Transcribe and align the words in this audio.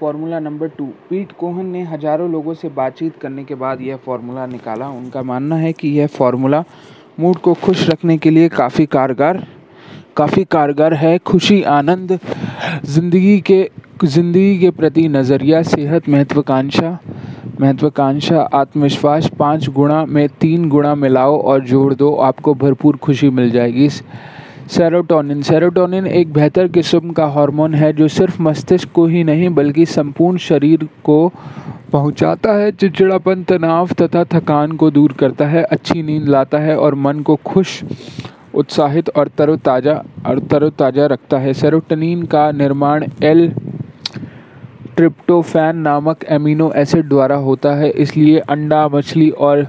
Formula 0.00 0.38
number 0.40 0.68
two. 0.68 0.84
Pete 1.10 1.32
Cohen 1.32 1.66
ने 1.66 1.82
हज़ारों 1.84 2.30
लोगों 2.30 2.54
से 2.54 2.68
बातचीत 2.68 3.16
करने 3.20 3.44
के 3.44 3.54
बाद 3.54 3.80
यह 3.80 3.96
फॉर्मूला 3.96 4.46
निकाला। 4.46 4.88
उनका 4.88 5.22
मानना 5.22 5.56
है 5.56 5.72
कि 5.72 5.88
यह 5.90 6.06
फार्मूला 6.08 6.62
मूड 7.20 7.36
को 7.36 7.54
खुश 7.54 7.88
रखने 7.88 8.16
के 8.18 8.30
लिए 8.30 8.48
काफ़ी 8.48 8.86
कारगर 8.86 9.42
काफ़ी 10.16 10.44
कारगर 10.44 10.94
है। 10.94 11.16
खुशी, 11.18 11.62
आनंद, 11.62 12.18
ज़िंदगी 12.84 13.40
के 13.40 13.68
ज़िंदगी 14.04 14.58
के 14.58 14.70
प्रति 14.70 15.08
नज़रिया, 15.08 15.62
सेहत 15.64 16.08
महत्वाकांक्षा 16.08 16.98
महत्वाकांक्षा, 17.60 18.40
आत्मविश्वास, 18.54 19.28
पाँच 19.38 19.68
गुणा 19.70 20.04
में 20.06 20.28
तीन 20.40 20.68
गुणा 20.68 20.94
मिलाओ 20.94 21.38
और 21.40 21.60
जोड़ 21.64 21.94
दो। 21.94 22.14
आपको 22.22 22.54
भरपूर 22.54 22.96
खुशी 22.96 23.30
मिल 23.30 23.50
जाएगी। 23.50 23.88
सेरोटोनिन 24.66 25.42
सेरोटोनिन 25.42 26.06
एक 26.08 26.32
बेहतर 26.32 26.68
किस्म 26.68 27.10
का 27.10 27.26
हार्मोन 27.26 27.74
है 27.74 27.92
जो 27.92 28.06
सिर्फ़ 28.08 28.40
मस्तिष्क 28.42 28.90
को 28.92 29.04
ही 29.06 29.22
नहीं, 29.24 29.48
बल्कि 29.50 29.84
संपूर्ण 29.86 30.38
शरीर 30.38 30.88
को 31.04 31.28
पहुंचाता 31.92 32.52
है। 32.52 32.72
चिड़चिड़ापन, 32.72 33.42
तनाव 33.44 33.88
तथा 33.92 34.24
थकान 34.32 34.72
को 34.72 34.90
दूर 34.90 35.12
करता 35.12 35.46
है, 35.46 35.62
अच्छी 35.62 36.02
नींद 36.02 36.28
लाता 36.28 36.58
है 36.58 36.76
और 36.76 36.94
मन 36.96 37.20
को 37.20 37.36
खुश, 37.44 37.82
उत्साहित 38.54 39.08
और 39.10 39.28
तरोताज़ा 39.38 39.94
और 40.26 40.38
तरोताज़ा 40.50 41.06
रखता 41.06 41.38
है। 41.38 41.52
सेरोटोनिन 41.54 42.22
का 42.24 42.50
निर्माण 42.52 43.04
एल 43.22 43.48
ट्रिप्टोफैन 44.96 45.76
नामक 45.78 46.24
एमिनो 46.24 46.70
एसिड 46.76 47.08
द्वारा 47.08 47.36
होता 47.38 47.74
है, 47.74 47.90
इसलिए 47.90 48.38
अंडा, 48.40 48.86
मछली 48.88 49.30
और 49.30 49.66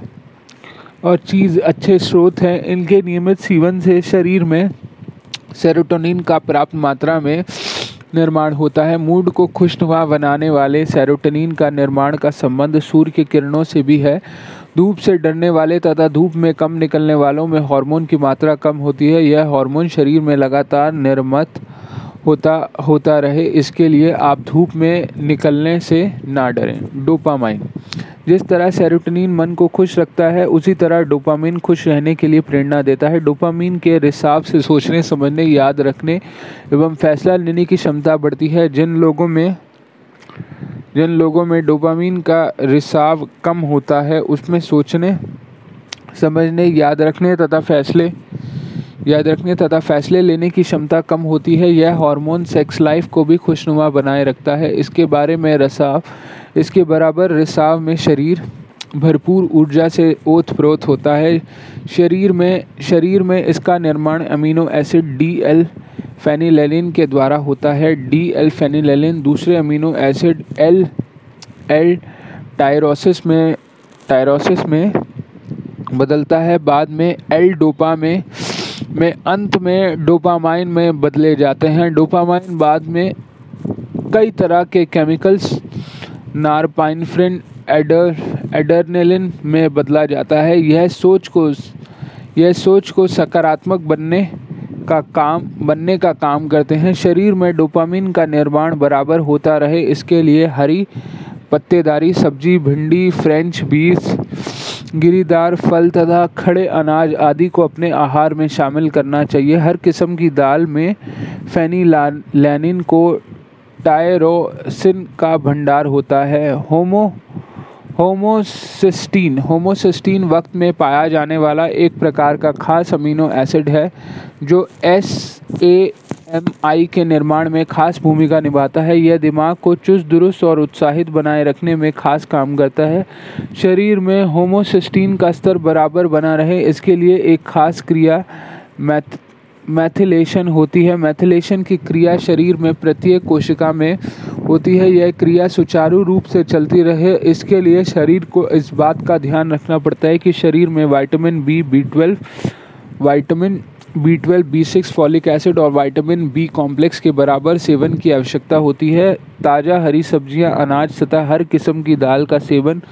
और 1.04 1.16
चीज़ 1.16 1.60
अच्छे 1.60 1.98
स्रोत 1.98 2.40
हैं। 2.40 2.64
इनके 2.64 3.02
नियमित 3.02 3.38
सेवन 3.38 3.80
से 3.80 4.00
शरीर 4.02 4.44
में 4.44 4.70
सेरोटोनिन 5.54 6.20
का 6.20 6.38
प्राप्त 6.38 6.74
मात्रा 6.74 7.20
में 7.20 7.44
निर्माण 8.14 8.52
होता 8.52 8.84
है। 8.84 8.96
मूड 8.96 9.30
को 9.30 9.46
खुशनुमा 9.46 10.04
बनाने 10.06 10.50
वाले 10.50 10.86
सेरोटोनिन 10.86 11.52
का 11.52 11.70
निर्माण 11.70 12.16
का 12.16 12.30
संबंध 12.30 12.78
सूर्य 12.80 13.10
की 13.10 13.24
किरणों 13.24 13.64
से 13.64 13.82
भी 13.82 13.98
है। 13.98 14.20
धूप 14.76 14.96
से 14.96 15.18
डरने 15.18 15.50
वाले 15.50 15.78
तथा 15.78 16.08
धूप 16.08 16.36
में 16.36 16.54
कम 16.54 16.72
निकलने 16.72 17.14
वालों 17.14 17.46
में 17.46 17.60
हार्मोन 17.60 18.06
की 18.06 18.16
मात्रा 18.16 18.54
कम 18.54 18.76
होती 18.76 19.12
है। 19.12 19.24
यह 19.24 19.46
हार्मोन 19.46 19.88
शरीर 19.88 20.20
में 20.20 20.36
लगातार 20.36 20.92
निर्मित 20.92 21.48
होता 22.26 22.70
होता 22.88 23.18
रहे, 23.18 23.44
इसके 23.44 23.88
लिए 23.88 24.12
आप 24.12 24.40
धूप 24.40 24.70
में 24.76 25.08
निकलने 25.18 25.80
से 25.80 26.12
ना 26.28 26.50
डरें। 26.50 27.04
डोपामाइन। 27.04 27.62
जिस 28.28 28.42
तरह 28.42 28.70
सेरोटोनिन 28.70 29.34
मन 29.34 29.54
को 29.54 29.66
खुश 29.66 29.98
रखता 29.98 30.24
है, 30.24 30.46
उसी 30.46 30.74
तरह 30.74 31.02
डोपामिन 31.02 31.58
खुश 31.58 31.88
रहने 31.88 32.14
के 32.14 32.26
लिए 32.26 32.40
प्रेरणा 32.40 32.82
देता 32.82 33.08
है। 33.08 33.20
डोपामिन 33.20 33.78
के 33.78 33.98
रिसाव 33.98 34.42
से 34.42 34.60
सोचने, 34.60 35.02
समझने, 35.02 35.42
याद 35.42 35.80
रखने 35.80 36.20
एवं 36.72 36.94
फैसला 36.94 37.36
लेने 37.36 37.64
की 37.64 37.76
क्षमता 37.76 38.16
बढ़ती 38.16 38.48
है। 38.48 38.68
जिन 38.68 38.96
लोगों 38.96 39.28
में, 39.28 39.56
जिन 40.94 41.10
लोगों 41.10 41.46
में 41.46 41.66
डोपामिन 41.66 42.20
का 42.20 42.52
रिसाव 42.60 43.28
कम 43.44 43.58
होता 43.58 44.00
है, 44.00 44.20
उसमें 44.20 44.60
सोचने, 44.60 45.18
समझने, 46.20 46.64
याद 46.64 47.02
रखने 47.02 47.36
तथा 47.36 47.60
फैसले 47.60 48.12
याद 49.06 49.28
रखने 49.28 49.54
तथा 49.54 49.78
फैसले 49.80 50.20
लेने 50.22 50.48
की 50.50 50.62
क्षमता 50.62 51.00
कम 51.00 51.20
होती 51.22 51.56
है, 51.56 51.70
यह 51.70 51.94
हार्मोन 51.96 52.44
सेक्स 52.44 52.80
लाइफ 52.80 53.06
को 53.06 53.24
भी 53.24 53.36
खुशनुमा 53.36 53.88
बनाए 53.90 54.24
रखता 54.24 54.56
है। 54.56 54.72
इसके 54.74 55.04
बारे 55.06 55.36
में 55.36 55.56
रसाव, 55.56 56.02
इसके 56.56 56.84
बराबर 56.84 57.32
रिसाव 57.32 57.80
में 57.80 57.94
शरीर 57.96 58.42
भरपूर 58.96 59.48
ऊर्जा 59.52 59.88
से 59.88 60.16
ओत 60.26 60.52
प्रोत 60.52 60.86
होता 60.88 61.14
है। 61.14 61.38
शरीर 61.90 62.32
में 62.32 62.64
शरीर 62.80 63.22
में 63.22 63.44
इसका 63.44 63.78
निर्माण 63.78 64.24
amino 64.24 64.68
acid 64.68 65.16
D 65.18 65.32
L 65.44 65.64
phenylalanine 66.24 66.90
के 66.92 67.06
द्वारा 67.06 67.36
होता 67.38 67.72
है। 67.72 67.94
डी 68.08 68.28
एल 68.36 68.50
फेनिलेलिन 68.50 69.22
दूसरे 69.22 69.56
amino 69.56 69.94
acid 69.96 70.42
L 70.58 70.86
L 71.70 71.96
tyrosine 72.58 73.26
में 73.26 73.54
टायरोसिस 74.08 74.66
में 74.66 74.92
बदलता 75.94 76.38
है। 76.38 76.58
बाद 76.58 76.90
में 76.90 77.16
एल 77.32 77.52
डोपा 77.52 77.94
में 77.96 78.22
में 78.90 79.14
अंत 79.26 79.56
में 79.58 80.04
डोपामाइन 80.04 80.68
में 80.68 81.00
बदले 81.00 81.34
जाते 81.36 81.66
हैं। 81.66 81.94
डोपामाइन 81.94 82.58
बाद 82.58 82.86
में 82.86 83.12
कई 84.14 84.30
तरह 84.30 84.64
के 84.64 84.84
केमिकल्स, 84.84 85.60
नारपाइनफ्रिन, 86.36 87.40
एडर, 87.70 88.16
एडरनेलिन 88.54 89.32
में 89.44 89.74
बदला 89.74 90.06
जाता 90.06 90.40
है। 90.42 90.60
यह 90.60 90.88
सोच 90.88 91.28
को, 91.28 91.50
यह 92.38 92.52
सोच 92.52 92.90
को 92.90 93.06
सकारात्मक 93.06 93.80
बनने 93.80 94.30
का 94.88 95.00
काम, 95.00 95.42
बनने 95.62 95.98
का 95.98 96.12
काम 96.12 96.48
करते 96.48 96.74
हैं। 96.74 96.92
शरीर 96.94 97.34
में 97.34 97.56
डोपामिन 97.56 98.12
का 98.12 98.26
निर्माण 98.26 98.76
बराबर 98.76 99.18
होता 99.20 99.56
रहे। 99.56 99.80
इसके 99.80 100.22
लिए 100.22 100.46
हरी 100.46 100.86
पत्तेदारी, 101.52 102.12
सब्ज़ी, 102.12 102.58
भिंडी, 102.58 103.10
फ्रेंच 103.10 103.62
बीन्स 103.62 104.16
गिरीदार 104.94 105.54
फल 105.54 105.90
तथा 105.90 106.26
खड़े 106.38 106.66
अनाज 106.66 107.14
आदि 107.14 107.48
को 107.48 107.62
अपने 107.62 107.90
आहार 107.90 108.34
में 108.34 108.46
शामिल 108.48 108.88
करना 108.90 109.24
चाहिए। 109.24 109.56
हर 109.56 109.76
किस्म 109.76 110.16
की 110.16 110.30
दाल 110.30 110.66
में 110.66 110.94
फैनी 111.54 111.84
लैनिन 111.84 112.80
को 112.80 113.00
टायरोसिन 113.84 115.06
का 115.18 115.36
भंडार 115.36 115.86
होता 115.86 116.24
है। 116.24 116.50
होमो 116.70 117.12
होमोसिस्टीन। 117.98 119.38
होमोसिस्टीन 119.38 120.24
वक्त 120.24 120.54
में 120.56 120.72
पाया 120.72 121.06
जाने 121.08 121.36
वाला 121.36 121.66
एक 121.66 121.98
प्रकार 121.98 122.36
का 122.36 122.52
खास 122.52 122.92
अमीनो 122.94 123.30
एसिड 123.32 123.68
है, 123.68 123.90
जो 124.42 124.68
एस 124.84 125.40
ए 125.62 125.92
एम 126.34 126.44
आई 126.64 126.86
के 126.86 127.04
निर्माण 127.04 127.48
में 127.50 127.64
खास 127.64 128.00
भूमिका 128.02 128.40
निभाता 128.40 128.80
है। 128.82 128.98
यह 128.98 129.16
दिमाग 129.18 129.56
को 129.62 129.74
चुस्त, 129.74 130.06
दुरुस्त 130.06 130.44
और 130.44 130.58
उत्साहित 130.60 131.10
बनाए 131.10 131.44
रखने 131.44 131.76
में 131.76 131.90
खास 131.92 132.24
काम 132.24 132.56
करता 132.56 132.82
है। 132.82 133.04
शरीर 133.56 134.00
में 134.00 134.22
होमोसिस्टीन 134.24 135.16
का 135.16 135.32
स्तर 135.32 135.58
बराबर 135.58 136.06
बना 136.06 136.34
रहे, 136.34 136.60
इसके 136.60 136.96
लिए 136.96 137.16
एक 137.24 137.42
खास 137.46 137.80
क्रिया 137.80 138.24
मैथ 138.80 139.18
मैथिलेशन 139.70 140.48
होती 140.48 140.84
है। 140.84 140.96
मैथिलेशन 140.96 141.62
की 141.62 141.76
क्रिया 141.76 142.16
शरीर 142.18 142.56
में, 142.56 142.72
प्रत्येक 142.74 143.24
कोशिका 143.24 143.72
में 143.72 143.98
होती 144.48 144.76
है। 144.76 144.90
यह 144.90 145.10
क्रिया 145.10 145.48
सुचारू 145.48 146.02
रूप 146.02 146.24
से 146.24 146.42
चलती 146.44 146.82
रहे। 146.82 147.14
इसके 147.30 147.60
लिए 147.60 147.84
शरीर 147.84 148.24
को 148.24 148.48
इस 148.48 148.72
बात 148.74 149.06
का 149.06 149.18
ध्यान 149.18 149.52
रखना 149.52 149.78
पड़ता 149.78 150.08
है 150.08 150.18
कि 150.18 150.32
शरीर 150.34 150.68
में 150.68 150.84
vitamin 150.86 151.42
B 151.44 151.62
B 151.62 151.82
twelve 151.84 152.16
vitamin 153.00 153.60
B 153.98 154.16
twelve 154.16 154.46
B 154.46 154.62
six 154.64 154.92
folic 154.92 155.28
acid 155.28 155.58
और 155.58 155.70
विटामिन 155.72 156.28
बी 156.30 156.46
कॉम्प्लेक्स 156.46 157.00
के 157.00 157.10
बराबर 157.12 157.58
सेवन 157.58 157.94
की 157.94 158.10
आवश्यकता 158.10 158.56
होती 158.56 158.90
है। 158.92 159.12
ताज़ा 159.42 159.78
हरी 159.80 160.02
सब्ज़ियाँ, 160.02 160.54
अनाज 160.56 161.02
तथा 161.02 161.24
हर 161.26 161.44
किस्म 161.44 161.82
की 161.82 161.96
दाल 161.96 162.26
का 162.26 162.38
सेवन 162.40 162.82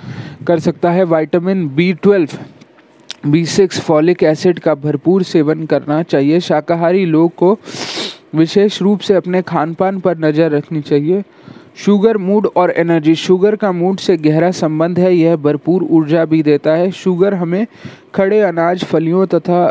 कर 0.47 0.59
सकता 0.59 0.91
है। 0.91 1.05
Vitamin 1.07 1.69
B 1.69 1.93
twelve 1.93 2.39
B 3.27 3.45
six 3.47 3.81
folic 3.81 4.23
acid 4.23 4.59
का 4.59 4.75
भरपूर 4.75 5.23
सेवन 5.23 5.65
करना 5.67 6.03
चाहिए। 6.03 6.41
शाकाहारी 6.41 7.05
लोग 7.05 7.35
को 7.35 7.57
विशेष 8.35 8.81
रूप 8.83 9.01
से 9.01 9.15
अपने 9.15 9.43
खान 9.43 9.73
पान 9.75 9.99
पर 10.01 10.19
नज़र 10.19 10.51
रखनी 10.51 10.81
चाहिए। 10.81 11.23
शुगर 11.77 12.17
मूड 12.17 12.47
और 12.57 12.71
एनर्जी, 12.71 13.15
शुगर 13.15 13.57
का 13.57 13.73
मूड 13.73 13.99
से 13.99 14.17
गहरा 14.17 14.51
संबंध 14.51 14.99
है, 14.99 15.15
यह 15.15 15.37
भरपूर 15.37 15.83
ऊर्जा 15.83 16.25
भी 16.25 16.43
देता 16.43 16.75
है। 16.75 16.91
शुगर 16.91 17.35
हमें 17.35 17.67
खड़े 18.15 18.41
अनाज, 18.41 18.85
फलियों 18.85 19.27
तथा 19.27 19.67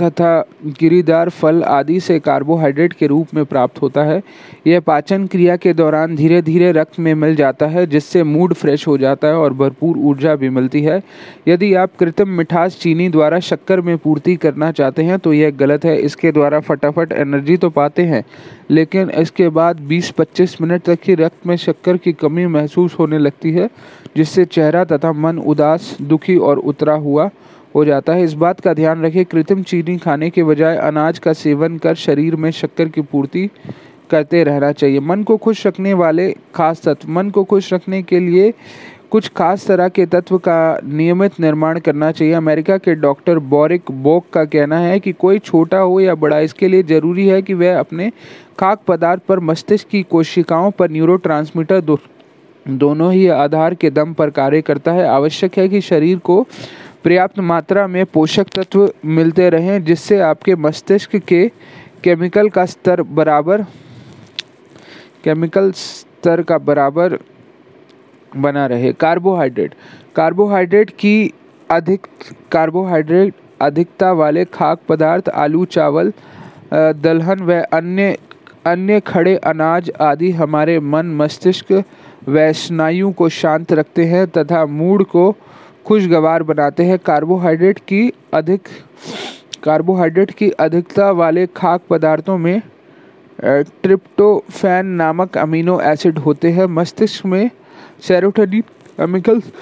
तथा 0.00 0.40
गिरीदार 0.80 1.28
फल 1.30 1.62
आदि 1.62 1.98
से 2.00 2.18
कार्बोहाइड्रेट 2.20 2.92
के 2.92 3.06
रूप 3.06 3.34
में 3.34 3.44
प्राप्त 3.44 3.80
होता 3.82 4.02
है। 4.02 4.22
यह 4.66 4.80
पाचन 4.80 5.26
क्रिया 5.26 5.56
के 5.56 5.72
दौरान 5.72 6.14
धीरे 6.16 6.40
धीरे 6.42 6.70
रक्त 6.72 6.98
में 6.98 7.12
मिल 7.14 7.34
जाता 7.36 7.66
है, 7.66 7.86
जिससे 7.86 8.22
मूड 8.22 8.54
फ्रेश 8.54 8.86
हो 8.88 8.96
जाता 8.98 9.28
है 9.28 9.34
और 9.34 9.52
भरपूर 9.52 9.98
ऊर्जा 9.98 10.34
भी 10.34 10.48
मिलती 10.48 10.82
है। 10.82 11.02
यदि 11.48 11.72
आप 11.74 11.96
कृत्रिम 11.98 12.28
मिठास, 12.28 12.78
चीनी 12.80 13.08
द्वारा 13.08 13.40
शक्कर 13.40 13.80
में 13.80 13.96
पूर्ति 13.98 14.36
करना 14.36 14.70
चाहते 14.72 15.02
हैं 15.02 15.18
तो 15.18 15.32
यह 15.32 15.50
गलत 15.52 15.84
है। 15.84 15.96
इसके 15.98 16.32
द्वारा 16.32 16.60
फटाफट 16.60 17.12
एनर्जी 17.12 17.56
तो 17.56 17.70
पाते 17.70 18.02
हैं, 18.04 18.24
लेकिन 18.70 19.10
इसके 19.12 19.48
बाद 19.50 19.80
20-25 19.88 20.60
मिनट 20.60 20.82
तक 20.82 20.98
ही 21.04 21.14
रक्त 21.14 21.46
में 21.46 21.56
शक्कर 21.58 21.96
की 21.96 22.12
कमी 22.14 22.46
महसूस 22.48 22.96
होने 22.98 23.18
लगती 23.18 23.52
है, 23.52 23.68
जिससे 24.16 24.44
चेहरा 24.46 24.84
तथा 24.86 25.12
मन 25.12 25.38
उदास, 25.38 25.96
दुखी 26.02 26.36
और 26.38 26.58
उतरा 26.58 26.94
हुआ 26.96 27.30
हो 27.74 27.84
जाता 27.84 28.12
है। 28.12 28.24
इस 28.24 28.32
बात 28.34 28.60
का 28.60 28.74
ध्यान 28.74 29.04
रखें, 29.04 29.24
कृत्रिम 29.24 29.62
चीनी 29.62 29.96
खाने 29.98 30.30
के 30.30 30.44
बजाय 30.44 30.76
अनाज 30.78 31.18
का 31.18 31.32
सेवन 31.34 31.78
कर 31.78 31.94
शरीर 31.96 32.36
में 32.36 32.50
शक्कर 32.52 32.88
की 32.88 33.00
पूर्ति 33.02 33.48
करते 34.10 34.42
रहना 34.44 34.72
चाहिए। 34.72 35.00
मन 35.00 35.22
को 35.22 35.36
खुश 35.36 35.66
रखने 35.66 35.94
वाले, 35.94 36.30
खास 36.54 36.82
तत्व, 36.82 37.10
मन 37.10 37.30
को 37.30 37.44
खुश 37.44 37.72
रखने 37.72 38.02
के 38.02 38.20
लिए 38.20 38.52
कुछ 39.10 39.28
खास 39.28 39.66
तरह 39.66 39.88
के 39.88 40.04
तत्व 40.06 40.36
का 40.38 40.80
नियमित 40.84 41.40
निर्माण 41.40 41.78
करना 41.80 42.10
चाहिए। 42.12 42.34
अमेरिका 42.34 42.76
के 42.78 42.94
डॉक्टर 42.94 43.38
बोरिक 43.38 43.90
बोक 43.92 44.24
का 44.32 44.44
कहना 44.44 44.78
है 44.78 45.00
कि 45.00 45.12
कोई 45.14 45.38
छोटा 45.38 45.78
हो 45.78 45.98
या 46.00 46.14
बड़ा, 46.14 46.38
इसके 46.38 46.68
लिए 46.68 46.82
ज़रूरी 46.82 47.26
है 47.28 47.40
कि 47.42 47.54
वह 47.54 47.78
अपने 47.78 48.10
खाक 48.58 48.80
पदार्थ 48.88 49.22
पर 49.22 49.40
मस्तिष्क 49.40 49.88
की 49.88 50.02
कोशिकाओं 50.02 50.70
पर 50.70 50.90
न्यूरो 50.90 51.98
दोनों 52.66 53.12
ही 53.12 53.26
आधार 53.28 53.74
के 53.74 53.90
दम 53.90 54.12
पर 54.12 54.30
कार्य 54.30 54.62
करता 54.62 54.92
है। 54.92 55.06
आवश्यक 55.06 55.58
है 55.58 55.68
कि 55.68 55.80
शरीर 55.80 56.18
को 56.18 56.44
पर्याप्त 57.04 57.38
मात्रा 57.40 57.86
में 57.86 58.04
पोषक 58.06 58.48
तत्व 58.56 58.90
मिलते 59.06 59.48
रहें, 59.50 59.84
जिससे 59.84 60.18
आपके 60.20 60.54
मस्तिष्क 60.56 61.16
के 61.18 61.46
केमिकल 62.04 62.48
का 62.48 62.64
स्तर 62.66 63.02
बराबर, 63.02 63.62
केमिकल 65.24 65.70
स्तर 65.72 66.42
का 66.42 66.58
बराबर 66.60 67.18
बना 68.32 68.66
रहे। 68.66 68.92
कार्बोहाइड्रेट। 68.92 69.74
कार्बोहाइड्रेट 70.16 70.90
की 70.90 71.32
अधिक, 71.70 72.06
कार्बोहाइड्रेट 72.52 73.34
अधिकता 73.60 74.12
वाले 74.12 74.44
खाक 74.44 74.80
पदार्थ, 74.88 75.28
आलू, 75.28 75.64
चावल 75.66 76.12
दलहन 76.72 77.40
व 77.40 77.60
अन्य 77.72 78.16
अन्य 78.66 79.00
खड़े 79.00 79.34
अनाज 79.36 79.90
आदि 80.00 80.30
हमारे 80.30 80.78
मन, 80.80 81.06
मस्तिष्क 81.16 81.72
व 82.28 82.52
स्नायु 82.52 83.10
को 83.12 83.28
शांत 83.28 83.72
रखते 83.72 84.04
हैं 84.04 84.26
तथा 84.28 84.64
मूड 84.66 85.04
को 85.04 85.34
खुशगवार 85.86 86.42
बनाते 86.42 86.84
हैं। 86.84 86.98
कार्बोहाइड्रेट 86.98 87.78
की 87.78 88.12
अधिक 88.34 88.68
कार्बोहाइड्रेट 89.64 90.30
की 90.30 90.50
अधिकता 90.50 91.10
वाले 91.10 91.46
खाक 91.46 91.80
पदार्थों 91.90 92.38
में 92.38 92.60
ट्रिप्टोफैन 93.38 94.86
नामक 94.86 95.38
अमीनो 95.38 95.80
एसिड 95.80 96.18
होते 96.18 96.50
हैं। 96.50 96.66
मस्तिष्क 96.70 97.26
में 97.26 97.50
सेरोटोनिन 98.00 98.62
केमिकल्स 98.98 99.52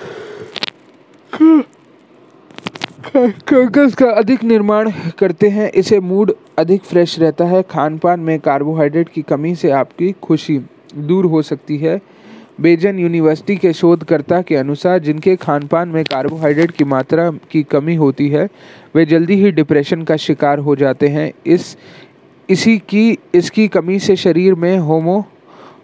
केमिकल्स 3.05 3.95
का 3.95 4.11
अधिक 4.11 4.45
निर्माण 4.45 4.91
करते 5.19 5.49
हैं। 5.49 5.71
इसे 5.73 6.01
मूड 6.01 6.33
अधिक 6.59 6.83
फ्रेश 6.83 7.19
रहता 7.19 7.45
है। 7.45 7.63
खान 7.63 7.99
पान 7.99 8.21
में 8.21 8.39
कार्बोहाइड्रेट 8.41 9.09
की 9.09 9.23
कमी 9.23 9.55
से 9.55 9.71
आपकी 9.71 10.13
खुशी 10.23 10.59
दूर 10.97 11.27
हो 11.27 11.43
सकती 11.43 11.77
है। 11.77 12.01
बेजन 12.61 12.99
यूनिवर्सिटी 12.99 13.57
के 13.57 13.73
शोधकर्ता 13.73 14.41
के 14.43 14.57
अनुसार, 14.57 14.99
जिनके 14.99 15.37
खान 15.37 15.67
पान 15.67 15.89
में 15.89 16.05
कार्बोहाइड्रेट 16.05 16.71
की 16.71 16.85
मात्रा 16.85 17.31
की 17.51 17.63
कमी 17.63 17.95
होती 17.95 18.29
है, 18.29 18.49
वे 18.97 19.05
जल्दी 19.05 19.35
ही 19.35 19.51
डिप्रेशन 19.51 20.03
का 20.03 20.17
शिकार 20.17 20.59
हो 20.59 20.77
जाते 20.77 21.09
हैं। 21.09 21.33
इस, 21.47 21.77
इसी 22.49 22.79
की, 22.79 23.19
इसकी 23.35 23.69
कमी 23.69 23.99
से 23.99 24.17
शरीर 24.17 24.55
में 24.55 24.79
होमो, 24.79 25.25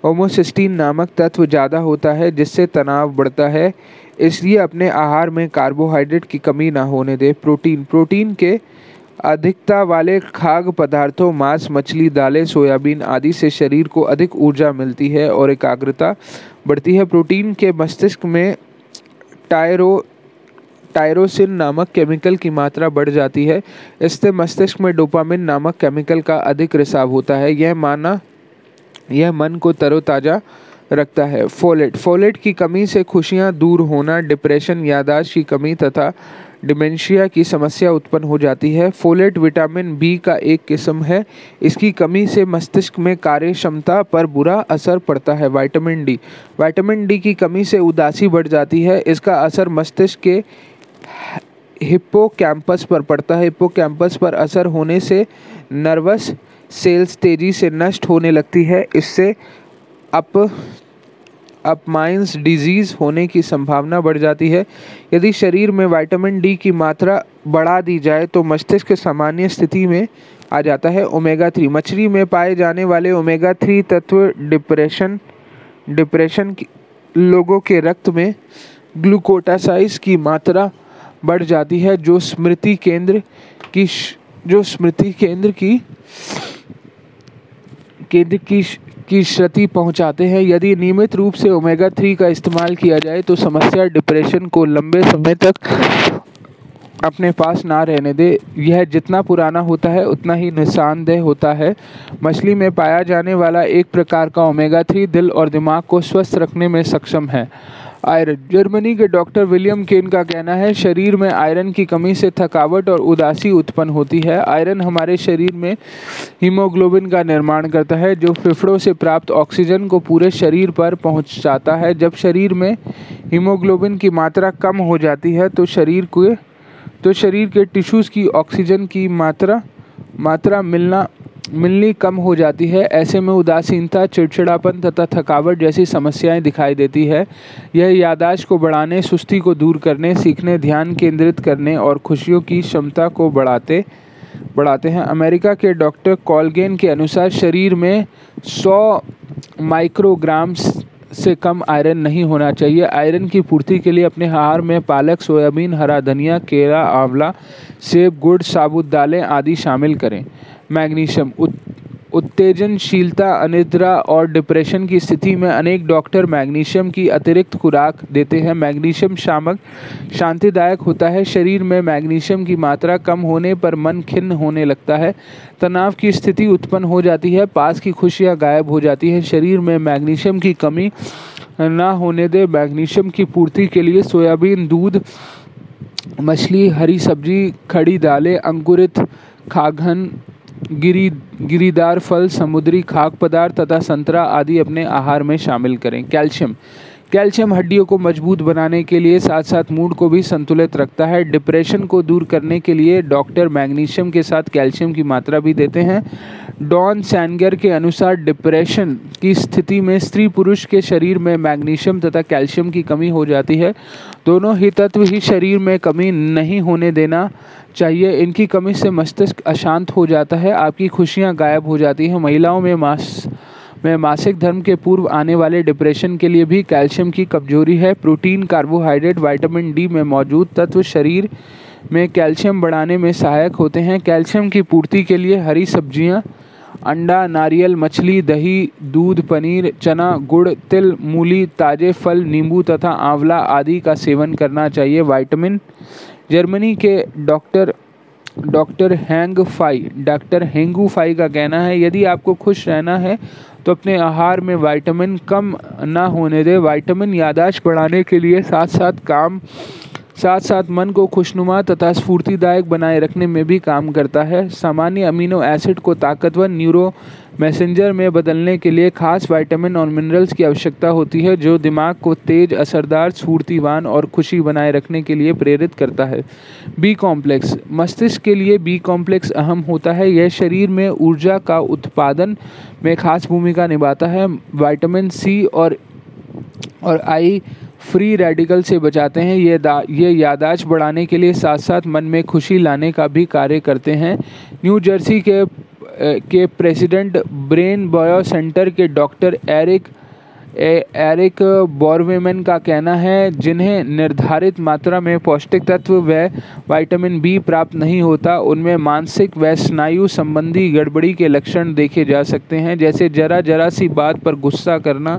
होमोसिस्टीन 0.05 0.73
नामक 0.73 1.08
तत्व 1.17 1.46
ज़्यादा 1.46 1.78
होता 1.78 2.12
है, 2.12 2.31
जिससे 2.31 2.67
तनाव 2.67 3.12
बढ़ता 3.12 3.49
है। 3.49 3.73
इसलिए 4.20 4.56
अपने 4.56 4.88
आहार 4.88 5.31
में 5.31 5.49
कार्बोहाइड्रेट 5.49 6.25
की 6.25 6.38
कमी 6.38 6.70
ना 6.70 6.82
होने 6.82 7.17
दें। 7.17 7.34
प्रोटीन 7.34 7.84
प्रोटीन 7.84 8.34
के 8.34 8.61
अधिकता 9.25 9.83
वाले 9.83 10.21
खाद्य 10.21 10.71
पदार्थों, 10.71 11.33
मांस, 11.33 11.69
मछली, 11.71 12.11
दालें, 12.11 12.45
सोयाबीन 12.45 13.03
आदि 13.03 13.33
से 13.33 13.51
शरीर 13.51 13.89
को 13.89 14.03
अधिक 14.03 14.37
ऊर्जा 14.37 14.73
मिलती 14.73 15.09
है 15.09 15.31
और 15.31 15.51
एकाग्रता 15.51 16.15
बढ़ती 16.67 16.95
है। 16.97 17.05
प्रोटीन 17.05 17.55
के 17.55 17.73
मस्तिष्क 17.73 18.25
में 18.25 18.57
टायरो, 19.51 20.05
टायरोसिन 20.95 21.51
नामक 21.51 21.89
केमिकल 21.89 22.37
की 22.37 22.51
मात्रा 22.51 22.89
बढ़ 22.89 23.09
जाती 23.09 23.45
है। 23.47 23.63
इससे 24.01 24.33
मस्तिष्क 24.33 24.81
में 24.81 24.95
डोपामिन 24.97 25.41
नामक 25.41 25.77
केमिकल 25.77 26.21
का 26.21 26.37
अधिक 26.37 26.77
रिसाव 26.77 27.11
होता 27.11 27.37
है। 27.37 27.53
यह 27.53 27.75
माना, 27.75 28.21
यह 29.11 29.33
मन 29.33 29.55
को 29.55 29.73
तरोताज़ा 29.73 30.41
रखता 30.93 31.25
है। 31.25 31.47
फोलेट 31.47 31.97
फोलेट 31.97 32.37
की 32.37 32.53
कमी 32.53 32.87
से 32.87 33.03
खुशियाँ 33.03 33.53
दूर 33.53 33.81
होना, 33.81 34.21
डिप्रेशन 34.21 34.85
यादाश्त 34.85 35.33
की 35.35 35.43
कमी 35.43 35.75
तथा 35.75 36.12
डिमेंशिया 36.67 37.27
की 37.27 37.45
समस्या 37.45 37.93
उत्पन्न 37.93 38.25
हो 38.25 38.39
जाती 38.39 38.73
है। 38.73 38.91
फोलेट 38.91 39.39
विटामिन 39.39 39.97
बी 39.99 40.17
का 40.19 40.37
एक 40.37 40.65
किस्म 40.69 41.03
है। 41.03 41.25
इसकी 41.63 41.91
कमी 41.93 42.27
से 42.27 42.45
मस्तिष्क 42.45 42.99
में 42.99 43.17
कार्य 43.17 43.53
क्षमता 43.53 44.03
पर 44.03 44.27
बुरा 44.27 44.57
असर 44.71 44.99
पड़ता 44.99 45.35
है। 45.35 45.49
Vitamin 45.49 46.05
D. 46.05 46.19
विटामिन 46.61 47.07
डी 47.07 47.19
की 47.19 47.35
कमी 47.35 47.65
से 47.65 47.79
उदासी 47.79 48.29
बढ़ 48.29 48.49
जाती 48.49 48.83
है। 48.83 49.01
इसका 49.01 49.35
असर 49.35 49.69
मस्तिष्क 49.69 50.21
के 50.21 50.43
हिप्पो 51.83 52.27
कैंपस 52.29 52.85
पर 52.85 53.03
पड़ता 53.03 53.37
है। 53.37 53.45
हिप्पो 53.45 53.69
कैंपस 53.69 54.17
पर 54.17 54.35
असर 54.35 54.67
होने 54.67 55.01
से 55.01 55.27
नर्वस 55.73 56.35
सेल्स 56.71 57.17
तेज़ी 57.17 57.53
से 57.53 57.71
नष्ट 57.71 58.09
होने 58.09 58.31
लगती 58.31 58.65
है। 58.65 58.87
इससे 58.97 59.35
अप 60.12 60.39
अपमाइंस 61.67 62.37
डिज़ीज़ 62.37 62.95
होने 63.01 63.27
की 63.27 63.43
संभावना 63.43 64.01
बढ़ 64.01 64.19
जाती 64.19 64.49
है। 64.51 64.65
यदि 65.15 65.33
शरीर 65.33 65.71
में 65.71 65.85
विटामिन 65.89 66.41
डी 66.41 66.55
की 66.57 66.73
मात्रा 66.75 67.23
बढ़ा 67.49 67.81
दी 67.81 67.99
जाए 67.99 68.27
तो 68.27 68.43
मस्तिष्क 68.45 68.93
सामान्य 68.95 69.49
स्थिति 69.49 69.87
में 69.87 70.07
आ 70.53 70.61
जाता 70.61 70.89
है। 70.89 71.05
ओमेगा 71.07 71.51
थ्री 71.51 71.69
मछली 71.69 72.09
में 72.09 72.25
पाए 72.27 72.55
जाने 72.55 72.85
वाले 72.85 73.13
ओमेगा 73.13 73.53
थ्री 73.55 73.81
तत्व 73.83 74.27
डिप्रेशन 74.41 75.19
डिप्रेशन 75.91 76.55
लोगों 77.15 77.61
के 77.61 77.81
रक्त 77.81 78.09
में 78.09 78.35
ग्लूकोटासाइज 78.99 79.99
की 79.99 80.17
मात्रा 80.17 80.71
बढ़ 81.25 81.43
जाती 81.43 81.79
है, 81.81 81.97
जो 81.97 82.19
स्मृति 82.21 82.75
केंद्र 82.77 83.23
की 83.75 83.87
जो 84.47 84.62
स्मृति 84.62 85.12
केंद्र 85.12 85.51
की 85.51 85.79
केंद्र 88.11 88.37
की 88.39 88.62
की 89.08 89.23
क्षति 89.23 89.67
पहुंचाते 89.67 90.25
हैं। 90.25 90.41
यदि 90.43 90.75
नियमित 90.76 91.14
रूप 91.14 91.35
से 91.35 91.50
ओमेगा 91.50 91.88
थ्री 91.88 92.14
का 92.14 92.29
इस्तेमाल 92.29 92.76
किया 92.76 92.99
जाए 92.99 93.23
तो 93.23 93.37
समस्या 93.37 93.85
डिप्रेशन 93.87 94.47
को 94.47 94.64
लंबे 94.64 95.03
समय 95.03 95.35
तक 95.35 95.55
अपने 97.05 97.31
पास 97.31 97.64
ना 97.64 97.82
रहने 97.82 98.12
दे। 98.12 98.38
यह 98.58 98.85
जितना 98.85 99.20
पुराना 99.23 99.61
होता 99.61 99.91
है, 99.91 100.05
उतना 100.05 100.35
ही 100.35 100.50
नुकसानदेह 100.50 101.20
होता 101.23 101.53
है। 101.53 101.75
मछली 102.23 102.55
में 102.55 102.70
पाया 102.73 103.03
जाने 103.03 103.35
वाला 103.35 103.62
एक 103.62 103.87
प्रकार 103.93 104.29
का 104.29 104.44
ओमेगा 104.44 104.82
थ्री 104.82 105.06
दिल 105.06 105.31
और 105.31 105.49
दिमाग 105.49 105.82
को 105.82 106.00
स्वस्थ 106.00 106.35
रखने 106.35 106.69
में 106.69 106.82
सक्षम 106.82 107.29
है। 107.29 107.49
आयरन। 108.05 108.37
जर्मनी 108.51 108.95
के 108.97 109.07
डॉक्टर 109.09 109.45
विलियम 109.45 109.85
केन 109.85 110.07
का 110.07 110.23
कहना 110.23 110.55
है, 110.55 110.73
शरीर 110.75 111.17
में 111.17 111.29
आयरन 111.31 111.71
की 111.73 111.85
कमी 111.85 112.15
से 112.15 112.31
थकावट 112.31 112.89
और 112.89 113.01
उदासी 113.03 113.51
उत्पन्न 113.51 113.91
होती 113.91 114.21
है। 114.21 114.39
आयरन 114.39 114.81
हमारे 114.81 115.17
शरीर 115.17 115.53
में 115.55 115.73
हीमोग्लोबिन 116.43 117.07
का 117.07 117.23
निर्माण 117.23 117.69
करता 117.69 117.97
है, 117.97 118.15
जो 118.17 118.33
फेफड़ों 118.33 118.79
से 118.79 118.93
प्राप्त 118.93 119.31
ऑक्सीजन 119.31 119.87
को 119.87 119.99
पूरे 119.99 120.31
शरीर 120.31 120.71
पर 120.71 120.95
पहुंचाता 120.95 121.77
है। 121.77 121.95
जब 121.95 122.15
शरीर 122.15 122.55
में 122.55 122.77
हीमोग्लोबिन 123.27 123.97
की 123.97 124.11
मात्रा 124.11 124.51
कम 124.51 124.77
हो 124.79 124.99
जाती 124.99 125.33
है 125.33 125.49
तो 125.49 125.67
शरीर 125.67 126.05
को 126.05 126.35
तो 127.05 127.13
शरीर 127.13 127.49
के 127.49 127.65
टिश्यूज़ 127.65 128.11
की 128.11 128.27
ऑक्सीजन 128.29 128.87
की 128.87 129.07
मात्रा 129.09 129.61
मात्रा 130.21 130.63
मिलना, 130.63 131.09
मिलनी 131.53 131.93
कम 131.93 132.17
हो 132.17 132.35
जाती 132.37 132.69
है। 132.69 132.83
ऐसे 132.83 133.21
में 133.21 133.35
उदासीनता, 133.35 134.07
चिड़चिड़ापन 134.07 134.81
तथा 134.81 135.07
थकावट 135.07 135.59
जैसी 135.59 135.87
समस्याएँ 135.87 136.41
दिखाई 136.41 136.75
देती 136.75 137.05
है। 137.07 137.27
यह 137.75 137.99
यादाश्त 137.99 138.49
को 138.49 138.59
बढ़ाने, 138.59 139.03
सुस्ती 139.03 139.39
को 139.39 139.55
दूर 139.55 139.79
करने, 139.79 140.15
सीखने, 140.15 140.59
ध्यान 140.59 140.95
केंद्रित 140.95 141.41
करने 141.41 141.77
और 141.77 141.99
खुशियों 141.99 142.41
की 142.41 142.61
क्षमता 142.61 143.09
को 143.09 143.31
बढ़ाते 143.31 143.85
बढ़ाते 144.57 144.88
हैं। 144.88 145.02
अमेरिका 145.02 145.55
के 145.55 145.73
डॉक्टर 145.73 146.14
कॉलगेन 146.14 146.76
के 146.76 146.88
अनुसार 146.88 147.31
शरीर 147.31 147.75
में 147.75 148.07
100 148.45 149.02
माइक्रोग्राम्स 149.61 150.85
से 151.16 151.35
कम 151.35 151.62
आयरन 151.68 151.99
नहीं 151.99 152.25
होना 152.25 152.50
चाहिए। 152.52 152.85
आयरन 152.85 153.26
की 153.26 153.40
पूर्ति 153.40 153.78
के 153.78 153.92
लिए 153.92 154.04
अपने 154.04 154.28
आहार 154.28 154.61
में 154.61 154.80
पालक, 154.80 155.20
सोयाबीन, 155.20 155.75
हरा 155.75 156.00
धनिया 156.00 156.38
केला 156.38 156.80
आंवला, 156.80 157.32
सेब, 157.80 158.18
गुड़, 158.18 158.42
साबुत 158.42 158.90
दालें 158.90 159.23
आदि 159.23 159.54
शामिल 159.56 159.94
करें। 159.94 160.25
मैग्नीशियम 160.73 161.32
उत्तेजनशीलता, 162.16 163.30
अनिद्रा 163.32 163.94
और 163.94 164.30
डिप्रेशन 164.30 164.87
की 164.87 165.00
स्थिति 165.00 165.35
में 165.37 165.49
अनेक 165.49 165.87
डॉक्टर 165.87 166.26
मैग्नीशियम 166.26 166.90
की 166.90 167.08
अतिरिक्त 167.08 167.56
खुराक 167.56 167.99
देते 168.12 168.40
हैं। 168.40 168.54
मैग्नीशियम 168.54 169.16
शामक, 169.16 169.58
शांतिदायक 170.14 170.80
होता 170.80 171.08
है। 171.08 171.25
शरीर 171.25 171.62
में 171.62 171.80
मैग्नीशियम 171.80 172.44
की 172.44 172.56
मात्रा 172.56 172.96
कम 172.96 173.20
होने 173.20 173.54
पर 173.54 173.75
मन 173.75 174.00
खिन्न 174.02 174.32
होने 174.32 174.64
लगता 174.64 174.96
है। 174.96 175.14
तनाव 175.61 175.92
की 175.92 176.12
स्थिति 176.12 176.46
उत्पन्न 176.46 176.85
हो 176.85 177.02
जाती 177.02 177.32
है। 177.35 177.46
पास 177.46 177.80
की 177.80 177.90
खुशियाँ 177.90 178.37
गायब 178.37 178.70
हो 178.70 178.80
जाती 178.80 179.11
हैं। 179.11 179.20
शरीर 179.23 179.61
में 179.61 179.78
मैग्नीशियम 179.78 180.38
की 180.38 180.54
कमी 180.54 180.90
ना 181.61 181.90
होने 181.90 182.28
दे। 182.28 182.46
मैग्नीशियम 182.46 183.11
की 183.11 183.25
पूर्ति 183.25 183.66
के 183.66 183.82
लिए 183.82 184.02
सोयाबीन, 184.02 184.66
दूध, 184.68 185.04
मछली, 186.20 186.68
हरी 186.68 186.99
सब्ज़ी, 186.99 187.52
खड़ी 187.70 187.99
दालें, 187.99 188.37
अंकुरित 188.37 188.99
खाघन 189.52 190.11
गिरी, 190.73 191.11
गिरीदार 191.43 191.99
फल, 191.99 192.29
समुद्री 192.29 192.83
खाक 192.83 193.15
पदार्थ 193.15 193.61
तथा 193.61 193.79
संतरा 193.81 194.23
आदि 194.23 194.59
अपने 194.59 194.85
आहार 194.85 195.23
में 195.23 195.37
शामिल 195.37 195.77
करें। 195.77 196.05
कैल्शियम। 196.05 196.57
कैल्शियम 197.13 197.53
हड्डियों 197.55 197.85
को 197.85 197.97
मज़बूत 197.99 198.41
बनाने 198.43 198.83
के 198.83 198.99
लिए 199.01 199.19
साथ 199.19 199.43
साथ 199.43 199.71
मूड 199.73 199.95
को 199.95 200.09
भी 200.09 200.23
संतुलित 200.23 200.77
रखता 200.77 201.07
है। 201.07 201.23
डिप्रेशन 201.25 201.85
को 201.85 202.03
दूर 202.03 202.25
करने 202.25 202.59
के 202.61 202.75
लिए 202.75 203.03
डॉक्टर 203.03 203.49
मैग्नीशियम 203.49 204.11
के 204.11 204.23
साथ 204.23 204.43
कैल्शियम 204.43 204.93
की 204.93 205.03
मात्रा 205.03 205.41
भी 205.41 205.55
देते 205.55 205.81
हैं। 205.81 206.03
डॉन 206.63 207.03
सैनगर 207.03 207.55
के 207.55 207.71
अनुसार 207.71 208.17
डिप्रेशन 208.17 208.99
की 209.23 209.35
स्थिति 209.35 209.81
में 209.81 209.99
स्त्री 209.99 210.29
पुरुष 210.29 210.65
के 210.65 210.83
शरीर 210.83 211.19
में 211.19 211.37
मैग्नीशियम 211.37 212.01
तथा 212.01 212.23
कैल्शियम 212.23 212.71
की 212.71 212.83
कमी 212.83 213.09
हो 213.09 213.25
जाती 213.27 213.57
है। 213.57 213.73
दोनों 214.27 214.57
ही 214.59 214.71
तत्व 214.71 215.03
ही 215.03 215.21
शरीर 215.21 215.59
में 215.59 215.79
कमी 215.79 216.11
नहीं 216.11 216.61
होने 216.61 216.93
देना 216.93 217.29
चाहिए। 217.77 218.13
इनकी 218.13 218.47
कमी 218.47 218.75
से 218.75 218.91
मस्तिष्क 218.91 219.41
अशांत 219.41 219.91
हो 219.91 220.07
जाता 220.07 220.37
है, 220.37 220.53
आपकी 220.53 220.89
खुशियाँ 220.89 221.35
गायब 221.35 221.67
हो 221.67 221.79
जाती 221.79 222.09
हैं। 222.09 222.19
महिलाओं 222.19 222.61
में 222.61 222.75
मास 222.75 223.25
में 223.87 223.97
मासिक 223.99 224.38
धर्म 224.38 224.61
के 224.61 224.75
पूर्व 224.76 225.07
आने 225.09 225.35
वाले 225.35 225.62
डिप्रेशन 225.62 226.16
के 226.16 226.28
लिए 226.28 226.45
भी 226.45 226.62
कैल्शियम 226.64 227.11
की 227.11 227.25
कमज़ोरी 227.26 227.76
है। 227.76 227.93
प्रोटीन 227.97 228.43
कार्बोहाइड्रेट 228.47 229.19
वाइटामिन 229.19 229.73
डी 229.73 229.87
में 229.88 230.02
मौजूद 230.05 230.49
तत्व 230.57 230.83
शरीर 230.85 231.28
में 231.93 232.09
कैल्शियम 232.09 232.61
बढ़ाने 232.61 232.97
में 232.99 233.12
सहायक 233.14 233.57
होते 233.57 233.81
हैं। 233.81 234.00
कैल्शियम 234.00 234.49
की 234.50 234.62
पूर्ति 234.64 235.02
के 235.05 235.16
लिए 235.16 235.37
हरी 235.38 235.64
सब्ज़ियाँ, 235.66 236.23
अंडा, 236.87 237.26
नारियल, 237.28 237.76
मछली, 237.76 238.21
दही, 238.25 238.71
दूध, 238.93 239.21
पनीर, 239.26 239.73
चना, 239.83 240.11
गुड़, 240.31 240.49
तिल, 240.71 240.95
मूली, 241.02 241.45
ताजे 241.59 241.93
फल, 241.95 242.25
नींबू 242.25 242.62
तथा 242.64 242.90
आंवला 243.05 243.37
आदि 243.37 243.78
का 243.81 243.95
सेवन 243.97 244.35
करना 244.35 244.69
चाहिए। 244.69 245.02
विटामिन 245.05 245.61
जर्मनी 246.31 246.75
के 246.76 246.97
doctor 247.19 247.73
doctor 248.38 248.93
Hang 249.00 249.38
Fai, 249.38 249.90
doctor 249.97 250.43
Hengu 250.45 250.87
Fai 250.88 251.14
का 251.14 251.28
कहना 251.28 251.61
है, 251.61 251.81
यदि 251.81 252.05
आपको 252.05 252.35
खुश 252.35 252.66
रहना 252.69 252.97
है 252.99 253.19
तो 253.66 253.73
अपने 253.73 253.97
आहार 253.99 254.40
में 254.40 254.55
विटामिन 254.57 255.16
कम 255.28 255.55
ना 255.85 256.05
होने 256.07 256.43
दें। 256.45 256.57
विटामिन 256.59 257.14
यादाश्त 257.14 257.64
बढ़ाने 257.64 258.02
के 258.02 258.19
लिए 258.21 258.43
साथ 258.43 258.66
साथ 258.69 258.93
काम 259.07 259.40
साथ 260.23 260.40
साथ 260.40 260.70
मन 260.70 260.90
को 260.90 261.06
खुशनुमा 261.06 261.62
तथा 261.62 261.92
स्फूर्तिदायक 261.92 262.68
बनाए 262.68 262.99
रखने 262.99 263.26
में 263.26 263.44
भी 263.44 263.58
काम 263.58 263.90
करता 263.92 264.23
है। 264.23 264.49
सामान्य 264.49 265.02
अमीनो 265.02 265.42
एसिड 265.42 265.78
को 265.78 265.94
ताकतवर 265.94 266.49
न्यूरो 266.49 266.92
मैसेंजर 267.40 267.92
में 267.92 268.12
बदलने 268.12 268.56
के 268.58 268.70
लिए 268.70 268.90
खास 268.90 269.30
विटामिन 269.30 269.76
और 269.76 269.87
मिनरल्स 269.87 270.32
की 270.32 270.44
आवश्यकता 270.44 270.88
होती 270.88 271.20
है, 271.23 271.37
जो 271.37 271.58
दिमाग 271.58 271.94
को 271.94 272.14
तेज, 272.14 272.54
असरदार, 272.54 273.11
स्फूर्तिवान 273.11 273.87
और 273.87 274.06
खुशी 274.06 274.40
बनाए 274.40 274.70
रखने 274.70 275.02
के 275.02 275.14
लिए 275.14 275.32
प्रेरित 275.32 275.75
करता 275.75 276.04
है। 276.04 276.23
बी 276.80 276.94
कॉम्प्लेक्स 276.94 277.56
मस्तिष्क 277.73 278.23
के 278.23 278.35
लिए 278.35 278.58
बी 278.58 278.78
कॉम्प्लेक्स 278.78 279.30
अहम 279.30 279.61
होता 279.61 279.92
है। 279.92 280.11
यह 280.11 280.28
शरीर 280.28 280.68
में 280.68 280.88
ऊर्जा 280.88 281.38
का 281.38 281.58
उत्पादन 281.58 282.37
में 282.85 282.96
खास 282.96 283.26
भूमिका 283.26 283.66
निभाता 283.66 284.06
है। 284.06 284.26
विटामिन 284.26 285.08
सी 285.08 285.44
और 285.44 285.76
और 286.82 287.00
आई 287.00 287.42
फ्री 287.87 288.14
रेडिकल 288.16 288.62
से 288.62 288.78
बचाते 288.78 289.21
हैं, 289.21 289.37
ये 289.37 289.59
ये 289.95 290.11
यादाश्त 290.12 290.66
बढ़ाने 290.66 291.07
के 291.07 291.19
लिए 291.19 291.33
साथ 291.35 291.59
साथ 291.59 291.87
मन 291.87 292.05
में 292.05 292.23
खुशी 292.25 292.59
लाने 292.59 292.93
का 292.93 293.07
भी 293.09 293.25
कार्य 293.26 293.61
करते 293.61 293.93
हैं। 293.95 294.16
न्यू 294.55 294.78
जर्सी 294.81 295.21
के 295.21 295.45
के 296.31 296.47
प्रेसिडेंट 296.49 297.16
ब्रेन 297.49 297.88
बॉयो 297.88 298.23
सेंटर 298.23 298.71
के 298.71 298.87
डॉक्टर 298.88 299.38
एरिक 299.50 299.88
एरिक 300.57 301.43
बॉर्वेमन 301.78 302.43
का 302.43 302.57
कहना 302.59 302.95
है, 302.95 303.31
जिन्हें 303.31 303.85
निर्धारित 303.87 304.61
मात्रा 304.61 305.00
में 305.00 305.19
पौष्टिक 305.19 305.64
तत्व 305.64 305.95
व 305.95 306.12
विटामिन 306.71 307.21
बी 307.21 307.38
प्राप्त 307.38 307.75
नहीं 307.75 308.00
होता, 308.02 308.38
उनमें 308.40 308.76
मानसिक 308.78 309.37
व 309.38 309.55
स्नायु 309.57 310.07
संबंधी 310.09 310.69
गड़बड़ी 310.73 311.12
के 311.14 311.28
लक्षण 311.28 311.75
देखे 311.75 312.05
जा 312.05 312.23
सकते 312.25 312.57
हैं। 312.59 312.78
जैसे 312.78 313.09
जरा 313.09 313.40
जरा 313.43 313.69
सी 313.71 313.88
बात 313.90 314.19
पर 314.19 314.35
गुस्सा 314.37 314.78
करना 314.78 315.19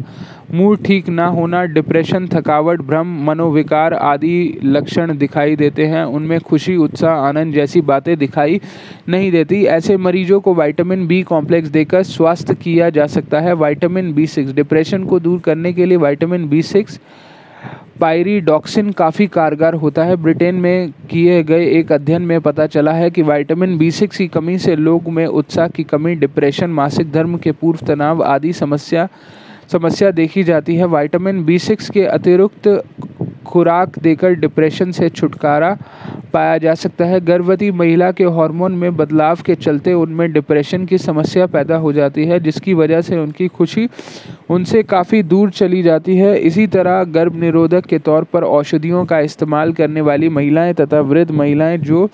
मूड 0.53 0.83
ठीक 0.83 1.07
ना 1.09 1.25
होना 1.27 1.63
डिप्रेशन 1.65 2.27
थकावट, 2.27 2.81
भ्रम, 2.81 3.07
मनोविकार 3.25 3.93
आदि 3.93 4.59
लक्षण 4.63 5.17
दिखाई 5.17 5.55
देते 5.55 5.85
हैं। 5.85 6.03
उनमें 6.03 6.39
खुशी, 6.39 6.75
उत्साह, 6.75 7.15
आनंद 7.19 7.53
जैसी 7.53 7.81
बातें 7.81 8.17
दिखाई 8.17 8.59
नहीं 9.09 9.31
देती। 9.31 9.63
ऐसे 9.65 9.97
मरीजों 9.97 10.39
को 10.39 10.53
विटामिन 10.55 11.05
बी 11.07 11.21
कॉम्प्लेक्स 11.23 11.69
देकर 11.69 12.03
स्वास्थ्य 12.03 12.55
किया 12.55 12.89
जा 12.89 13.07
सकता 13.07 13.39
है। 13.39 13.55
विटामिन 13.55 14.13
बी 14.13 14.27
सिक्स 14.27 14.53
डिप्रेशन 14.53 15.03
को 15.03 15.19
दूर 15.19 15.39
करने 15.39 15.73
के 15.73 15.85
लिए 15.85 15.97
विटामिन 15.97 16.47
बी 16.49 16.61
सिक्स 16.61 16.99
पायरीडॉक्सिन 17.99 18.91
काफ़ी 18.91 19.27
कारगर 19.27 19.73
होता 19.73 20.03
है। 20.03 20.15
ब्रिटेन 20.15 20.55
में 20.55 20.91
किए 21.09 21.43
गए 21.43 21.65
एक 21.69 21.91
अध्ययन 21.91 22.21
में 22.21 22.39
पता 22.41 22.67
चला 22.67 22.91
है 22.91 23.09
कि 23.11 23.21
विटामिन 23.21 23.77
बी 23.77 23.91
सिक्स 23.91 24.17
की 24.17 24.27
कमी 24.27 24.57
से 24.57 24.75
लोग 24.75 25.09
में 25.09 25.25
उत्साह 25.25 25.67
की 25.67 25.83
कमी 25.83 26.15
डिप्रेशन 26.15 26.69
मासिक 26.69 27.11
धर्म 27.11 27.37
के 27.37 27.51
पूर्व 27.51 27.85
तनाव 27.87 28.23
आदि 28.23 28.53
समस्या 28.53 29.07
समस्या 29.71 30.11
देखी 30.11 30.43
जाती 30.43 30.75
है। 30.75 30.85
विटामिन 30.87 31.43
बी 31.45 31.59
सिक्स 31.59 31.89
के 31.89 32.05
अतिरिक्त 32.07 32.67
खुराक 33.47 33.97
देकर 33.99 34.33
डिप्रेशन 34.35 34.91
से 34.91 35.09
छुटकारा 35.09 35.77
पाया 36.33 36.57
जा 36.57 36.73
सकता 36.75 37.05
है। 37.05 37.19
गर्भवती 37.21 37.69
महिला 37.71 38.11
के 38.11 38.23
हार्मोन 38.37 38.71
में 38.71 38.95
बदलाव 38.97 39.37
के 39.45 39.55
चलते 39.55 39.93
उनमें 39.93 40.31
डिप्रेशन 40.33 40.85
की 40.85 40.97
समस्या 40.97 41.45
पैदा 41.47 41.75
हो 41.75 41.93
जाती 41.93 42.25
है, 42.25 42.39
जिसकी 42.39 42.73
वजह 42.73 43.01
से 43.01 43.17
उनकी 43.17 43.47
खुशी 43.47 43.87
उनसे 44.49 44.83
काफ़ी 44.85 45.21
दूर 45.23 45.49
चली 45.51 45.81
जाती 45.83 46.17
है। 46.17 46.37
इसी 46.39 46.67
तरह 46.67 47.03
गर्भ 47.03 47.35
निरोधक 47.35 47.85
के 47.85 47.99
तौर 47.99 48.23
पर 48.23 48.43
औषधियों 48.43 49.05
का 49.05 49.19
इस्तेमाल 49.19 49.73
करने 49.73 50.01
वाली 50.01 50.29
महिलाएँ 50.29 50.73
तथा 50.73 51.01
वृद्ध 51.01 51.31
महिलाएँ 51.31 51.77
जो 51.79 52.09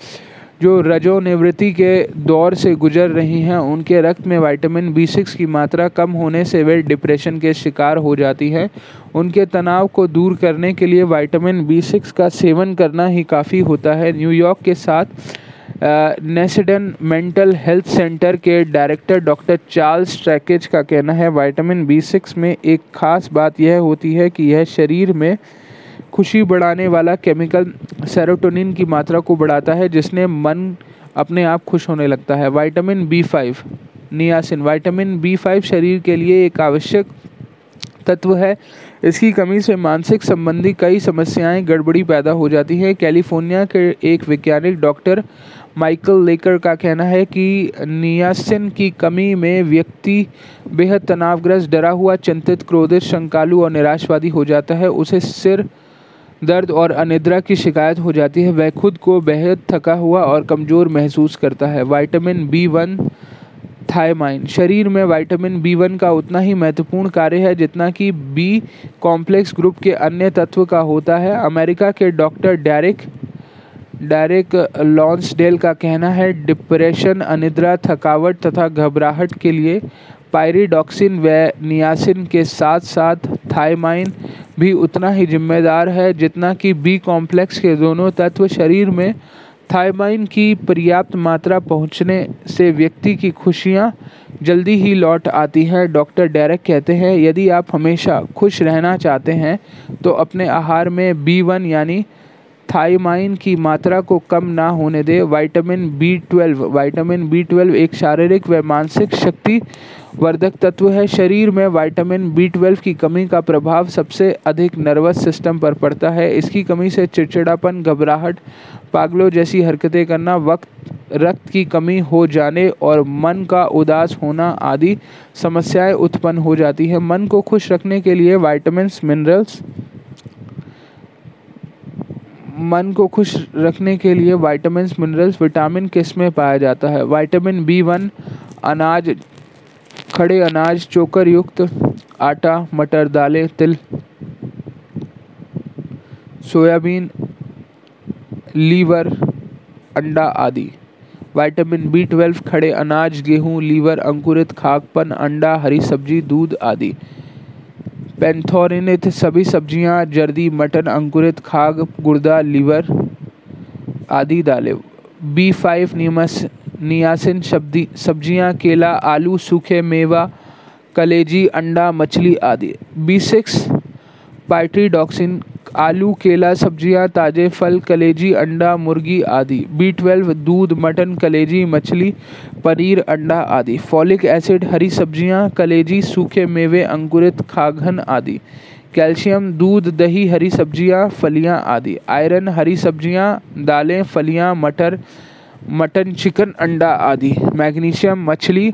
जो 0.64 0.80
रजोनिवृत्ति 0.80 1.70
के 1.72 1.92
दौर 2.26 2.54
से 2.54 2.74
गुजर 2.74 3.10
रही 3.10 3.40
हैं, 3.42 3.56
उनके 3.56 4.00
रक्त 4.00 4.26
में 4.26 4.38
विटामिन 4.38 4.92
बी 4.94 5.06
सिक्स 5.06 5.34
की 5.34 5.46
मात्रा 5.46 5.88
कम 5.90 6.10
होने 6.12 6.44
से 6.44 6.62
वे 6.62 6.80
डिप्रेशन 6.82 7.38
के 7.38 7.52
शिकार 7.54 7.96
हो 7.96 8.14
जाती 8.16 8.48
हैं। 8.50 8.68
उनके 9.14 9.44
तनाव 9.46 9.86
को 9.86 10.06
दूर 10.08 10.36
करने 10.36 10.72
के 10.74 10.86
लिए 10.86 11.02
विटामिन 11.06 11.64
बी 11.66 11.80
सिक्स 11.82 12.12
का 12.12 12.28
सेवन 12.30 12.74
करना 12.74 13.06
ही 13.06 13.22
काफ़ी 13.24 13.60
होता 13.62 13.94
है। 13.94 14.12
न्यूयॉर्क 14.12 14.62
के 14.64 14.74
साथ 14.76 15.04
नेसिडन 16.22 16.92
मेंटल 17.02 17.52
हेल्थ 17.56 17.86
सेंटर 17.88 18.36
के 18.38 18.62
डायरेक्टर 18.66 19.20
डॉक्टर 19.20 19.58
चार्ल्स 19.70 20.22
ट्रैकेज 20.22 20.66
का 20.66 20.82
कहना 20.84 21.12
है, 21.12 21.28
विटामिन 21.30 21.84
बी 21.86 22.00
सिक्स 22.02 22.36
में 22.38 22.54
एक 22.54 22.80
खास 22.94 23.28
बात 23.32 23.60
यह 23.60 23.78
होती 23.80 24.14
है 24.14 24.30
कि 24.30 24.50
यह 24.52 24.64
शरीर 24.70 25.12
में 25.14 25.36
खुशी 26.14 26.42
बढ़ाने 26.42 26.86
वाला 26.88 27.14
केमिकल 27.16 27.72
सेरोटोनिन 28.06 28.72
की 28.72 28.84
मात्रा 28.84 29.20
को 29.20 29.36
बढ़ाता 29.36 29.74
है, 29.74 29.88
जिसने 29.88 30.26
मन 30.26 30.76
अपने 31.16 31.44
आप 31.44 31.64
खुश 31.64 31.88
होने 31.88 32.06
लगता 32.06 32.34
है। 32.34 32.50
Vitamin 32.50 33.06
B 33.08 33.22
five 33.22 33.56
niacin 34.12 34.62
vitamin 34.62 35.18
B 35.20 35.34
five 35.36 35.62
शरीर 35.62 36.00
के 36.00 36.16
लिए 36.16 36.44
एक 36.46 36.60
आवश्यक 36.60 37.06
तत्व 38.06 38.34
है। 38.36 38.56
इसकी 39.04 39.32
कमी 39.32 39.60
से 39.60 39.76
मानसिक 39.76 40.22
संबंधी 40.22 40.72
कई 40.72 41.00
समस्याएँ, 41.00 41.62
गड़बड़ी 41.62 42.02
पैदा 42.02 42.30
हो 42.30 42.48
जाती 42.48 42.78
है। 42.78 42.94
कैलिफ़ोर्निया 42.94 43.64
के 43.64 43.88
एक 44.04 44.28
वैज्ञानिक 44.28 44.80
डॉक्टर 44.80 45.22
माइकल 45.78 46.24
लेकर 46.24 46.58
का 46.58 46.74
कहना 46.74 47.04
है 47.04 47.24
कि 47.24 47.72
नियासिन 47.80 48.68
की 48.70 48.90
कमी 48.90 49.34
में 49.34 49.62
व्यक्ति 49.62 50.26
बेहद 50.72 51.06
तनावग्रस्त, 51.06 51.70
डरा 51.70 51.90
हुआ, 51.90 52.16
चिंतित, 52.16 52.62
क्रोधित, 52.62 53.02
शंकालु 53.02 53.62
और 53.62 53.70
निराशवादी 53.70 54.28
हो 54.28 54.44
जाता 54.44 54.74
है। 54.74 54.90
उसे 54.90 55.20
सिर 55.20 55.68
दर्द 56.46 56.70
और 56.70 56.92
अनिद्रा 56.92 57.40
की 57.40 57.56
शिकायत 57.56 57.98
हो 57.98 58.12
जाती 58.12 58.42
है। 58.42 58.52
वह 58.52 58.70
खुद 58.70 58.98
को 58.98 59.20
बेहद 59.20 59.62
थका 59.70 59.94
हुआ 59.94 60.22
और 60.22 60.44
कमज़ोर 60.44 60.88
महसूस 60.88 61.36
करता 61.36 61.66
है। 61.66 61.82
Vitamin 61.82 62.48
B 62.48 62.66
one, 62.66 62.96
thiamine. 63.94 64.44
शरीर 64.46 64.88
में 64.88 65.04
विटामिन 65.04 65.60
बी 65.62 65.74
वन 65.74 65.96
का 65.96 66.10
उतना 66.12 66.38
ही 66.38 66.54
महत्वपूर्ण 66.54 67.08
कार्य 67.08 67.38
है 67.38 67.54
जितना 67.54 67.90
कि 67.90 68.10
बी 68.12 68.62
कॉम्प्लेक्स 69.00 69.52
ग्रुप 69.56 69.78
के 69.78 69.92
अन्य 69.92 70.30
तत्व 70.30 70.64
का 70.64 70.78
होता 70.82 71.16
है। 71.18 71.34
अमेरिका 71.44 71.90
के 71.90 72.10
डॉक्टर 72.12 72.56
डैरिक 72.56 73.02
डायरेक 74.02 74.54
लॉन्सडेल 74.78 75.56
का 75.58 75.72
कहना 75.72 76.08
है, 76.10 76.32
डिप्रेशन, 76.44 77.20
अनिद्रा, 77.20 77.76
थकावट 77.76 78.36
तथा 78.36 78.68
घबराहट 78.68 79.34
के 79.34 79.52
लिए 79.52 79.80
पायरिडॉक्सिन 80.34 81.18
व 81.20 81.28
नियासिन 81.62 82.24
के 82.26 82.44
साथ 82.44 82.80
साथ 82.86 83.28
थायमाइन 83.52 84.12
भी 84.60 84.72
उतना 84.72 85.10
ही 85.10 85.26
जिम्मेदार 85.26 85.88
है 85.88 86.12
जितना 86.14 86.52
कि 86.54 86.72
बी 86.74 86.98
कॉम्प्लेक्स 86.98 87.58
के 87.58 87.74
दोनों 87.76 88.10
तत्व 88.10 88.46
शरीर 88.48 88.90
में 88.90 89.14
थायमाइन 89.74 90.24
की 90.26 90.54
पर्याप्त 90.68 91.14
मात्रा 91.18 91.58
पहुँचने 91.60 92.16
से 92.48 92.70
व्यक्ति 92.72 93.14
की 93.16 93.30
खुशियाँ 93.30 93.92
जल्दी 94.42 94.74
ही 94.76 94.94
लौट 94.94 95.28
आती 95.28 95.64
हैं। 95.64 95.86
डॉक्टर 95.92 96.26
डेरेक 96.28 96.60
कहते 96.66 96.94
हैं, 96.94 97.16
यदि 97.18 97.48
आप 97.48 97.66
हमेशा 97.72 98.20
खुश 98.36 98.60
रहना 98.62 98.96
चाहते 98.96 99.32
हैं 99.32 99.58
तो 100.02 100.10
अपने 100.10 100.46
आहार 100.50 100.88
में 100.88 101.24
बी 101.24 101.40
वन 101.42 101.66
यानी 101.66 102.04
थाइमाइन 102.74 103.34
की 103.34 103.54
मात्रा 103.56 104.00
को 104.00 104.18
कम 104.30 104.46
ना 104.46 104.68
होने 104.68 105.02
दे। 105.02 105.20
Vitamin 105.22 105.88
B 105.98 106.16
twelve. 106.30 106.64
Vitamin 106.78 107.28
B 107.28 107.42
twelve 107.42 107.74
एक 107.74 107.94
शारीरिक 107.94 108.48
व 108.48 108.62
मानसिक 108.64 109.14
शक्ति 109.14 109.60
वर्धक 110.16 110.56
तत्व 110.56 110.90
है। 110.90 111.06
शरीर 111.06 111.50
में 111.50 111.66
विटामिन 111.66 112.30
बी 112.34 112.48
ट्वेल्व 112.48 112.78
की 112.84 112.94
कमी 112.94 113.26
का 113.26 113.40
प्रभाव 113.40 113.86
सबसे 113.88 114.30
अधिक 114.46 114.78
नर्वस 114.78 115.24
सिस्टम 115.24 115.58
पर 115.58 115.74
पड़ता 115.74 116.10
है। 116.10 116.36
इसकी 116.36 116.62
कमी 116.62 116.90
से 116.90 117.06
चिड़चिड़ापन, 117.06 117.82
घबराहट, 117.82 118.38
पागलों 118.92 119.30
जैसी 119.30 119.62
हरकतें 119.62 120.04
करना, 120.06 120.36
वक्त, 120.36 120.68
रक्त 121.12 121.48
की 121.48 121.64
कमी 121.64 121.98
हो 121.98 122.26
जाने 122.26 122.68
और 122.82 123.02
मन 123.02 123.44
का 123.50 123.64
उदास 123.64 124.16
होना 124.22 124.48
आदि 124.62 124.96
समस्याएँ 125.34 125.92
उत्पन्न 125.92 126.38
हो 126.38 126.56
जाती 126.56 126.86
हैं। 126.86 126.98
मन 126.98 127.26
को 127.26 127.40
खुश 127.40 127.72
रखने 127.72 128.00
के 128.00 128.14
लिए 128.14 128.34
वाइटामिन 128.36 128.90
मिनरल्स 129.04 129.60
मन 132.58 132.92
को 132.92 133.06
खुश 133.06 133.48
रखने 133.54 133.96
के 133.96 134.14
लिए 134.14 134.32
वाइटामिन 134.32 134.88
मिनरल्स 135.00 135.42
विटामिन 135.42 135.86
किसमें 135.86 136.30
पाया 136.30 136.58
जाता 136.58 136.88
है? 136.88 137.04
वाइटामिन 137.04 137.64
बी 137.64 137.82
वन 137.82 138.10
अनाज, 138.64 139.16
खड़े 140.14 140.40
अनाज, 140.40 140.86
चोकर 140.86 141.28
युक्त, 141.28 141.68
आटा, 142.20 142.66
मटर, 142.74 143.08
दालें, 143.08 143.48
तिल, 143.48 143.76
सोयाबीन, 146.52 147.10
लीवर, 148.56 149.08
अंडा 149.96 150.24
आदि। 150.24 150.70
विटामिन 151.36 151.90
बी 151.90 152.04
ट्वेल्व 152.04 152.36
खड़े 152.48 152.70
अनाज, 152.70 153.22
गेहूँ, 153.22 153.62
लीवर, 153.62 153.98
अंकुरित 153.98 154.52
खाकपन 154.52 155.10
अंडा, 155.10 155.56
हरी 155.56 155.80
सब्ज़ी, 155.80 156.20
दूध 156.22 156.56
आदि। 156.62 156.94
पेंथोरिनिथ 158.20 159.08
सभी 159.10 159.42
सब्ज़ियाँ, 159.44 160.04
जर्दी, 160.06 160.48
मटन, 160.50 160.86
अंकुरित 160.86 161.38
खाग 161.40 161.80
गुर्दा, 162.00 162.40
लीवर 162.40 162.86
आदि 164.10 164.42
दालें 164.42 164.74
बी 165.34 165.50
फाइव 165.52 165.96
नीमस, 165.96 166.44
नियासिन 166.82 167.40
सब्ज़ी 167.40 167.86
सब्ज़ियाँ, 167.96 168.52
केला, 168.54 168.90
आलू, 169.04 169.36
सूखे 169.38 169.80
मेवा, 169.82 170.28
कलेजी, 170.96 171.46
अंडा, 171.48 171.90
मछली 171.92 172.34
आदि। 172.44 172.72
बी 172.98 173.18
सिक्स, 173.20 173.66
पाइट्रीडॉक्सिन 174.48 175.40
आलू, 175.76 176.12
केला, 176.12 176.52
सब्ज़ियाँ, 176.54 177.08
ताजे 177.08 177.48
फल, 177.48 177.78
कलेजी, 177.80 178.32
अंडा, 178.32 178.76
मुर्गी 178.76 179.20
आदि। 179.22 179.58
बी 179.70 179.90
ट्वेल्व 179.92 180.32
दूध, 180.34 180.72
मटन, 180.72 181.14
कलेजी, 181.14 181.64
मछली, 181.64 182.12
पनीर, 182.64 183.00
अंडा 183.00 183.40
आदि। 183.40 183.76
फॉलिक 183.78 184.24
एसिड 184.24 184.64
हरी 184.64 184.90
सब्ज़ियाँ, 184.90 185.48
कलेजी, 185.50 186.00
सूखे 186.02 186.46
मेवे, 186.46 186.82
अंकुरित 186.82 187.42
खाघन 187.50 187.98
आदि। 187.98 188.38
कैल्शियम 188.94 189.52
दूध, 189.52 189.88
दही, 189.96 190.26
हरी 190.28 190.50
सब्ज़ियाँ, 190.50 191.08
फलियाँ 191.10 191.62
आदि। 191.66 191.96
आयरन 192.08 192.48
हरी 192.48 192.76
सब्ज़ियाँ, 192.76 193.40
दालें, 193.58 194.02
फलियाँ, 194.02 194.54
मटर 194.54 194.98
मटन, 195.70 196.12
चिकन, 196.12 196.52
अंडा 196.60 196.90
आदि। 196.90 197.34
मैग्नीशियम, 197.54 198.30
मछली, 198.30 198.72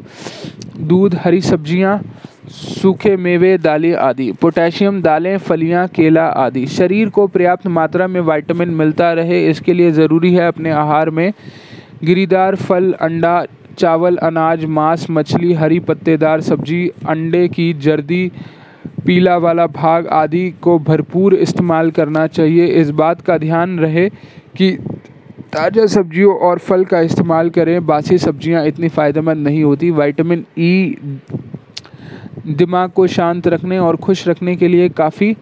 दूध, 0.78 1.14
हरी 1.14 1.40
सब्ज़ियाँ, 1.40 2.00
सूखे 2.48 3.16
मेवे, 3.16 3.56
दालें 3.58 3.94
आदि। 3.94 4.30
पोटेशियम, 4.32 5.00
दालें, 5.02 5.36
फलियाँ, 5.38 5.86
केला 5.88 6.26
आदि। 6.26 6.66
शरीर 6.68 7.08
को 7.08 7.26
पर्याप्त 7.26 7.66
मात्रा 7.68 8.06
में 8.06 8.20
विटामिन 8.20 8.70
मिलता 8.74 9.12
रहे, 9.12 9.46
इसके 9.48 9.72
लिए 9.72 9.90
ज़रूरी 9.90 10.34
है 10.34 10.46
अपने 10.48 10.70
आहार 10.70 11.10
में 11.10 11.32
गिरीदार, 12.04 12.56
फल, 12.56 12.92
अंडा, 12.92 13.44
चावल, 13.78 14.16
अनाज, 14.16 14.64
मांस, 14.64 15.06
मछली, 15.10 15.52
हरी 15.52 15.78
पत्तेदार, 15.80 16.40
सब्ज़ी, 16.40 16.86
अंडे 17.08 17.46
की 17.48 17.72
जर्दी, 17.74 18.30
पीला 19.06 19.36
वाला 19.36 19.66
भाग 19.66 20.06
आदि 20.06 20.50
को 20.62 20.78
भरपूर 20.78 21.34
इस्तेमाल 21.34 21.90
करना 21.90 22.26
चाहिए। 22.26 22.66
इस 22.80 22.90
बात 22.92 23.20
का 23.20 23.36
ध्यान 23.38 23.78
रहे 23.78 24.08
कि 24.56 24.76
ताज़ा 25.52 25.84
सब्जियों 25.86 26.34
और 26.38 26.58
फल 26.58 26.84
का 26.84 27.00
इस्तेमाल 27.00 27.48
करें। 27.50 27.86
बासी 27.86 28.18
सब्ज़ियाँ 28.18 28.64
इतनी 28.66 28.88
फ़ायदेमंद 28.88 29.46
नहीं 29.46 29.62
होती। 29.64 29.90
विटामिन 29.90 30.44
ई 30.58 30.96
दिमाग 32.48 32.90
को 32.90 33.06
शांत 33.08 33.46
रखने 33.48 33.78
और 33.78 33.96
खुश 33.96 34.26
रखने 34.28 34.54
के 34.56 34.68
लिए 34.68 34.88
काफ़ी 34.90 35.32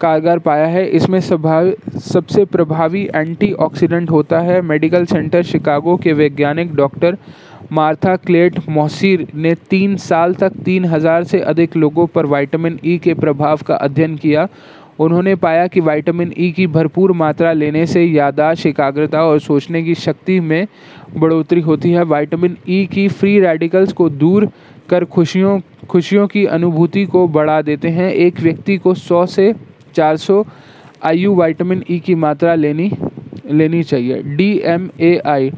कारगर 0.00 0.38
पाया 0.38 0.66
है। 0.66 0.86
इसमें 0.88 1.18
सबसे 1.20 2.44
प्रभावी 2.46 3.04
एंटीऑक्सीडेंट 3.14 4.10
होता 4.10 4.40
है। 4.40 4.60
मेडिकल 4.62 5.04
सेंटर 5.06 5.42
शिकागो 5.44 5.96
के 5.96 6.12
वैज्ञानिक 6.12 6.74
डॉक्टर 6.74 7.16
मार्था 7.72 8.14
क्लेट 8.18 8.58
मोसीर 8.68 9.26
ने 9.34 9.54
तीन 9.70 9.96
साल 9.98 10.34
तक 10.34 10.52
तीन 10.64 10.84
हज़ार 10.84 11.24
से 11.24 11.40
अधिक 11.42 11.76
लोगों 11.76 12.06
पर 12.06 12.26
विटामिन 12.28 12.78
ई 12.84 12.98
के 12.98 13.14
प्रभाव 13.16 13.62
का 13.66 13.74
अध्ययन 13.76 14.16
किया 14.16 14.48
उन्होंने 14.98 15.34
पाया 15.34 15.66
कि 15.66 15.80
विटामिन 15.80 16.32
ई 16.38 16.50
की 16.52 16.66
भरपूर 16.66 17.12
मात्रा 17.12 17.52
लेने 17.52 17.86
से 17.86 18.04
यादाश्त 18.04 18.66
एकाग्रता 18.66 19.22
और 19.22 19.40
सोचने 19.40 19.82
की 19.82 19.94
शक्ति 19.94 20.38
में 20.40 20.66
बढ़ोतरी 21.16 21.60
होती 21.60 21.90
है। 21.90 22.04
विटामिन 22.04 22.56
ई 22.68 22.84
की 22.86 23.08
फ्री 23.08 23.38
रेडिकल्स 23.40 23.92
को 23.92 24.08
दूर 24.10 24.48
कर 24.88 25.04
खुशियों 25.04 25.60
खुशियों 25.88 26.26
की 26.26 26.44
अनुभूति 26.46 27.04
को 27.04 27.26
बढ़ा 27.28 27.60
देते 27.62 27.88
हैं। 27.88 28.10
एक 28.10 28.40
व्यक्ति 28.40 28.76
को 28.76 28.94
100 28.94 29.24
से 29.26 29.52
400 29.94 30.44
आयु 31.04 31.34
विटामिन 31.34 31.84
ई 31.90 31.98
की 31.98 32.14
मात्रा 32.14 32.54
लेनी 32.54 32.90
लेनी 33.50 33.82
चाहिए। 33.82 34.22
डी 34.36 34.50
एम 34.64 34.88
ए 35.00 35.16
आई 35.26 35.50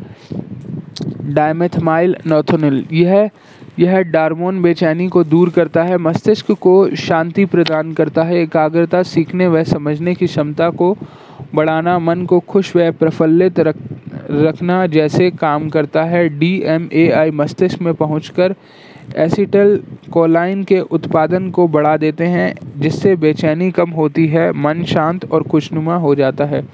डायमेथमाइल 1.29 2.17
नोथोनिल 2.27 2.85
यह 2.93 3.31
यह 3.79 4.01
डार्मोन 4.03 4.63
बेचैनी 4.63 5.09
को 5.09 5.25
दूर 5.25 5.51
करता 5.51 5.83
है, 5.83 5.99
मस्तिष्क 5.99 6.53
को 6.53 6.95
शांति 6.97 7.45
प्रदान 7.45 7.93
करता 7.93 8.23
है, 8.23 8.43
एकाग्रता 8.43 9.03
सीखने 9.03 9.47
व 9.49 9.63
समझने 9.65 10.15
की 10.15 10.27
क्षमता 10.27 10.71
को 10.71 10.97
बढ़ाना, 11.55 11.99
मन 11.99 12.25
को 12.27 12.41
खुश 12.41 12.77
व 12.77 12.93
प्रफुल्लित 12.93 13.61
रख, 13.61 13.77
रखना 14.31 14.87
जैसे 14.87 15.31
काम 15.31 15.69
करता 15.69 16.05
है। 16.05 16.29
डी 16.29 16.63
एम 16.65 16.89
ए 16.93 17.09
आई 17.11 17.31
मस्तिष्क 17.31 17.83
में 17.83 17.95
पहुंचकर 17.95 18.55
एसिटल 19.17 19.81
कोलाइन 20.11 20.65
के 20.65 20.81
उत्पादन 20.81 21.51
को 21.51 21.69
बढ़ा 21.69 21.97
देते 21.97 22.25
हैं, 22.25 22.55
जिससे 22.77 23.17
बेचैनी 23.17 23.71
कम 23.71 23.91
होती 23.91 24.27
है, 24.27 24.53
मन 24.53 24.85
शांत 24.85 25.33
और 25.33 25.43
खुशनुमा 25.43 25.95
हो 25.97 26.15
जाता 26.15 26.45
है। 26.45 26.69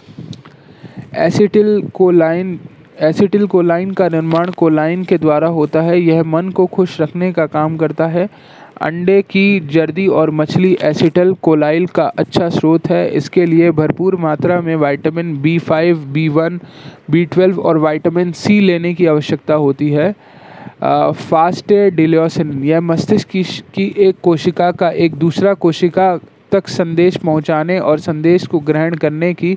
एसिटिल 1.14 1.88
कोलाइन 1.94 2.58
एसिटिल 2.98 3.46
कोलाइन 3.46 3.90
का 3.90 4.08
निर्माण 4.08 4.50
कोलाइन 4.50 5.02
के 5.04 5.16
द्वारा 5.18 5.48
होता 5.48 5.80
है। 5.82 6.00
यह 6.00 6.22
मन 6.22 6.50
को 6.50 6.66
खुश 6.66 7.00
रखने 7.00 7.32
का 7.32 7.46
काम 7.46 7.76
करता 7.76 8.06
है। 8.06 8.28
अंडे 8.82 9.20
की 9.22 9.60
जर्दी 9.72 10.06
और 10.08 10.30
मछली 10.30 10.76
एसिटल 10.82 11.32
कोलाइल 11.42 11.86
का 11.86 12.04
अच्छा 12.18 12.48
स्रोत 12.48 12.88
है। 12.88 13.08
इसके 13.10 13.46
लिए 13.46 13.70
भरपूर 13.70 14.16
मात्रा 14.16 14.60
में 14.60 14.74
vitamin 14.76 15.36
B 15.42 15.58
five 15.58 16.04
B 16.12 16.28
one 16.28 16.60
B 17.10 17.24
twelve 17.24 17.60
और 17.60 17.78
विटामिन 17.78 18.32
सी 18.32 18.60
लेने 18.60 18.94
की 18.94 19.06
आवश्यकता 19.06 19.54
होती 19.54 19.90
है। 19.90 20.12
फास्ट 20.82 21.72
डिलियोसिन। 21.94 22.62
यह 22.64 22.80
मस्तिष्क 22.80 23.28
की, 23.28 23.42
की 23.42 23.94
एक 23.98 24.16
कोशिका 24.22 24.70
का 24.72 24.90
एक 24.90 25.14
दूसरा 25.14 25.54
कोशिका 25.54 26.16
तक 26.52 26.68
संदेश 26.68 27.16
पहुँचाने 27.16 27.78
और 27.78 27.98
संदेश 27.98 28.46
को 28.46 28.58
ग्रहण 28.60 28.94
करने 28.94 29.32
की 29.34 29.56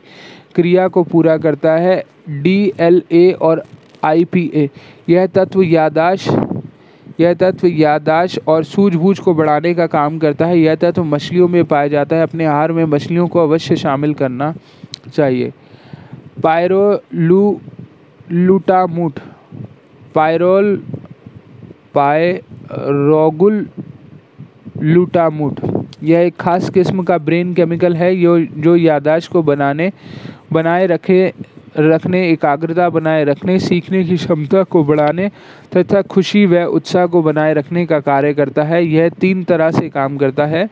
क्रिया 0.57 0.87
को 0.87 1.03
पूरा 1.03 1.37
करता 1.37 1.71
है 1.77 2.03
डी 2.41 2.73
एल 2.79 3.01
ए 3.11 3.31
और 3.41 3.63
आई 4.03 4.23
पी 4.25 4.51
ए 4.53 4.69
यह 5.09 5.25
तत्व 5.27 5.61
यादाश्त, 5.63 6.29
यह 7.19 7.33
तत्व 7.33 7.67
यादाश्त 7.67 8.47
और 8.47 8.63
सूझबूझ 8.63 9.17
को 9.19 9.33
बढ़ाने 9.33 9.73
का 9.73 9.87
काम 9.87 10.17
करता 10.19 10.45
है। 10.45 10.59
यह 10.59 10.75
तत्व 10.75 11.03
मछलियों 11.05 11.47
में 11.47 11.63
पाया 11.65 11.87
जाता 11.87 12.15
है। 12.15 12.23
अपने 12.23 12.45
आहार 12.45 12.71
में 12.71 12.83
मछलियों 12.85 13.27
को 13.27 13.39
अवश्य 13.39 13.75
शामिल 13.75 14.13
करना 14.13 14.53
चाहिए। 15.13 15.51
पायरोलू 16.43 17.59
लूटामूट 18.31 19.19
पायरोल 20.15 20.75
पायरोगुल 21.93 23.67
लूटामूट 24.83 25.59
यह 26.03 26.19
एक 26.19 26.35
खास 26.35 26.69
किस्म 26.69 27.03
का 27.03 27.17
ब्रेन 27.17 27.53
केमिकल 27.53 27.95
है, 27.95 28.15
यो, 28.15 28.39
जो 28.39 28.75
यादाश्त 28.75 29.31
को 29.31 29.43
बनाने, 29.43 29.91
बनाए 30.53 30.85
रखे, 30.85 31.33
रखने, 31.79 32.29
एकाग्रता 32.29 32.89
बनाए 32.89 33.23
रखने, 33.23 33.59
सीखने 33.59 34.03
की 34.03 34.17
क्षमता 34.17 34.63
को 34.63 34.83
बढ़ाने 34.83 35.31
तथा 35.77 36.01
खुशी 36.01 36.45
व 36.45 36.63
उत्साह 36.63 37.05
को 37.05 37.21
बनाए 37.21 37.53
रखने 37.53 37.85
का 37.85 37.99
कार्य 37.99 38.33
करता 38.33 38.63
है। 38.63 38.85
यह 38.85 39.09
तीन 39.09 39.43
तरह 39.43 39.71
से 39.71 39.89
काम 39.89 40.17
करता 40.17 40.45
है। 40.45 40.69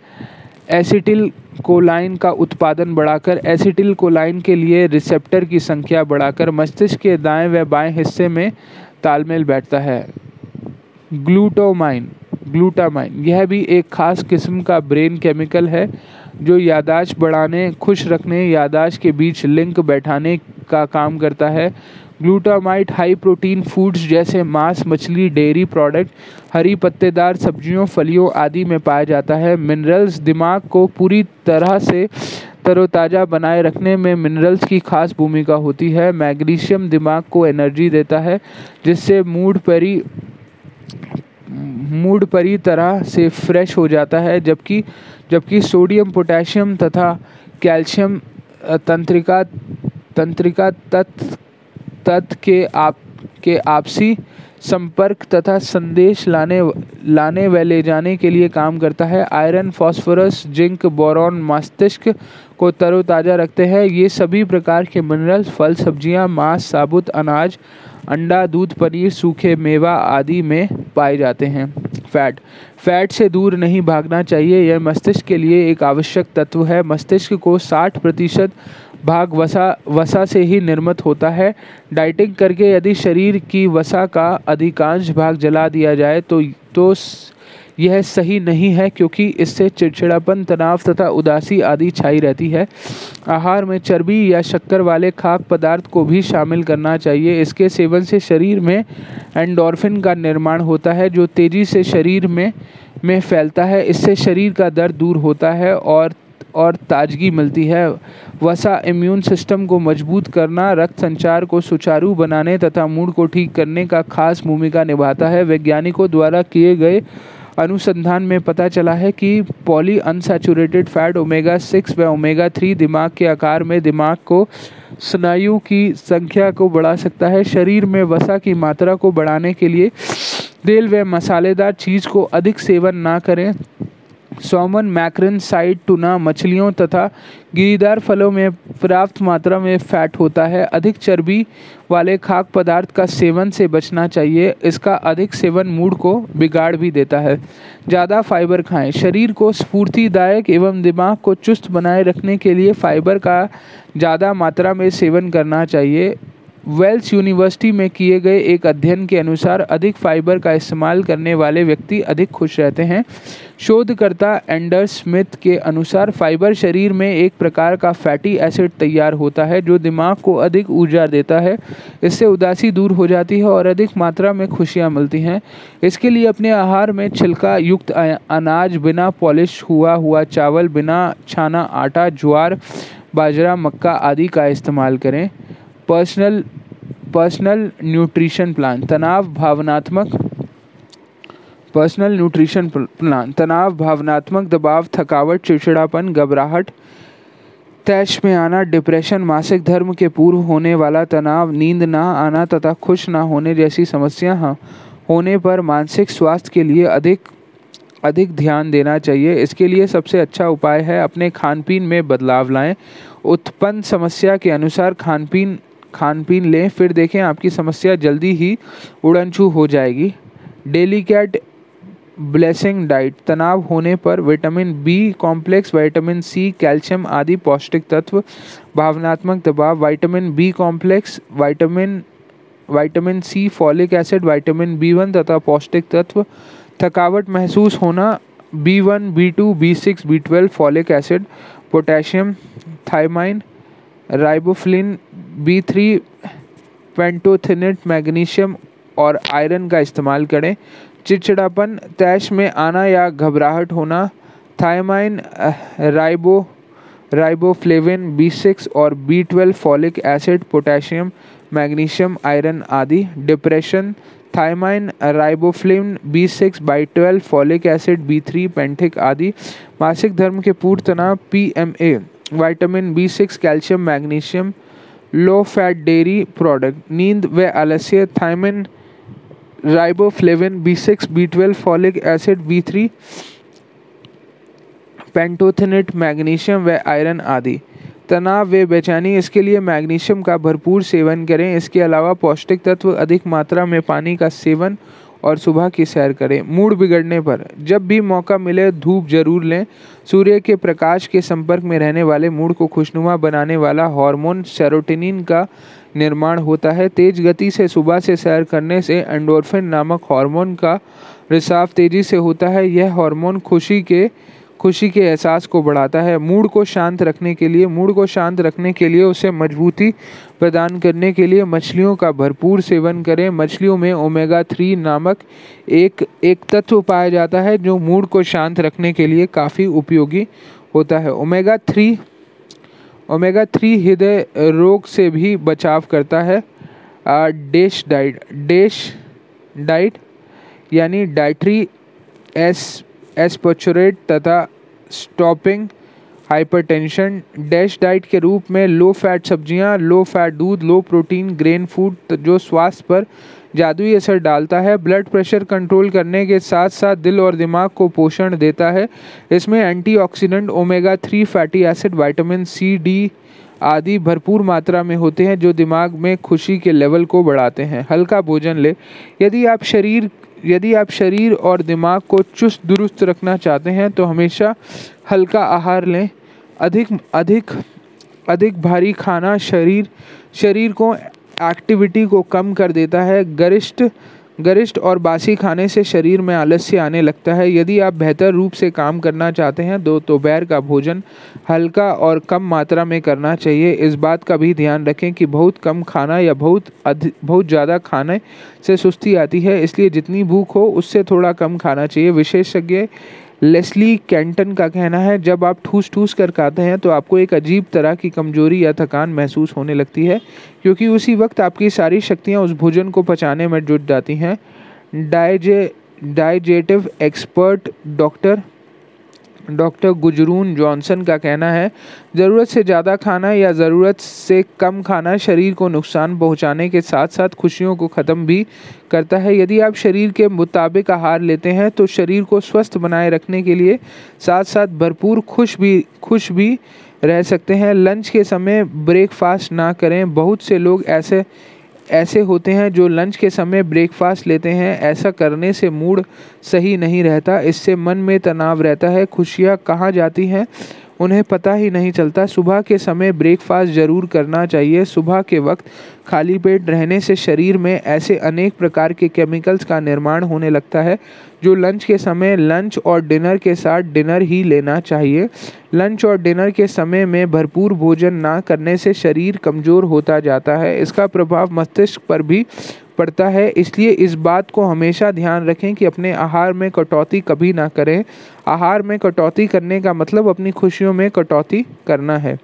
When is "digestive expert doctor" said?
416.06-418.42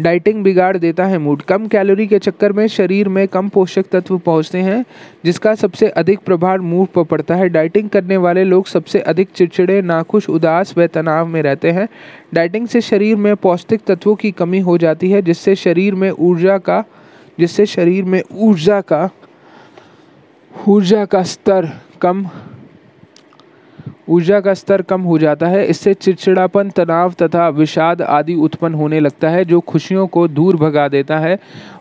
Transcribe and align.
डाइटिंग 0.00 0.42
बिगाड़ 0.44 0.76
देता 0.76 1.04
है 1.04 1.18
मूड 1.18 1.42
कम 1.42 1.66
कैलोरी 1.66 2.06
के 2.06 2.18
चक्कर 2.18 2.52
में 2.52 2.66
शरीर 2.66 3.08
में 3.08 3.28
कम 3.28 3.48
पोषक 3.48 3.86
तत्व 3.92 4.18
पहुँचते 4.18 4.58
हैं, 4.58 4.84
जिसका 5.24 5.54
सबसे 5.54 5.88
अधिक 5.88 6.18
प्रभाव 6.18 6.62
मूड 6.62 6.88
पर 6.88 7.04
पड़ता 7.04 7.34
है। 7.34 7.48
डाइटिंग 7.48 7.88
करने 7.90 8.16
वाले 8.16 8.44
लोग 8.44 8.66
सबसे 8.66 9.00
अधिक 9.00 9.28
चिड़चिड़े, 9.34 9.82
नाखुश, 9.82 10.28
उदास 10.28 10.78
व 10.78 10.86
तनाव 10.86 11.26
में 11.26 11.42
रहते 11.42 11.70
हैं। 11.70 11.88
डाइटिंग 12.34 12.68
से 12.68 12.80
शरीर 12.80 13.16
में 13.16 13.36
पौष्टिक 13.36 13.80
तत्वों 13.86 14.14
की 14.14 14.30
कमी 14.30 14.58
हो 14.58 14.78
जाती 14.78 15.10
है, 15.10 15.22
जिससे 15.22 15.54
शरीर 15.54 15.94
में 15.94 16.10
ऊर्जा 16.10 16.58
का, 16.58 16.84
जिससे 17.40 17.66
शरीर 17.66 18.04
में 18.04 18.22
ऊर्जा 18.32 18.80
का 18.80 19.08
ऊर्जा 20.68 21.04
का 21.04 21.22
स्तर 21.22 21.68
कम 22.00 22.26
ऊर्जा 24.08 24.40
का 24.40 24.54
स्तर 24.54 24.82
कम 24.82 25.00
हो 25.02 25.18
जाता 25.18 25.46
है। 25.46 25.66
इससे 25.66 25.94
चिड़चिड़ापन 25.94 26.70
तनाव 26.70 27.12
तथा 27.12 27.48
विषाद 27.50 28.02
आदि 28.02 28.34
उत्पन्न 28.36 28.74
होने 28.74 29.00
लगता 29.00 29.28
है 29.30 29.44
जो 29.44 29.60
खुशियों 29.62 30.06
को 30.06 30.26
दूर 30.28 30.56
भगा 30.56 30.86
देता 30.88 31.18
है। 31.18 31.38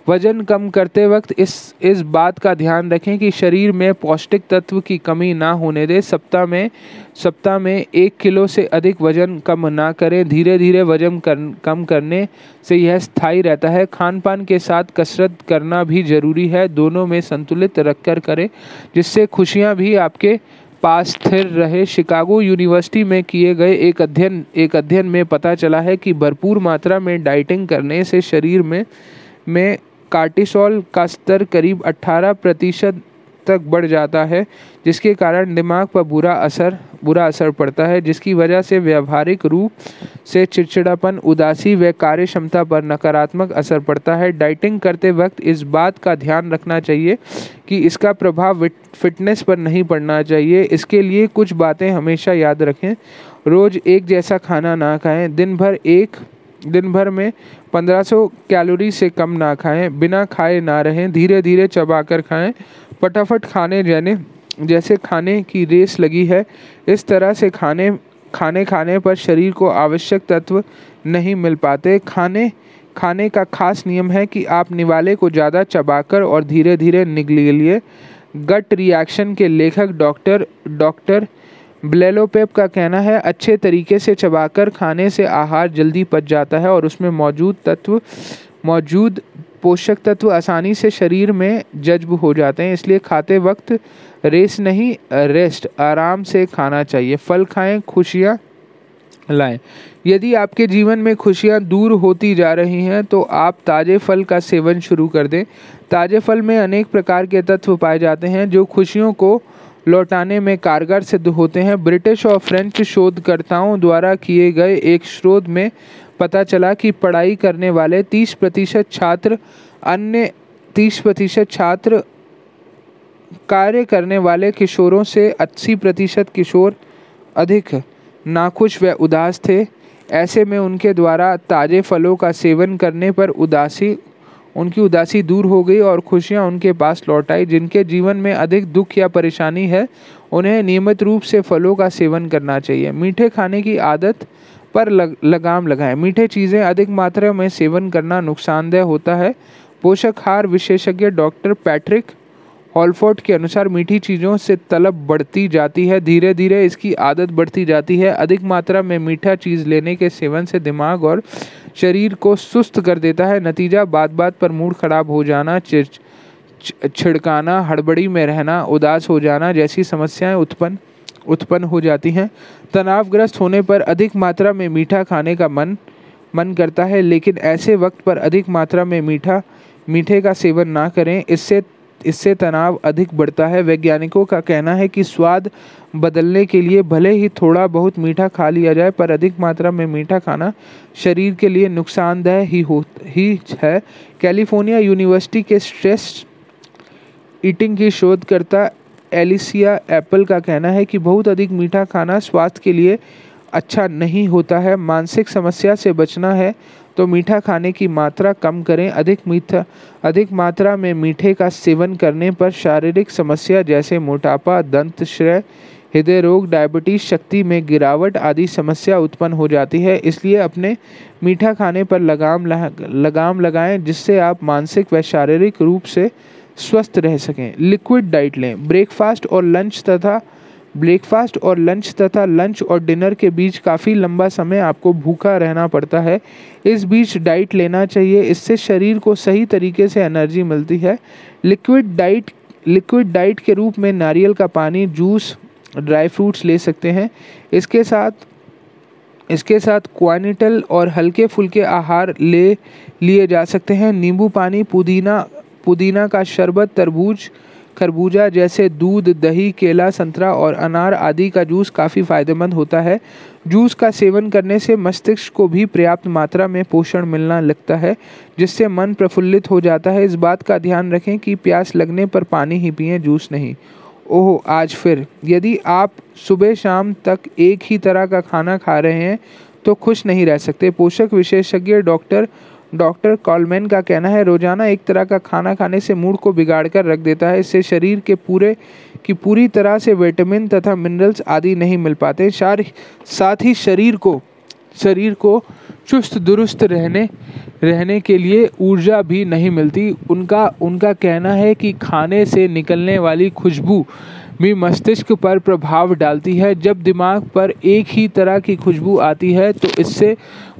वज़न 0.09 0.41
कम 0.41 0.69
करते 0.69 1.05
वक्त 1.07 1.33
इस 1.39 1.53
इस 1.81 2.01
बात 2.01 2.39
का 2.39 2.53
ध्यान 2.53 2.91
रखें 2.91 3.17
कि 3.19 3.31
शरीर 3.31 3.71
में 3.71 3.93
पौष्टिक 3.93 4.43
तत्व 4.49 4.79
की 4.79 4.97
कमी 4.97 5.33
ना 5.33 5.51
होने 5.53 5.85
दें। 5.87 5.99
सप्ताह 6.01 6.45
में 6.45 6.69
सप्ताह 7.15 7.57
में 7.59 7.85
एक 7.95 8.17
किलो 8.17 8.45
से 8.47 8.65
अधिक 8.67 9.01
वज़न 9.01 9.37
कम 9.39 9.67
ना 9.69 9.91
करें। 9.91 10.27
धीरे 10.29 10.57
धीरे 10.57 10.83
वज़न 10.83 11.19
कर, 11.19 11.35
कम 11.63 11.83
करने 11.85 12.27
से 12.65 12.75
यह 12.75 12.99
स्थायी 12.99 13.41
रहता 13.41 13.69
है। 13.69 13.85
खान 13.85 14.19
पान 14.19 14.45
के 14.45 14.59
साथ 14.59 14.83
कसरत 14.97 15.41
करना 15.49 15.83
भी 15.83 16.03
ज़रूरी 16.03 16.47
है। 16.47 16.67
दोनों 16.69 17.05
में 17.07 17.19
संतुलित 17.21 17.79
रखकर 17.79 18.19
करें 18.19 18.47
जिससे 18.95 19.25
खुशियाँ 19.27 19.75
भी 19.75 19.95
आपके 19.97 20.39
पास 20.83 21.09
स्थिर 21.09 21.47
रहे, 21.47 21.85
शिकागो 21.85 22.41
यूनिवर्सिटी 22.41 23.03
में 23.03 23.23
किए 23.23 23.53
गए 23.55 23.73
एक 23.87 24.01
अध्ययन 24.01 24.45
एक 24.55 24.75
अध्ययन 24.75 25.05
में 25.05 25.25
पता 25.25 25.53
चला 25.55 25.81
है 25.81 25.95
कि 25.97 26.13
भरपूर 26.13 26.59
मात्रा 26.59 26.99
में 26.99 27.23
डाइटिंग 27.23 27.67
करने 27.67 28.03
से 28.03 28.21
शरीर 28.21 28.61
में 28.61 28.83
में 29.47 29.77
कार्टिसोल 30.11 30.83
का 30.93 31.05
स्तर 31.07 31.43
करीब 31.43 31.83
18 31.83 32.35
प्रतिशत 32.35 33.01
तक 33.47 33.61
बढ़ 33.67 33.85
जाता 33.85 34.23
है, 34.25 34.45
जिसके 34.85 35.13
कारण 35.13 35.55
दिमाग 35.55 35.87
पर 35.87 36.03
बुरा 36.03 36.33
असर 36.33 36.77
बुरा 37.03 37.25
असर 37.27 37.49
पड़ता 37.51 37.85
है, 37.85 37.99
जिसकी 38.01 38.33
वजह 38.33 38.61
से 38.61 38.79
व्यवहारिक 38.79 39.45
रूप 39.45 39.71
से 40.25 40.45
चिड़चिड़ापन, 40.45 41.17
उदासी 41.17 41.75
व 41.75 41.91
कार्य 41.91 42.25
क्षमता 42.25 42.63
पर 42.63 42.83
नकारात्मक 42.83 43.51
असर 43.51 43.79
पड़ता 43.79 44.15
है। 44.15 44.31
डाइटिंग 44.31 44.79
करते 44.79 45.11
वक्त 45.11 45.41
इस 45.41 45.61
बात 45.67 45.97
का 45.97 46.15
ध्यान 46.15 46.51
रखना 46.51 46.79
चाहिए 46.79 47.17
कि 47.67 47.77
इसका 47.77 48.13
प्रभाव 48.13 48.67
फिटनेस 48.93 49.41
पर 49.41 49.57
नहीं 49.57 49.83
पड़ना 49.83 50.21
चाहिए। 50.23 50.63
इसके 50.63 51.01
लिए 51.01 51.27
कुछ 51.27 51.53
बातें 51.53 51.89
हमेशा 51.89 52.33
याद 52.33 52.63
रखें। 52.63 52.95
रोज़ 53.47 53.77
एक 53.87 54.05
जैसा 54.05 54.37
खाना 54.37 54.75
ना 54.75 54.97
खाएँ। 54.97 55.27
दिन 55.27 55.55
भर 55.57 55.77
एक, 55.85 56.17
दिन 56.67 56.91
भर 56.93 57.09
में 57.09 57.31
1500 57.73 58.25
कैलोरी 58.49 58.91
से 58.91 59.09
कम 59.09 59.29
ना 59.29 59.53
खाएँ। 59.55 59.89
बिना 59.89 60.25
खाए 60.25 60.59
ना 60.59 60.81
रहें। 60.81 61.11
धीरे 61.11 61.41
धीरे 61.41 61.67
चबाकर 61.67 62.21
खाएँ। 62.21 62.53
फटाफट 63.01 63.45
खाने 63.45 63.83
जाने, 63.83 64.17
जैसे 64.61 64.95
खाने 64.97 65.41
की 65.43 65.63
रेस 65.65 65.99
लगी 65.99 66.25
है, 66.25 66.45
इस 66.87 67.07
तरह 67.07 67.33
से 67.33 67.49
खाने 67.51 67.91
खाने 68.33 68.63
खाने 68.65 68.97
पर 68.99 69.15
शरीर 69.17 69.51
को 69.53 69.67
आवश्यक 69.69 70.21
तत्व 70.29 70.63
नहीं 71.07 71.35
मिल 71.37 71.55
पाते। 71.57 71.97
खाने 71.99 72.51
खाने 72.97 73.27
का 73.29 73.43
खास 73.43 73.85
नियम 73.87 74.09
है 74.11 74.25
कि 74.25 74.43
आप 74.51 74.71
निवाले 74.71 75.15
को 75.15 75.29
ज़्यादा 75.29 75.63
चबाकर 75.65 76.23
और 76.23 76.43
धीरे 76.43 76.75
धीरे 76.77 77.03
निगलिए। 77.05 77.79
गट 78.37 78.73
रिएक्शन 78.73 79.33
के 79.35 79.47
लेखक 79.47 79.91
डॉक्टर 79.97 80.45
डॉक्टर 80.69 81.27
ब्लेलोपेप 81.83 82.51
का 82.51 82.65
कहना 82.67 82.99
है, 82.99 83.19
अच्छे 83.19 83.57
तरीके 83.57 83.99
से 83.99 84.15
चबाकर 84.15 84.69
खाने 84.69 85.09
से 85.09 85.25
आहार 85.25 85.69
जल्दी 85.71 86.03
पच 86.03 86.23
जाता 86.25 86.59
है 86.59 86.69
और 86.69 86.85
उसमें 86.85 87.09
मौजूद 87.11 87.55
तत्व, 87.65 88.01
मौजूद 88.65 89.21
पोषक 89.63 89.97
तत्व 90.05 90.31
आसानी 90.31 90.73
से 90.73 90.89
शरीर 90.91 91.31
में 91.31 91.63
जज्ब 91.77 92.13
हो 92.13 92.33
जाते 92.33 92.63
हैं, 92.63 92.73
इसलिए 92.73 92.99
खाते 92.99 93.37
वक्त 93.39 93.79
रेस 94.25 94.59
नहीं, 94.59 94.93
रेस्ट, 95.13 95.67
आराम 95.79 96.23
से 96.23 96.45
खाना 96.45 96.83
चाहिए। 96.85 97.15
फल 97.17 97.45
खाएँ, 97.45 97.79
खुशियाँ 97.81 98.37
लाएँ। 99.31 99.59
यदि 100.07 100.33
आपके 100.35 100.67
जीवन 100.67 100.99
में 100.99 101.15
खुशियाँ 101.15 101.59
दूर 101.61 101.91
होती 101.93 102.33
जा 102.35 102.53
रही 102.53 102.83
हैं 102.83 103.03
तो 103.03 103.21
आप 103.21 103.57
ताज़े 103.65 103.97
फल 103.97 104.23
का 104.23 104.39
सेवन 104.41 104.79
शुरू 104.79 105.07
कर 105.07 105.27
दें। 105.27 105.43
ताज़े 105.91 106.19
फल 106.19 106.41
में 106.41 106.57
अनेक 106.57 106.87
प्रकार 106.87 107.25
के 107.25 107.41
तत्व 107.41 107.75
पाए 107.77 107.99
जाते 107.99 108.27
हैं, 108.27 108.49
जो 108.49 108.65
खुशियों 108.65 109.11
को 109.13 109.41
लौटाने 109.87 110.39
में 110.39 110.57
कारगर 110.57 111.03
सिद्ध 111.03 111.27
होते 111.27 111.61
हैं। 111.61 111.83
ब्रिटिश 111.83 112.25
और 112.25 112.37
फ्रेंच 112.39 112.81
शोधकर्ताओं 112.83 113.79
द्वारा 113.79 114.15
किए 114.17 114.51
गए 114.51 114.75
एक 114.85 115.05
शोध 115.05 115.47
में 115.47 115.69
पता 116.19 116.43
चला 116.43 116.73
कि 116.73 116.91
पढ़ाई 116.91 117.35
करने 117.35 117.69
वाले 117.69 118.03
30 118.03 118.33
प्रतिशत 118.33 118.91
छात्र 118.91 119.37
अन्य 119.83 120.31
30 120.75 120.99
प्रतिशत 120.99 121.51
छात्र 121.51 122.03
कार्य 123.49 123.85
करने 123.85 124.17
वाले 124.17 124.51
किशोरों 124.51 125.03
से 125.03 125.29
80 125.41 125.75
प्रतिशत 125.75 126.29
किशोर 126.29 126.75
अधिक 127.35 127.69
नाखुश 128.27 128.81
व 128.83 128.91
उदास 128.99 129.41
थे। 129.49 129.65
ऐसे 130.11 130.45
में 130.45 130.57
उनके 130.59 130.93
द्वारा 130.93 131.35
ताज़े 131.37 131.81
फलों 131.81 132.15
का 132.15 132.31
सेवन 132.31 132.77
करने 132.77 133.11
पर 133.11 133.29
उदासी, 133.29 133.97
उनकी 134.55 134.81
उदासी 134.81 135.23
दूर 135.23 135.45
हो 135.45 135.63
गई 135.63 135.79
और 135.79 136.01
खुशियाँ 136.01 136.45
उनके 136.47 136.73
पास 136.73 137.03
लौट 137.09 137.31
आई। 137.31 137.45
जिनके 137.45 137.83
जीवन 137.83 138.17
में 138.17 138.33
अधिक 138.33 138.65
दुख 138.65 138.97
या 138.97 139.07
परेशानी 139.07 139.67
है, 139.67 139.87
उन्हें 140.31 140.63
नियमित 140.63 141.03
रूप 141.03 141.21
से 141.21 141.41
फलों 141.41 141.75
का 141.75 141.89
सेवन 141.89 142.27
करना 142.27 142.59
चाहिए। 142.59 142.91
मीठे 142.91 143.29
खाने 143.29 143.61
की 143.61 143.77
आदत 143.77 144.25
पर 144.77 144.91
लग, 144.91 145.15
लगाम 145.25 145.67
लगाएँ। 145.67 145.95
मीठे 145.95 146.27
चीज़ें 146.27 146.61
अधिक 146.61 146.91
मात्रा 146.91 147.33
में 147.33 147.51
सेवन 147.51 147.89
करना 147.89 148.21
नुकसानदेह 148.21 148.83
होता 148.83 149.15
है। 149.15 149.35
पोषक 149.83 150.15
हार 150.19 150.47
विशेषज्ञ 150.47 151.11
डॉक्टर 151.11 151.55
पैट्रिक 151.55 152.05
हॉलफोर्ड 152.75 153.21
के 153.21 153.33
अनुसार 153.33 153.67
मीठी 153.67 153.99
चीज़ों 153.99 154.37
से 154.37 154.57
तलब 154.69 155.07
बढ़ती 155.07 155.47
जाती 155.47 155.87
है 155.87 156.01
धीरे 156.01 156.33
धीरे 156.33 156.65
इसकी 156.65 156.93
आदत 156.93 157.31
बढ़ती 157.31 157.65
जाती 157.65 157.99
है। 157.99 158.11
अधिक 158.11 158.43
मात्रा 158.43 158.81
में 158.81 158.99
मीठा 158.99 159.37
चीज़ 159.37 159.67
लेने 159.67 159.95
के 159.95 160.09
सेवन 160.09 160.45
से 160.45 160.59
दिमाग 160.59 161.03
और 161.03 161.23
शरीर 161.75 162.15
को 162.15 162.35
सुस्त 162.35 162.79
कर 162.79 162.99
देता 162.99 163.25
है। 163.25 163.39
नतीजा 163.39 163.87
बात 163.87 164.11
बात 164.11 164.37
पर 164.37 164.51
मूड 164.51 164.73
खराब 164.73 165.11
हो 165.11 165.23
जाना 165.23 165.59
छिड़काना 165.59 167.61
हड़बड़ी 167.61 168.07
में 168.07 168.25
रहना 168.25 168.65
उदास 168.65 169.09
हो 169.09 169.19
जाना 169.19 169.53
जैसी 169.53 169.85
समस्याएँ 169.85 170.35
उत्पन्न 170.35 170.77
उत्पन्न 171.27 171.63
हो 171.63 171.81
जाती 171.81 172.11
हैं। 172.11 172.29
तनावग्रस्त 172.73 173.39
होने 173.39 173.61
पर 173.61 173.81
अधिक 173.81 174.15
मात्रा 174.15 174.53
में 174.53 174.67
मीठा 174.69 175.03
खाने 175.03 175.35
का 175.35 175.47
मन 175.47 175.77
मन 176.35 176.53
करता 176.53 176.85
है, 176.85 177.01
लेकिन 177.01 177.37
ऐसे 177.37 177.75
वक्त 177.75 178.01
पर 178.01 178.17
अधिक 178.17 178.49
मात्रा 178.49 178.85
में 178.85 179.01
मीठा, 179.01 179.41
मीठे 179.89 180.21
का 180.21 180.33
सेवन 180.33 180.67
ना 180.67 180.89
करें। 180.89 181.23
इससे 181.29 181.61
इससे 182.05 182.35
तनाव 182.35 182.79
अधिक 182.85 183.13
बढ़ता 183.13 183.47
है। 183.47 183.61
वैज्ञानिकों 183.61 184.25
का 184.25 184.39
कहना 184.39 184.73
है 184.75 184.87
कि 184.87 185.03
स्वाद 185.03 185.49
बदलने 185.95 186.45
के 186.45 186.61
लिए 186.61 186.81
भले 186.81 187.11
ही 187.11 187.29
थोड़ा 187.29 187.67
बहुत 187.67 187.99
मीठा 187.99 188.27
खा 188.27 188.49
लिया 188.49 188.73
जाए, 188.73 188.91
पर 188.91 189.11
अधिक 189.11 189.39
मात्रा 189.39 189.71
में 189.71 189.85
मीठा 189.85 190.19
खाना 190.19 190.53
शरीर 190.95 191.33
के 191.33 191.49
लिए 191.49 191.67
नुकसानदायक 191.67 192.49
ही 192.49 192.61
हो, 192.61 192.83
ही 193.05 193.39
है। 193.63 193.81
कैलिफ़ोर्निया 194.21 194.79
यूनिवर्सिटी 194.79 195.41
के 195.43 195.59
स्ट्रेस 195.59 196.25
ईटिंग 197.45 197.77
की 197.77 197.91
शोधकर्ता 197.91 198.69
एलिसिया 199.11 199.79
एप्पल 199.91 200.25
का 200.25 200.39
कहना 200.39 200.69
है 200.69 200.85
कि 200.85 200.97
बहुत 200.99 201.27
अधिक 201.27 201.51
मीठा 201.51 201.83
खाना 201.85 202.19
स्वास्थ्य 202.19 202.61
के 202.63 202.73
लिए 202.73 202.97
अच्छा 203.53 203.87
नहीं 203.87 204.27
होता 204.27 204.59
है, 204.59 204.75
मानसिक 204.75 205.29
समस्या 205.29 205.75
से 205.75 205.91
बचना 205.93 206.33
है 206.33 206.53
तो 206.97 207.05
मीठा 207.07 207.39
खाने 207.39 207.71
की 207.71 207.87
मात्रा 207.87 208.31
कम 208.33 208.61
करें। 208.63 208.89
अधिक 208.89 209.19
मीठा, 209.27 209.63
अधिक 210.03 210.31
मात्रा 210.31 210.75
में 210.77 210.93
मीठे 210.93 211.33
का 211.33 211.49
सेवन 211.49 211.95
करने 211.95 212.29
पर 212.31 212.51
शारीरिक 212.51 213.09
समस्या 213.09 213.61
जैसे 213.61 213.99
मोटापा, 213.99 214.61
दंत, 214.61 215.03
श्रय, 215.03 215.43
हृदय 215.95 216.21
रोग, 216.21 216.49
डायबिटीज़, 216.49 217.01
शक्ति 217.01 217.43
में 217.43 217.65
गिरावट 217.65 218.17
आदि 218.19 218.47
समस्या 218.47 218.97
उत्पन्न 218.99 219.33
हो 219.33 219.47
जाती 219.47 219.81
है। 219.81 219.97
इसलिए 219.99 220.35
अपने 220.37 220.75
मीठा 221.23 221.53
खाने 221.53 221.83
पर 221.83 221.99
लगाम 222.01 222.45
लगाम 222.45 223.39
लगाएँ, 223.41 223.77
जिससे 223.77 224.19
आप 224.19 224.43
मानसिक 224.43 224.93
व 224.93 225.01
शारीरिक 225.03 225.61
रूप 225.61 225.83
से 225.85 226.09
स्वस्थ 226.57 226.97
रह 226.97 227.17
सकें। 227.17 227.53
लिक्विड 227.59 228.09
डाइट 228.11 228.37
लें। 228.37 228.67
ब्रेकफास्ट 228.67 229.25
और 229.25 229.43
लंच 229.43 229.83
तथा 229.89 230.21
ब्रेकफास्ट 230.77 231.37
और 231.37 231.59
लंच 231.59 231.93
तथा 232.01 232.25
लंच 232.25 232.61
और 232.63 232.79
डिनर 232.79 233.13
के 233.13 233.29
बीच 233.29 233.57
काफ़ी 233.57 233.93
लंबा 233.93 234.27
समय 234.29 234.59
आपको 234.59 234.93
भूखा 234.93 235.37
रहना 235.37 235.67
पड़ता 235.67 235.99
है। 235.99 236.19
इस 236.65 236.83
बीच 236.83 237.17
डाइट 237.17 237.55
लेना 237.55 237.85
चाहिए। 237.85 238.21
इससे 238.21 238.57
शरीर 238.57 238.99
को 238.99 239.15
सही 239.15 239.45
तरीके 239.45 239.87
से 239.87 240.03
एनर्जी 240.03 240.43
मिलती 240.43 240.77
है। 240.77 240.97
लिक्विड 241.45 241.95
डाइट 241.95 242.31
लिक्विड 242.67 243.11
डाइट 243.11 243.39
के 243.39 243.53
रूप 243.53 243.79
में 243.79 243.91
नारियल 243.93 244.33
का 244.33 244.47
पानी, 244.47 244.85
जूस, 244.87 245.37
ड्राई 245.77 246.07
फ्रूट्स 246.07 246.45
ले 246.45 246.57
सकते 246.57 246.91
हैं। 246.91 247.09
इसके 247.53 247.83
साथ 247.83 248.11
इसके 249.29 249.59
साथ 249.59 249.81
क्वानिटल 249.97 250.63
और 250.69 250.89
हल्के 250.89 251.25
फुल्के 251.27 251.61
आहार 251.61 252.13
ले, 252.21 252.57
लिए 253.01 253.27
जा 253.27 253.43
सकते 253.45 253.73
हैं। 253.73 253.91
नींबू 253.93 254.27
पानी, 254.29 254.63
पुदीना 254.63 255.27
पुदीना 255.67 256.07
का 256.07 256.23
शरबत, 256.23 256.69
तरबूज, 256.75 257.29
खरबूजा 257.77 258.27
जैसे 258.29 258.67
दूध, 258.69 259.09
दही, 259.21 259.51
केला, 259.51 259.89
संतरा 259.89 260.31
और 260.33 260.53
अनार 260.53 260.93
आदि 260.93 261.29
का 261.29 261.43
जूस 261.43 261.69
काफ़ी 261.69 262.03
फ़ायदेमंद 262.03 262.53
होता 262.53 262.79
है। 262.81 262.99
जूस 263.47 263.73
का 263.73 263.91
सेवन 263.91 264.29
करने 264.29 264.59
से 264.59 264.75
मस्तिष्क 264.75 265.33
को 265.33 265.47
भी 265.47 265.65
पर्याप्त 265.65 266.07
मात्रा 266.07 266.47
में 266.47 266.63
पोषण 266.63 267.05
मिलना 267.05 267.39
लगता 267.39 267.75
है, 267.75 267.95
जिससे 268.39 268.67
मन 268.67 268.93
प्रफुल्लित 268.93 269.49
हो 269.51 269.61
जाता 269.61 269.91
है। 269.91 270.05
इस 270.05 270.15
बात 270.15 270.41
का 270.41 270.57
ध्यान 270.57 270.91
रखें 270.91 271.17
कि 271.19 271.35
प्यास 271.35 271.75
लगने 271.75 272.05
पर 272.05 272.23
पानी 272.23 272.55
ही 272.55 272.71
पिए, 272.71 272.99
जूस 272.99 273.29
नहीं। 273.31 273.55
ओह, 274.09 274.41
आज 274.47 274.75
फिर, 274.75 275.05
यदि 275.25 275.57
आप 275.65 275.91
सुबह 276.27 276.53
शाम 276.53 276.93
तक 277.05 277.19
एक 277.39 277.59
ही 277.63 277.77
तरह 277.77 278.05
का 278.05 278.21
खाना 278.21 278.57
खा 278.57 278.79
रहे 278.79 279.03
हैं 279.03 279.19
तो 279.65 279.73
खुश 279.75 280.05
नहीं 280.05 280.25
रह 280.25 280.37
सकते। 280.37 280.69
पोषक 280.71 281.09
विशेषज्ञ 281.13 281.75
डॉक्टर 281.81 282.27
डॉक्टर 282.77 283.15
कॉलमैन 283.23 283.65
का 283.67 283.81
कहना 283.81 284.09
है, 284.09 284.23
रोज़ाना 284.23 284.65
एक 284.67 284.83
तरह 284.87 285.03
का 285.03 285.17
खाना 285.19 285.53
खाने 285.55 285.79
से 285.79 285.93
मूड 285.95 286.17
को 286.17 286.33
बिगाड़ 286.33 286.67
कर 286.67 286.85
रख 286.85 286.99
देता 286.99 287.29
है। 287.29 287.39
इससे 287.39 287.61
शरीर 287.63 287.99
के 287.99 288.15
पूरे, 288.17 288.55
की 289.05 289.13
पूरी 289.15 289.47
तरह 289.49 289.77
से 289.79 289.93
विटामिन 289.95 290.47
तथा 290.47 290.75
मिनरल्स 290.77 291.21
आदि 291.29 291.55
नहीं 291.55 291.77
मिल 291.79 291.93
पाते। 291.95 292.29
साथ 292.29 293.43
ही 293.43 293.53
शरीर 293.55 293.95
को 293.97 294.21
शरीर 294.77 295.13
को 295.15 295.43
चुस्त, 295.87 296.17
दुरुस्त 296.19 296.63
रहने 296.65 297.07
रहने 297.63 297.99
के 297.99 298.17
लिए 298.17 298.49
ऊर्जा 298.61 299.01
भी 299.01 299.23
नहीं 299.25 299.49
मिलती। 299.51 299.89
उनका 300.09 300.45
उनका 300.61 300.91
कहना 300.95 301.31
है 301.33 301.53
कि 301.55 301.71
खाने 301.73 302.25
से 302.25 302.47
निकलने 302.49 302.97
वाली 302.99 303.29
खुशबू 303.31 303.85
भी 304.41 304.53
मस्तिष्क 304.55 305.11
पर 305.13 305.39
प्रभाव 305.39 305.93
डालती 305.95 306.35
है। 306.37 306.53
जब 306.57 306.81
दिमाग 306.83 307.23
पर 307.35 307.53
एक 307.65 307.87
ही 307.89 308.07
तरह 308.09 308.39
की 308.39 308.55
खुशबू 308.57 308.97
आती 309.01 309.31
है 309.33 309.51
तो 309.53 309.67
इससे 309.79 310.15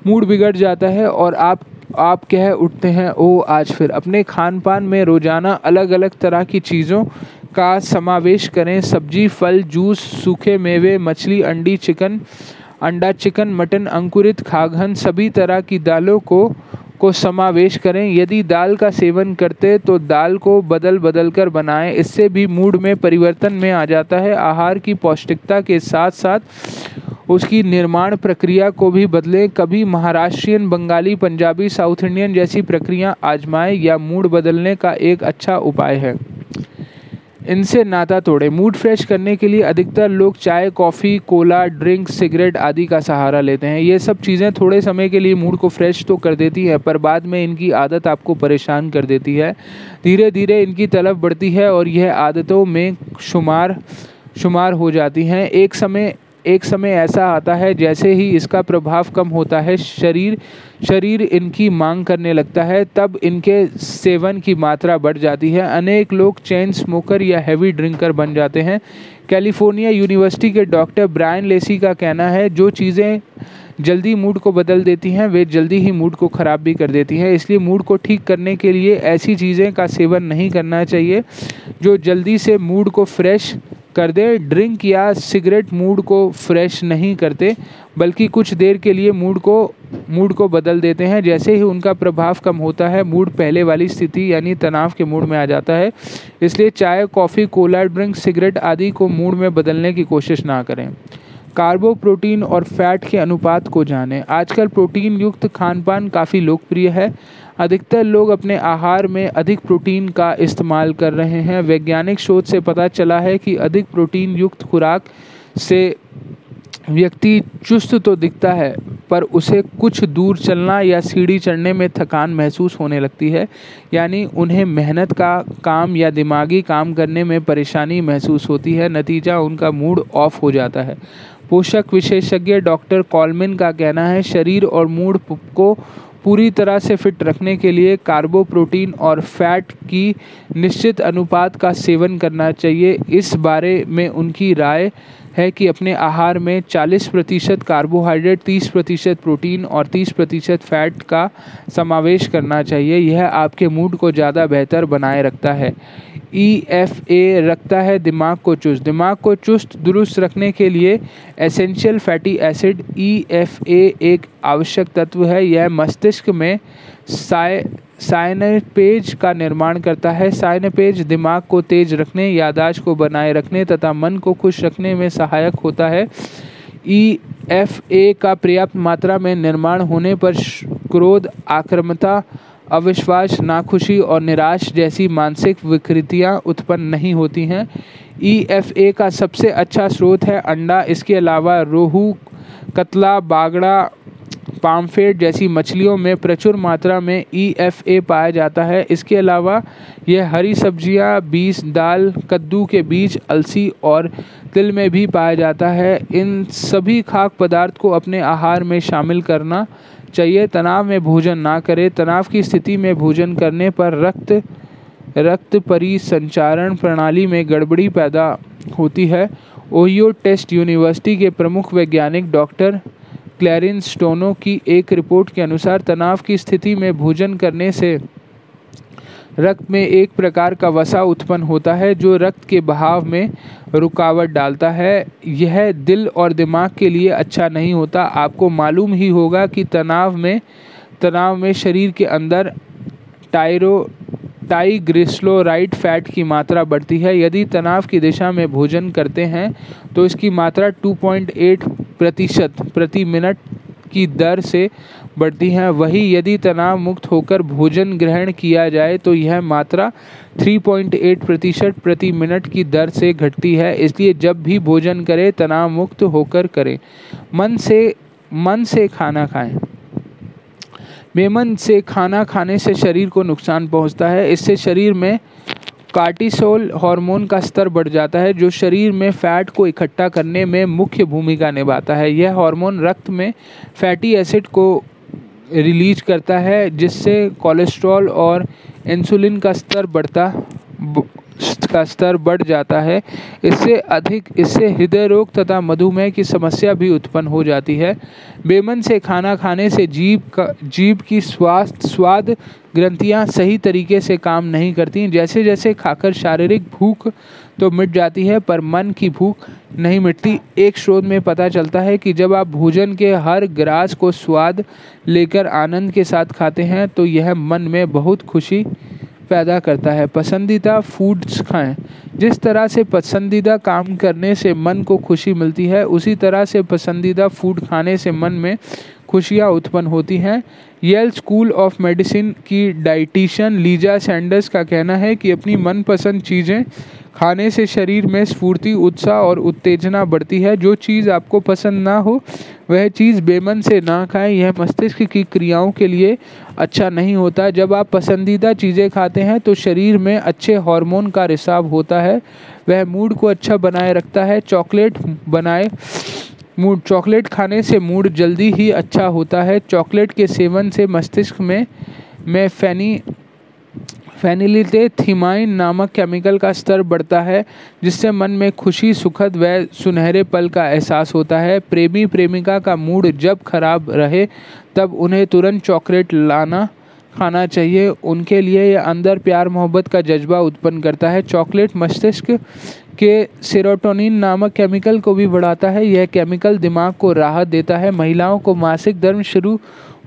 मूड 0.08 0.26
बिगड़ 0.28 0.56
जाता 0.58 0.88
है 0.90 1.08
और 1.08 1.36
आप 1.36 1.60
आप 1.96 2.24
कह 2.24 2.50
उठते 2.52 2.88
हैं, 2.88 3.10
ओ, 3.12 3.40
आज 3.40 3.72
फिर 3.72 3.92
अपने 3.92 4.24
खान 4.24 4.60
पान 4.60 4.84
में 4.84 5.04
रोज़ाना 5.04 5.54
अलग 5.54 5.92
अलग 5.92 6.12
तरह 6.22 6.44
की 6.44 6.60
चीज़ों 6.60 7.04
का 7.56 7.80
समावेश 7.80 8.48
करें। 8.48 8.82
सब्ज़ी, 8.82 9.28
फल, 9.28 9.62
जूस, 9.64 10.00
सूखे 10.24 10.58
मेवे, 10.58 10.98
मछली, 10.98 11.42
अंडी, 11.42 11.78
चिकन, 11.78 12.20
अंडा, 12.82 13.12
चिकन, 13.12 13.48
मटन, 13.48 13.86
अंकुरित 13.86 14.42
खाघन 14.42 14.94
सभी 14.94 15.30
तरह 15.30 15.62
की 15.62 15.80
दालों 15.80 16.20
को 16.20 16.56
को 17.00 17.12
समावेश 17.14 17.78
करें। 17.78 18.06
यदि 18.14 18.42
दाल 18.46 18.76
का 18.76 18.90
सेवन 18.92 19.34
करते 19.36 19.78
तो 19.78 19.98
दाल 20.00 20.38
को 20.38 20.62
बदल 20.64 20.98
बदल 21.00 21.30
कर 21.32 21.50
बनाएँ। 21.50 21.94
इससे 21.94 22.28
भी 22.30 22.46
मूड 22.48 22.76
में 22.76 22.96
परिवर्तन 22.98 23.54
में 23.54 23.72
आ 23.72 23.84
जाता 23.86 24.18
है। 24.18 24.34
आहार 24.36 24.80
की 24.80 24.94
पौष्टिकता 24.96 25.62
के 25.62 25.80
साथ 25.82 26.12
साथ 26.14 26.40
उसकी 27.30 27.62
निर्माण 27.64 28.16
प्रक्रिया 28.16 28.70
को 28.72 28.90
भी 28.92 29.06
बदलें। 29.08 29.48
कभी 29.50 29.84
महाराष्ट्रियन, 29.86 30.70
बंगाली, 30.70 31.16
पंजाबी, 31.18 31.70
साउथ 31.70 32.04
इंडियन 32.04 32.34
जैसी 32.34 32.62
प्रक्रिया 32.64 33.16
आजमाएँ 33.24 33.78
या 33.78 33.98
मूड 34.00 34.28
बदलने 34.30 34.76
का 34.76 34.94
एक 34.94 35.24
अच्छा 35.24 35.58
उपाय 35.58 35.96
है। 35.96 36.16
इनसे 37.48 37.84
नाता 37.84 38.20
तोड़े। 38.20 38.50
मूड 38.50 38.76
फ्रेश 38.76 39.04
करने 39.06 39.36
के 39.36 39.48
लिए 39.48 39.62
अधिकतर 39.64 40.10
लोग 40.10 40.38
चाय 40.38 40.70
कॉफ़ी 40.70 41.18
कोला 41.28 41.64
ड्रिंक 41.66 42.08
सिगरेट 42.10 42.58
आदि 42.58 42.86
का 42.86 43.00
सहारा 43.00 43.42
लेते 43.42 43.68
हैं। 43.68 43.80
ये 43.80 44.00
सब 44.00 44.22
चीज़ें 44.22 44.52
थोड़े 44.52 44.82
समय 44.82 45.10
के 45.10 45.20
लिए 45.20 45.36
मूड 45.36 45.58
को 45.58 45.70
फ्रेश 45.70 46.04
तो 46.06 46.18
कर 46.18 46.36
देती 46.36 46.66
है, 46.66 46.78
पर 46.78 46.98
बाद 46.98 47.26
में 47.26 47.44
इनकी 47.44 47.72
आदत 47.74 48.08
आपको 48.08 48.36
परेशान 48.36 48.90
कर 48.90 49.06
देती 49.06 49.36
है। 49.36 49.52
धीरे 50.04 50.30
धीरे 50.32 50.62
इनकी 50.64 50.88
तलब 50.90 51.22
बढ़ती 51.22 51.52
है 51.52 51.72
और 51.74 51.88
यह 51.88 52.14
आदतों 52.16 52.64
में 52.66 52.96
शुमार 53.22 53.80
शुमार 54.38 54.74
हो 54.74 54.92
जाती 54.92 55.26
हैं। 55.26 55.50
एक 55.50 55.74
समय 55.76 56.14
एक 56.48 56.66
समय 56.66 56.92
ऐसा 56.96 57.26
आता 57.28 57.56
है 57.56 57.74
जैसे 57.74 58.14
ही 58.14 58.30
इसका 58.36 58.62
प्रभाव 58.62 59.10
कम 59.16 59.28
होता 59.30 59.60
है, 59.62 59.76
शरीर 59.78 60.38
शरीर 60.88 61.22
इनकी 61.22 61.70
मांग 61.70 62.06
करने 62.06 62.34
लगता 62.34 62.64
है, 62.64 62.84
तब 62.96 63.18
इनके 63.24 63.66
सेवन 63.78 64.40
की 64.40 64.56
मात्रा 64.56 64.98
बढ़ 64.98 65.18
जाती 65.18 65.52
है। 65.52 65.62
अनेक 65.68 66.14
लोग 66.14 66.42
चेन 66.42 66.72
स्मोकर 66.72 67.22
या 67.22 67.40
हैवी 67.40 67.72
ड्रिंकर 67.72 68.12
बन 68.12 68.34
जाते 68.34 68.62
हैं। 68.62 68.80
कैलिफ़ोर्निया 69.30 69.90
यूनिवर्सिटी 69.90 70.52
के 70.52 70.66
डॉक्टर 70.66 71.08
ब्रायन 71.10 71.46
लेसी 71.46 71.78
का 71.78 71.94
कहना 71.94 72.30
है, 72.30 72.50
जो 72.50 72.70
चीज़ें 72.72 73.20
जल्दी 73.80 74.14
मूड 74.16 74.38
को 74.40 74.52
बदल 74.52 74.84
देती 74.84 75.12
हैं, 75.12 75.28
वे 75.28 75.46
जल्दी 75.46 75.78
ही 75.80 75.92
मूड 75.92 76.16
को 76.16 76.28
ख़राब 76.28 76.60
भी 76.60 76.74
कर 76.74 76.92
देती 76.92 77.18
हैं। 77.18 77.32
इसलिए 77.34 77.60
मूड 77.60 77.84
को 77.84 77.96
ठीक 77.98 78.24
करने 78.24 78.56
के 78.56 78.72
लिए 78.74 78.96
ऐसी 78.96 79.36
चीज़ें 79.36 79.72
का 79.74 79.88
सेवन 79.88 80.24
नहीं 80.24 80.50
करना 80.50 80.84
चाहिए 80.86 81.24
जो 81.82 81.98
जल्दी 82.00 82.38
से 82.38 82.58
मूड 82.60 82.90
को 82.90 83.06
फ्रेश 83.06 83.54
कर 83.96 84.12
दे। 84.12 84.38
ड्रिंक 84.40 84.86
या 84.86 85.12
सिगरेट 85.14 85.74
मूड 85.74 86.02
को 86.02 86.30
फ्रेश 86.32 86.84
नहीं 86.84 87.16
करते, 87.16 87.56
बल्कि 87.98 88.28
कुछ 88.28 88.54
देर 88.54 88.78
के 88.78 88.94
लिए 88.94 89.12
मूड 89.12 89.40
को 89.40 89.74
मूड 90.10 90.34
को 90.34 90.48
बदल 90.50 90.80
देते 90.82 91.06
हैं। 91.06 91.22
जैसे 91.24 91.56
ही 91.56 91.62
उनका 91.62 91.94
प्रभाव 91.94 92.38
कम 92.46 92.58
होता 92.58 92.88
है, 92.90 93.04
मूड 93.04 93.30
पहले 93.30 93.64
वाली 93.64 93.88
स्थिति 93.88 94.32
यानी 94.34 94.56
तनाव 94.56 94.94
के 94.98 95.06
मूड 95.06 95.24
में 95.24 95.38
आ 95.38 95.46
जाता 95.46 95.74
है। 95.74 95.92
इसलिए 96.42 96.70
चाय, 96.70 97.06
कॉफ़ी, 97.06 97.46
कोला, 97.46 97.84
ड्रिंक, 97.84 98.16
सिगरेट 98.16 98.58
आदि 98.58 98.92
को 98.92 99.08
मूड 99.08 99.36
में 99.36 99.54
बदलने 99.54 99.94
की 99.94 100.04
कोशिश 100.06 100.46
ना 100.46 100.62
करें। 100.64 100.90
कार्बो 101.58 101.94
प्रोटीन 101.94 102.44
और 102.44 102.64
फैट 102.64 103.06
के 103.06 103.18
अनुपात 103.18 103.68
को 103.68 103.84
जानें। 103.84 104.24
आजकल 104.30 104.68
प्रोटीन 104.68 105.20
युक्त 105.22 105.48
खान 105.48 105.82
पान 105.84 106.08
काफ़ी 106.10 106.40
लोकप्रिय 106.40 106.90
है। 106.90 107.14
अधिकतर 107.60 108.04
लोग 108.04 108.30
अपने 108.30 108.58
आहार 108.58 109.08
में 109.08 109.26
अधिक 109.28 109.60
प्रोटीन 109.60 110.10
का 110.10 110.34
इस्तेमाल 110.40 110.94
कर 110.94 111.14
रहे 111.14 111.42
हैं। 111.42 111.62
वैज्ञानिक 111.62 112.20
शोध 112.20 112.44
से 112.44 112.60
पता 112.60 112.88
चला 112.88 113.20
है 113.20 113.38
कि 113.38 113.56
अधिक 113.56 113.86
प्रोटीन 113.86 114.36
युक्त 114.36 114.64
खुराक 114.64 115.04
से 115.60 115.96
व्यक्ति 116.90 117.40
चुस्त 117.66 117.96
तो 117.96 118.16
दिखता 118.16 118.52
है, 118.52 118.76
पर 119.10 119.24
उसे 119.24 119.62
कुछ 119.62 120.04
दूर 120.04 120.38
चलना 120.38 120.80
या 120.82 121.00
सीढ़ी 121.00 121.38
चढ़ने 121.40 121.74
में 121.74 121.90
थकान 121.90 122.34
महसूस 122.34 122.80
होने 122.80 123.00
लगती 123.00 123.30
है। 123.30 123.48
यानी 123.94 124.24
उन्हें 124.26 124.64
मेहनत 124.66 125.12
का 125.12 125.38
काम 125.64 125.96
या 125.98 126.10
दिमागी 126.10 126.62
काम 126.62 126.94
करने 126.94 127.24
में 127.24 127.42
परेशानी 127.42 128.00
महसूस 128.02 128.50
होती 128.50 128.74
है। 128.74 128.90
नतीजा 128.90 129.40
उनका 129.40 129.72
मूड 129.72 130.04
ऑफ़ 130.14 130.40
हो 130.42 130.52
जाता 130.52 130.82
है। 130.82 130.98
पोषक 131.50 131.94
विशेषज्ञ 131.94 132.60
डॉक्टर 132.62 133.02
कॉलमिन 133.12 133.56
का 133.56 133.72
कहना 133.74 134.08
है, 134.08 134.22
शरीर 134.24 134.66
और 134.66 134.88
मूड 134.88 135.20
को 135.56 135.74
पूरी 136.24 136.50
तरह 136.52 136.80
से 136.80 136.96
फिट 136.96 137.22
रखने 137.24 137.56
के 137.58 137.72
लिए 137.72 137.96
कार्बो 137.98 138.44
प्रोटीन 138.44 138.94
और 139.00 139.22
फैट 139.22 139.72
की 139.90 140.16
निश्चित 140.56 141.02
अनुपात 141.02 141.56
का 141.56 141.72
सेवन 141.74 142.18
करना 142.18 142.52
चाहिए। 142.54 142.98
इस 143.10 143.34
बारे 143.38 143.84
में 143.88 144.08
उनकी 144.10 144.54
राय 144.54 144.92
है 145.38 145.50
कि 145.52 145.68
अपने 145.68 145.94
आहार 145.94 146.40
में 146.40 146.62
40 146.62 147.08
प्रतिशत 147.08 147.64
कार्बोहाइड्रेट 147.64 148.42
30 148.42 148.68
प्रतिशत 148.68 149.20
प्रोटीन 149.24 149.66
और 149.66 149.88
30 149.88 150.12
प्रतिशत 150.12 150.64
फैट 150.64 151.02
का 151.04 151.30
समावेश 151.76 152.28
करना 152.28 152.62
चाहिए। 152.64 152.98
यह 152.98 153.26
आपके 153.26 153.68
मूड 153.68 153.96
को 153.96 154.12
ज़्यादा 154.12 154.46
बेहतर 154.46 154.86
बनाए 154.86 155.22
रखता 155.22 155.54
है। 155.54 155.74
ई 156.36 156.64
एफ़ 156.70 157.02
ए 157.12 157.42
रखता 157.42 157.82
है, 157.82 157.98
दिमाग 158.00 158.38
को 158.38 158.56
चुस्त। 158.56 158.84
दिमाग 158.84 159.18
को 159.18 159.34
चुस्त, 159.36 159.78
दुरुस्त 159.78 160.20
रखने 160.20 160.52
के 160.52 160.70
लिए 160.70 161.00
essential 161.40 162.00
fatty 162.00 162.36
acid 162.42 162.84
E 162.98 163.26
F 163.32 163.60
A 163.68 163.94
एक 164.02 164.26
आवश्यक 164.44 164.88
तत्व 164.96 165.26
है। 165.26 165.46
यह 165.46 165.70
मस्तिष्क 165.70 166.30
में 166.30 166.60
साय 167.08 167.64
साइनपेज 168.00 169.14
का 169.14 169.34
निर्माण 169.34 169.80
करता 169.80 170.12
है। 170.12 170.30
साइनपेज 170.32 171.02
दिमाग 171.02 171.44
को 171.50 171.62
तेज 171.62 171.94
रखने 171.94 172.30
यादाश्त 172.30 172.84
को 172.84 172.96
बनाए 172.96 173.32
रखने 173.34 173.64
तथा 173.66 173.94
मन 173.94 174.18
को 174.18 174.34
खुश 174.34 174.64
रखने 174.64 174.94
में 174.96 175.08
सहायक 175.10 175.56
होता 175.56 175.88
है। 175.88 176.08
ई 176.88 177.20
एफ़ 177.52 177.82
ए 177.92 178.14
का 178.22 178.34
पर्याप्त 178.34 178.76
मात्रा 178.76 179.18
में 179.18 179.36
निर्माण 179.36 179.82
होने 179.82 180.16
पर 180.16 180.36
क्रोध 180.92 181.28
आक्रमता 181.48 182.22
अविश्वास 182.72 183.40
नाखुशी 183.42 184.00
और 184.00 184.22
निराश 184.22 184.72
जैसी 184.74 185.08
मानसिक 185.10 185.66
विकृतियाँ 185.66 186.36
उत्पन्न 186.46 186.84
नहीं 186.86 187.14
होती 187.14 187.46
हैं। 187.46 187.68
ई 188.24 188.36
एफ़ 188.52 188.72
ए 188.74 188.92
का 188.92 189.10
सबसे 189.12 189.50
अच्छा 189.52 189.88
स्रोत 189.88 190.24
है 190.24 190.40
अंडा। 190.42 190.82
इसके 190.90 191.16
अलावा 191.16 191.62
रोहू 191.62 192.12
कतला 192.78 193.20
बागड़ा 193.20 193.90
पामफेट 194.64 195.18
जैसी 195.18 195.48
मछलियों 195.48 195.96
में 195.98 196.16
प्रचुर 196.18 196.56
मात्रा 196.56 197.00
में 197.00 197.24
ई 197.34 197.54
एफ़ 197.60 197.82
ए 197.90 198.00
पाया 198.02 198.30
जाता 198.32 198.64
है। 198.64 198.86
इसके 198.92 199.16
अलावा 199.16 199.62
यह 200.10 200.30
हरी 200.30 200.54
सब्ज़ियाँ, 200.56 201.22
बीज 201.22 201.64
दाल 201.66 202.12
कद्दू 202.30 202.64
के 202.66 202.82
बीज 202.84 203.20
अलसी 203.30 203.72
और 203.84 204.10
तिल 204.54 204.72
में 204.72 204.90
भी 204.92 205.06
पाया 205.08 205.36
जाता 205.36 205.70
है। 205.70 206.00
इन 206.16 206.44
सभी 206.52 207.02
खाद्य 207.02 207.36
पदार्थ 207.40 207.78
को 207.78 207.90
अपने 207.92 208.20
आहार 208.22 208.64
में 208.64 208.80
शामिल 208.80 209.22
करना 209.22 209.66
चाहिए, 210.14 210.48
तनाव 210.48 210.86
में 210.86 211.00
भोजन 211.04 211.38
ना 211.38 211.60
करें। 211.60 211.90
तनाव 211.90 212.24
की 212.24 212.44
स्थिति 212.44 212.78
में 212.78 212.96
भोजन 212.96 213.36
करने 213.36 213.70
पर 213.70 213.98
रक्त 214.06 214.42
रक्त 215.18 215.56
परिसंचारण 215.58 216.76
प्रणाली 216.76 217.26
में 217.28 217.50
गड़बड़ी 217.50 217.88
पैदा 217.90 218.38
होती 218.80 219.08
है। 219.08 219.30
ओहियो 219.74 220.10
टेस्ट 220.24 220.54
यूनिवर्सिटी 220.54 221.16
के 221.18 221.30
प्रमुख 221.30 221.74
वैज्ञानिक 221.74 222.32
डॉक्टर 222.32 222.80
क्लैरिन 223.40 223.80
स्टोनो 223.80 224.34
की 224.34 224.62
एक 224.68 224.94
रिपोर्ट 224.94 225.30
के 225.30 225.42
अनुसार, 225.42 225.82
तनाव 225.82 226.18
की 226.18 226.38
स्थिति 226.38 226.76
में 226.76 226.98
भोजन 226.98 227.34
करने 227.34 227.72
से 227.72 227.98
रक्त 229.40 229.70
में 229.72 229.88
एक 229.88 230.12
प्रकार 230.18 230.56
का 230.56 230.70
वसा 230.70 231.02
उत्पन्न 231.04 231.44
होता 231.44 231.74
है, 231.74 231.94
जो 231.96 232.16
रक्त 232.18 232.46
के 232.46 232.62
बहाव 232.62 233.06
में 233.06 233.30
रुकावट 233.76 234.30
डालता 234.30 234.70
है। 234.70 235.06
यह 235.28 235.72
दिल 235.72 236.08
और 236.08 236.34
दिमाग 236.34 236.72
के 236.78 236.90
लिए 236.90 237.10
अच्छा 237.10 237.50
नहीं 237.50 237.74
होता। 237.74 238.04
आपको 238.04 238.50
मालूम 238.50 238.94
ही 238.94 239.08
होगा 239.10 239.46
कि 239.48 239.64
तनाव 239.64 240.16
में 240.18 240.40
तनाव 241.02 241.36
में 241.36 241.52
शरीर 241.54 241.92
के 241.92 242.06
अंदर 242.06 242.52
टायरो, 243.34 243.90
टाइग्रिस्लोराइड 244.50 245.76
फैट 245.76 246.08
की 246.08 246.24
मात्रा 246.24 246.64
बढ़ती 246.64 247.00
है। 247.00 247.18
यदि 247.20 247.44
तनाव 247.46 247.86
की 247.86 248.00
दिशा 248.00 248.32
में 248.32 248.48
भोजन 248.52 248.90
करते 248.92 249.26
हैं 249.26 249.52
तो 249.96 250.06
इसकी 250.06 250.30
मात्रा 250.30 250.70
2.8 250.84 251.68
प्रतिशत 252.00 252.62
प्रति 252.76 253.04
मिनट 253.06 253.38
की 253.92 254.06
दर 254.08 254.40
से 254.42 254.70
बढ़ती 255.18 255.50
हैं। 255.50 255.70
वही 255.72 256.16
यदि 256.16 256.38
तनाव 256.38 256.78
मुक्त 256.78 257.06
होकर 257.06 257.42
भोजन 257.42 257.98
ग्रहण 257.98 258.32
किया 258.32 258.68
जाए 258.70 258.98
तो 258.98 259.14
यह 259.14 259.42
मात्रा 259.44 259.92
3.8 260.40 261.26
प्रतिशत 261.26 261.80
प्रति 261.84 262.12
मिनट 262.12 262.48
की 262.48 262.64
दर 262.66 262.90
से 262.90 263.14
घटती 263.14 263.56
है। 263.56 263.76
इसलिए 263.76 264.14
जब 264.16 264.44
भी 264.44 264.60
भोजन 264.62 265.04
करें 265.04 265.32
तनाव 265.32 265.70
मुक्त 265.70 266.04
होकर 266.04 266.48
करें। 266.48 266.78
मन 267.36 267.58
से 267.58 267.96
मन 268.32 268.64
से 268.64 268.88
खाना 268.88 269.26
खाएँ। 269.26 269.58
बेमन 271.16 271.56
से 271.56 271.80
खाना 271.82 272.24
खाने 272.24 272.58
से 272.58 272.74
शरीर 272.76 273.10
को 273.10 273.24
नुकसान 273.24 273.68
पहुँचता 273.68 274.10
है। 274.10 274.32
इससे 274.32 274.56
शरीर 274.56 274.94
में 274.94 275.20
कार्टिसोल 275.94 276.70
हार्मोन 276.76 277.26
का 277.26 277.40
स्तर 277.40 277.70
बढ़ 277.70 277.88
जाता 277.90 278.20
है, 278.20 278.34
जो 278.34 278.50
शरीर 278.50 278.92
में 278.92 279.10
फैट 279.12 279.50
को 279.50 279.68
इकट्ठा 279.68 280.08
करने 280.10 280.44
में 280.46 280.66
मुख्य 280.66 281.04
भूमिका 281.06 281.52
निभाता 281.52 281.96
है। 281.96 282.12
यह 282.12 282.36
हार्मोन 282.36 282.80
रक्त 282.80 283.10
में 283.10 283.34
फैटी 283.76 284.14
एसिड 284.16 284.48
को 284.48 284.84
रिलीज़ 285.54 286.04
करता 286.04 286.38
है, 286.40 286.70
जिससे 286.70 287.30
कोलेस्ट्रॉल 287.42 288.10
और 288.10 288.46
इंसुलिन 288.88 289.38
का 289.38 289.54
स्तर 289.54 289.86
बढ़ता 289.86 290.32
का 291.72 291.84
स्तर 291.84 292.18
बढ़ 292.18 292.42
जाता 292.42 292.80
है। 292.82 293.02
इससे 293.44 293.76
अधिक, 293.76 294.30
इससे 294.38 294.68
हृदय 294.70 295.08
रोग 295.08 295.32
तथा 295.32 295.60
मधुमेह 295.62 296.10
की 296.10 296.24
समस्या 296.24 296.74
भी 296.74 296.90
उत्पन्न 296.90 297.28
हो 297.28 297.44
जाती 297.44 297.76
है। 297.76 297.94
बेमन 298.48 298.82
से 298.82 299.00
खाना 299.00 299.36
खाने 299.36 299.70
से 299.70 299.88
जीव 299.88 300.22
का 300.34 300.48
जीव 300.64 301.00
की 301.08 301.22
स्वास्थ्य, 301.22 301.88
स्वाद 301.88 302.36
ग्रंथियाँ 302.76 303.26
सही 303.26 303.58
तरीके 303.58 304.02
से 304.02 304.18
काम 304.18 304.46
नहीं 304.46 304.74
करती। 304.74 305.08
जैसे 305.08 305.44
जैसे 305.44 305.74
खाकर 305.74 306.14
शारीरिक 306.14 306.64
भूख 306.74 307.08
तो 307.60 307.72
मिट 307.72 307.90
जाती 307.90 308.26
है, 308.28 308.40
पर 308.40 308.62
मन 308.62 308.92
की 308.92 309.10
भूख 309.10 309.48
नहीं 309.80 310.00
मिटती। 310.00 310.40
एक 310.58 310.78
शोध 310.78 311.06
में 311.06 311.20
पता 311.22 311.48
चलता 311.50 311.82
है 311.82 311.98
कि 311.98 312.14
जब 312.14 312.34
आप 312.34 312.48
भोजन 312.48 312.94
के 312.96 313.14
हर 313.16 313.46
ग्रास 313.48 313.94
को 313.94 314.12
स्वाद 314.12 314.64
लेकर 315.08 315.48
आनंद 315.48 315.92
के 315.92 316.04
साथ 316.04 316.26
खाते 316.26 316.64
हैं 316.64 316.88
तो 316.88 317.06
यह 317.06 317.34
मन 317.34 317.62
में 317.62 317.92
बहुत 317.92 318.22
खुशी 318.22 318.64
पैदा 319.30 319.60
करता 319.60 319.92
है। 319.92 320.06
पसंदीदा 320.08 320.80
फूड्स 320.80 321.42
खाएँ। 321.42 321.76
जिस 322.16 322.40
तरह 322.40 322.68
से 322.68 322.84
पसंदीदा 322.84 323.58
काम 323.60 323.96
करने 323.96 324.34
से 324.36 324.54
मन 324.54 324.84
को 324.84 324.98
खुशी 324.98 325.34
मिलती 325.34 325.66
है, 325.66 325.86
उसी 325.86 326.16
तरह 326.16 326.46
से 326.46 326.62
पसंदीदा 326.64 327.28
फ़ूड 327.28 327.60
खाने 327.60 327.98
से 327.98 328.12
मन 328.12 328.34
में 328.34 328.58
खुशियाँ 329.08 329.50
उत्पन्न 329.50 329.88
होती 329.88 330.18
हैं। 330.18 330.44
येल 330.84 331.12
स्कूल 331.12 331.52
ऑफ़ 331.52 331.76
मेडिसिन 331.82 332.32
की 332.48 332.72
डाइटिशियन 332.74 333.58
लीजा 333.58 333.98
सैंडर्स 333.98 334.50
का 334.50 334.64
कहना 334.64 334.96
है 334.96 335.16
कि 335.16 335.32
अपनी 335.32 335.56
मनपसंद 335.56 336.22
चीज़ें 336.22 336.64
खाने 337.18 337.50
से 337.52 337.66
शरीर 337.66 338.06
में 338.06 338.24
स्फूर्ति, 338.26 338.74
उत्साह 338.74 339.20
और 339.20 339.40
उत्तेजना 339.40 340.04
बढ़ती 340.06 340.42
है। 340.42 340.56
जो 340.58 340.74
चीज़ 340.76 341.10
आपको 341.10 341.40
पसंद 341.40 341.84
ना 341.84 341.98
हो, 341.98 342.20
वह 342.70 342.88
चीज़ 342.90 343.22
बेमन 343.22 343.62
से 343.62 343.80
ना 343.82 344.06
खाएँ। 344.06 344.34
यह 344.34 344.54
मस्तिष्क 344.60 345.04
की 345.04 345.24
क्रियाओं 345.24 345.72
के 345.72 345.88
लिए 345.88 346.18
अच्छा 346.58 346.90
नहीं 346.90 347.16
होता। 347.16 347.50
जब 347.50 347.74
आप 347.74 347.90
पसंदीदा 347.90 348.54
चीज़ें 348.54 348.90
खाते 348.90 349.22
हैं 349.22 349.40
तो 349.40 349.54
शरीर 349.56 349.98
में 349.98 350.18
अच्छे 350.18 350.56
हार्मोन 350.60 351.10
का 351.10 351.26
रिसाव 351.26 351.68
होता 351.68 352.02
है। 352.02 352.22
वह 352.70 352.86
मूड 352.86 353.14
को 353.14 353.28
अच्छा 353.28 353.58
बनाए 353.58 353.94
रखता 353.94 354.24
है। 354.26 354.40
चॉकलेट 354.40 354.98
बनाए, 355.30 355.70
मूड, 356.60 356.82
चॉकलेट 356.82 357.28
खाने 357.28 357.62
से 357.64 357.80
मूड 357.80 358.14
जल्दी 358.14 358.52
ही 358.52 358.70
अच्छा 358.72 359.06
होता 359.08 359.44
है। 359.44 359.60
चॉकलेट 359.60 360.12
के 360.12 360.28
सेवन 360.28 360.70
से 360.70 360.88
मस्तिष्क 360.88 361.42
में 361.42 361.66
में 362.28 362.48
फैनी 362.48 363.00
फेनिलिथिमाइन 364.22 365.50
नामक 365.50 365.92
केमिकल 365.92 366.38
का 366.38 366.52
स्तर 366.54 366.82
बढ़ता 366.82 367.22
है, 367.22 367.46
जिससे 367.84 368.12
मन 368.12 368.32
में 368.32 368.52
खुशी, 368.52 368.94
सुखद 368.94 369.38
व 369.38 369.68
सुनहरे 369.74 370.24
पल 370.24 370.50
का 370.50 370.70
एहसास 370.70 371.14
होता 371.16 371.40
है। 371.40 371.60
प्रेमी 371.60 372.06
प्रेमिका 372.06 372.60
का 372.60 372.76
मूड 372.76 373.12
जब 373.12 373.40
खराब 373.48 373.92
रहे, 373.92 374.28
तब 374.76 374.94
उन्हें 374.94 375.28
तुरंत 375.28 375.64
चॉकलेट 375.64 376.14
लाना 376.14 376.68
खाना 377.16 377.46
चाहिए। 377.46 377.88
उनके 377.90 378.42
लिए 378.42 378.74
यह 378.74 378.82
अंदर 378.82 379.18
प्यार, 379.18 379.50
मोहब्बत 379.50 379.88
का 379.88 380.02
जज्बा 380.02 380.40
उत्पन्न 380.40 380.82
करता 380.82 381.10
है। 381.10 381.22
चॉकलेट 381.22 381.72
मस्तिष्क 381.76 382.40
के 383.00 383.28
सेरोटोनिन 383.42 384.14
नामक 384.14 384.52
केमिकल 384.52 385.00
को 385.00 385.14
भी 385.14 385.28
बढ़ाता 385.28 385.70
है। 385.70 385.86
यह 385.86 386.06
केमिकल 386.06 386.58
दिमाग 386.58 386.94
को 386.94 387.14
राहत 387.14 387.48
देता 387.48 387.78
है। 387.78 387.92
महिलाओं 387.92 388.40
को 388.40 388.56
मासिक 388.56 389.00
धर्म 389.00 389.22
शुरू 389.22 389.60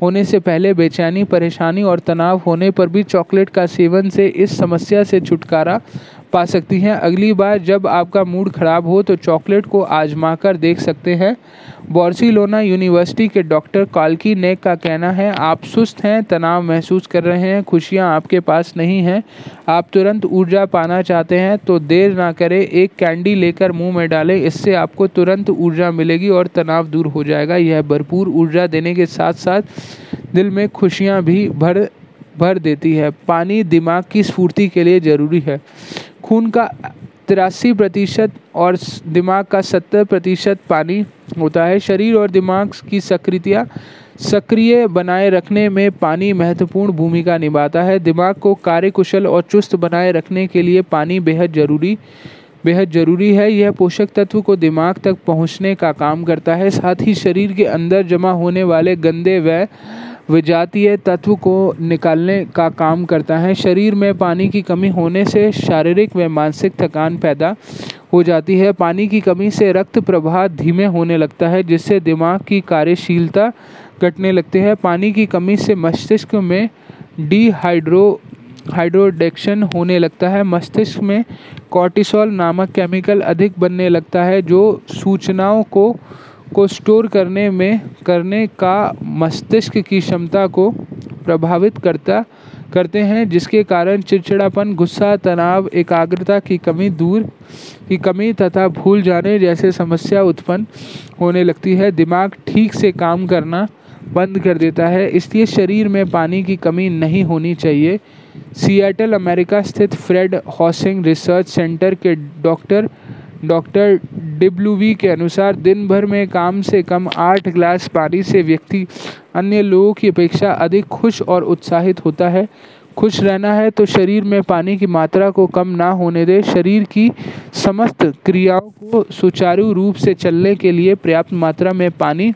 होने 0.03 0.25
से 0.25 0.39
पहले 0.41 0.73
बेचैनी, 0.75 1.25
परेशानी 1.25 1.83
और 1.83 1.99
तनाव 1.99 2.39
होने 2.39 2.71
पर 2.71 2.89
भी 2.89 3.03
चॉकलेट 3.03 3.51
का 3.51 3.67
सेवन 3.67 4.09
से 4.11 4.27
इस 4.27 4.57
समस्या 4.59 5.03
से 5.05 5.21
छुटकारा 5.21 5.81
पा 6.33 6.45
सकती 6.45 6.79
हैं। 6.81 6.93
अगली 6.93 7.33
बार 7.33 7.59
जब 7.61 7.87
आपका 7.89 8.25
मूड 8.25 8.51
ख़राब 8.53 8.87
हो 8.87 9.03
तो 9.03 9.17
चॉकलेट 9.19 9.67
को 9.67 9.81
आजमा 9.83 10.35
कर 10.37 10.57
देख 10.59 10.81
सकते 10.81 11.15
हैं। 11.15 11.37
बॉर्सिलोना 11.91 12.61
यूनिवर्सिटी 12.61 13.27
के 13.29 13.43
डॉक्टर 13.43 13.85
काल्की 13.85 14.35
नेक 14.35 14.61
का 14.61 14.75
कहना 14.77 15.11
है, 15.11 15.31
आप 15.31 15.65
सुस्त 15.65 16.03
हैं, 16.05 16.23
तनाव 16.25 16.63
महसूस 16.63 17.07
कर 17.07 17.25
रहे 17.25 17.41
हैं, 17.43 17.63
खुशियाँ 17.65 18.15
आपके 18.15 18.41
पास 18.41 18.73
नहीं 18.77 19.01
हैं। 19.01 19.23
आप 19.69 19.89
तुरंत 19.93 20.25
ऊर्जा 20.25 20.65
पाना 20.67 21.01
चाहते 21.03 21.39
हैं 21.39 21.57
तो 21.59 21.79
देर 21.81 22.15
ना 22.15 22.31
करें, 22.33 22.61
एक 22.61 22.91
कैंडी 22.99 23.35
लेकर 23.35 23.73
मुँह 23.73 23.97
में 23.97 24.09
डालें, 24.09 24.37
इससे 24.37 24.75
आपको 24.77 25.07
तुरंत 25.09 25.51
ऊर्जा 25.51 25.91
मिलेगी 25.93 26.29
और 26.31 26.47
तनाव 26.47 26.87
दूर 26.87 27.07
हो 27.07 27.25
जाएगा। 27.25 27.57
यह 27.57 27.83
भरपूर 27.85 28.29
ऊर्जा 28.31 28.67
देने 28.69 28.95
के 28.95 29.07
साथ 29.09 29.33
साथ 29.35 29.63
दिल 30.35 30.51
में 30.51 30.69
खुशियाँ 30.71 31.23
भी 31.23 31.49
भर 31.51 31.89
भर 32.41 32.59
देती 32.59 32.95
है। 32.95 33.11
पानी 33.29 33.63
दिमाग 33.65 34.05
की 34.11 34.23
स्फूर्ति 34.23 34.69
के 34.69 34.85
लिए 34.85 35.01
ज़रूरी 35.01 35.41
है। 35.41 35.61
खून 36.25 36.51
का 36.51 36.65
तिरासी 37.29 37.73
प्रतिशत 37.73 38.33
और 38.55 38.77
दिमाग 39.09 39.45
का 39.45 39.61
सत्तर 39.61 40.05
प्रतिशत 40.05 40.59
पानी 40.69 41.05
होता 41.39 41.65
है। 41.65 41.79
शरीर 41.81 42.15
और 42.15 42.31
दिमाग 42.31 42.73
की 42.91 43.01
सक्रियता, 43.01 43.67
सक्रिय 44.21 44.87
बनाए 44.87 45.29
रखने 45.31 45.69
में 45.69 45.91
पानी 45.93 46.33
महत्वपूर्ण 46.33 46.93
भूमिका 46.93 47.37
निभाता 47.39 47.83
है। 47.83 47.99
दिमाग 47.99 48.35
को 48.35 48.55
कार्यकुशल 48.55 49.27
और 49.27 49.43
चुस्त 49.43 49.77
बनाए 49.77 50.11
रखने 50.13 50.47
के 50.47 50.63
लिए 50.63 50.83
पानी 50.83 51.21
बेहद 51.21 51.53
ज़रूरी 51.53 51.97
बेहद 52.65 52.91
ज़रूरी 52.91 53.33
है। 53.35 53.51
यह 53.53 53.71
पोषक 53.71 54.09
तत्व 54.15 54.41
को 54.41 54.57
दिमाग 54.57 54.99
तक 54.99 55.17
पहुँचने 55.27 55.75
का 55.75 55.93
काम 55.93 56.25
करता 56.25 56.55
है। 56.55 56.71
साथ 56.71 57.03
ही 57.03 57.15
शरीर 57.15 57.53
के 57.53 57.65
अंदर 57.67 58.03
जमा 58.03 58.33
होने 58.33 58.63
वाले 58.63 58.97
गंदे 58.97 59.39
व 59.41 59.67
विजातीय 60.31 60.97
तत्व 60.97 61.35
को 61.35 61.75
निकालने 61.81 62.45
का 62.45 62.69
काम 62.69 63.05
करता 63.05 63.39
है। 63.39 63.55
शरीर 63.55 63.95
में 63.95 64.19
पानी 64.19 64.49
की 64.49 64.63
कमी 64.63 64.89
होने 64.89 65.25
से 65.25 65.51
शारीरिक 65.53 66.17
व 66.17 66.29
मानसिक 66.29 66.73
थकान 66.81 67.17
पैदा 67.19 67.55
हो 68.13 68.23
जाती 68.23 68.59
है। 68.59 68.73
पानी 68.73 69.09
की 69.09 69.21
कमी 69.21 69.51
से 69.51 69.73
रक्त 69.73 69.99
प्रवाह 69.99 70.47
धीमे 70.49 70.85
होने 70.85 71.17
लगता 71.17 71.49
है, 71.49 71.63
जिससे 71.63 72.01
दिमाग 72.01 72.41
की 72.41 72.61
कार्यशीलता 72.61 73.53
घटने 74.03 74.33
लगती 74.33 74.59
है। 74.59 74.75
पानी 74.75 75.13
की 75.13 75.27
कमी 75.27 75.57
से 75.57 75.75
मस्तिष्क 75.75 76.35
में 76.35 76.69
डीहाइड्रो, 77.21 78.21
हाइड्रोडेक्शन 78.73 79.63
होने 79.63 79.99
लगता 79.99 80.29
है। 80.29 80.43
मस्तिष्क 80.43 81.01
में 81.01 81.25
कॉर्टिसोल 81.71 82.29
नामक 82.29 82.71
केमिकल 82.71 83.21
अधिक 83.21 83.53
बनने 83.59 83.89
लगता 83.89 84.25
है, 84.25 84.43
जो 84.43 84.83
सूचनाओं 84.89 85.63
को 85.63 85.97
को 86.55 86.67
स्टोर 86.67 87.07
करने 87.09 87.49
में, 87.51 87.81
करने 88.07 88.47
का 88.59 88.93
मस्तिष्क 89.03 89.79
की 89.79 90.01
क्षमता 90.01 90.47
को 90.47 90.71
प्रभावित 91.25 91.79
करता, 91.79 92.25
करते 92.73 92.99
हैं, 92.99 93.29
जिसके 93.29 93.63
कारण 93.65 94.01
चिड़चिड़ापन, 94.01 94.75
गुस्सा, 94.75 95.17
तनाव, 95.17 95.69
एकाग्रता 95.75 96.39
की 96.39 96.59
कमी 96.59 96.89
दूर, 96.91 97.23
की 97.89 97.97
कमी 97.97 98.33
तथा 98.33 98.67
भूल 98.69 99.03
जाने 99.03 99.39
जैसे 99.39 99.73
समस्या 99.73 100.23
उत्पन्न 100.23 100.67
होने 101.21 101.45
लगती 101.45 101.75
है। 101.75 101.91
दिमाग 101.93 102.35
ठीक 102.47 102.75
से 102.75 102.93
काम 102.93 103.27
करना 103.27 103.67
बंद 104.13 104.39
कर 104.39 104.59
देता 104.59 104.87
है, 104.87 105.09
इसलिए 105.09 105.47
शरीर 105.47 105.89
में 105.89 106.05
पानी 106.11 106.43
की 106.43 106.57
कमी 106.57 106.89
नहीं 106.89 107.23
होनी 107.25 107.55
चाहिए। 107.55 107.99
सियाटल 108.57 109.13
अमेरिका 109.13 109.61
स्थित 109.63 109.95
फ्रेड 109.95 110.35
हॉसिंग 110.59 111.05
रिसर्च 111.07 111.49
सेंटर 111.49 111.95
के 111.95 112.15
डॉक्टर 112.43 112.89
डॉक्टर 113.45 113.99
डिब्लूवी 114.39 114.95
के 114.95 115.09
अनुसार 115.09 115.57
दिन 115.57 115.87
भर 115.89 116.07
में 116.07 116.27
कम 116.29 116.61
से 116.61 116.83
कम 116.83 117.09
आठ 117.17 117.49
ग्लास 117.49 117.89
पानी 117.89 118.23
से 118.23 118.43
व्यक्ति 118.43 118.87
अन्य 119.35 119.63
लोगों 119.63 119.93
की 119.93 120.09
अपेक्षा 120.09 120.53
अधिक 120.53 120.85
खुश 120.85 121.23
और 121.23 121.45
उत्साहित 121.45 122.05
होता 122.05 122.29
है। 122.29 122.47
खुश 122.97 123.21
रहना 123.21 123.53
है 123.55 123.71
तो 123.71 123.87
शरीर 123.87 124.25
में 124.25 124.43
पानी 124.43 124.77
की 124.77 124.87
मात्रा 124.87 125.31
को 125.31 125.47
कम 125.47 125.69
ना 125.69 125.91
होने 125.91 126.25
दें। 126.27 126.41
शरीर 126.43 126.85
की 126.85 127.11
समस्त 127.55 128.05
क्रियाओं 128.25 128.71
को 128.83 129.03
सुचारू 129.11 129.73
रूप 129.73 129.95
से 129.95 130.15
चलने 130.15 130.55
के 130.55 130.73
लिए 130.73 130.95
पर्याप्त 130.95 131.33
मात्रा 131.33 131.73
में 131.73 131.91
पानी 131.91 132.33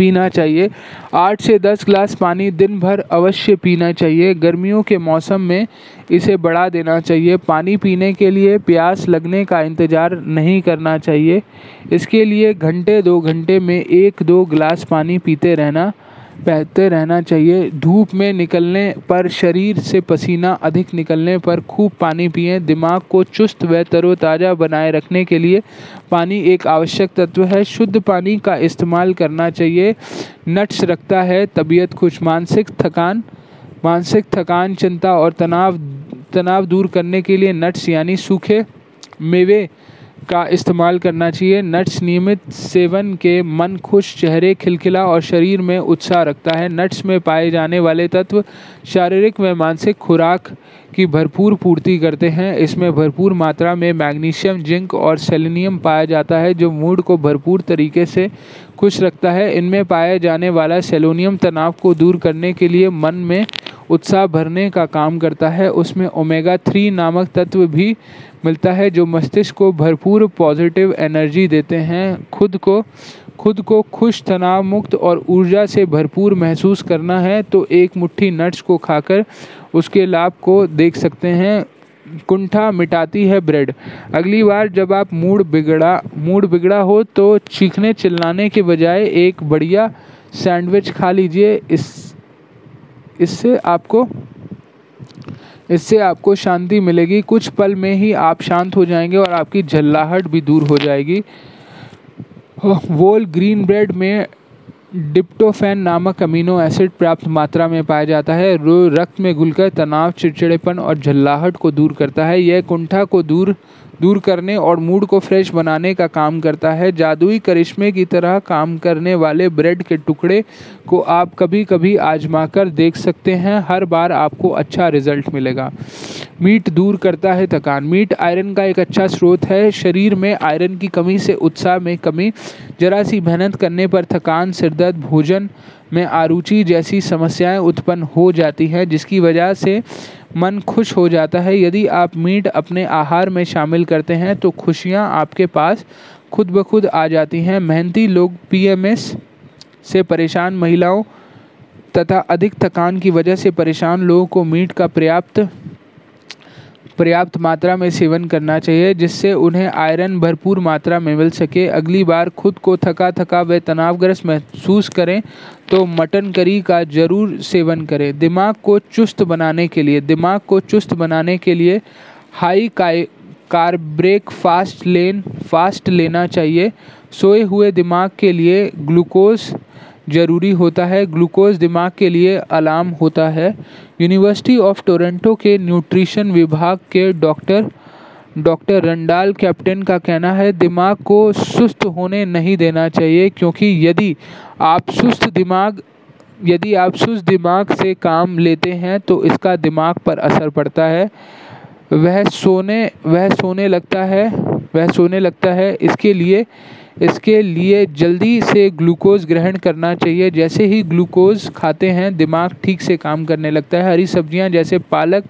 पीना 0.00 0.28
चाहिए। 0.30 0.68
आठ 1.14 1.40
से 1.42 1.58
दस 1.58 1.84
ग्लास 1.86 2.14
पानी 2.14 2.50
दिन 2.52 2.78
भर 2.80 3.00
अवश्य 3.12 3.56
पीना 3.56 3.92
चाहिए। 3.92 4.34
गर्मियों 4.36 4.82
के 4.82 4.98
मौसम 5.00 5.40
में 5.42 5.66
इसे 6.10 6.36
बढ़ा 6.38 6.68
देना 6.68 6.98
चाहिए। 7.00 7.36
पानी 7.46 7.76
पीने 7.76 8.12
के 8.12 8.30
लिए 8.30 8.58
प्यास 8.60 9.08
लगने 9.08 9.44
का 9.44 9.60
इंतज़ार 9.62 10.18
नहीं 10.28 10.60
करना 10.62 10.96
चाहिए। 10.98 11.42
इसके 11.92 12.24
लिए 12.24 12.54
घंटे 12.54 13.00
दो 13.02 13.20
घंटे 13.20 13.58
में 13.60 13.78
एक 13.80 14.22
दो 14.22 14.44
गिलास 14.46 14.84
पानी 14.84 15.18
पीते 15.18 15.54
रहना 15.54 15.92
बहते 16.46 16.88
रहना 16.88 17.20
चाहिए। 17.20 17.70
धूप 17.70 18.14
में 18.14 18.32
निकलने 18.32 18.94
पर 19.08 19.28
शरीर 19.28 19.78
से 19.78 20.00
पसीना 20.00 20.52
अधिक 20.62 20.94
निकलने 20.94 21.36
पर 21.38 21.60
खूब 21.60 21.92
पानी 22.00 22.28
पिए। 22.28 22.58
दिमाग 22.60 23.00
को 23.10 23.22
चुस्त 23.24 23.64
व 23.64 23.82
तरोताज़ा 23.82 24.54
बनाए 24.54 24.90
रखने 24.90 25.24
के 25.24 25.38
लिए 25.38 25.62
पानी 26.10 26.40
एक 26.44 26.66
आवश्यक 26.66 27.10
तत्व 27.16 27.44
है। 27.44 27.64
शुद्ध 27.64 28.00
पानी 28.00 28.36
का 28.36 28.56
इस्तेमाल 28.56 29.14
करना 29.14 29.50
चाहिए। 29.50 29.94
नट्स 30.48 30.84
रखता 30.84 31.22
है, 31.22 31.46
तबीयत 31.46 31.94
खुश, 31.94 32.22
मानसिक 32.22 32.70
थकान 32.78 33.22
मानसिक 33.84 34.24
थकान, 34.32 34.74
चिंता 34.74 35.12
और 35.12 35.32
तनाव 35.32 35.78
तनाव 36.32 36.66
दूर 36.66 36.86
करने 36.86 37.20
के 37.22 37.36
लिए 37.36 37.52
नट्स 37.52 37.88
यानी 37.88 38.16
सूखे 38.16 38.64
मेवे 39.20 39.68
का 40.30 40.46
इस्तेमाल 40.46 40.98
करना 40.98 41.30
चाहिए। 41.30 41.62
नट्स 41.62 42.02
नियमित 42.02 42.50
सेवन 42.50 43.14
के 43.14 43.42
मन 43.42 43.76
खुश 43.76 44.14
चेहरे, 44.16 44.54
खिलखिला 44.54 45.04
और 45.04 45.20
शरीर 45.20 45.60
में 45.60 45.78
उत्साह 45.78 46.22
रखता 46.22 46.58
है। 46.58 46.68
नट्स 46.68 47.04
में 47.04 47.20
पाए 47.20 47.50
जाने 47.50 47.80
वाले 47.80 48.08
तत्व 48.08 48.44
शारीरिक 48.86 49.40
व 49.40 49.54
मानसिक 49.54 49.96
खुराक 49.96 50.48
की 50.94 51.06
भरपूर 51.06 51.54
पूर्ति 51.54 51.98
करते 51.98 52.28
हैं। 52.28 52.56
इसमें 52.56 52.92
भरपूर 52.92 53.32
मात्रा 53.32 53.74
में 53.74 53.92
मैग्नीशियम, 53.92 54.62
जिंक 54.62 54.94
और 54.94 55.18
सेलेनियम 55.18 55.78
पाया 55.78 56.04
जाता 56.04 56.38
है, 56.38 56.54
जो 56.54 56.70
मूड 56.70 57.02
को 57.02 57.16
भरपूर 57.16 57.60
तरीके 57.60 58.06
से 58.06 58.30
खुश 58.78 59.00
रखता 59.02 59.30
है। 59.30 59.52
इनमें 59.54 59.84
पाया 59.84 60.18
जाने 60.18 60.50
वाला 60.50 60.80
सेलोनियम 60.80 61.36
तनाव 61.36 61.74
को 61.82 61.94
दूर 61.94 62.16
करने 62.16 62.52
के 62.52 62.68
लिए 62.68 62.88
मन 62.88 63.14
में 63.14 63.46
उत्साह 63.90 64.26
भरने 64.26 64.68
का 64.70 64.84
काम 64.88 65.18
करता 65.18 65.48
है, 65.48 65.70
उसमें 65.70 66.06
ओमेगा 66.06 66.56
थ्री 66.58 66.90
नामक 66.90 67.28
तत्व 67.34 67.66
भी 67.68 67.96
मिलता 68.44 68.72
है 68.72 68.90
जो 68.90 69.06
मस्तिष्क 69.06 69.54
को 69.54 69.72
भरपूर 69.72 70.26
पॉजिटिव 70.36 70.94
एनर्जी 70.98 71.46
देते 71.48 71.76
हैं। 71.76 72.26
खुद 72.32 72.56
को 72.58 72.82
खुद 73.38 73.60
को 73.62 73.80
खुश, 73.82 74.22
तनाव 74.22 74.62
मुक्त 74.62 74.94
और 74.94 75.24
ऊर्जा 75.28 75.64
से 75.66 75.84
भरपूर 75.86 76.34
महसूस 76.34 76.82
करना 76.82 77.18
है 77.20 77.42
तो 77.42 77.66
एक 77.72 77.96
मुट्ठी 77.96 78.30
नट्स 78.30 78.60
को 78.60 78.76
खाकर 78.78 79.24
उसके 79.74 80.06
लाभ 80.06 80.32
को 80.42 80.66
देख 80.66 80.96
सकते 80.96 81.28
हैं। 81.28 81.64
कुंठा 82.28 82.70
मिटाती 82.70 83.24
है 83.24 83.40
ब्रेड 83.40 83.72
अगली 84.14 84.42
बार 84.44 84.68
जब 84.68 84.92
आप 84.92 85.12
मूड 85.14 85.44
बिगड़ा 85.50 86.00
मूड 86.18 86.46
बिगड़ा 86.50 86.80
हो 86.80 87.02
तो 87.16 87.26
चीखने 87.50 87.92
चिल्लाने 87.92 88.48
के 88.48 88.62
बजाय 88.62 89.04
एक 89.18 89.42
बढ़िया 89.42 89.90
सैंडविच 90.34 90.90
खा 90.90 91.10
लीजिए। 91.10 91.60
इस 91.70 92.09
इससे 93.20 93.56
आपको 93.56 94.06
इससे 95.70 95.98
आपको 95.98 96.34
शांति 96.34 96.80
मिलेगी। 96.80 97.20
कुछ 97.22 97.48
पल 97.48 97.74
में 97.74 97.92
ही 97.94 98.12
आप 98.12 98.42
शांत 98.42 98.76
हो 98.76 98.84
जाएँगे 98.84 99.16
और 99.16 99.32
आपकी 99.32 99.62
झल्लाहट 99.62 100.28
भी 100.28 100.40
दूर 100.40 100.62
हो 100.62 100.78
जाएगी। 100.78 101.22
वोल 102.64 103.24
ग्रीन 103.26 103.64
ब्रेड 103.64 103.92
में 103.92 104.26
डिप्टोफैन 104.94 105.78
नामक 105.78 106.22
अमीनो 106.22 106.60
एसिड 106.60 106.90
पर्याप्त 106.90 107.26
मात्रा 107.28 107.68
में 107.68 107.82
पाया 107.84 108.04
जाता 108.04 108.34
है। 108.34 108.56
जो 108.58 108.88
रक्त 108.88 109.20
में 109.20 109.34
घुलकर 109.34 109.68
तनाव, 109.68 110.10
चिड़चिड़ेपन 110.10 110.78
और 110.78 110.98
झल्लाहट 110.98 111.56
को 111.56 111.70
दूर 111.70 111.92
करता 111.92 112.26
है। 112.26 112.40
यह 112.42 112.60
कुंठा 112.60 113.04
को 113.04 113.22
दूर 113.22 113.54
दूर 114.00 114.18
करने 114.18 114.56
और 114.56 114.78
मूड 114.78 115.06
को 115.06 115.18
फ्रेश 115.18 115.50
बनाने 115.50 115.94
का 115.94 116.06
काम 116.06 116.40
करता 116.40 116.72
है। 116.72 116.92
जादुई 116.92 117.38
करिश्मे 117.38 117.92
की 117.92 118.04
तरह 118.04 118.38
काम 118.38 118.76
करने 118.78 119.14
वाले 119.14 119.48
ब्रेड 119.48 119.82
के 119.82 119.96
टुकड़े 119.96 120.44
को 120.86 121.00
आप 121.00 121.34
कभी 121.34 121.64
कभी 121.64 121.96
आजमा 121.96 122.46
कर 122.46 122.68
देख 122.68 122.96
सकते 122.96 123.34
हैं। 123.34 123.58
हर 123.68 123.84
बार 123.84 124.12
आपको 124.12 124.48
अच्छा 124.48 124.88
रिज़ल्ट 124.88 125.34
मिलेगा। 125.34 125.70
मीट 126.42 126.70
दूर 126.70 126.96
करता 126.96 127.32
है 127.32 127.46
थकान। 127.46 127.84
मीट 127.84 128.14
आयरन 128.20 128.54
का 128.54 128.64
एक 128.64 128.78
अच्छा 128.78 129.06
स्रोत 129.06 129.44
है। 129.44 129.70
शरीर 129.70 130.14
में 130.14 130.36
आयरन 130.42 130.76
की 130.76 130.88
कमी 130.88 131.18
से 131.18 131.34
उत्साह 131.34 131.78
में 131.78 131.96
कमी, 131.98 132.32
जरा 132.80 133.02
सी 133.02 133.20
मेहनत 133.20 133.56
करने 133.56 133.86
पर 133.86 134.04
थकान, 134.04 134.52
सिरदर्द, 134.52 134.96
भोजन 134.96 135.48
में 135.92 136.04
आरुचि 136.04 136.62
जैसी 136.64 137.00
समस्याएँ 137.00 137.58
उत्पन्न 137.58 138.02
हो 138.16 138.30
जाती 138.32 138.66
हैं, 138.66 138.88
जिसकी 138.88 139.20
वजह 139.20 139.54
से 139.54 139.82
मन 140.36 140.60
खुश 140.60 140.96
हो 140.96 141.08
जाता 141.08 141.40
है। 141.40 141.58
यदि 141.60 141.86
आप 141.86 142.16
मीट 142.16 142.46
अपने 142.46 142.84
आहार 142.84 143.30
में 143.30 143.44
शामिल 143.44 143.84
करते 143.84 144.14
हैं 144.14 144.36
तो 144.36 144.50
खुशियाँ 144.50 145.08
आपके 145.10 145.46
पास 145.46 145.84
खुद 146.32 146.50
ब 146.50 146.62
खुद 146.62 146.86
आ 146.86 147.06
जाती 147.08 147.40
हैं। 147.40 147.60
मेहनती 147.60 148.06
लोग 148.06 148.34
पीएमएस 148.50 149.12
से 149.84 150.02
परेशान 150.02 150.54
महिलाओं 150.54 151.02
तथा 151.98 152.18
अधिक 152.30 152.54
थकान 152.54 152.98
की 152.98 153.10
वजह 153.10 153.36
से 153.36 153.50
परेशान 153.50 154.00
लोगों 154.00 154.26
को 154.26 154.44
मीट 154.44 154.72
का 154.72 154.86
पर्याप्त 154.86 155.48
पर्याप्त 157.00 157.36
मात्रा 157.38 157.76
में 157.76 157.88
सेवन 157.90 158.24
करना 158.26 158.58
चाहिए, 158.58 158.94
जिससे 158.94 159.32
उन्हें 159.34 159.66
आयरन 159.66 160.18
भरपूर 160.20 160.58
मात्रा 160.60 160.98
में 161.00 161.14
मिल 161.16 161.30
सके। 161.32 161.66
अगली 161.68 162.02
बार 162.04 162.28
खुद 162.32 162.58
को 162.58 162.76
थका 162.76 163.10
थका 163.12 163.40
व 163.42 163.58
तनावग्रस्त 163.60 164.26
महसूस 164.26 164.88
करें 164.90 165.20
तो 165.70 165.84
मटन 165.88 166.30
करी 166.32 166.60
का 166.62 166.82
ज़रूर 166.86 167.36
सेवन 167.42 167.84
करें। 167.86 168.18
दिमाग 168.18 168.54
को 168.62 168.78
चुस्त 168.92 169.22
बनाने 169.24 169.66
के 169.68 169.82
लिए, 169.82 170.00
दिमाग 170.02 170.40
को 170.46 170.60
चुस्त 170.62 170.94
बनाने 170.94 171.38
के 171.38 171.54
लिए 171.54 171.80
हाई 172.32 172.70
कार 173.50 173.76
ब्रेक 173.76 174.30
फास्ट 174.32 174.86
लेन, 174.86 175.22
फास्ट 175.46 175.88
लेना 175.90 176.26
चाहिए। 176.28 176.70
सोए 177.12 177.42
हुए 177.44 177.72
दिमाग 177.72 178.10
के 178.18 178.32
लिए 178.32 178.70
ग्लूकोज 178.78 179.52
ज़रूरी 180.10 180.50
होता 180.52 180.86
है। 180.86 181.04
ग्लूकोज 181.06 181.56
दिमाग 181.56 181.92
के 181.98 182.08
लिए 182.08 182.36
अलार्म 182.36 182.88
होता 183.00 183.28
है। 183.28 183.54
यूनिवर्सिटी 184.00 184.56
ऑफ़ 184.58 184.82
टोरंटो 184.86 185.34
के 185.34 185.56
न्यूट्रिशन 185.58 186.30
विभाग 186.32 186.78
के 186.92 187.12
डॉक्टर 187.12 187.70
डॉक्टर 188.38 188.82
रंडाल 188.82 189.32
कैप्टन 189.32 189.82
का 189.82 189.96
कहना 189.98 190.32
है, 190.32 190.52
दिमाग 190.52 190.96
को 190.96 191.32
सुस्त 191.32 191.84
होने 191.86 192.24
नहीं 192.26 192.56
देना 192.56 192.88
चाहिए 192.88 193.30
क्योंकि 193.30 193.66
यदि 193.86 194.14
आप 194.60 194.90
सुस्त 194.90 195.28
दिमाग, 195.30 195.80
यदि 196.44 196.74
आप 196.74 196.94
सुस्त 196.96 197.24
दिमाग 197.24 197.74
से 197.74 197.94
काम 197.94 198.38
लेते 198.38 198.72
हैं 198.74 198.98
तो 199.00 199.22
इसका 199.24 199.54
दिमाग 199.58 199.98
पर 200.06 200.18
असर 200.20 200.48
पड़ता 200.50 200.84
है। 200.84 201.08
वह 201.92 202.22
सोने 202.24 202.90
वह 203.06 203.28
सोने 203.30 203.66
लगता 203.68 204.04
है, 204.04 204.28
वह 204.74 204.86
सोने 204.88 205.20
लगता 205.20 205.52
है। 205.52 205.72
इसके 205.74 206.12
लिए 206.14 206.44
इसके 207.00 207.40
लिए 207.42 207.84
जल्दी 207.86 208.40
से 208.40 208.68
ग्लूकोज 208.70 209.24
ग्रहण 209.24 209.56
करना 209.56 209.94
चाहिए। 209.94 210.30
जैसे 210.30 210.66
ही 210.66 210.82
ग्लूकोज 210.82 211.48
खाते 211.56 211.90
हैं, 211.90 212.16
दिमाग 212.16 212.54
ठीक 212.64 212.82
से 212.82 212.96
काम 212.96 213.24
करने 213.24 213.50
लगता 213.50 213.78
है। 213.78 213.92
हरी 213.92 214.06
सब्ज़ियाँ 214.06 214.48
जैसे 214.50 214.78
पालक, 214.90 215.24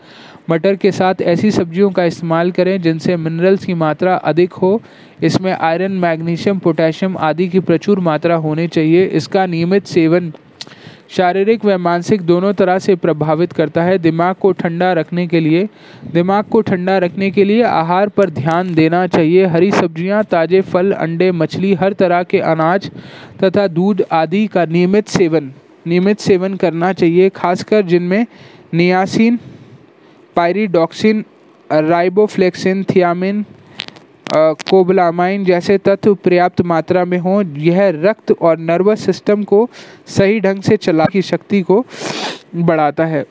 मटर 0.50 0.76
के 0.76 0.90
साथ 0.92 1.20
ऐसी 1.22 1.50
सब्जियों 1.50 1.90
का 1.90 2.04
इस्तेमाल 2.04 2.50
करें 2.50 2.80
जिनसे 2.82 3.16
मिनरल्स 3.16 3.64
की 3.64 3.74
मात्रा 3.74 4.14
अधिक 4.14 4.52
हो। 4.52 4.80
इसमें 5.22 5.52
आयरन, 5.52 5.92
मैग्नीशियम, 5.92 6.58
पोटेशियम 6.58 7.16
आदि 7.18 7.48
की 7.48 7.60
प्रचुर 7.60 8.00
मात्रा 8.00 8.36
होनी 8.36 8.66
चाहिए। 8.68 9.04
इसका 9.06 9.46
नियमित 9.46 9.86
सेवन 9.86 10.32
शारीरिक 11.10 11.64
व 11.64 11.76
मानसिक 11.78 12.20
दोनों 12.22 12.52
तरह 12.52 12.78
से 12.78 12.94
प्रभावित 12.96 13.52
करता 13.52 13.82
है। 13.82 13.96
दिमाग 13.98 14.34
को 14.40 14.50
ठंडा 14.52 14.92
रखने 14.92 15.26
के 15.26 15.40
लिए 15.40 15.68
दिमाग 16.12 16.44
को 16.44 16.60
ठंडा 16.62 16.98
रखने 16.98 17.30
के 17.30 17.44
लिए 17.44 17.62
आहार 17.64 18.08
पर 18.08 18.30
ध्यान 18.30 18.74
देना 18.74 19.06
चाहिए। 19.08 19.46
हरी 19.46 19.70
सब्ज़ियाँ, 19.72 20.22
ताज़े 20.24 20.60
फल 20.62 20.92
अंडे 20.92 21.30
मछली 21.32 21.72
हर 21.74 21.92
तरह 21.94 22.22
के 22.22 22.40
अनाज 22.40 22.90
तथा 23.42 23.66
दूध 23.68 24.04
आदि 24.12 24.46
का 24.46 24.64
नियमित 24.66 25.08
सेवन 25.08 25.52
नियमित 25.86 26.20
सेवन 26.20 26.54
करना 26.56 26.92
चाहिए। 26.92 27.28
खासकर 27.30 27.82
जिनमें 27.84 28.26
niacin 28.74 29.38
pyridoxine 30.36 31.24
riboflavin 31.70 32.84
thiamine 32.84 33.44
cobalamin 34.34 35.44
जैसे 35.44 35.76
तत्व 35.78 36.14
पर्याप्त 36.14 36.60
मात्रा 36.62 37.04
में 37.04 37.18
हों, 37.18 37.42
यह 37.58 37.88
रक्त 37.94 38.32
और 38.32 38.58
नर्वस 38.58 39.04
सिस्टम 39.06 39.42
को 39.44 39.68
सही 40.06 40.40
ढंग 40.40 40.62
से 40.62 40.76
चला 40.76 41.04
की 41.04 41.22
शक्ति 41.22 41.62
को 41.62 41.84
बढ़ाता 42.54 43.04
है। 43.06 43.24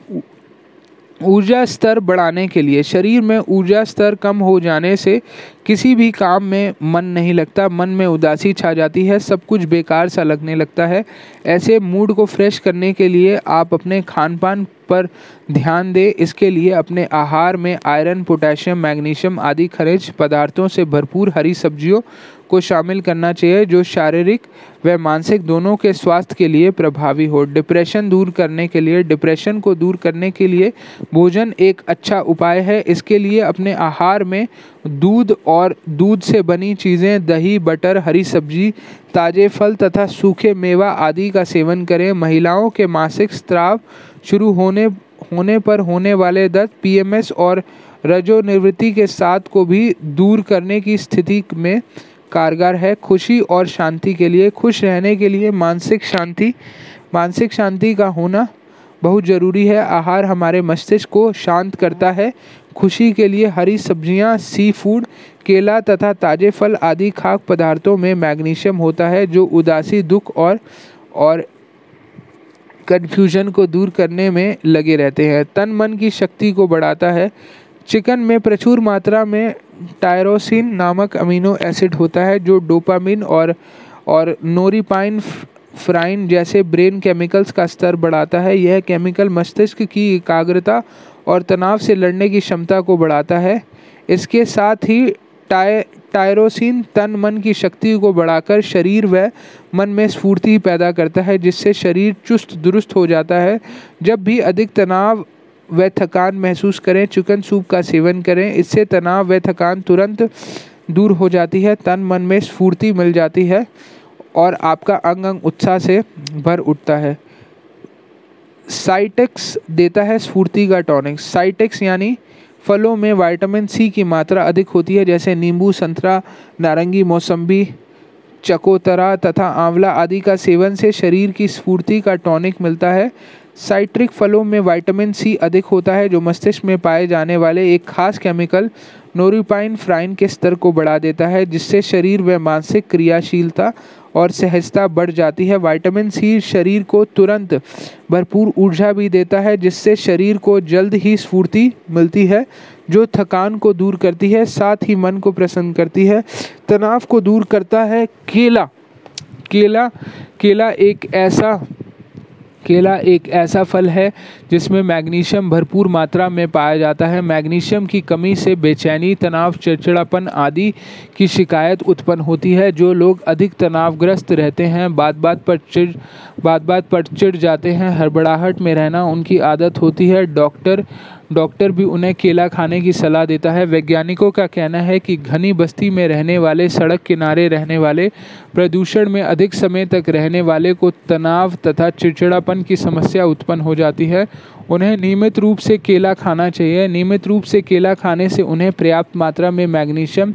ऊर्जा 1.22 1.64
स्तर 1.64 1.98
बढ़ाने 2.00 2.46
के 2.48 2.62
लिए, 2.62 2.82
शरीर 2.82 3.20
में 3.20 3.38
ऊर्जा 3.38 3.82
स्तर 3.84 4.14
कम 4.14 4.38
हो 4.38 4.58
जाने 4.60 4.96
से 4.96 5.20
किसी 5.66 5.94
भी 5.94 6.10
काम 6.10 6.44
में 6.44 6.74
मन 6.82 7.04
नहीं 7.04 7.34
लगता। 7.34 7.68
मन 7.68 7.88
में 7.88 8.06
उदासी 8.06 8.52
छा 8.52 8.72
जाती 8.72 9.04
है, 9.06 9.18
सब 9.18 9.44
कुछ 9.44 9.64
बेकार 9.64 10.08
सा 10.08 10.22
लगने 10.22 10.54
लगता 10.54 10.86
है। 10.86 11.04
ऐसे 11.46 11.78
मूड 11.80 12.12
को 12.12 12.24
फ्रेश 12.24 12.58
करने 12.58 12.92
के 12.92 13.08
लिए 13.08 13.38
आप 13.46 13.74
अपने 13.74 14.00
खान 14.02 14.36
पान 14.36 14.64
पर 14.88 15.08
ध्यान 15.50 15.92
दें। 15.92 16.12
इसके 16.12 16.50
लिए 16.50 16.70
अपने 16.70 17.04
आहार 17.12 17.56
में 17.56 17.78
आयरन 17.86 18.22
पोटेशियम 18.22 18.78
मैग्नीशियम 18.78 19.40
आदि 19.40 19.66
खनिज 19.66 20.10
पदार्थों 20.10 20.68
से 20.68 20.84
भरपूर 20.84 21.32
हरी 21.36 21.54
सब्जियों 21.54 22.00
को 22.50 22.60
शामिल 22.60 23.00
करना 23.00 23.32
चाहिए, 23.32 23.64
जो 23.66 23.82
शारीरिक 23.82 24.46
व 24.86 24.96
मानसिक 24.98 25.42
दोनों 25.42 25.74
के 25.76 25.92
स्वास्थ्य 25.92 26.34
के 26.38 26.48
लिए 26.48 26.70
प्रभावी 26.70 27.26
हो। 27.26 27.44
डिप्रेशन 27.46 28.08
दूर 28.08 28.30
करने 28.30 28.66
के 28.68 28.80
लिए, 28.80 29.02
डिप्रेशन 29.02 29.60
को 29.60 29.74
दूर 29.74 29.96
करने 29.96 30.30
के 30.30 30.46
लिए 30.48 30.72
भोजन 31.14 31.54
एक 31.60 31.80
अच्छा 31.88 32.20
उपाय 32.22 32.60
है। 32.60 32.80
इसके 32.80 33.18
लिए 33.18 33.40
अपने 33.42 33.72
आहार 33.72 34.24
में 34.24 34.46
दूध 34.86 35.36
और 35.46 35.74
दूध 35.88 36.20
से 36.22 36.42
बनी 36.42 36.74
चीज़ें, 36.76 37.26
दही, 37.26 37.58
बटर, 37.60 37.98
हरी 37.98 38.24
सब्ज़ी, 38.24 38.70
ताज़े 39.14 39.48
फल 39.48 39.74
तथा 39.74 40.06
सूखे 40.08 40.54
मेवा 40.56 40.90
आदि 40.90 41.30
का 41.30 41.44
सेवन 41.44 41.84
करें। 41.84 42.12
महिलाओं 42.14 42.70
के 42.70 42.86
मासिक 42.88 43.32
स्त्राव 43.32 43.80
शुरू 44.24 44.52
होने 44.52 44.88
होने 45.32 45.58
पर 45.58 45.80
होने 45.80 46.12
वाले 46.14 46.48
दर्द, 46.48 46.70
पीएमएस 46.82 47.30
और 47.32 47.62
रजोनिवृत्ति 48.06 48.90
के 48.92 49.06
साथ 49.06 49.40
को 49.52 49.64
भी 49.64 49.94
दूर 50.02 50.40
करने 50.42 50.80
की 50.80 50.96
स्थिति 50.98 51.42
में 51.54 51.80
कारगर 52.32 52.74
है 52.74 52.94
खुशी 52.94 53.40
और 53.40 53.66
शांति 53.66 54.14
के 54.14 54.28
लिए 54.28 54.50
खुश 54.52 54.82
रहने 54.84 55.14
के 55.16 55.28
लिए 55.28 55.50
मानसिक 55.52 56.04
शांति 56.04 56.52
मानसिक 57.14 57.52
शांति 57.52 57.94
का 57.94 58.06
होना 58.08 58.46
बहुत 59.02 59.24
ज़रूरी 59.24 59.66
है। 59.66 59.76
आहार 59.76 60.24
हमारे 60.24 60.60
मस्तिष्क 60.62 61.08
को 61.08 61.32
शांत 61.34 61.74
करता 61.74 62.10
है। 62.12 62.32
खुशी 62.76 63.12
के 63.12 63.28
लिए 63.28 63.46
हरी 63.48 63.76
सब्ज़ियाँ, 63.78 64.36
सी 64.38 64.70
फ़ूड 64.72 65.06
केला 65.46 65.80
तथा 65.80 66.12
ताज़े 66.14 66.50
फल 66.50 66.74
आदि 66.82 67.10
खाद्य 67.10 67.44
पदार्थों 67.48 67.96
में 67.96 68.14
मैग्नीशियम 68.14 68.76
होता 68.76 69.08
है 69.08 69.26
जो 69.26 69.44
उदासी 69.44 70.02
दुख 70.02 70.36
और 70.36 70.58
और 71.14 71.44
कन्फ्यूज़न 72.88 73.48
को 73.48 73.66
दूर 73.66 73.90
करने 73.90 74.30
में 74.30 74.56
लगे 74.66 74.96
रहते 74.96 75.26
हैं। 75.26 75.44
तन 75.56 75.72
मन 75.72 75.96
की 75.96 76.10
शक्ति 76.10 76.52
को 76.52 76.66
बढ़ाता 76.68 77.10
है। 77.10 77.30
चिकन 77.88 78.20
में 78.20 78.38
प्रचुर 78.40 78.80
मात्रा 78.80 79.24
में 79.24 79.54
टायरोसिन 80.02 80.74
नामक 80.74 81.16
अमीनो 81.16 81.56
एसिड 81.56 81.94
होता 81.94 82.24
है, 82.24 82.38
जो 82.40 82.58
डोपामिन 82.58 83.22
और 83.22 83.54
और 84.06 84.36
नोरीपाइन 84.44 85.20
फ्राइन 85.76 86.28
जैसे 86.28 86.62
ब्रेन 86.62 87.00
केमिकल्स 87.00 87.52
का 87.52 87.66
स्तर 87.66 87.96
बढ़ाता 87.96 88.40
है। 88.40 88.56
यह 88.58 88.80
केमिकल 88.80 89.28
मस्तिष्क 89.28 89.82
की 89.82 90.14
एकाग्रता 90.16 90.82
और 91.26 91.42
तनाव 91.42 91.78
से 91.78 91.94
लड़ने 91.94 92.28
की 92.28 92.40
क्षमता 92.40 92.80
को 92.80 92.96
बढ़ाता 92.96 93.38
है। 93.38 93.62
इसके 94.08 94.44
साथ 94.44 94.76
ही 94.76 95.14
टाय, 95.50 95.84
टायरोसिन 96.12 96.84
तन 96.94 97.10
मन 97.10 97.38
की 97.38 97.54
शक्ति 97.54 97.92
को 97.98 98.12
बढ़ाकर 98.12 98.60
शरीर 98.60 99.06
व 99.06 99.30
मन 99.74 99.88
में 99.88 100.08
स्फूर्ति 100.08 100.58
पैदा 100.58 100.92
करता 100.92 101.22
है, 101.22 101.38
जिससे 101.38 101.72
शरीर 101.72 102.16
चुस्त 102.26 102.54
दुरुस्त 102.54 102.94
हो 102.96 103.06
जाता 103.06 103.34
है। 103.34 103.60
जब 104.02 104.24
भी 104.24 104.38
अधिक 104.38 104.70
तनाव 104.70 105.24
व 105.72 105.88
थकान 105.98 106.36
महसूस 106.36 106.78
करें, 106.78 107.04
चिकन 107.06 107.40
सूप 107.40 107.66
का 107.66 107.82
सेवन 107.82 108.22
करें। 108.22 108.52
इससे 108.54 108.84
तनाव 108.84 109.32
व 109.32 109.38
थकान 109.38 109.80
तुरंत 109.80 110.30
दूर 110.90 111.12
हो 111.12 111.28
जाती 111.28 111.62
है, 111.62 111.74
तन 111.76 112.04
मन 112.04 112.22
में 112.22 112.38
स्फूर्ति 112.40 112.92
मिल 112.92 113.12
जाती 113.12 113.46
है 113.46 113.66
और 114.36 114.54
आपका 114.54 114.94
अंग 114.94 115.24
अंग 115.24 115.44
उत्साह 115.44 115.78
से 115.78 116.02
भर 116.36 116.58
उठता 116.58 116.96
है। 116.96 117.16
साइटेक्स 118.66 119.56
देता 119.70 120.02
है 120.02 120.18
स्फूर्ति 120.18 120.66
का 120.68 120.80
टॉनिक 120.80 121.20
साइटेक्स 121.20 121.82
यानी 121.82 122.16
फलों 122.64 122.94
में 122.96 123.12
विटामिन 123.12 123.66
सी 123.66 123.88
की 123.90 124.04
मात्रा 124.04 124.42
अधिक 124.44 124.68
होती 124.68 124.96
है, 124.96 125.04
जैसे 125.04 125.34
नींबू, 125.34 125.70
संतरा, 125.72 126.20
नारंगी, 126.60 127.02
मौसम्बी, 127.04 127.68
चकोतरा 128.44 129.14
तथा 129.16 129.46
आंवला 129.46 129.90
आदि 129.92 130.20
का 130.20 130.36
सेवन 130.36 130.74
से 130.74 130.90
शरीर 130.92 131.30
की 131.30 131.48
स्फूर्ति 131.48 132.00
का 132.00 132.14
टॉनिक 132.14 132.60
मिलता 132.60 132.92
है। 132.92 133.10
साइट्रिक 133.56 134.10
फलों 134.10 134.44
में 134.44 134.60
विटामिन 134.60 135.12
सी 135.12 135.34
अधिक 135.34 135.64
होता 135.64 135.94
है, 135.94 136.08
जो 136.08 136.20
मस्तिष्क 136.20 136.64
में 136.64 136.78
पाए 136.78 137.06
जाने 137.06 137.36
वाले 137.36 137.74
एक 137.74 137.84
खास 137.84 138.18
केमिकल 138.18 138.70
नोरिपाइन 139.16 139.76
फ्राइन 139.76 140.14
के 140.14 140.28
स्तर 140.28 140.54
को 140.54 140.72
बढ़ा 140.72 140.98
देता 140.98 141.26
है, 141.26 141.46
जिससे 141.46 141.82
शरीर 141.82 142.22
व 142.22 142.38
मानसिक 142.38 142.84
क्रियाशीलता 142.90 143.72
और 144.14 144.30
सहजता 144.30 144.86
बढ़ 144.88 145.10
जाती 145.10 145.46
है। 145.46 145.56
विटामिन 145.56 146.10
सी 146.10 146.40
शरीर 146.40 146.82
को 146.82 147.04
तुरंत 147.04 147.54
भरपूर 148.10 148.52
ऊर्जा 148.58 148.92
भी 148.92 149.08
देता 149.08 149.40
है, 149.40 149.56
जिससे 149.56 149.96
शरीर 149.96 150.36
को 150.36 150.60
जल्द 150.60 150.94
ही 150.94 151.16
स्फूर्ति 151.16 151.70
मिलती 151.90 152.26
है, 152.26 152.46
जो 152.90 153.06
थकान 153.06 153.58
को 153.58 153.72
दूर 153.72 153.96
करती 153.96 154.30
है, 154.32 154.44
साथ 154.44 154.76
ही 154.82 154.94
मन 154.94 155.18
को 155.18 155.32
प्रसन्न 155.32 155.72
करती 155.72 156.06
है। 156.06 156.22
तनाव 156.68 157.02
को 157.08 157.20
दूर 157.20 157.44
करता 157.44 157.84
है 157.84 158.06
केला। 158.06 158.68
केला 159.50 159.88
केला 160.40 160.70
एक 160.70 161.14
ऐसा 161.14 161.66
केला 162.66 162.96
एक 162.96 163.28
ऐसा 163.28 163.62
फल 163.64 163.88
है 163.88 164.12
जिसमें 164.50 164.82
मैग्नीशियम 164.82 165.50
भरपूर 165.50 165.88
मात्रा 165.88 166.28
में 166.28 166.48
पाया 166.48 166.76
जाता 166.78 167.06
है। 167.06 167.20
मैग्नीशियम 167.20 167.86
की 167.86 168.00
कमी 168.00 168.34
से 168.34 168.54
बेचैनी, 168.56 169.14
तनाव, 169.14 169.52
चिड़चिड़ापन 169.52 170.28
आदि 170.28 170.72
की 171.16 171.26
शिकायत 171.28 171.82
उत्पन्न 171.82 172.20
होती 172.20 172.52
है, 172.52 172.72
जो 172.72 172.92
लोग 172.92 173.22
अधिक 173.22 173.52
तनावग्रस्त 173.52 174.32
रहते 174.32 174.64
हैं। 174.64 174.94
बात 174.96 175.14
बात 175.14 175.42
पर 175.42 175.56
चिड़ 175.56 175.90
बात 176.44 176.62
बात 176.62 176.84
पर 176.84 177.02
चिड़ 177.02 177.36
जाते 177.36 177.70
हैं। 177.70 177.88
हड़बड़ाहट 177.88 178.60
में 178.60 178.74
रहना 178.74 179.04
उनकी 179.04 179.38
आदत 179.38 179.80
होती 179.82 180.08
है। 180.08 180.24
डॉक्टर 180.34 180.84
डॉक्टर 181.32 181.72
भी 181.72 181.84
उन्हें 181.84 182.14
केला 182.14 182.48
खाने 182.48 182.80
की 182.80 182.92
सलाह 182.92 183.24
देता 183.24 183.50
है। 183.50 183.64
वैज्ञानिकों 183.64 184.30
का 184.30 184.46
कहना 184.46 184.80
है 184.80 184.98
कि 184.98 185.16
घनी 185.16 185.52
बस्ती 185.52 185.90
में 185.90 186.08
रहने 186.08 186.38
वाले, 186.38 186.68
सड़क 186.68 187.00
किनारे 187.02 187.48
रहने 187.48 187.78
वाले, 187.78 188.10
प्रदूषण 188.54 189.08
में 189.08 189.22
अधिक 189.22 189.54
समय 189.54 189.86
तक 189.86 190.04
रहने 190.08 190.40
वाले 190.40 190.72
को 190.72 190.90
तनाव 190.90 191.54
तथा 191.66 191.90
चिड़चिड़ापन 191.90 192.62
की 192.62 192.76
समस्या 192.76 193.26
उत्पन्न 193.26 193.60
हो 193.60 193.74
जाती 193.74 194.06
है। 194.06 194.26
उन्हें 194.70 194.96
नियमित 194.96 195.38
रूप 195.38 195.58
से 195.58 195.78
केला 195.78 196.14
खाना 196.14 196.50
चाहिए। 196.50 196.88
नियमित 196.88 197.26
रूप 197.26 197.42
से 197.42 197.62
केला 197.62 197.94
खाने 197.94 198.28
से 198.28 198.42
उन्हें 198.42 198.72
पर्याप्त 198.72 199.16
मात्रा 199.16 199.50
में 199.50 199.66
मैग्नीशियम 199.66 200.34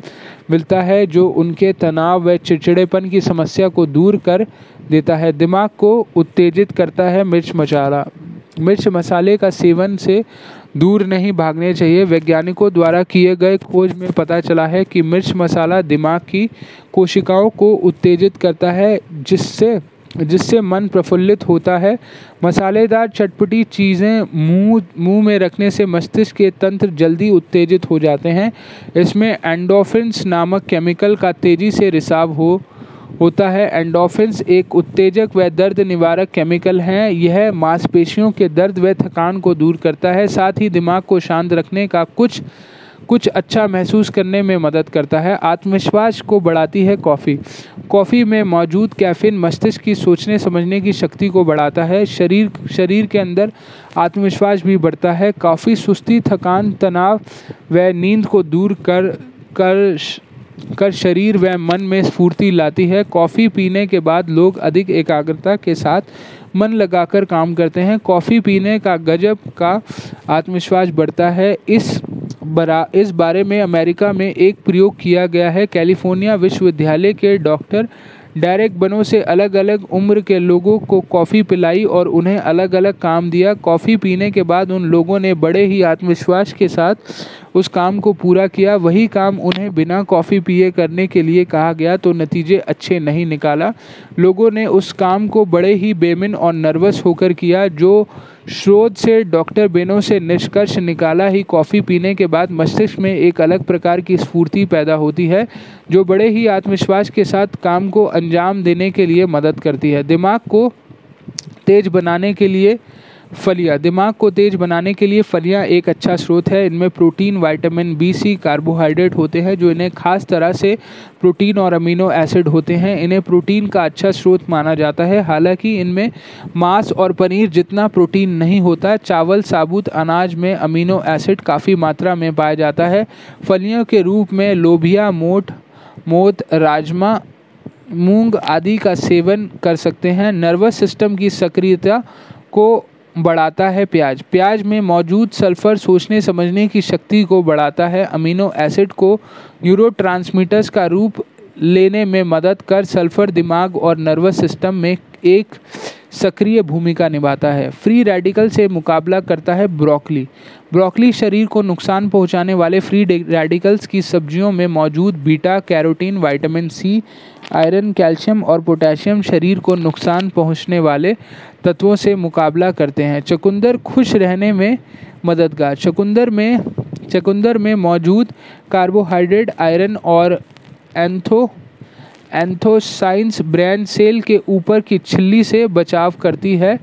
मिलता 0.51 0.81
है, 0.81 1.07
जो 1.07 1.27
उनके 1.27 1.73
तनाव 1.73 2.29
व 2.29 2.37
चिड़चिड़ेपन 2.37 3.09
की 3.09 3.21
समस्या 3.21 3.67
को 3.67 3.85
दूर 3.85 4.17
कर 4.17 4.45
देता 4.89 5.15
है। 5.15 5.31
दिमाग 5.33 5.69
को 5.77 6.07
उत्तेजित 6.15 6.71
करता 6.71 7.03
है 7.03 7.23
मिर्च 7.23 7.55
मसाला। 7.55 8.05
मिर्च 8.59 8.87
मसाले 8.87 9.37
का 9.37 9.49
सेवन 9.49 9.95
से 9.97 10.23
दूर 10.75 11.05
नहीं 11.05 11.31
भागने 11.31 11.73
चाहिए। 11.73 12.03
वैज्ञानिकों 12.03 12.71
द्वारा 12.73 13.01
किए 13.03 13.35
गए 13.35 13.57
खोज 13.57 13.93
में 13.93 14.11
पता 14.11 14.39
चला 14.41 14.67
है 14.67 14.83
कि 14.83 15.01
मिर्च 15.01 15.33
मसाला 15.35 15.81
दिमाग 15.83 16.21
की 16.21 16.49
कोशिकाओं 16.93 17.49
को 17.49 17.73
उत्तेजित 17.73 18.37
करता 18.37 18.71
है, 18.71 18.99
जिससे 19.11 19.79
जिससे 20.15 20.59
मन 20.61 20.87
प्रफुल्लित 20.87 21.47
होता 21.47 21.77
है। 21.77 21.97
मसालेदार 22.43 23.07
चटपटी 23.07 23.63
चीज़ें 23.63 24.21
मुँह 24.35 24.83
मुँह 24.97 25.23
में 25.23 25.37
रखने 25.39 25.71
से 25.71 25.85
मस्तिष्क 25.85 26.35
के 26.35 26.49
तंत्र 26.51 26.89
जल्दी 26.91 27.29
उत्तेजित 27.29 27.89
हो 27.89 27.97
जाते 27.99 28.29
हैं। 28.29 28.51
इसमें 28.95 29.37
एंडोफिन्स 29.45 30.25
नामक 30.25 30.65
केमिकल 30.65 31.15
का 31.15 31.31
तेज़ी 31.31 31.71
से 31.71 31.89
रिसाव 31.89 32.31
हो 32.33 32.61
होता 33.21 33.49
है। 33.49 33.69
एंडोफिन्स 33.73 34.41
एक 34.41 34.75
उत्तेजक 34.75 35.29
व 35.35 35.49
दर्द 35.49 35.79
निवारक 35.79 36.29
केमिकल 36.29 36.81
हैं। 36.81 37.09
यह 37.11 37.51
मांसपेशियों 37.51 38.31
के 38.31 38.49
दर्द 38.49 38.79
व 38.79 38.93
थकान 38.93 39.39
को 39.39 39.55
दूर 39.55 39.77
करता 39.77 40.11
है। 40.11 40.27
साथ 40.27 40.53
ही 40.59 40.69
दिमाग 40.69 41.03
को 41.03 41.19
शांत 41.19 41.53
रखने 41.53 41.87
का 41.87 42.03
कुछ 42.03 42.41
कुछ 43.07 43.27
अच्छा 43.27 43.67
महसूस 43.67 44.09
करने 44.09 44.41
में 44.41 44.57
मदद 44.57 44.89
करता 44.89 45.19
है। 45.19 45.35
आत्मविश्वास 45.35 46.21
को 46.21 46.39
बढ़ाती 46.39 46.83
है 46.85 46.95
कॉफ़ी। 46.95 47.37
कॉफ़ी 47.89 48.23
में 48.23 48.43
मौजूद 48.43 48.93
कैफीन 48.93 49.37
मस्तिष्क 49.39 49.81
की 49.81 49.95
सोचने, 49.95 50.39
समझने 50.39 50.81
की 50.81 50.93
शक्ति 50.93 51.27
को 51.27 51.43
बढ़ाता 51.45 51.83
है। 51.83 52.05
शरीर 52.05 52.49
शरीर 52.71 53.05
के 53.05 53.19
अंदर 53.19 53.51
आत्मविश्वास 53.97 54.63
भी 54.63 54.77
बढ़ता 54.77 55.11
है। 55.11 55.31
कॉफ़ी 55.31 55.75
सुस्ती, 55.75 56.19
थकान, 56.19 56.71
तनाव 56.71 57.19
व 57.71 57.91
नींद 57.95 58.25
को 58.25 58.43
दूर 58.43 58.73
कर 58.73 59.07
कर 59.55 59.97
कर 60.77 60.91
शरीर 60.91 61.37
व 61.37 61.57
मन 61.57 61.83
में 61.83 62.01
स्फूर्ति 62.03 62.51
लाती 62.51 62.87
है। 62.87 63.03
कॉफ़ी 63.03 63.47
पीने 63.47 63.85
के 63.87 63.99
बाद 63.99 64.29
लोग 64.29 64.57
अधिक 64.57 64.89
एकाग्रता 64.89 65.55
के 65.55 65.75
साथ 65.75 66.01
मन 66.55 66.73
लगाकर 66.73 67.25
काम 67.25 67.53
करते 67.53 67.81
हैं। 67.81 67.99
कॉफ़ी 67.99 68.39
पीने 68.39 68.79
का 68.79 68.97
गजब 68.97 69.37
का 69.57 69.81
आत्मविश्वास 70.29 70.89
बढ़ता 70.89 71.29
है। 71.29 71.57
इस 71.69 72.01
बरा, 72.43 72.87
इस 72.95 73.11
बारे 73.11 73.43
में 73.43 73.61
अमेरिका 73.61 74.13
में 74.13 74.33
एक 74.33 74.55
प्रयोग 74.65 74.97
किया 74.97 75.25
गया 75.25 75.49
है। 75.51 75.65
कैलिफ़ोर्निया 75.67 76.35
विश्वविद्यालय 76.35 77.13
के 77.13 77.37
डॉक्टर 77.37 77.87
डायरेक्ट 78.37 78.75
बनों 78.75 79.03
से 79.03 79.21
अलग 79.21 79.55
अलग 79.55 79.83
उम्र 79.91 80.21
के 80.21 80.39
लोगों 80.39 80.79
को 80.79 80.99
कॉफ़ी 81.01 81.43
पिलाई 81.43 81.83
और 81.83 82.07
उन्हें 82.07 82.37
अलग 82.37 82.75
अलग 82.75 82.97
काम 82.99 83.29
दिया। 83.29 83.53
कॉफ़ी 83.53 83.95
पीने 83.97 84.31
के 84.31 84.43
बाद 84.43 84.71
उन 84.71 84.85
लोगों 84.85 85.19
ने 85.19 85.33
बड़े 85.33 85.65
ही 85.65 85.81
आत्मविश्वास 85.81 86.53
के 86.53 86.67
साथ 86.67 86.95
उस 87.55 87.67
काम 87.67 87.99
को 87.99 88.11
पूरा 88.13 88.45
किया, 88.47 88.75
वही 88.75 89.05
काम 89.07 89.39
उन्हें 89.39 89.73
बिना 89.75 90.01
कॉफ़ी 90.03 90.39
पिए 90.39 90.69
करने 90.71 91.07
के 91.07 91.21
लिए 91.21 91.45
कहा 91.45 91.71
गया 91.73 91.95
तो 91.97 92.13
नतीजे 92.13 92.57
अच्छे 92.57 92.99
नहीं 92.99 93.25
निकाला। 93.25 93.71
लोगों 94.19 94.49
ने 94.51 94.65
उस 94.67 94.91
काम 94.93 95.27
को 95.27 95.45
बड़े 95.45 95.73
ही 95.73 95.93
बेमिन 95.95 96.35
और 96.35 96.53
नर्वस 96.53 97.01
होकर 97.05 97.33
किया, 97.33 97.67
जो 97.67 98.07
शोध 98.49 98.95
से, 98.95 99.23
डॉक्टर 99.23 99.67
बेनो 99.67 99.99
से 100.01 100.19
निष्कर्ष 100.19 100.77
निकाला 100.77 101.27
ही 101.27 101.43
कॉफ़ी 101.43 101.81
पीने 101.81 102.13
के 102.15 102.27
बाद 102.27 102.51
मस्तिष्क 102.51 102.99
में 102.99 103.13
एक 103.13 103.41
अलग 103.41 103.63
प्रकार 103.63 104.01
की 104.01 104.17
स्फूर्ति 104.17 104.65
पैदा 104.65 104.93
होती 104.95 105.27
है, 105.27 105.47
जो 105.91 106.03
बड़े 106.03 106.29
ही 106.29 106.45
आत्मविश्वास 106.47 107.09
के 107.09 107.23
साथ 107.23 107.55
काम 107.63 107.89
को 107.89 108.03
अंजाम 108.05 108.63
देने 108.63 108.91
के 108.91 109.05
लिए 109.05 109.25
मदद 109.27 109.59
करती 109.59 109.91
है। 109.91 110.03
दिमाग 110.03 110.39
को 110.49 110.71
तेज 111.65 111.87
बनाने 111.87 112.33
के 112.33 112.47
लिए 112.47 112.77
फलियाँ। 113.33 113.77
दिमाग 113.77 114.13
को 114.13 114.29
तेज 114.29 114.55
बनाने 114.55 114.93
के 114.93 115.07
लिए 115.07 115.21
फलियाँ 115.21 115.65
एक 115.65 115.89
अच्छा 115.89 116.15
स्रोत 116.15 116.49
है। 116.49 116.65
इनमें 116.65 116.89
protein, 116.89 117.37
vitamin, 117.37 117.95
B, 117.95 118.13
C, 118.13 118.35
carbohydrate 118.35 119.15
होते 119.15 119.41
हैं, 119.41 119.57
जो 119.57 119.71
इन्हें 119.71 119.91
खास 119.91 120.25
तरह 120.25 120.51
से 120.51 120.77
प्रोटीन 121.21 121.57
और 121.57 121.73
अमीनो 121.73 122.11
एसिड 122.11 122.47
होते 122.47 122.73
हैं। 122.73 123.01
इन्हें 123.01 123.21
प्रोटीन 123.21 123.67
का 123.67 123.85
अच्छा 123.85 124.11
स्रोत 124.11 124.49
माना 124.49 124.75
जाता 124.75 125.03
है। 125.03 125.21
हालाँकि 125.21 125.81
इनमें 125.81 126.11
मांस 126.55 126.91
और 126.91 127.13
पनीर 127.13 127.49
जितना 127.49 127.87
प्रोटीन 127.87 128.29
नहीं 128.29 128.61
होता, 128.61 128.97
चावल, 128.97 129.41
साबुत, 129.41 129.87
अनाज 129.87 130.35
में 130.35 130.55
अमीनो 130.55 131.03
एसिड 131.07 131.41
काफ़ी 131.41 131.75
मात्रा 131.75 132.15
में 132.15 132.35
पाया 132.35 132.53
जाता 132.53 132.87
है। 132.87 133.07
फलियों 133.43 133.85
के 133.85 134.01
रूप 134.01 134.33
में 134.33 134.55
लोभिया 134.55 135.11
मोट 135.11 135.51
मोत, 136.07 136.53
राजमा, 136.53 137.21
मूंग 137.91 138.35
आदि 138.35 138.77
का 138.77 138.95
सेवन 138.95 139.49
कर 139.63 139.75
सकते 139.75 140.09
हैं। 140.09 140.31
नर्वस 140.31 140.75
सिस्टम 140.75 141.15
की 141.15 141.29
सक्रियता 141.29 142.03
को 142.51 142.85
बढ़ाता 143.17 143.69
है 143.69 143.85
प्याज। 143.85 144.21
प्याज 144.31 144.61
में 144.61 144.81
मौजूद 144.81 145.29
सल्फ़र 145.29 145.77
सोचने, 145.77 146.21
समझने 146.21 146.67
की 146.67 146.81
शक्ति 146.81 147.23
को 147.23 147.43
बढ़ाता 147.43 147.87
है। 147.87 148.03
अमीनो 148.05 148.51
एसिड 148.55 148.91
को 148.91 149.19
न्यूरोट्रांसमीटर्स 149.63 150.69
का 150.69 150.85
रूप 150.85 151.23
लेने 151.61 152.05
में 152.05 152.23
मदद 152.23 152.61
कर 152.61 152.85
सल्फ़र 152.85 153.31
दिमाग 153.31 153.75
और 153.77 153.97
नर्वस 153.97 154.39
सिस्टम 154.39 154.73
में 154.73 154.97
एक 155.25 155.55
सक्रिय 156.11 156.61
भूमिका 156.61 157.07
निभाता 157.09 157.51
है। 157.51 157.69
फ्री 157.69 158.03
रेडिकल 158.03 158.49
से 158.49 158.67
मुकाबला 158.67 159.19
करता 159.19 159.53
है 159.53 159.67
ब्रोकली। 159.67 160.27
ब्रोकली 160.73 161.11
शरीर 161.11 161.45
को 161.45 161.61
नुकसान 161.61 162.09
पहुँचाने 162.09 162.53
वाले 162.53 162.79
फ्री 162.79 163.03
रेडिकल्स 163.05 163.87
की 163.87 164.01
सब्जियों 164.01 164.51
में 164.51 164.67
मौजूद 164.67 165.15
beta, 165.15 165.59
carotene, 165.59 166.17
vitamin 166.17 166.69
C, 166.69 167.01
iron, 167.53 167.91
calcium 167.93 168.43
और 168.43 168.61
पोटेशियम 168.61 169.21
शरीर 169.21 169.59
को 169.59 169.75
नुकसान 169.75 170.29
पहुँचने 170.29 170.79
वाले 170.79 171.15
तत्वों 171.63 171.95
से 171.95 172.15
मुकाबला 172.15 172.71
करते 172.71 173.03
हैं। 173.03 173.19
चकुंदर 173.19 173.77
खुश 173.77 174.15
रहने 174.15 174.51
में 174.51 174.77
मददगार। 175.25 175.75
चकुंदर 175.75 176.29
में 176.29 176.59
चकुंदर 177.11 177.57
में 177.57 177.73
मौजूद 177.75 178.31
कार्बोहाइड्रेट, 178.71 179.51
आयरन 179.59 179.95
और 179.95 180.41
एंथो, 180.97 181.49
एंथोसाइंस 182.33 183.41
ब्रेन 183.41 183.85
सेल 183.85 184.21
के 184.21 184.39
ऊपर 184.49 184.81
की 184.81 184.97
छिल्ली 184.97 185.43
से 185.43 185.65
बचाव 185.67 186.13
करती 186.21 186.55
है। 186.55 186.79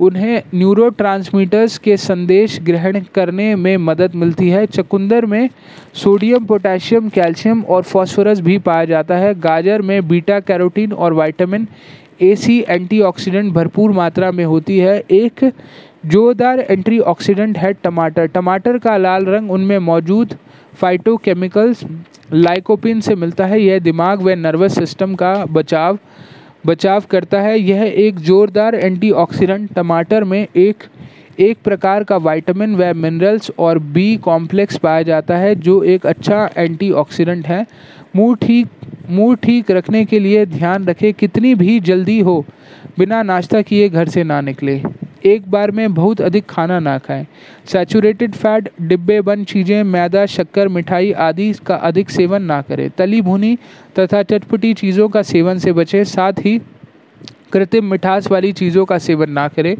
उन्हें 0.00 0.42
न्यूरोट्रांसमीटर्स 0.54 1.76
के 1.78 1.96
संदेश 1.96 2.58
ग्रहण 2.62 3.00
करने 3.14 3.54
में 3.54 3.76
मदद 3.76 4.14
मिलती 4.14 4.48
है। 4.50 4.64
चकुंदर 4.66 5.26
में 5.26 5.48
सोडियम, 5.94 6.44
पोटेशियम, 6.44 7.08
कैल्शियम 7.08 7.62
और 7.62 7.82
फास्फोरस 7.82 8.40
भी 8.40 8.58
पाया 8.58 8.84
जाता 8.84 9.16
है। 9.16 9.34
गाजर 9.40 9.82
में 9.82 10.08
बीटा, 10.08 10.40
कैरोटीन 10.40 10.92
और 10.92 11.14
विटामिन 11.14 11.66
ए 12.22 12.34
सी 12.36 12.58
एंटीऑक्सीडेंट 12.68 13.52
भरपूर 13.52 13.92
मात्रा 13.92 14.30
में 14.32 14.44
होती 14.44 14.78
है। 14.78 14.98
एक 15.10 15.52
जोरदार 16.06 16.60
एंटीऑक्सीडेंट 16.60 17.58
है 17.58 17.72
टमाटर। 17.74 18.26
टमाटर 18.26 18.78
का 18.78 18.96
लाल 18.96 19.24
रंग 19.24 19.50
उनमें 19.50 19.78
मौजूद 19.78 20.34
फाइटोकेमिकल्स 20.74 21.84
लाइकोपिन 22.32 23.00
से 23.00 23.14
मिलता 23.14 23.46
है। 23.46 23.60
यह 23.62 23.78
दिमाग 23.78 24.22
व 24.22 24.30
नर्वस 24.36 24.74
सिस्टम 24.74 25.14
का 25.14 25.34
बचाव 25.46 25.98
बचाव 26.66 27.04
करता 27.10 27.40
है। 27.40 27.58
यह 27.60 27.82
एक 27.82 28.18
जोरदार 28.20 28.74
एंटीऑक्सीडेंट 28.74 29.72
टमाटर 29.74 30.24
में 30.24 30.46
एक 30.56 30.84
एक 31.40 31.58
प्रकार 31.64 32.04
का 32.04 32.16
विटामिन 32.16 32.74
व 32.76 32.92
मिनरल्स 32.96 33.50
और 33.58 33.78
बी 33.78 34.16
कॉम्प्लेक्स 34.16 34.78
पाया 34.78 35.02
जाता 35.02 35.36
है, 35.36 35.54
जो 35.54 35.82
एक 35.84 36.06
अच्छा 36.06 36.48
एंटीऑक्सीडेंट 36.56 37.46
है। 37.46 37.64
मूड 38.16 38.38
ठीक 38.38 38.68
मूड 39.10 39.38
ठीक 39.38 39.70
रखने 39.70 40.04
के 40.04 40.18
लिए 40.18 40.44
ध्यान 40.46 40.84
रखें, 40.84 41.12
कितनी 41.14 41.54
भी 41.54 41.78
जल्दी 41.80 42.18
हो, 42.20 42.44
बिना 42.98 43.22
नाश्ता 43.22 43.60
किए 43.62 43.88
घर 43.88 44.08
से 44.08 44.24
ना 44.24 44.40
निकले। 44.40 44.80
एक 45.26 45.50
बार 45.50 45.70
में 45.70 45.94
बहुत 45.94 46.20
अधिक 46.20 46.46
खाना 46.46 46.78
ना 46.80 46.96
खाएँ। 46.98 47.26
सैचुरेटेड 47.66 48.34
फैट, 48.34 48.68
डिब्बे 48.80 49.20
बंद 49.20 49.46
चीज़ें, 49.46 49.82
मैदा, 49.84 50.24
शक्कर, 50.26 50.68
मिठाई 50.68 51.12
आदि 51.12 51.52
का 51.66 51.74
अधिक 51.74 52.10
सेवन 52.10 52.42
ना 52.42 52.60
करें। 52.62 52.88
तली 52.90 53.20
भुनी 53.22 53.56
तथा 53.98 54.22
चटपटी 54.22 54.72
चीज़ों 54.74 55.08
का 55.08 55.22
सेवन 55.22 55.58
से 55.58 55.72
बचें, 55.72 56.02
साथ 56.04 56.32
ही 56.38 56.60
कृत्रिम 57.56 57.84
मिठास 57.84 58.30
वाली 58.30 58.52
चीज़ों 58.52 58.84
का 58.84 58.98
सेवन 58.98 59.30
ना 59.30 59.46
करें। 59.48 59.76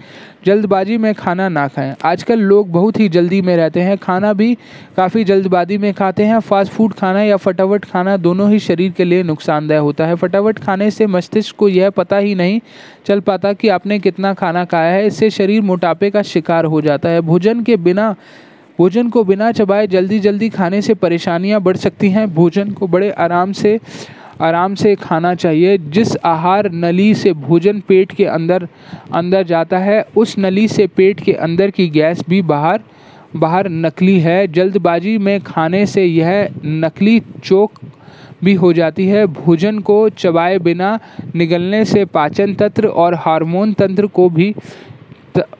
जल्दबाजी 0.47 0.97
में 0.97 1.15
खाना 1.15 1.49
ना 1.49 1.67
खाएँ। 1.69 1.95
आजकल 2.05 2.39
लोग 2.39 2.71
बहुत 2.71 3.01
ही 3.01 3.09
जल्दी 3.09 3.41
में 3.43 3.57
रहते 3.57 3.81
हैं। 3.81 3.97
खाना 3.99 4.33
भी 4.33 4.55
काफ़ी 4.97 5.25
जल्दबाजी 5.25 5.79
में 5.79 5.93
खाते 5.95 6.25
हैं। 6.25 6.39
फास्ट 6.41 6.73
फ़ूड 6.73 6.95
खाना 6.95 7.23
या 7.23 7.37
फटाफट 7.37 7.85
खाना 7.85 8.17
दोनों 8.17 8.51
ही 8.51 8.59
शरीर 8.59 8.93
के 8.93 9.05
लिए 9.05 9.23
नुकसानदायक 9.23 9.83
होता 9.83 10.07
है। 10.07 10.15
फटाफट 10.15 10.59
खाने 10.59 10.91
से 10.91 11.07
मस्तिष्क 11.07 11.57
को 11.57 11.69
यह 11.69 11.91
पता 11.91 12.17
ही 12.17 12.35
नहीं 12.35 12.61
चल 13.07 13.21
पाता 13.21 13.53
कि 13.53 13.69
आपने 13.69 13.99
कितना 13.99 14.35
खाना 14.35 14.65
खाया 14.65 14.93
है। 14.93 15.07
इससे 15.07 15.31
शरीर 15.31 15.63
मोटापे 15.63 16.11
का 16.11 16.23
शिकार 16.23 16.65
हो 16.65 16.81
जाता 16.81 17.09
है। 17.09 17.21
भोजन 17.21 17.63
के 17.63 17.77
बिना, 17.77 18.15
भोजन 18.79 19.09
को 19.09 19.25
बिना 19.25 19.53
चबाए 19.53 19.87
जल्दी 19.87 20.19
जल्दी 20.19 20.49
खाने 20.49 20.83
से 20.83 20.95
परेशानियाँ 20.95 21.61
बढ़ 21.61 21.77
सकती 21.77 22.11
हैं। 22.11 22.35
भोजन 22.35 22.71
को 22.71 22.87
बड़े 22.87 23.11
आराम 23.11 23.53
से 23.53 23.79
आराम 24.41 24.75
से 24.75 24.95
खाना 24.95 25.35
चाहिए। 25.35 25.79
जिस 25.79 26.17
आहार 26.25 26.71
नली 26.73 27.15
से 27.15 27.33
भोजन 27.33 27.81
पेट 27.81 28.13
के 28.13 28.25
अंदर 28.25 28.69
अंदर 29.15 29.43
जाता 29.43 29.79
है, 29.79 30.05
उस 30.17 30.39
नली 30.39 30.69
से 30.69 30.87
पेट 30.87 31.21
के 31.21 31.33
अंदर 31.33 31.71
की 31.71 31.89
गैस 31.89 32.23
भी 32.29 32.43
बाहर 32.43 32.81
बाहर 33.37 33.69
नकली 33.69 34.19
है। 34.21 34.47
जल्दबाजी 34.49 35.17
में 35.19 35.41
खाने 35.41 35.85
से 35.87 36.05
यह 36.05 36.49
नकली 36.65 37.21
चोक 37.45 37.73
भी 38.45 38.55
हो 38.55 38.73
जाती 38.73 39.07
है। 39.07 39.27
भोजन 39.27 39.79
को 39.79 40.09
चबाए 40.09 40.59
बिना 40.59 40.99
निगलने 41.35 41.85
से 41.85 42.05
पाचन 42.05 42.55
तंत्र 42.55 42.87
और 42.87 43.15
हार्मोन 43.15 43.73
तंत्र 43.73 44.07
को 44.07 44.29
भी 44.31 44.55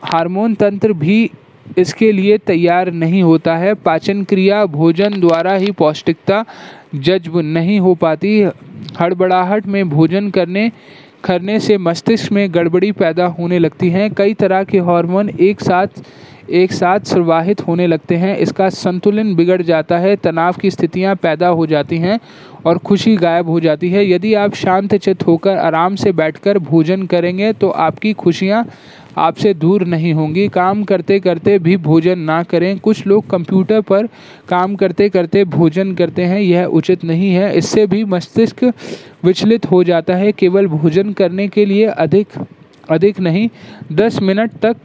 हार्मोन 0.05 0.55
तंत्र 0.55 0.93
भी 0.93 1.31
इसके 1.79 2.11
लिए 2.13 2.39
तैयार 2.39 2.93
नहीं 2.93 3.23
होता 3.23 3.57
है। 3.57 3.75
पाचन 3.75 4.23
क्रिया 4.25 4.65
भोजन 4.67 5.21
द्वारा 5.21 5.55
ही 5.55 5.71
पौष्टिकता 5.71 6.45
जज्ब 6.95 7.39
नहीं 7.39 7.79
हो 7.81 7.95
पाती। 7.95 8.41
हड़बड़ाहट 9.01 9.67
में 9.67 9.89
भोजन 9.89 10.31
करने 10.31 10.71
करने 11.25 11.59
से 11.61 11.77
मस्तिष्क 11.79 12.33
में 12.33 12.49
गड़बड़ी 12.55 12.91
पैदा 12.93 13.27
होने 13.29 13.59
लगती 13.59 13.89
हैं। 13.91 14.11
कई 14.15 14.35
तरह 14.35 14.65
के 14.65 14.79
हार्मोन 14.79 15.31
एक 15.31 15.61
साथ 15.61 16.03
एक 16.51 16.73
साथ 16.73 17.13
प्रवाहित 17.13 17.61
होने 17.61 17.87
लगते 17.87 18.17
हैं। 18.17 18.37
इसका 18.37 18.69
संतुलन 18.69 19.35
बिगड़ 19.35 19.63
जाता 19.63 19.99
है, 19.99 20.15
तनाव 20.17 20.53
की 20.53 20.71
स्थितियाँ 20.71 21.15
पैदा 21.17 21.49
हो 21.49 21.67
जाती 21.67 21.97
हैं 21.99 22.19
और 22.67 22.79
खुशी 22.79 23.17
गायब 23.17 23.49
हो 23.49 23.59
जाती 23.61 23.91
है। 23.91 24.09
यदि 24.11 24.35
आप 24.35 24.55
शांत 24.55 24.95
चित 24.95 25.27
होकर 25.27 25.57
आराम 25.57 25.97
से 25.97 26.13
बैठकर 26.13 26.59
भोजन 26.61 27.07
करेंगे 27.07 27.53
तो 27.53 27.71
आपकी 27.71 28.13
खुशियाँ 28.13 28.65
आपसे 29.17 29.55
दूर 29.55 29.87
नहीं 29.87 30.13
होंगी। 30.15 30.49
काम 30.49 30.83
करते 30.85 31.19
करते 31.21 31.59
भी 31.59 31.77
भोजन 31.77 32.19
ना 32.19 32.43
करें। 32.43 32.79
कुछ 32.79 33.07
लोग 33.07 33.27
कंप्यूटर 33.31 33.81
पर 33.81 34.07
काम 34.49 34.77
करते 34.77 35.09
करते 35.09 35.45
भोजन 35.45 35.95
करते 35.95 36.23
हैं, 36.23 36.41
यह 36.41 36.65
उचित 36.65 37.05
नहीं 37.05 37.31
है। 37.31 37.57
इससे 37.59 37.87
भी 37.87 38.05
मस्तिष्क 38.05 38.73
विचलित 39.25 39.71
हो 39.71 39.85
जाता 39.85 40.15
है। 40.15 40.33
केवल 40.33 40.67
भोजन 40.67 41.13
करने 41.13 41.49
के 41.49 41.65
लिए 41.65 41.87
अधिक 41.87 42.29
अधिक 42.91 43.21
नहीं, 43.21 43.49
दस 43.93 44.23
मिनट 44.23 44.51
तक, 44.63 44.77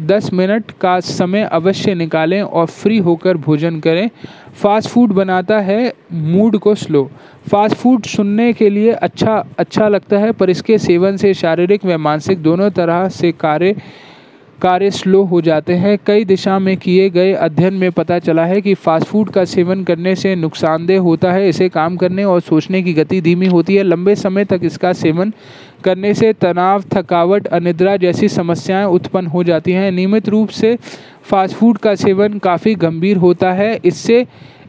दस 0.00 0.32
मिनट 0.32 0.70
का 0.70 1.00
समय 1.00 1.42
अवश्य 1.42 1.94
निकालें 1.94 2.42
और 2.42 2.66
फ्री 2.66 2.98
होकर 2.98 3.36
भोजन 3.36 3.80
करें। 3.80 4.08
फास्ट 4.54 4.88
फ़ूड 4.88 5.12
बनाता 5.12 5.60
है, 5.60 5.92
मूड 6.12 6.58
को 6.58 6.74
स्लो। 6.74 7.10
फास्ट 7.42 7.76
फ़ूड 7.76 8.04
सुनने 8.04 8.52
के 8.52 8.68
लिए 8.70 8.92
अच्छा 8.92 9.42
अच्छा 9.58 9.88
लगता 9.88 10.18
है, 10.18 10.32
पर 10.32 10.50
इसके 10.50 10.78
सेवन 10.78 11.16
से 11.16 11.34
शारीरिक 11.34 11.84
व 11.84 11.96
मानसिक 11.98 12.42
दोनों 12.42 12.70
तरह 12.70 13.08
से 13.10 13.32
कार्य 13.34 13.74
कार्य 14.62 14.90
स्लो 14.90 15.22
हो 15.24 15.40
जाते 15.40 15.74
हैं। 15.74 15.96
कई 16.06 16.24
दिशा 16.24 16.58
में 16.58 16.76
किए 16.76 17.08
गए 17.10 17.32
अध्ययन 17.34 17.74
में 17.74 17.90
पता 17.92 18.18
चला 18.18 18.44
है 18.46 18.60
कि 18.60 18.74
फास्ट 18.74 19.06
फ़ूड 19.06 19.30
का 19.30 19.44
सेवन 19.44 19.82
करने 19.84 20.14
से 20.16 20.34
नुकसानदेह 20.36 21.00
होता 21.00 21.32
है। 21.32 21.48
इसे 21.48 21.68
काम 21.68 21.96
करने 21.96 22.24
और 22.24 22.40
सोचने 22.40 22.82
की 22.82 22.92
गति 22.94 23.20
धीमी 23.20 23.46
होती 23.46 23.76
है। 23.76 23.82
लंबे 23.82 24.14
समय 24.14 24.44
तक 24.44 24.60
इसका 24.64 24.92
सेवन 24.92 25.32
करने 25.84 26.14
से 26.14 26.32
तनाव, 26.32 26.82
थकावट, 26.94 27.46
अनिद्रा 27.48 27.96
जैसी 27.96 28.28
समस्याएँ 28.28 28.86
उत्पन्न 28.86 29.26
हो 29.26 29.44
जाती 29.44 29.72
हैं। 29.72 29.90
नियमित 29.90 30.28
रूप 30.28 30.48
से 30.50 30.76
फास्ट 31.24 31.56
फ़ूड 31.56 31.78
का 31.78 31.94
सेवन 31.96 32.38
काफ़ी 32.38 32.74
गंभीर 32.76 33.16
होता 33.16 33.52
है। 33.52 33.78
इससे 33.84 34.24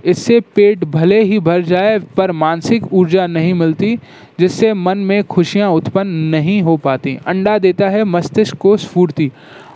इससे 0.06 0.40
पेट 0.40 0.84
भले 0.84 1.24
ही 1.24 1.40
भर 1.40 1.62
जाए, 1.62 2.00
पर 2.00 2.32
मानसिक 2.32 2.94
ऊर्जा 2.94 3.28
नहीं 3.28 3.54
मिलती, 3.54 3.98
जिससे 4.40 4.74
मन 4.74 4.98
में 4.98 5.24
खुशियाँ 5.24 5.70
उत्पन्न 5.72 6.10
नहीं 6.10 6.62
हो 6.62 6.78
पाती। 6.78 7.18
अंडा 7.28 7.58
देता 7.58 7.90
है 7.90 8.04
मस्तिष्क 8.04 8.58
को 8.58 8.78
स्फूर्ति। 8.78 9.32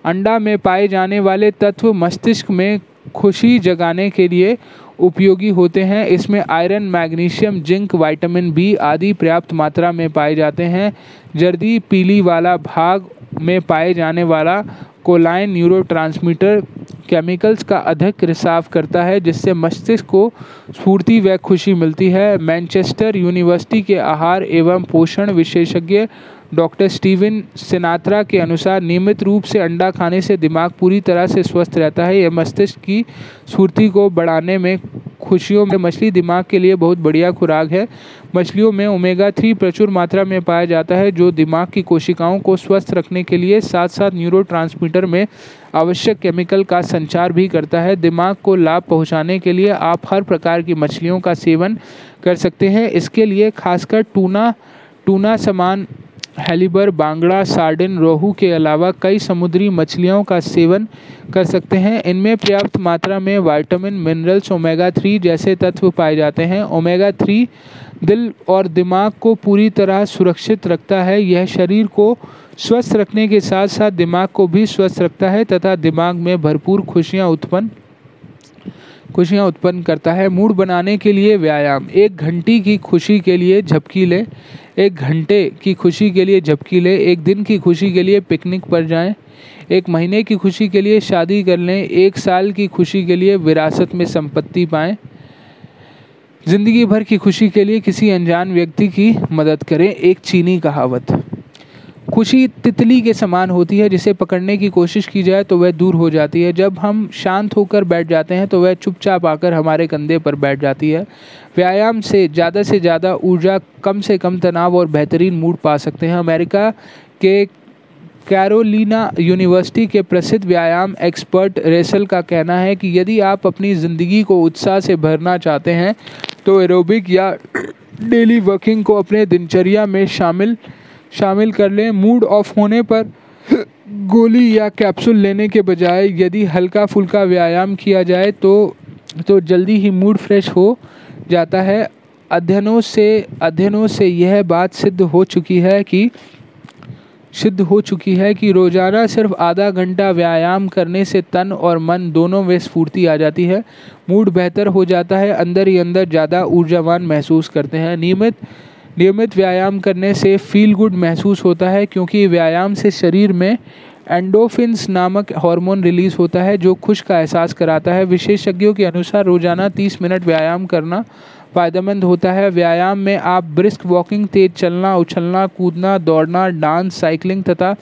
अंडा 0.06 0.40
में 0.40 0.58
पाए 0.58 0.88
जाने 0.88 1.20
वाले 1.20 1.52
तत्व 1.52 1.94
मस्तिष्क 1.94 2.52
में 2.52 2.80
खुशी 3.16 3.60
जगाने 3.60 4.10
के 4.10 4.28
लिए 4.28 4.58
उपयोगी 5.00 5.50
होते 5.50 5.84
हैं। 5.84 6.08
इसमें 6.08 6.44
iron, 6.50 6.84
magnesium, 6.84 7.62
zinc, 7.62 7.96
vitamin 7.96 8.52
B 8.52 8.76
आदि 8.76 9.14
पर्याप्त 9.14 9.54
मात्रा 9.54 9.92
में 9.92 10.10
पाए 10.10 10.36
जाते 10.36 10.64
हैं। 10.64 10.94
जर्दी, 11.36 11.80
पीली 11.80 12.22
वाला 12.22 12.58
भाग 12.58 13.06
में 13.42 13.62
पाए 13.62 13.94
जाने 13.94 14.24
वाला 14.24 14.62
कोलाइन 15.04 15.52
न्यूरोट्रांसमीटर 15.54 16.62
केमिकल्स 17.10 17.64
का 17.64 17.78
अधिक 17.78 18.24
रिसाव 18.24 18.66
करता 18.72 19.04
है, 19.04 19.20
जिससे 19.20 19.54
मस्तिष्क 19.54 20.06
को 20.06 20.34
स्फूर्ति 20.72 21.20
व 21.20 21.38
खुशी 21.38 21.74
मिलती 21.74 22.10
है। 22.10 22.38
मैनचेस्टर 22.38 23.16
यूनिवर्सिटी 23.16 23.82
के 23.82 23.98
आहार 23.98 24.44
एवं 24.44 24.84
पोषण 24.84 25.32
विशेषज्ञ 25.32 26.08
डॉक्टर 26.56 26.88
स्टीवन 26.88 27.44
सिनात्रा 27.56 28.24
के 28.24 28.38
अनुसार 28.40 28.82
नियमित 28.82 29.24
रूप 29.24 29.44
से 29.44 29.60
अंडा 29.60 29.92
खाने 29.92 30.22
से 30.22 30.38
दिमाग 30.38 30.72
पूरी 30.72 31.02
तरह 31.02 31.28
से 31.28 31.44
स्वस्थ 31.44 31.78
रहता 31.78 32.06
है। 32.06 32.20
यह 32.20 32.30
मस्तिष्क 32.30 32.80
की 32.80 33.06
स्फूर्ति 33.48 33.88
को 33.90 34.10
बढ़ाने 34.10 34.58
में 34.58 34.80
खुशियों 35.22 35.66
में 35.66 35.78
मछली 35.78 36.12
दिमाग 36.12 36.46
के 36.50 36.60
लिए 36.60 36.76
बहुत 36.76 36.98
बढ़िया 36.98 37.32
खुराक 37.32 37.72
है। 37.72 37.88
मछलियों 38.36 38.72
में 38.72 38.88
ओमेगा 38.88 39.30
थ्री 39.32 39.54
प्रचुर 39.54 39.90
मात्रा 39.90 40.24
में 40.24 40.42
पाया 40.42 40.66
जाता 40.66 40.96
है, 40.96 41.12
जो 41.12 41.32
दिमाग 41.32 41.68
की 41.68 41.82
कोशिकाओं 41.82 42.40
को 42.40 42.56
स्वस्थ 42.58 42.94
रखने 42.94 43.24
के 43.24 43.38
लिए 43.38 43.60
साथ 43.62 43.88
साथ 43.88 44.12
न्यूरो 44.14 45.08
में 45.08 45.28
आवश्यक 45.76 46.20
केमिकल 46.20 46.64
का 46.64 46.82
संचार 46.82 47.32
भी 47.32 47.48
करता 47.48 47.82
है। 47.82 47.96
दिमाग 47.96 48.36
को 48.44 48.56
लाभ 48.56 48.84
पहुँचाने 48.84 49.40
के 49.40 49.54
लिए 49.54 49.70
आप 49.70 50.02
हर 50.12 50.22
प्रकार 50.22 50.62
की 50.62 50.74
मछलियों 50.74 51.20
का 51.20 51.34
सेवन 51.34 51.78
कर 52.24 52.36
सकते 52.36 52.70
हैं। 52.70 52.90
इसके 52.90 53.26
लिए 53.26 53.52
खासकर 53.52 54.02
टूना 54.02 54.54
टूना 55.06 55.38
समान 55.38 55.88
हेलीबर, 56.40 56.90
बांगड़ा, 56.90 57.44
सार्डिन, 57.44 57.98
रोहू 57.98 58.32
के 58.32 58.52
अलावा 58.52 58.92
कई 59.02 59.20
समुद्री 59.20 59.70
मछलियों 59.70 60.24
का 60.24 60.40
सेवन 60.40 60.88
कर 61.34 61.44
सकते 61.44 61.78
हैं। 61.78 62.02
इनमें 62.04 62.38
पर्याप्त 62.38 62.78
मात्रा 62.78 63.20
में 63.20 63.38
वाइटामिन 63.40 63.94
मिनरल्स, 63.94 64.52
ओमेगा 64.52 64.90
थ्री 64.92 65.18
जैसे 65.20 65.56
तत्व 65.56 65.90
पाए 65.90 66.16
जाते 66.16 66.44
हैं। 66.44 66.64
ओमेगा 66.64 67.12
थ्री 67.12 67.48
दिल 68.04 68.34
और 68.48 68.68
दिमाग 68.68 69.12
को 69.22 69.34
पूरी 69.36 69.70
तरह 69.70 70.06
सुरक्षित 70.06 70.68
रखता 70.68 71.02
है। 71.04 71.22
यह 71.22 71.46
शरीर 71.46 71.88
को 71.88 72.18
स्वस्थ 72.58 72.96
रखने 72.96 73.28
के 73.28 73.40
साथ 73.40 73.68
साथ 73.68 73.92
दिमाग 73.92 74.28
को 74.28 74.48
भी 74.48 74.66
स्वस्थ 74.66 75.02
रखता 75.02 75.30
है 75.30 75.44
तथा 75.44 75.76
दिमाग 75.76 76.16
में 76.16 76.42
भरपूर 76.42 76.82
खुशियाँ 76.82 77.30
उत्पन्न 77.30 77.70
खुशियाँ 79.16 79.46
उत्पन्न 79.48 79.82
करता 79.82 80.14
है। 80.14 80.28
मूड 80.30 80.52
बनाने 80.52 80.98
के 80.98 81.12
लिए 81.14 81.36
व्यायाम। 81.38 81.88
एक 81.96 82.16
घंटी 82.16 82.60
की 82.60 82.78
खुशी 82.78 83.20
के 83.20 83.38
लिए 83.38 83.62
झपकी 83.62 84.06
लें। 84.06 84.26
एक 84.78 84.96
घंटे 84.96 85.52
की 85.62 85.74
खुशी 85.74 86.10
के 86.12 86.26
लिए 86.26 86.42
झपकी 86.42 86.80
लें। 86.80 86.98
एक 86.98 87.20
दिन 87.20 87.44
की 87.44 87.58
खुशी 87.58 87.92
के 87.92 88.04
लिए 88.04 88.20
पिकनिक 88.20 88.66
पर 88.66 88.86
जाएँ। 88.86 89.16
एक 89.72 89.90
महीने 89.90 90.24
की 90.24 90.36
खुशी 90.36 90.68
के 90.70 90.82
लिए 90.82 91.00
शादी 91.00 91.44
कर 91.44 91.58
लें। 91.58 91.84
एक 91.84 92.18
साल 92.18 92.52
की 92.52 92.68
खुशी 92.68 93.06
के 93.06 93.16
लिए 93.16 93.36
विरासत 93.36 93.96
में 93.96 94.06
संपत्ति 94.06 94.66
पाएँ। 94.66 94.98
ज़िंदगी 96.48 96.86
भर 96.86 97.04
की 97.04 97.18
खुशी 97.18 97.50
के 97.50 97.64
लिए 97.64 97.80
किसी 97.80 98.10
अनजान 98.10 98.54
व्यक्ति 98.54 98.88
की 98.88 99.16
मदद 99.32 99.64
करें। 99.64 99.90
एक 99.90 100.20
चीनी 100.20 100.60
कहावत। 100.60 101.37
खुशी 102.08 102.48
तितली 102.64 103.00
के 103.02 103.14
समान 103.14 103.50
होती 103.50 103.78
है, 103.80 103.88
जिसे 103.90 104.14
पकड़ने 104.14 104.56
की 104.58 104.70
कोशिश 104.70 105.08
की 105.08 105.24
जाए 105.24 105.44
तो 105.44 105.58
वह 105.58 105.72
दूर 105.74 105.96
हो 105.96 106.10
जाती 106.10 106.42
है। 106.42 106.52
जब 106.54 106.78
हम 106.80 107.08
शांत 107.14 107.56
होकर 107.56 107.84
बैठ 107.86 108.08
जाते 108.08 108.36
हैं 108.36 108.48
तो 108.48 108.62
वह 108.62 108.74
चुपचाप 108.76 109.26
आकर 109.26 109.54
हमारे 109.54 109.88
कंधे 109.88 110.18
पर 110.20 110.36
बैठ 110.38 110.60
जाती 110.60 110.90
है। 110.90 111.06
व्यायाम 111.58 112.02
से 112.02 112.28
ज़्यादा 112.28 112.64
से 112.64 112.80
ज़्यादा 112.80 113.14
ऊर्जा 113.16 113.60
कम 113.84 114.02
से 114.02 114.18
कम 114.18 114.40
तनाव 114.40 114.76
और 114.78 114.88
बेहतरीन 114.88 115.34
मूड 115.36 115.58
पा 115.58 115.76
सकते 115.78 116.08
हैं। 116.08 116.16
अमेरिका 116.18 116.70
के 117.22 117.46
कैरोलिना 118.28 119.10
यूनिवर्सिटी 119.20 119.86
के 119.88 120.02
प्रसिद्ध 120.04 120.44
व्यायाम 120.46 120.96
एक्सपर्ट 121.02 121.60
रेसल 121.66 122.06
का 122.06 122.22
कहना 122.24 122.58
है 122.60 122.76
कि 122.76 122.98
यदि 123.00 123.20
आप 123.26 123.48
अपनी 123.48 123.74
ज़िंदगी 123.76 124.24
को 124.24 124.42
उत्साह 124.44 124.80
से 124.80 124.96
भरना 124.98 125.38
चाहते 125.40 125.72
हैं 125.74 125.94
तो 126.46 126.60
एरोबिक 126.62 127.10
या 127.10 127.32
डेली 128.02 128.40
वर्किंग 128.42 128.84
को 128.84 128.96
अपने 128.96 129.26
दिनचर्या 129.28 129.86
में 129.86 130.06
शामिल 130.08 130.58
शामिल 131.12 131.52
कर 131.52 131.72
लें। 131.72 131.90
मूड 131.94 132.24
ऑफ़ 132.26 132.54
होने 132.58 132.82
पर 132.84 133.12
गोली 134.08 134.58
या 134.58 134.70
कैप्सूल 134.72 135.18
लेने 135.18 135.48
के 135.48 135.62
बजाय 135.64 136.08
यदि 136.22 136.44
हल्का 136.48 136.86
फुल्का 136.86 137.24
व्यायाम 137.26 137.76
किया 137.76 138.04
जाए 138.06 138.32
तो 138.34 138.76
तो 139.28 139.40
जल्दी 139.42 139.78
ही 139.78 139.90
मूड 139.92 140.18
फ्रेश 140.18 140.50
हो 140.50 140.78
जाता 141.30 141.62
है। 141.62 141.88
अध्ययनों 142.32 142.80
से 142.84 143.26
अध्ययनों 143.42 143.86
से 143.90 144.08
यह 144.08 144.42
बात 144.46 144.74
सिद्ध 144.74 145.02
हो 145.04 145.24
चुकी 145.26 145.60
है 145.60 145.84
कि, 145.84 146.10
सिद्ध 147.34 147.62
हो 147.62 147.80
चुकी 147.82 148.16
है 148.16 148.34
कि 148.34 148.52
रोज़ाना 148.52 149.06
सिर्फ़ 149.08 149.34
आधा 149.36 149.70
घंटा 149.72 150.10
व्यायाम 150.12 150.68
करने 150.68 151.04
से 151.06 151.22
तन 151.34 151.52
और 151.52 151.78
मन 151.80 152.12
दोनों 152.12 152.44
में 152.44 152.58
स्फूर्ति 152.60 153.06
आ 153.06 153.16
जाती 153.18 153.44
है। 153.46 153.64
मूड 154.10 154.30
बेहतर 154.30 154.68
हो 154.68 154.86
जाता 154.86 155.18
है, 155.18 155.32
अंदर 155.32 155.68
ही 155.68 155.78
अंदर 155.78 156.10
ज़्यादा 156.10 156.44
ऊर्जावान 156.46 157.02
महसूस 157.04 157.50
करते 157.50 157.78
हैं। 157.78 157.96
नियमित 157.98 158.36
नियमित 158.98 159.36
व्यायाम 159.38 159.80
करने 159.80 160.14
से 160.14 160.36
फील 160.38 160.74
गुड 160.74 160.94
महसूस 160.96 161.44
होता 161.46 161.70
है 161.70 161.86
क्योंकि 161.86 162.26
व्यायाम 162.28 162.74
से 162.74 162.92
शरीर 162.92 163.34
में 163.34 163.58
एंडोफिन्स 164.10 164.88
नामक 164.90 165.32
हार्मोन 165.38 165.84
रिलीज़ 165.84 166.16
होता 166.20 166.44
है 166.44 166.58
जो 166.58 166.74
खुश 166.74 167.02
का 167.02 167.20
एहसास 167.20 167.54
कराता 167.54 167.94
है। 167.94 168.06
विशेषज्ञों 168.06 168.74
के 168.74 168.86
अनुसार 168.86 169.26
रोज़ाना 169.26 169.68
30 169.70 170.02
मिनट 170.02 170.26
व्यायाम 170.26 170.66
करना 170.66 171.04
फ़ायदेमंद 171.56 172.04
होता 172.04 172.32
है। 172.32 172.50
व्यायाम 172.50 172.98
में 172.98 173.16
आप 173.18 173.44
ब्रिस्क 173.56 173.86
वॉकिंग 173.86 174.28
तेज 174.28 174.52
चलना, 174.54 174.96
उछलना, 174.98 175.46
कूदना, 175.48 175.98
दौड़ना 175.98 176.48
डांस 176.50 177.00
साइकिलिंग 177.00 177.44
तथा 177.44 177.76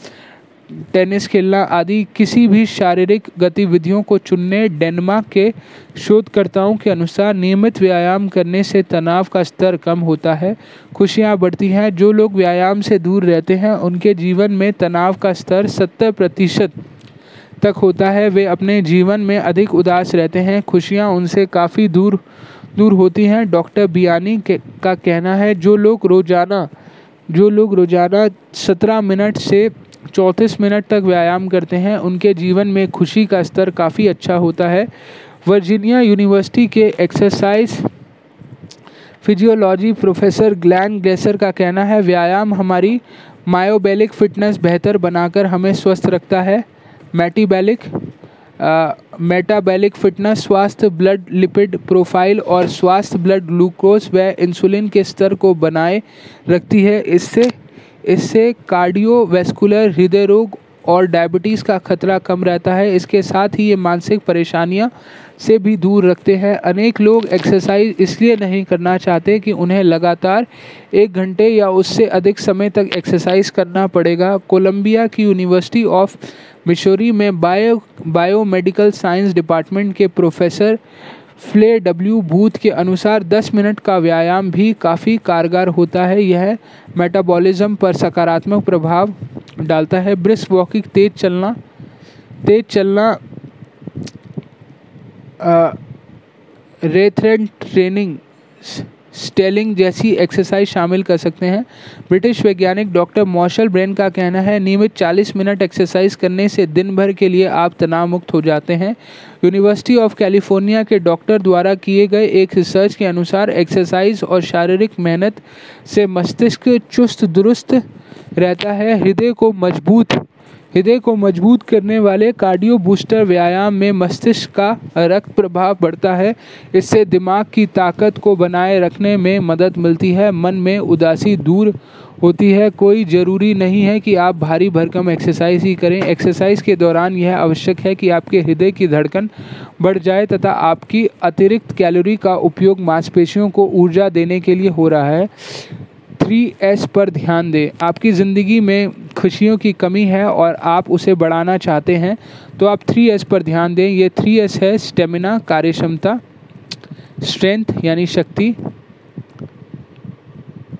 टेनिस 0.93 1.28
खेलना 1.28 1.61
आदि 1.61 2.05
किसी 2.16 2.47
भी 2.47 2.66
शारीरिक 2.66 3.28
गतिविधियों 3.39 4.01
को 4.01 4.18
चुनने 4.18 4.68
डेनमार्क 4.70 5.28
के 5.28 5.53
शोधकर्ताओं 5.97 6.76
के 6.76 6.89
अनुसार 6.89 7.34
नियमित 7.34 7.82
व्यायाम 7.82 8.28
करने 8.28 8.63
से 8.63 8.82
तनाव 8.84 9.28
का 9.34 9.43
स्तर 9.43 9.78
कम 9.78 9.99
होता 9.99 10.34
है। 10.34 10.55
खुशियाँ 10.95 11.38
बढ़ती 11.38 11.68
हैं। 11.68 11.95
जो 11.95 12.11
लोग 12.11 12.36
व्यायाम 12.36 12.82
से 12.82 12.99
दूर 12.99 13.24
रहते 13.24 13.55
हैं, 13.55 13.72
उनके 13.72 14.13
जीवन 14.13 14.51
में 14.51 14.72
तनाव 14.74 15.13
का 15.13 15.34
स्तर 15.34 15.68
सत्तर 15.68 16.11
प्रतिशत 16.11 16.72
तक 17.61 17.76
होता 17.78 18.09
है। 18.09 18.28
वे 18.30 18.45
अपने 18.45 18.82
जीवन 18.82 19.22
में 19.22 19.38
अधिक 19.38 19.76
उदास 19.76 20.16
रहते 20.16 20.39
हैं। 20.39 20.61
खुशियाँ 20.63 21.09
उनसे 21.11 21.45
काफ़ी 21.45 21.88
दूर 21.89 22.20
दूर 22.78 22.93
होती 22.93 23.26
हैं। 23.26 23.49
डॉक्टर 23.51 23.88
बियानी 23.88 24.38
के 24.38 24.59
कहना 24.86 25.36
है, 25.36 25.55
जो 25.55 25.76
लोग 25.76 26.05
रोज़ाना, 26.05 26.68
जो 27.32 27.49
लोग 27.49 27.76
रोज़ाना 27.76 28.28
सत्रह 28.53 29.01
मिनट 29.01 29.38
से 29.38 29.70
चौंतीस 30.07 30.59
मिनट 30.61 30.85
तक 30.85 31.01
व्यायाम 31.05 31.47
करते 31.47 31.75
हैं। 31.77 31.97
उनके 31.99 32.33
जीवन 32.33 32.67
में 32.67 32.87
खुशी 32.91 33.25
का 33.25 33.41
स्तर 33.43 33.69
काफ़ी 33.71 34.07
अच्छा 34.07 34.35
होता 34.35 34.67
है। 34.67 34.87
वर्जीनिया 35.47 35.99
यूनिवर्सिटी 36.01 36.67
के 36.67 36.93
exercise 36.99 37.77
physiology 39.23 39.91
professor 39.93 40.53
Glenn 40.55 40.99
Glaser 41.01 41.37
का 41.37 41.51
कहना 41.51 41.83
है, 41.83 42.01
व्यायाम 42.01 42.53
हमारी 42.53 42.99
मायोबैलिक 43.47 44.13
फिटनेस 44.13 44.57
बेहतर 44.57 44.97
बनाकर 44.97 45.45
हमें 45.45 45.73
स्वस्थ 45.73 46.05
रखता 46.07 46.41
है। 46.41 46.63
मैटीबैलिक 47.15 47.79
मेटाबैलिक 49.21 49.95
फिटनेस 49.95 50.43
स्वास्थ्य, 50.43 50.89
ब्लड 50.89 51.25
लिपिड 51.31 51.77
प्रोफ़ाइल 51.79 52.39
और 52.39 52.67
स्वास्थ्य 52.67 53.19
ब्लड 53.19 53.45
ग्लूकोज 53.45 54.09
व 54.13 54.19
इंसुलिन 54.39 54.87
के 54.89 55.03
स्तर 55.03 55.33
को 55.35 55.53
बनाए 55.55 56.01
रखती 56.49 56.83
है। 56.83 56.99
इससे 57.01 57.49
इससे 58.07 58.53
कार्डियोवैस्कुलर 58.69 59.89
हृदय 59.89 60.25
रोग 60.25 60.57
और 60.87 61.05
डायबिटीज़ 61.07 61.63
का 61.63 61.77
खतरा 61.77 62.17
कम 62.19 62.43
रहता 62.43 62.73
है। 62.73 62.95
इसके 62.95 63.21
साथ 63.21 63.59
ही 63.59 63.67
ये 63.67 63.75
मानसिक 63.75 64.19
परेशानियाँ 64.19 64.89
से 65.39 65.57
भी 65.57 65.75
दूर 65.77 66.05
रखते 66.05 66.35
हैं। 66.35 66.55
अनेक 66.57 67.01
लोग 67.01 67.25
एक्सरसाइज 67.25 67.95
इसलिए 67.99 68.35
नहीं 68.35 68.63
करना 68.63 68.97
चाहते 68.97 69.39
कि 69.39 69.51
उन्हें 69.51 69.81
लगातार 69.83 70.45
एक 70.93 71.13
घंटे 71.13 71.47
या 71.49 71.69
उससे 71.71 72.05
अधिक 72.07 72.39
समय 72.39 72.69
तक 72.69 72.89
एक्सरसाइज 72.97 73.49
करना 73.49 73.87
पड़ेगा। 73.87 74.35
कोलंबिया 74.49 75.07
की 75.07 75.23
यूनिवर्सिटी 75.23 75.83
ऑफ़ 75.83 76.15
मिशोरी 76.67 77.11
में 77.11 77.39
बायो, 77.41 77.81
बायोमेडिकल 78.07 78.91
साइंस 78.91 79.33
डिपार्टमेंट 79.33 79.93
के 79.95 80.07
प्रोफेसर 80.07 80.77
फ्ले 81.39 81.79
डब्ल्यू 81.79 82.21
बूथ 82.21 82.57
के 82.61 82.69
अनुसार 82.71 83.23
10 83.23 83.53
मिनट 83.53 83.79
का 83.79 83.97
व्यायाम 83.97 84.51
भी 84.51 84.71
काफ़ी 84.81 85.17
कारगर 85.25 85.67
होता 85.67 86.05
है। 86.07 86.21
यह 86.23 86.57
मेटाबॉलिज्म 86.97 87.75
पर 87.75 87.93
सकारात्मक 87.95 88.63
प्रभाव 88.65 89.13
डालता 89.61 89.99
है। 89.99 90.15
ब्रिस्क 90.15 90.51
वॉकिंग 90.51 90.83
तेज 90.93 91.11
चलना 91.13 91.55
तेज 92.45 92.65
चलना 92.65 93.17
रेथरेंट 96.83 97.49
ट्रेनिंग 97.61 98.17
स्टेलिंग 99.16 99.76
जैसी 99.76 100.11
एक्सरसाइज 100.13 100.68
शामिल 100.68 101.03
कर 101.03 101.18
सकते 101.18 101.45
हैं। 101.45 101.63
ब्रिटिश 102.09 102.43
वैज्ञानिक 102.45 102.91
डॉक्टर 102.93 103.24
मॉशल 103.26 103.68
ब्रेन 103.68 103.93
का 103.93 104.09
कहना 104.09 104.41
है, 104.41 104.59
नियमित 104.59 104.95
40 104.95 105.36
मिनट 105.36 105.61
एक्सरसाइज 105.61 106.16
करने 106.16 106.47
से 106.49 106.66
दिन 106.68 106.95
भर 106.95 107.13
के 107.13 107.30
लिए 107.30 107.45
आप 107.45 107.74
तनाव 107.80 108.07
मुक्त 108.07 108.34
हो 108.34 108.41
जाते 108.41 108.74
हैं। 108.74 108.95
यूनिवर्सिटी 109.43 109.95
ऑफ़ 109.95 110.16
कैलिफ़ोर्निया 110.16 110.84
के 110.84 110.99
डॉक्टर 110.99 111.41
द्वारा 111.41 111.74
किए 111.76 112.07
गए 112.07 112.28
एक 112.41 112.55
रिसर्च 112.55 112.95
के 112.95 113.05
अनुसार 113.05 113.49
एक्सरसाइज 113.49 114.24
और 114.24 114.41
शारीरिक 114.43 114.99
मेहनत 114.99 115.41
से 115.86 116.07
मस्तिष्क 116.07 116.70
चुस्त 116.91 117.26
दुरुस्त 117.26 117.74
रहता 118.38 118.72
है, 118.72 118.99
हृदय 118.99 119.32
को 119.32 119.51
मज़बूत 119.53 120.13
हृदय 120.76 120.97
को 120.99 121.15
मज़बूत 121.15 121.61
करने 121.63 121.97
वाले 121.99 122.32
कार्डियो 122.32 122.78
बूस्टर 122.78 123.23
व्यायाम 123.23 123.73
में 123.73 123.91
मस्तिष्क 123.91 124.49
का 124.51 124.69
रक्त 124.97 125.32
प्रभाव 125.32 125.78
बढ़ता 125.82 126.15
है। 126.15 126.34
इससे 126.76 127.03
दिमाग 127.05 127.45
की 127.53 127.65
ताकत 127.65 128.17
को 128.17 128.36
बनाए 128.36 128.80
रखने 128.80 129.15
में 129.17 129.39
मदद 129.41 129.78
मिलती 129.78 130.11
है। 130.11 130.32
मन 130.32 130.55
में 130.55 130.78
उदासी 130.80 131.36
दूर 131.38 131.73
होती 132.23 132.51
है। 132.51 132.69
कोई 132.71 133.05
ज़रूरी 133.05 133.53
नहीं 133.53 133.82
है 133.82 133.99
कि 133.99 134.15
आप 134.17 134.36
भारी 134.36 134.69
भरकम 134.69 135.09
एक्सरसाइज 135.09 135.63
ही 135.63 135.73
करें। 135.76 136.01
एक्सरसाइज 136.01 136.61
के 136.61 136.76
दौरान 136.76 137.17
यह 137.17 137.38
आवश्यक 137.38 137.80
है 137.80 137.95
कि 137.95 138.09
आपके 138.09 138.41
हृदय 138.41 138.71
की 138.71 138.88
धड़कन 138.88 139.30
बढ़ 139.82 139.97
जाए 139.99 140.26
तथा 140.26 140.51
आपकी 140.51 141.07
अतिरिक्त 141.23 141.76
कैलोरी 141.78 142.17
का 142.17 142.36
उपयोग 142.36 142.80
मांसपेशियों 142.84 143.49
को 143.49 143.69
ऊर्जा 143.73 144.09
देने 144.11 144.39
के 144.39 144.55
लिए 144.55 144.69
हो 144.69 144.88
रहा 144.88 145.09
है। 145.09 145.28
थ्री 146.26 146.41
एस 146.63 146.86
पर 146.86 147.09
ध्यान 147.09 147.49
दें। 147.51 147.69
आपकी 147.84 148.11
ज़िंदगी 148.11 148.59
में 148.59 148.91
खुशियों 149.17 149.57
की 149.57 149.73
कमी 149.73 150.03
है 150.05 150.26
और 150.26 150.55
आप 150.67 150.89
उसे 150.91 151.13
बढ़ाना 151.15 151.57
चाहते 151.57 151.95
हैं 151.95 152.17
तो 152.59 152.65
आप 152.67 152.84
थ्री 152.89 153.07
एस 153.09 153.23
पर 153.23 153.43
ध्यान 153.43 153.76
दें। 153.76 153.88
ये 153.88 154.09
थ्री 154.17 154.38
एस 154.39 154.55
है 154.61 154.78
स्टेमिना 154.80 155.38
कार्यक्षमता 155.47 156.19
स्ट्रेंथ 157.23 157.73
यानी 157.84 158.05
शक्ति। 158.07 158.53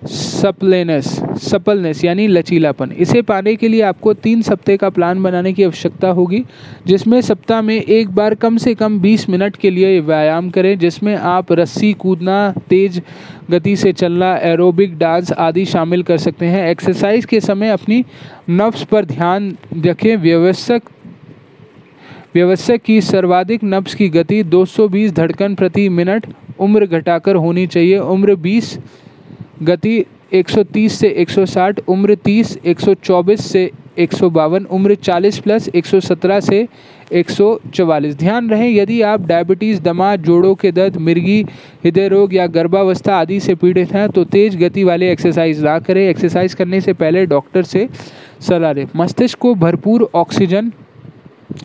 सप्लेनेस 0.06 1.06
सपलनेस 1.42 2.04
यानी 2.06 2.28
लचीलापन। 2.28 2.92
इसे 2.92 3.22
पाने 3.22 3.56
के 3.56 3.68
लिए 3.68 3.82
आपको 3.82 4.14
तीन 4.14 4.42
सप्ताह 4.42 4.76
का 4.76 4.90
प्लान 4.90 5.24
बनाने 5.24 5.54
की 5.54 5.64
आवश्यकता 5.64 6.08
होगी, 6.08 6.44
जिसमें 6.88 7.22
सप्ताह 7.22 7.62
में 7.62 7.76
एक 7.76 8.10
बार 8.10 8.36
कम 8.36 8.58
से 8.58 8.74
कम 8.76 9.00
20 9.00 9.30
मिनट 9.30 9.56
के 9.56 9.70
लिए 9.70 10.00
व्यायाम 10.00 10.50
करें, 10.50 10.78
जिसमें 10.80 11.16
आप 11.16 11.52
रस्सी 11.52 11.94
कूदना, 11.94 12.54
तेज 12.70 13.02
गति 13.52 13.76
से 13.76 13.94
चलना 13.94 14.36
एरोबिक 14.38 14.98
डांस 14.98 15.32
आदि 15.32 15.66
शामिल 15.66 16.04
कर 16.04 16.18
सकते 16.18 16.46
हैं। 16.46 16.68
एक्सरसाइज 16.70 17.26
के 17.26 17.40
समय 17.40 17.70
अपनी 17.70 18.04
नफ्स 18.50 18.84
पर 18.84 19.06
ध्यान 19.06 19.58
रखें। 19.86 20.16
व्यवस्थक 20.18 20.82
व्यवस्थक 22.36 22.78
की 22.78 23.02
सर्वाधिक 23.02 23.64
नब्स 23.64 23.96
की 23.96 24.10
गति 24.10 24.44
220 24.44 25.12
धड़कन 25.12 25.56
प्रति 25.56 25.90
मिनट 25.90 26.26
उम्र 26.60 26.86
घटाकर 26.86 27.36
होनी 27.36 27.68
चाहिए। 27.68 27.98
उम्र 27.98 28.36
20 28.36 28.78
गति 29.64 30.04
130 30.34 31.00
से 31.00 31.10
160 31.20 31.80
उम्र 31.88 32.16
30 32.16 32.58
124 32.66 33.42
से 33.42 33.70
एक 34.00 34.14
सौ 34.14 34.30
बावन, 34.30 34.66
उम्र 34.66 34.96
40 34.96 35.38
प्लस 35.40 35.70
117 35.70 36.40
से 36.40 36.68
144 37.12 38.16
ध्यान 38.16 38.50
रहे, 38.50 38.70
यदि 38.72 39.02
आप 39.02 39.22
डायबिटीज़, 39.22 39.82
दमा, 39.82 40.16
जोड़ों 40.16 40.54
के 40.56 40.72
दर्द, 40.72 40.98
मिर्गी, 40.98 41.42
हृदय 41.84 42.08
रोग 42.08 42.34
या 42.34 42.48
गर्भावस्था 42.48 43.16
आदि 43.16 43.40
से 43.40 43.56
पीड़ित 43.56 43.94
हैं 43.94 44.10
तो 44.10 44.24
तेज़ 44.24 44.58
गति 44.58 44.84
वाले 44.84 45.12
एक्सरसाइज 45.12 45.64
ना 45.64 45.78
करें। 45.80 46.08
एक्सरसाइज 46.10 46.54
करने 46.54 46.82
से 46.82 46.94
पहले 46.94 47.26
डॉक्टर 47.26 47.64
से 47.64 47.88
सलाह 48.42 48.74
लें। 48.74 48.88
मस्तिष्क 48.96 49.40
को 49.40 49.54
भरपूर 49.56 50.10
ऑक्सीजन 50.16 50.72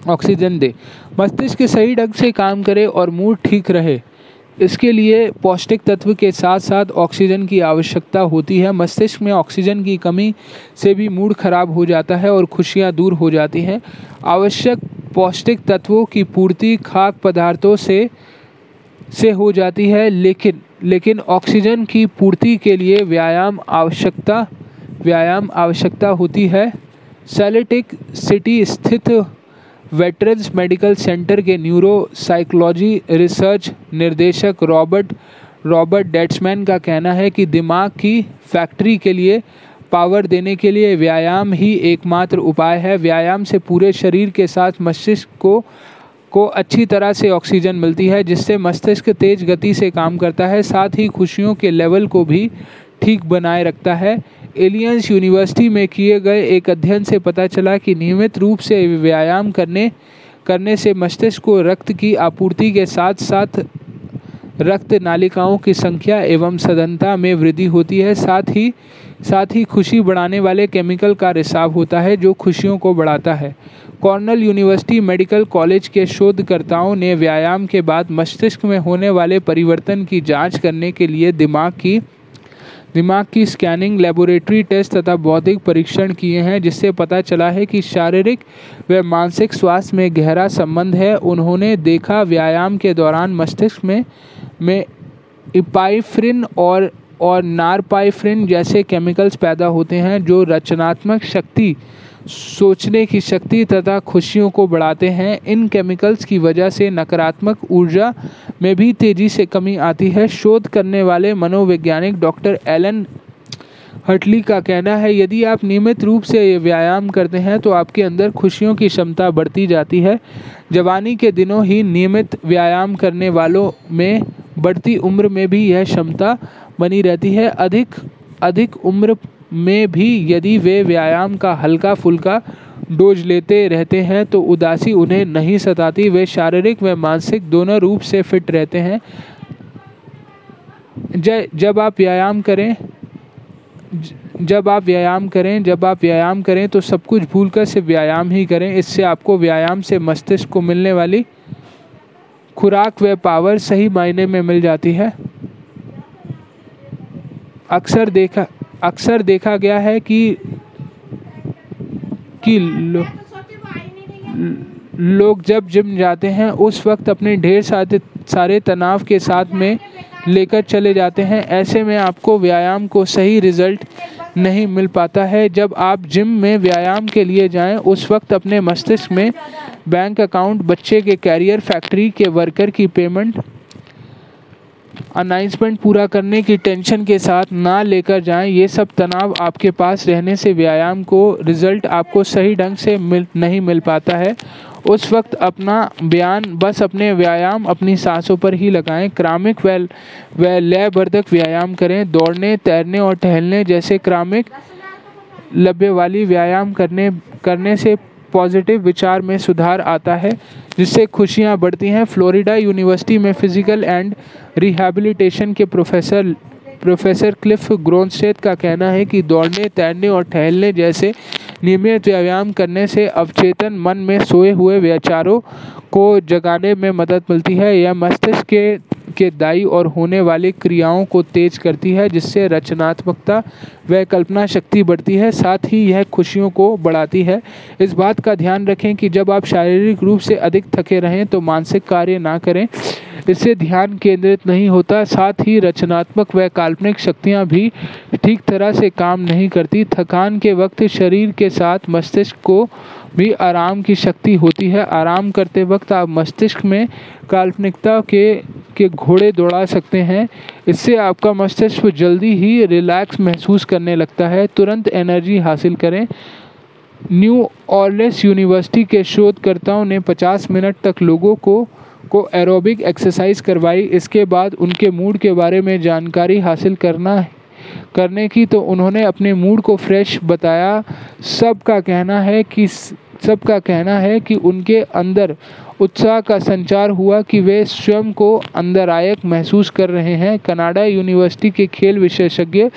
ऑक्सीजन 0.08 0.58
दे। 0.58 0.72
मस्तिष्क 1.20 1.62
सही 1.62 1.94
ढंग 1.94 2.12
से 2.12 2.30
काम 2.32 2.62
करे 2.62 2.86
और 2.86 3.10
मूड 3.10 3.38
ठीक 3.44 3.70
रहे। 3.70 4.00
इसके 4.60 4.92
लिए 4.92 5.30
पौष्टिक 5.42 5.82
तत्व 5.82 6.14
के 6.14 6.30
साथ 6.32 6.58
साथ 6.60 6.90
ऑक्सीजन 6.98 7.46
की 7.46 7.60
आवश्यकता 7.60 8.20
होती 8.20 8.58
है। 8.58 8.72
मस्तिष्क 8.72 9.22
में 9.22 9.32
ऑक्सीजन 9.32 9.82
की 9.84 9.96
कमी 9.96 10.34
से 10.76 10.94
भी 10.94 11.08
मूड 11.08 11.34
खराब 11.34 11.70
हो 11.70 11.84
जाता 11.86 12.16
है 12.16 12.32
और 12.32 12.46
खुशियाँ 12.46 12.92
दूर 12.92 13.12
हो 13.12 13.30
जाती 13.30 13.62
हैं। 13.62 13.80
आवश्यक 14.24 14.78
पौष्टिक 15.14 15.60
तत्वों 15.60 16.04
की 16.04 16.24
पूर्ति 16.24 16.76
खाद्य 16.76 17.18
पदार्थों 17.24 17.76
से 17.76 18.08
से 19.12 19.30
हो 19.30 19.50
जाती 19.52 19.88
है, 19.88 20.08
लेकिन 20.10 20.60
लेकिन 20.82 21.18
ऑक्सीजन 21.20 21.84
की 21.84 22.04
पूर्ति 22.08 22.56
के 22.56 22.76
लिए 22.76 23.02
व्यायाम 23.04 23.58
आवश्यकता 23.68 24.46
व्यायाम 25.02 25.48
आवश्यकता 25.54 26.08
होती 26.10 26.46
है। 26.48 26.72
सेलेटिक 27.28 27.86
सिटी 28.14 28.64
स्थित 28.64 29.10
वेटरन्स 29.94 30.54
मेडिकल 30.54 30.94
सेंटर 30.94 31.40
के 31.40 31.56
न्यूरो 31.56 32.10
साइकोलॉजी 32.14 33.00
रिसर्च 33.10 33.70
निर्देशक 33.94 34.62
रॉबर्ट 34.62 35.12
रॉबर्ट 35.66 36.06
डेट्समैन 36.06 36.64
का 36.64 36.76
कहना 36.78 37.12
है 37.12 37.30
कि 37.30 37.46
दिमाग 37.46 37.90
की 37.90 38.22
फैक्ट्री 38.52 38.96
के 38.98 39.12
लिए 39.12 39.42
पावर 39.92 40.26
देने 40.26 40.54
के 40.56 40.70
लिए 40.70 40.94
व्यायाम 40.96 41.52
ही 41.52 41.72
एकमात्र 41.92 42.38
उपाय 42.38 42.78
है। 42.78 42.96
व्यायाम 42.96 43.44
से 43.44 43.58
पूरे 43.58 43.92
शरीर 43.92 44.30
के 44.30 44.46
साथ 44.46 44.72
मस्तिष्क 44.82 45.28
को 45.40 45.62
को 46.32 46.44
अच्छी 46.46 46.86
तरह 46.86 47.12
से 47.12 47.30
ऑक्सीजन 47.30 47.76
मिलती 47.76 48.06
है, 48.08 48.22
जिससे 48.24 48.56
मस्तिष्क 48.58 49.08
तेज 49.10 49.44
गति 49.44 49.72
से 49.74 49.90
काम 49.90 50.16
करता 50.16 50.46
है। 50.46 50.62
साथ 50.62 50.88
ही 50.88 51.06
खुशियों 51.08 51.54
के 51.54 51.70
लेवल 51.70 52.06
को 52.06 52.24
भी 52.24 52.50
ठीक 53.02 53.24
बनाए 53.24 53.62
रखता 53.64 53.94
है। 53.94 54.16
एलियंस 54.58 55.10
यूनिवर्सिटी 55.10 55.68
में 55.68 55.86
किए 55.88 56.20
गए 56.20 56.46
एक 56.46 56.70
अध्ययन 56.70 57.04
से 57.04 57.18
पता 57.18 57.46
चला 57.46 57.76
कि 57.78 57.94
नियमित 57.94 58.38
रूप 58.38 58.58
से 58.58 58.86
व्यायाम 58.96 59.50
करने 59.50 59.90
करने 60.46 60.76
से 60.76 60.94
मस्तिष्क 60.94 61.42
को 61.42 61.60
रक्त 61.62 61.92
की 61.92 62.14
आपूर्ति 62.16 62.70
के 62.72 62.86
साथ 62.86 63.14
साथ 63.14 63.60
रक्त 64.60 64.92
नालिकाओं 64.94 65.56
की 65.58 65.74
संख्या 65.74 66.20
एवं 66.22 66.56
सदनता 66.58 67.16
में 67.16 67.32
वृद्धि 67.34 67.64
होती 67.66 67.98
है। 67.98 68.14
साथ 68.14 68.50
ही 68.50 68.72
साथ 69.22 69.54
ही 69.54 69.62
खुशी 69.64 70.00
बढ़ाने 70.00 70.40
वाले 70.40 70.66
केमिकल 70.66 71.14
का 71.14 71.30
रिसाव 71.30 71.72
होता 71.72 72.00
है 72.00 72.16
जो 72.16 72.32
खुशियों 72.32 72.76
को 72.78 72.94
बढ़ाता 72.94 73.34
है। 73.34 73.54
कॉर्नल 74.02 74.42
यूनिवर्सिटी 74.42 75.00
मेडिकल 75.00 75.44
कॉलेज 75.44 75.88
के 75.88 76.06
शोधकर्ताओं 76.06 76.94
ने 76.96 77.14
व्यायाम 77.14 77.66
के 77.66 77.80
बाद 77.82 78.10
मस्तिष्क 78.10 78.64
में 78.64 78.78
होने 78.78 79.10
वाले 79.10 79.38
परिवर्तन 79.38 80.04
की 80.04 80.20
जाँच 80.20 80.58
करने 80.58 80.92
के 80.92 81.06
लिए 81.06 81.32
दिमाग 81.32 81.72
की 81.72 81.98
दिमाग 82.94 83.26
की 83.32 83.44
स्कैनिंग 83.46 84.00
लेबोरेटरी 84.00 84.62
टेस्ट 84.62 84.96
तथा 84.96 85.16
बौद्धिक 85.16 85.58
परीक्षण 85.58 86.12
किए 86.12 86.40
हैं, 86.40 86.60
जिससे 86.62 86.90
पता 86.92 87.20
चला 87.20 87.50
है 87.50 87.66
कि 87.66 87.82
शारीरिक 87.82 88.40
व 88.90 89.02
मानसिक 89.02 89.52
स्वास्थ्य 89.52 89.96
में 89.96 90.16
गहरा 90.16 90.48
संबंध 90.48 90.94
है। 90.94 91.14
उन्होंने 91.14 91.76
देखा, 91.76 92.22
व्यायाम 92.22 92.76
के 92.76 92.94
दौरान 92.94 93.34
मस्तिष्क 93.34 93.84
में 93.84 94.04
में 94.62 94.84
इपाइफ्रिन 95.56 96.44
और 96.58 96.90
और 97.20 97.42
नारपाइफ्रिन 97.42 98.46
जैसे 98.46 98.82
केमिकल्स 98.82 99.36
पैदा 99.36 99.66
होते 99.66 99.96
हैं, 99.96 100.24
जो 100.24 100.42
रचनात्मक 100.44 101.24
शक्ति 101.24 101.74
सोचने 102.28 103.04
की 103.06 103.20
शक्ति 103.20 103.64
तथा 103.64 103.98
खुशियों 104.00 104.50
को 104.50 104.66
बढ़ाते 104.66 105.08
हैं। 105.08 105.38
इन 105.46 105.66
केमिकल्स 105.68 106.24
की 106.24 106.38
वजह 106.38 106.70
से 106.70 106.90
नकारात्मक 106.90 107.70
ऊर्जा 107.70 108.12
में 108.62 108.74
भी 108.76 108.92
तेज़ी 108.92 109.28
से 109.28 109.46
कमी 109.46 109.76
आती 109.78 110.10
है। 110.10 110.26
शोध 110.28 110.66
करने 110.68 111.02
वाले 111.02 111.34
मनोवैज्ञानिक 111.34 112.20
डॉक्टर 112.20 112.58
एलन 112.68 113.04
हटली 114.08 114.40
का 114.42 114.60
कहना 114.60 114.96
है, 114.96 115.14
यदि 115.16 115.42
आप 115.44 115.64
नियमित 115.64 116.04
रूप 116.04 116.22
से 116.22 116.56
व्यायाम 116.58 117.08
करते 117.08 117.38
हैं 117.38 117.58
तो 117.60 117.70
आपके 117.70 118.02
अंदर 118.02 118.30
खुशियों 118.30 118.74
की 118.74 118.88
क्षमता 118.88 119.30
बढ़ती 119.30 119.66
जाती 119.66 120.00
है। 120.00 120.18
जवानी 120.72 121.16
के 121.16 121.32
दिनों 121.32 121.64
ही 121.66 121.82
नियमित 121.82 122.36
व्यायाम 122.44 122.94
करने 122.94 123.28
वालों 123.30 123.70
में 123.90 124.22
बढ़ती 124.58 124.96
उम्र 124.96 125.28
में 125.28 125.46
भी 125.48 125.66
यह 125.68 125.84
क्षमता 125.84 126.36
बनी 126.80 127.02
रहती 127.02 127.34
है। 127.34 127.48
अधिक 127.48 127.94
अधिक 128.42 128.76
उम्र 128.86 129.16
में 129.52 129.90
भी 129.92 130.32
यदि 130.32 130.56
वे 130.58 130.82
व्यायाम 130.82 131.36
का 131.36 131.52
हल्का 131.54 131.94
फुल्का 131.94 132.40
डोज 132.92 133.24
लेते 133.26 133.66
रहते 133.68 134.00
हैं 134.02 134.24
तो 134.26 134.40
उदासी 134.42 134.92
उन्हें 134.92 135.24
नहीं 135.26 135.58
सताती। 135.58 136.08
वे 136.08 136.24
शारीरिक 136.26 136.82
व 136.82 136.94
मानसिक 136.98 137.50
दोनों 137.50 137.78
रूप 137.80 138.00
से 138.00 138.22
फिट 138.22 138.50
रहते 138.50 138.78
हैं। 138.78 139.00
जब 141.54 141.78
आप 141.78 141.94
व्यायाम 141.98 142.40
करें 142.40 142.74
जब 144.42 144.68
आप 144.68 144.84
व्यायाम 144.84 145.26
करें, 145.28 145.62
जब 145.62 145.84
आप 145.84 146.02
व्यायाम 146.02 146.42
करें 146.42 146.68
तो 146.68 146.80
सब 146.80 147.04
कुछ 147.04 147.22
भूल 147.32 147.48
कर 147.50 147.64
सिर्फ़ 147.64 147.86
व्यायाम 147.86 148.30
ही 148.30 148.44
करें। 148.46 148.74
इससे 148.76 149.02
आपको 149.02 149.36
व्यायाम 149.38 149.80
से 149.80 149.98
मस्तिष्क 149.98 150.48
को 150.48 150.60
मिलने 150.60 150.92
वाली 150.92 151.24
खुराक 152.56 153.02
व 153.02 153.16
पावर 153.16 153.58
सही 153.58 153.88
मायने 153.88 154.26
में 154.26 154.40
मिल 154.42 154.60
जाती 154.60 154.92
है। 154.92 155.12
अक्सर 157.70 158.10
देखा 158.10 158.46
अक्सर 158.82 159.22
देखा 159.22 159.56
गया 159.56 159.78
है 159.78 159.98
कि 160.00 160.36
कि 162.44 162.58
लो, 162.58 163.04
लोग 164.98 165.42
जब 165.42 165.66
जिम 165.68 165.96
जाते 165.96 166.28
हैं 166.28 166.50
उस 166.50 166.86
वक्त 166.86 167.08
अपने 167.08 167.36
ढेर 167.36 167.62
सारे 167.62 168.00
सारे 168.28 168.60
तनाव 168.60 169.02
के 169.02 169.18
साथ 169.18 169.52
में 169.54 169.78
लेकर 170.28 170.62
चले 170.62 170.94
जाते 170.94 171.22
हैं। 171.22 171.42
ऐसे 171.48 171.82
में 171.82 171.96
आपको 171.96 172.38
व्यायाम 172.38 172.86
को 172.86 173.04
सही 173.04 173.38
रिज़ल्ट 173.40 173.84
नहीं 174.36 174.66
मिल 174.66 174.86
पाता 174.86 175.24
है। 175.24 175.48
जब 175.48 175.74
आप 175.78 176.06
जिम 176.06 176.28
में 176.42 176.56
व्यायाम 176.58 177.06
के 177.06 177.24
लिए 177.24 177.48
जाएँ 177.48 177.76
उस 177.76 178.10
वक्त 178.10 178.32
अपने 178.32 178.60
मस्तिष्क 178.60 179.12
में 179.12 179.32
बैंक 179.88 180.20
अकाउंट 180.20 180.62
बच्चे 180.62 181.00
के 181.00 181.16
कैरियर 181.16 181.60
फैक्ट्री 181.60 182.10
के 182.10 182.28
वर्कर 182.30 182.70
की 182.70 182.86
पेमेंट 182.86 183.42
अनाउंसमेंट 185.16 185.78
पूरा 185.80 186.06
करने 186.06 186.40
की 186.42 186.56
टेंशन 186.56 187.04
के 187.04 187.18
साथ 187.18 187.52
ना 187.52 187.82
लेकर 187.82 188.20
जाएँ। 188.20 188.50
ये 188.50 188.68
सब 188.68 188.88
तनाव 188.96 189.34
आपके 189.40 189.70
पास 189.70 190.06
रहने 190.08 190.36
से 190.36 190.52
व्यायाम 190.52 191.02
को 191.02 191.38
रिज़ल्ट 191.42 191.86
आपको 191.86 192.24
सही 192.24 192.54
ढंग 192.54 192.76
से 192.76 192.96
मिल, 192.98 193.26
नहीं 193.36 193.60
मिल 193.60 193.80
पाता 193.80 194.16
है। 194.16 194.34
उस 194.90 195.12
वक्त 195.12 195.34
अपना 195.34 195.90
बयान 196.02 196.44
बस 196.54 196.82
अपने 196.82 197.12
व्यायाम 197.12 197.64
अपनी 197.64 197.96
सांसों 197.96 198.36
पर 198.36 198.54
ही 198.54 198.70
लगाएँ। 198.70 199.08
क्रामिक 199.08 199.64
व 199.66 199.78
व 200.38 200.58
लयवर्धक 200.58 201.32
व्यायाम 201.32 201.74
करें। 201.74 202.10
दौड़ने, 202.12 202.56
तैरने 202.56 202.98
और 202.98 203.16
टहलने 203.16 203.64
जैसे 203.64 203.98
क्रामिक 203.98 204.46
लब्य 205.56 205.90
वाली 205.90 206.24
व्यायाम 206.24 206.72
करने 206.72 207.10
करने 207.44 207.76
से 207.76 207.96
पॉजिटिव 208.32 208.80
विचार 208.82 209.22
में 209.22 209.36
सुधार 209.38 209.80
आता 209.80 210.16
है, 210.16 210.30
जिससे 210.78 211.06
खुशियाँ 211.08 211.56
बढ़ती 211.58 211.88
हैं। 211.88 212.04
फ्लोरिडा 212.04 212.56
यूनिवर्सिटी 212.56 213.18
में 213.18 213.32
फ़िज़िकल 213.32 213.84
एंड 213.84 214.14
रिहैबिलिटेशन 214.58 215.52
के 215.52 215.64
प्रोफेसर 215.66 216.34
प्रोफेसर 216.82 217.34
क्लिफ 217.42 217.72
ग्रोनस्टेथ 217.72 218.34
का 218.34 218.54
कहना 218.54 218.90
है 218.90 219.04
कि 219.04 219.20
दौड़ने, 219.22 219.68
तैरने 219.68 220.08
और 220.08 220.22
टहलने 220.24 220.72
जैसे 220.72 221.12
नियमित 221.64 222.06
व्यायाम 222.06 222.52
करने 222.52 222.86
से 222.86 223.06
अवचेतन 223.06 223.72
मन 223.78 223.98
में 223.98 224.18
सोए 224.20 224.50
हुए 224.50 224.78
विचारों 224.80 225.38
को 225.92 226.04
जगाने 226.20 226.74
में 226.74 226.90
मदद 226.92 227.24
मिलती 227.30 227.56
है। 227.56 227.76
यह 227.78 227.94
मस्तिष्क 227.94 228.46
के 228.46 228.76
के 229.10 229.30
दायी 229.30 229.64
और 229.64 229.86
होने 229.86 230.20
वाली 230.20 230.52
क्रियाओं 230.52 231.04
को 231.04 231.22
तेज 231.24 231.58
करती 231.58 231.92
है, 231.92 232.08
जिससे 232.08 232.46
रचनात्मकता 232.48 233.42
व 233.90 234.04
कल्पना 234.04 234.46
शक्ति 234.46 234.82
बढ़ती 234.82 235.14
है, 235.14 235.30
साथ 235.32 235.58
ही 235.66 235.84
यह 235.90 236.02
खुशियों 236.04 236.50
को 236.50 236.76
बढ़ाती 236.76 237.22
है। 237.22 237.40
इस 237.80 237.92
बात 237.92 238.20
का 238.20 238.34
ध्यान 238.34 238.66
रखें 238.66 238.94
कि 238.96 239.08
जब 239.08 239.30
आप 239.30 239.44
शारीरिक 239.46 240.02
रूप 240.02 240.20
से 240.20 240.34
अधिक 240.36 240.64
थके 240.76 241.00
रहें 241.00 241.26
तो 241.26 241.40
मानसिक 241.40 241.84
कार्य 241.84 242.18
ना 242.18 242.38
करें। 242.38 242.66
इससे 243.28 243.54
ध्यान 243.54 243.98
केंद्रित 243.98 244.46
नहीं 244.46 244.68
होता, 244.68 245.04
साथ 245.04 245.32
ही 245.46 245.58
रचनात्मक 245.60 246.34
व 246.36 246.48
काल्पनिक 246.48 246.98
शक्तियाँ 246.98 247.46
भी 247.46 247.72
ठीक 248.24 248.40
तरह 248.40 248.72
से 248.72 248.90
काम 248.90 249.20
नहीं 249.20 249.48
करती। 249.48 249.84
थकान 249.84 250.38
के 250.38 250.52
वक्त 250.52 250.86
शरीर 250.86 251.30
के 251.30 251.50
साथ 251.50 251.78
मस्तिष्क 251.90 252.36
को 252.44 252.68
भी 253.16 253.32
आराम 253.32 253.82
की 253.82 253.94
शक्ति 253.94 254.34
होती 254.34 254.68
है। 254.68 254.84
आराम 254.84 255.30
करते 255.30 255.64
वक्त 255.64 255.92
आप 255.92 256.08
मस्तिष्क 256.08 256.64
में 256.64 256.88
काल्पनिकता 257.30 258.00
के 258.00 258.34
के 258.76 258.88
घोड़े 258.88 259.32
दौड़ा 259.32 259.64
सकते 259.64 260.00
हैं। 260.02 260.28
इससे 260.68 260.96
आपका 260.96 261.32
मस्तिष्क 261.32 261.86
जल्दी 261.86 262.34
ही 262.34 262.66
रिलैक्स 262.66 263.20
महसूस 263.20 263.64
करने 263.64 263.96
लगता 263.96 264.28
है। 264.28 264.46
तुरंत 264.46 264.88
एनर्जी 264.88 265.38
हासिल 265.38 265.74
करें। 265.74 266.06
न्यू 267.12 267.50
ऑर्लेस 267.70 268.24
यूनिवर्सिटी 268.24 268.84
के 268.84 269.04
शोधकर्ताओं 269.04 269.84
ने 269.84 269.98
50 270.00 270.50
मिनट 270.50 270.76
तक 270.84 271.02
लोगों 271.02 271.34
को 271.34 271.68
को 272.10 272.28
एरोबिक 272.34 272.80
एक्सरसाइज 272.82 273.40
करवाई। 273.40 273.80
इसके 273.82 274.24
बाद 274.26 274.54
उनके 274.56 274.90
मूड 274.90 275.18
के 275.18 275.32
बारे 275.32 275.60
में 275.60 275.80
जानकारी 275.80 276.38
हासिल 276.40 276.74
करना 276.76 277.24
करने 277.94 278.26
की 278.28 278.44
तो 278.46 278.60
उन्होंने 278.62 279.02
अपने 279.04 279.32
मूड 279.34 279.60
को 279.60 279.76
फ्रेश 279.76 280.18
बताया। 280.24 280.82
सबका 281.30 281.80
कहना 281.80 282.20
है 282.20 282.42
कि 282.44 282.66
सबका 282.66 283.58
कहना 283.58 283.98
है 283.98 284.20
कि 284.20 284.34
उनके 284.34 284.80
अंदर 284.80 285.34
उत्साह 285.80 286.20
का 286.20 286.38
संचार 286.38 286.90
हुआ 286.90 287.20
कि 287.22 287.40
वे 287.40 287.64
स्वयं 287.64 288.12
को 288.12 288.36
अंदरायक 288.54 289.24
महसूस 289.24 289.70
कर 289.70 289.90
रहे 289.90 290.14
हैं। 290.14 290.38
कनाडा 290.38 290.84
यूनिवर्सिटी 290.84 291.50
के 291.50 291.66
खेल 291.66 291.98
विशेषज्ञ 291.98 292.68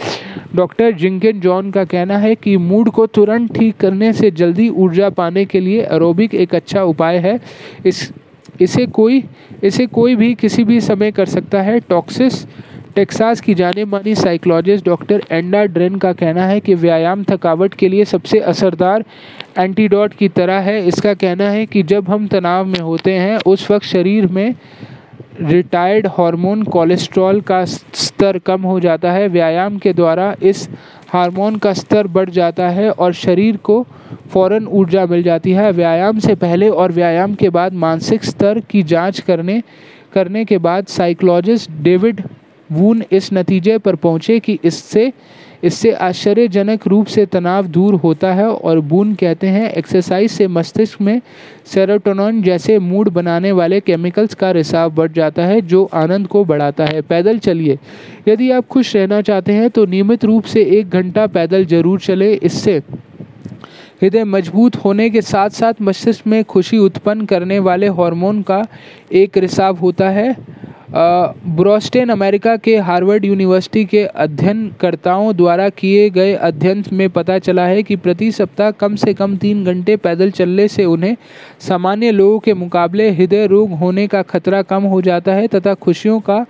डॉक्टर 0.56 0.92
जिंकन 0.94 1.40
जॉन 1.40 1.72
का 1.72 1.84
कहना 1.86 2.18
है 2.18 2.34
कि 2.36 2.56
मूड 2.60 2.90
को 2.90 3.06
तुरंत 3.08 3.54
ठीक 3.56 3.78
करने 3.78 4.12
से 4.14 4.32
जल्दी 4.34 4.68
ऊर्जा 4.70 5.10
पाने 5.12 5.46
के 5.46 5.60
लिए 5.60 5.88
एरोबिक 5.92 6.36
एक 6.36 6.56
अच्छा 6.56 6.84
उपाय 6.84 7.18
है। 7.18 7.40
इस 7.86 8.12
इसे 8.62 8.86
कोई 8.86 9.24
इसे 9.64 9.86
कोई 9.86 10.16
भी 10.16 10.34
किसी 10.36 10.64
भी 10.64 10.80
समय 10.82 11.12
कर 11.12 11.26
सकता 11.26 11.62
है। 11.62 11.80
टॉक्सिस, 11.80 12.46
टेक्सास 12.96 13.42
की 13.42 13.54
जाने 13.54 13.86
मानी 13.86 14.16
साइकोलॉजिस्ट 14.16 14.86
डॉक्टर 14.86 15.22
एंडा 15.32 15.64
ड्रेन 15.66 15.96
का 15.96 16.12
कहना 16.14 16.46
है 16.46 16.60
कि 16.60 16.74
व्यायाम 16.76 17.24
थकावट 17.24 17.74
के 17.74 17.88
लिए 17.90 18.06
सबसे 18.06 18.40
असरदार 18.40 19.04
एंटीडोट 19.60 20.14
की 20.14 20.28
तरह 20.30 20.60
है। 20.60 20.88
इसका 20.88 21.14
कहना 21.14 21.50
है 21.50 21.66
कि 21.66 21.84
जब 21.84 22.10
हम 22.10 22.28
तनाव 22.28 22.66
में 22.66 22.80
होते 22.80 23.12
हैं, 23.12 23.38
उस 23.46 23.70
वक्त 23.72 23.86
शरीर 23.86 24.28
में 24.28 24.56
रिटायर्ड 25.42 26.08
हार्मोन 26.08 26.64
कोलेस्ट्रॉल 26.64 27.40
का 27.42 27.64
स्तर 27.66 28.38
कम 28.38 28.62
हो 28.62 28.80
जाता 28.80 29.12
है। 29.12 29.28
व्यायाम 29.28 29.78
के 29.78 29.94
द्वारा 29.94 30.34
इस 30.42 30.68
हार्मोन 31.14 31.56
का 31.56 31.74
स्तर 31.74 32.08
बढ़ 32.08 32.30
जाता 32.30 32.68
है 32.70 32.90
और 32.92 33.14
शरीर 33.14 33.58
को 33.58 33.82
फ़ौरन 34.34 34.68
ऊर्जा 34.68 35.06
मिल 35.06 35.24
जाती 35.24 35.52
है। 35.52 35.72
व्यायाम 35.72 36.20
से 36.20 36.36
पहले 36.36 36.70
और 36.70 36.92
व्यायाम 36.92 37.34
के 37.36 37.50
बाद 37.50 37.74
मानसिक 37.74 38.24
स्तर 38.24 38.60
की 38.70 38.84
जाँच 38.84 39.20
करने 39.20 39.62
करने 40.14 40.46
के 40.46 40.58
बाद 40.58 40.86
साइकोलॉजिस्ट 40.88 41.72
डेविड 41.82 42.22
वून 42.70 43.04
इस 43.12 43.30
नतीजे 43.34 43.78
पर 43.78 43.96
पहुँचे 43.96 44.40
कि 44.40 44.60
इससे 44.64 45.12
इससे 45.64 45.92
आश्चर्यजनक 45.94 46.88
रूप 46.88 47.08
से 47.08 47.26
तनाव 47.26 47.68
दूर 47.68 47.96
होता 47.96 48.34
है 48.34 48.48
और 48.48 48.80
बून 48.82 49.14
कहते 49.16 49.48
हैं, 49.48 49.70
एक्सरसाइज 49.72 50.32
से 50.32 50.48
मस्तिष्क 50.50 51.02
में 51.02 51.22
सेरोटोनिन 51.66 52.42
जैसे 52.44 52.78
मूड 52.80 53.10
बनाने 53.10 53.52
वाले 53.52 53.80
केमिकल्स 53.80 54.34
का 54.36 54.52
रिसाव 54.52 54.92
बढ़ 54.92 55.12
जाता 55.12 55.46
है, 55.46 55.62
जो 55.62 55.84
आनंद 55.94 56.28
को 56.28 56.44
बढ़ाता 56.46 56.86
है। 56.86 57.02
पैदल 57.04 57.38
चलिए। 57.40 57.78
यदि 58.28 58.52
आप 58.52 58.68
खुश 58.68 58.96
रहना 58.96 59.22
चाहते 59.22 59.54
हैं 59.54 59.70
तो 59.70 59.86
नियमित 59.86 60.26
रूप 60.26 60.44
से 60.46 60.64
एक 60.80 60.90
घंटा 60.92 61.28
पैदल 61.30 61.66
ज़रूर 61.66 62.00
चले। 62.00 62.34
इससे 62.34 62.82
हृदय 64.02 64.24
मज़बूत 64.24 64.76
होने 64.76 65.10
के 65.10 65.22
साथ 65.22 65.50
साथ 65.52 65.82
मस्तिष्क 65.82 66.28
में 66.28 66.44
खुशी 66.44 66.78
उत्पन्न 66.78 67.26
करने 67.26 67.60
वाले 67.60 67.88
हार्मोन 67.90 68.42
का 68.42 68.62
एक 69.14 69.38
रिसाव 69.38 69.78
होता 69.78 70.10
है। 70.10 70.36
ब्रोस्टेन 70.96 72.10
अमेरिका 72.10 72.56
के 72.58 72.76
हार्वर्ड 72.78 73.26
यूनिवर्सिटी 73.26 73.84
के 73.86 74.04
अध्ययनकर्ताओं 74.06 75.36
द्वारा 75.36 75.70
किए 75.70 76.10
गए 76.10 76.34
अध्ययन 76.34 76.84
में 76.94 77.10
पता 77.10 77.38
चला 77.40 77.66
है 77.66 77.84
कि 77.84 77.96
प्रति 77.96 78.32
सप्ताह 78.32 78.72
कम 78.72 78.96
से 78.96 79.14
कम 79.14 79.36
तीन 79.38 79.64
घंटे 79.66 79.96
पैदल 79.98 80.32
चलने 80.32 80.68
से 80.68 80.86
उन्हें 80.86 81.16
सामान्य 81.60 82.12
लोगों 82.12 82.40
के 82.40 82.54
मुकाबले 82.54 83.10
हृदय 83.12 83.48
रोग 83.48 83.72
होने 83.72 84.08
का 84.08 84.22
खतरा 84.22 84.62
कम 84.62 84.84
हो 84.84 85.02
जाता 85.02 85.34
है 85.34 85.48
तथा 85.48 85.74
खुशियों 85.74 86.20
का 86.20 86.46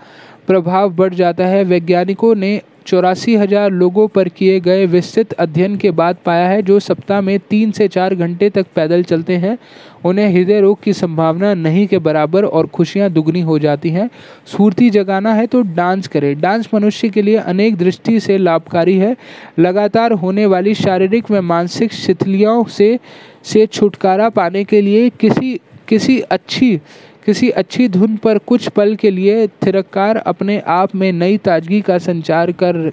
प्रभाव 0.48 0.90
बढ़ 0.90 1.14
जाता 1.14 1.46
है। 1.46 1.64
वैज्ञानिकों 1.64 2.36
ने 2.36 2.62
चौरासी 2.86 3.36
हज़ार 3.36 3.72
लोगों 3.72 4.08
पर 4.08 4.30
किए 4.30 4.60
गए 4.60 4.86
विस्तृत 4.86 5.34
अध्ययन 5.34 5.76
के 5.78 5.92
बाद 5.92 6.18
पाया 6.26 6.48
है, 6.48 6.62
जो 6.62 6.80
सप्ताह 6.80 7.22
में 7.22 7.40
तीन 7.40 7.72
से 7.72 7.88
चार 7.88 8.16
घंटे 8.16 8.50
तक 8.50 8.66
पैदल 8.76 9.04
चलते 9.04 9.36
हैं। 9.36 9.58
उन्हें 10.06 10.28
हृदय 10.30 10.60
रोग 10.62 10.82
की 10.84 10.94
संभावना 10.94 11.54
नहीं 11.54 11.86
के 11.88 11.98
बराबर 12.00 12.46
और 12.46 12.68
खुशियाँ 12.68 13.10
दुगनी 13.10 13.42
हो 13.42 13.58
जाती 13.60 13.90
हैं। 13.90 14.10
स्फूर्ति 14.48 14.90
जगाना 14.90 15.34
है 15.34 15.46
तो 15.48 15.62
डांस 15.74 16.08
करें। 16.08 16.40
डांस 16.42 16.70
मनुष्य 16.74 17.10
के 17.10 17.22
लिए 17.22 17.36
अनेक 17.38 17.78
दृष्टि 17.78 18.20
से 18.20 18.38
लाभकारी 18.38 18.98
है। 18.98 19.16
लगातार 19.60 20.12
होने 20.14 20.46
वाली 20.46 20.74
शारीरिक 20.76 21.32
व 21.32 21.42
मानसिक 21.44 21.94
शिथिलियों 21.94 22.64
से 22.66 22.98
से 23.44 23.66
छुटकारा 23.68 24.30
पाने 24.32 24.64
के 24.64 24.82
लिए 24.82 25.10
किसी 25.12 25.60
किसी 25.88 26.20
अच्छी 26.22 26.80
किसी 27.26 27.50
अच्छी 27.50 27.88
धुन 27.88 28.16
पर 28.16 28.38
कुछ 28.38 28.68
पल 28.70 28.96
के 28.96 29.12
लिए 29.12 29.48
थिरककार 29.48 30.18
अपने 30.18 30.60
आप 30.60 30.96
में 30.96 31.12
नई 31.12 31.38
ताजगी 31.38 31.82
का 31.82 31.98
संचार 31.98 32.52
कर 32.52 32.92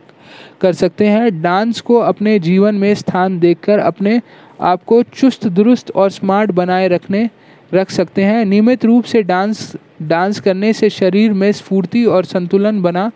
कर 0.60 0.72
सकते 0.72 1.06
हैं। 1.06 1.42
डांस 1.42 1.80
को 1.80 1.96
अपने 1.96 2.38
जीवन 2.38 2.74
में 2.74 2.94
स्थान 2.94 3.38
देकर 3.38 3.78
अपने 3.78 4.20
आप 4.60 4.84
को 4.84 5.02
चुस्त 5.02 5.46
दुरुस्त 5.46 5.90
और 5.90 6.10
स्मार्ट 6.10 6.50
बनाए 6.50 6.88
रखने, 6.88 7.30
रख 7.74 7.90
सकते 7.90 8.24
हैं। 8.24 8.44
नियमित 8.44 8.84
रूप 8.84 9.04
से 9.04 9.22
डांस 9.22 9.76
डांस 10.02 10.40
करने 10.40 10.72
से 10.72 10.90
शरीर 10.90 11.32
में 11.32 11.50
स्फूर्ति 11.52 12.04
और 12.04 12.24
संतुलन 12.24 12.82
बना 12.82 13.10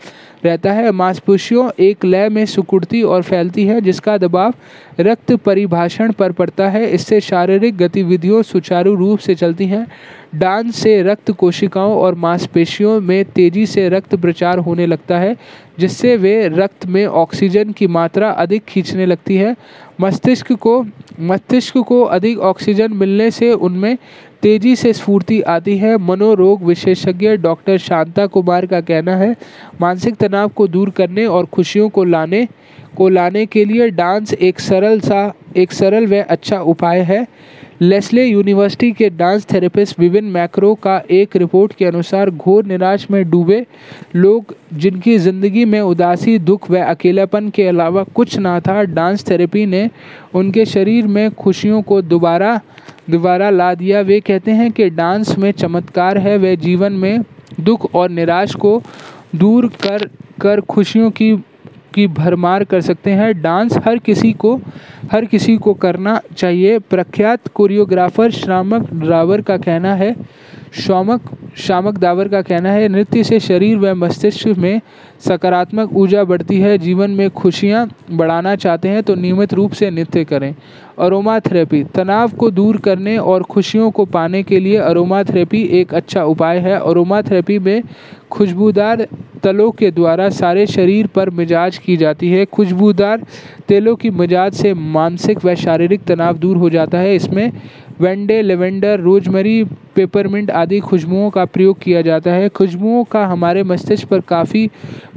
रहता 0.45 0.73
है। 0.73 0.91
मांसपेशियों 0.91 1.71
एक 1.79 2.05
लय 2.05 2.29
में 2.29 2.47
सुकुड़ती 2.47 3.03
और 3.03 3.23
फैलती 3.23 3.67
है, 3.67 3.81
जिसका 3.81 4.19
दबाव 4.19 4.55
रक्त 5.01 5.33
परिभाषण 5.33 6.13
पर 6.13 6.33
पड़ता 6.33 6.69
है। 6.69 6.91
इससे 6.91 7.21
शारीरिक 7.21 7.77
गतिविधियों 7.77 8.43
सुचारू 8.43 8.95
रूप 8.95 9.19
से 9.19 9.35
चलती 9.35 9.67
हैं। 9.67 9.87
डांस 10.35 10.77
से 10.77 11.03
रक्त 11.03 11.31
कोशिकाओं 11.31 11.97
और 11.97 12.15
मांसपेशियों 12.15 13.01
में 13.01 13.25
तेज़ी 13.25 13.67
से 13.67 13.89
रक्त 13.89 14.15
प्रचार 14.15 14.59
होने 14.59 14.87
लगता 14.87 15.19
है, 15.19 15.37
जिससे 15.79 16.17
वे 16.17 16.49
रक्त 16.49 16.87
में 16.87 17.07
ऑक्सीजन 17.07 17.73
की 17.73 17.87
मात्रा 17.87 18.31
अधिक 18.31 18.65
खींचने 18.65 19.07
लगती 19.07 19.37
है। 19.37 19.57
मस्तिष्क 20.01 20.53
को 20.53 20.87
मस्तिष्क 21.21 21.79
को 21.79 22.03
अधिक 22.03 22.39
ऑक्सीजन 22.39 22.93
मिलने 22.93 23.31
से 23.31 23.53
उनमें 23.53 23.97
तेज़ी 24.45 24.75
से 24.77 24.93
स्फूर्ति 24.93 25.41
आती 25.43 25.77
है। 25.79 25.97
मनोरोग 25.99 26.63
विशेषज्ञ 26.63 27.37
डॉक्टर 27.37 27.79
शांता 27.79 28.27
कुमार 28.27 28.67
का 28.67 28.81
कहना 28.83 29.15
है, 29.17 29.35
मानसिक 29.81 30.15
तनाव 30.17 30.49
को 30.49 30.67
दूर 30.69 30.91
करने 30.91 31.25
और 31.27 31.47
खुशियों 31.47 31.89
को 31.89 32.05
लाने 32.05 32.47
को 32.97 33.09
लाने 33.09 33.45
के 33.47 33.65
लिए 33.65 33.89
डांस 33.91 34.33
एक 34.35 34.61
सरल 34.61 35.01
सा, 35.01 35.33
एक 35.57 35.73
सरल 35.73 36.07
व 36.07 36.23
अच्छा 36.23 36.59
उपाय 36.63 37.01
है। 37.03 37.27
लेस्ले 37.83 38.25
यूनिवर्सिटी 38.25 38.91
के 38.93 39.09
डांस 39.11 39.47
थेरेपिस्ट 39.53 39.99
विविन 40.01 40.25
मैक्रो 40.25 40.75
का 40.75 41.01
एक 41.11 41.37
रिपोर्ट 41.37 41.73
के 41.73 41.85
अनुसार 41.85 42.31
घोर 42.31 42.67
निराश 42.67 43.07
में 43.11 43.23
डूबे 43.31 43.65
लोग, 44.17 44.55
जिनकी 44.75 45.17
ज़िंदगी 45.19 45.65
में 45.65 45.81
उदासी, 45.81 46.39
दुख 46.41 46.71
व 46.71 46.79
अकेलापन 46.81 47.49
के 47.51 47.67
अलावा 47.69 48.03
कुछ 48.15 48.39
ना 48.39 48.59
था, 48.61 48.83
डांस 48.85 49.29
थेरेपी 49.31 49.67
ने 49.67 49.89
उनके 50.35 50.65
शरीर 50.67 51.07
में 51.07 51.31
खुशियों 51.33 51.83
को 51.83 52.01
दोबारा 52.03 52.61
दोबारा 53.11 53.51
ला 53.51 53.75
दिया। 53.75 54.01
वे 54.01 54.21
कहते 54.21 54.51
हैं 54.51 54.71
कि 54.73 54.91
डांस 54.91 55.39
में 55.39 55.51
चमत्कार 55.53 56.19
है। 56.19 56.37
वे 56.39 56.57
जीवन 56.57 56.93
में 56.93 57.21
दुख 57.61 57.95
और 57.95 58.11
निराश 58.11 58.55
को 58.55 58.83
दूर 59.37 59.67
कर 59.83 60.09
कर 60.41 60.61
खुशियों 60.61 61.11
की 61.11 61.37
की 61.95 62.07
भरमार 62.07 62.65
कर 62.65 62.81
सकते 62.81 63.11
हैं। 63.11 63.43
डांस 63.43 63.77
हर 63.79 63.99
किसी 63.99 64.33
को, 64.33 64.61
हर 65.13 65.25
किसी 65.25 65.57
को 65.57 65.75
करना 65.75 66.21
चाहिए। 66.37 66.79
प्रख्यात 66.79 67.49
कोरियोग्राफर 67.55 68.31
श्रामक 68.31 68.91
ड्रावर 68.95 69.41
का 69.41 69.57
कहना 69.57 69.95
है 69.95 70.15
शामक 70.73 71.21
शामक 71.57 71.99
दावर 71.99 72.29
का 72.29 72.43
कहना 72.43 72.71
है, 72.73 72.89
नृत्य 72.89 73.25
से 73.25 73.41
शरीर 73.41 73.77
व 73.77 73.95
मस्तिष्क 73.95 74.47
में 74.59 74.81
सकारात्मक 75.25 75.93
ऊर्जा 75.93 76.25
बढ़ती 76.25 76.59
है, 76.61 76.77
जीवन 76.79 77.11
में 77.11 77.31
खुशियाँ 77.33 77.89
बढ़ाना 78.11 78.55
चाहते 78.57 78.89
हैं 78.89 79.03
तो 79.03 79.15
नियमित 79.15 79.55
रूप 79.55 79.73
से 79.73 79.91
नृत्य 79.91 80.25
करें। 80.25 80.55
अरोमा 80.99 81.39
थेरेपी 81.41 81.83
तनाव 81.95 82.31
को 82.31 82.51
दूर 82.51 82.77
करने 82.77 83.17
और 83.19 83.43
खुशियों 83.45 83.91
को 83.91 84.05
पाने 84.07 84.43
के 84.43 84.59
लिए 84.61 84.77
अरोमा 84.79 85.23
थेरेपी 85.25 85.63
एक 85.81 85.95
अच्छा 85.95 86.25
उपाय 86.25 86.59
है। 86.59 86.79
अरोमा 86.81 87.21
थेरेपी 87.23 87.59
में 87.59 87.83
खुशबूदार 88.31 89.07
तलों 89.43 89.71
के 89.71 89.91
द्वारा 89.91 90.29
सारे 90.31 90.67
शरीर 90.67 91.07
पर 91.07 91.31
मिजाज 91.31 91.79
की 91.79 91.97
जाती 91.97 92.31
है। 92.31 92.45
खुशबूदार 92.45 93.25
तेलों 93.69 93.95
की 93.97 94.11
मिजाज 94.11 94.55
से 94.55 94.73
मानसिक 94.75 95.45
व 95.45 95.55
शारीरिक 95.55 96.05
तनाव 96.05 96.39
दूर 96.39 96.57
हो 96.57 96.71
जाता 96.71 96.99
है। 96.99 97.15
इसमें 97.17 97.51
वेंडे, 98.01 98.41
लेवेंडर 98.43 99.01
रोजमरी 99.01 99.63
पेपरमिंट 99.97 100.51
आदि 100.51 100.79
खुशबुओं 100.81 101.29
का 101.31 101.45
प्रयोग 101.45 101.79
किया 101.79 102.01
जाता 102.03 102.33
है। 102.33 102.49
खुशबुओं 102.49 103.05
का 103.05 103.25
हमारे 103.27 103.63
मस्तिष्क 103.63 104.09
पर 104.09 104.21
काफ़ी 104.21 104.67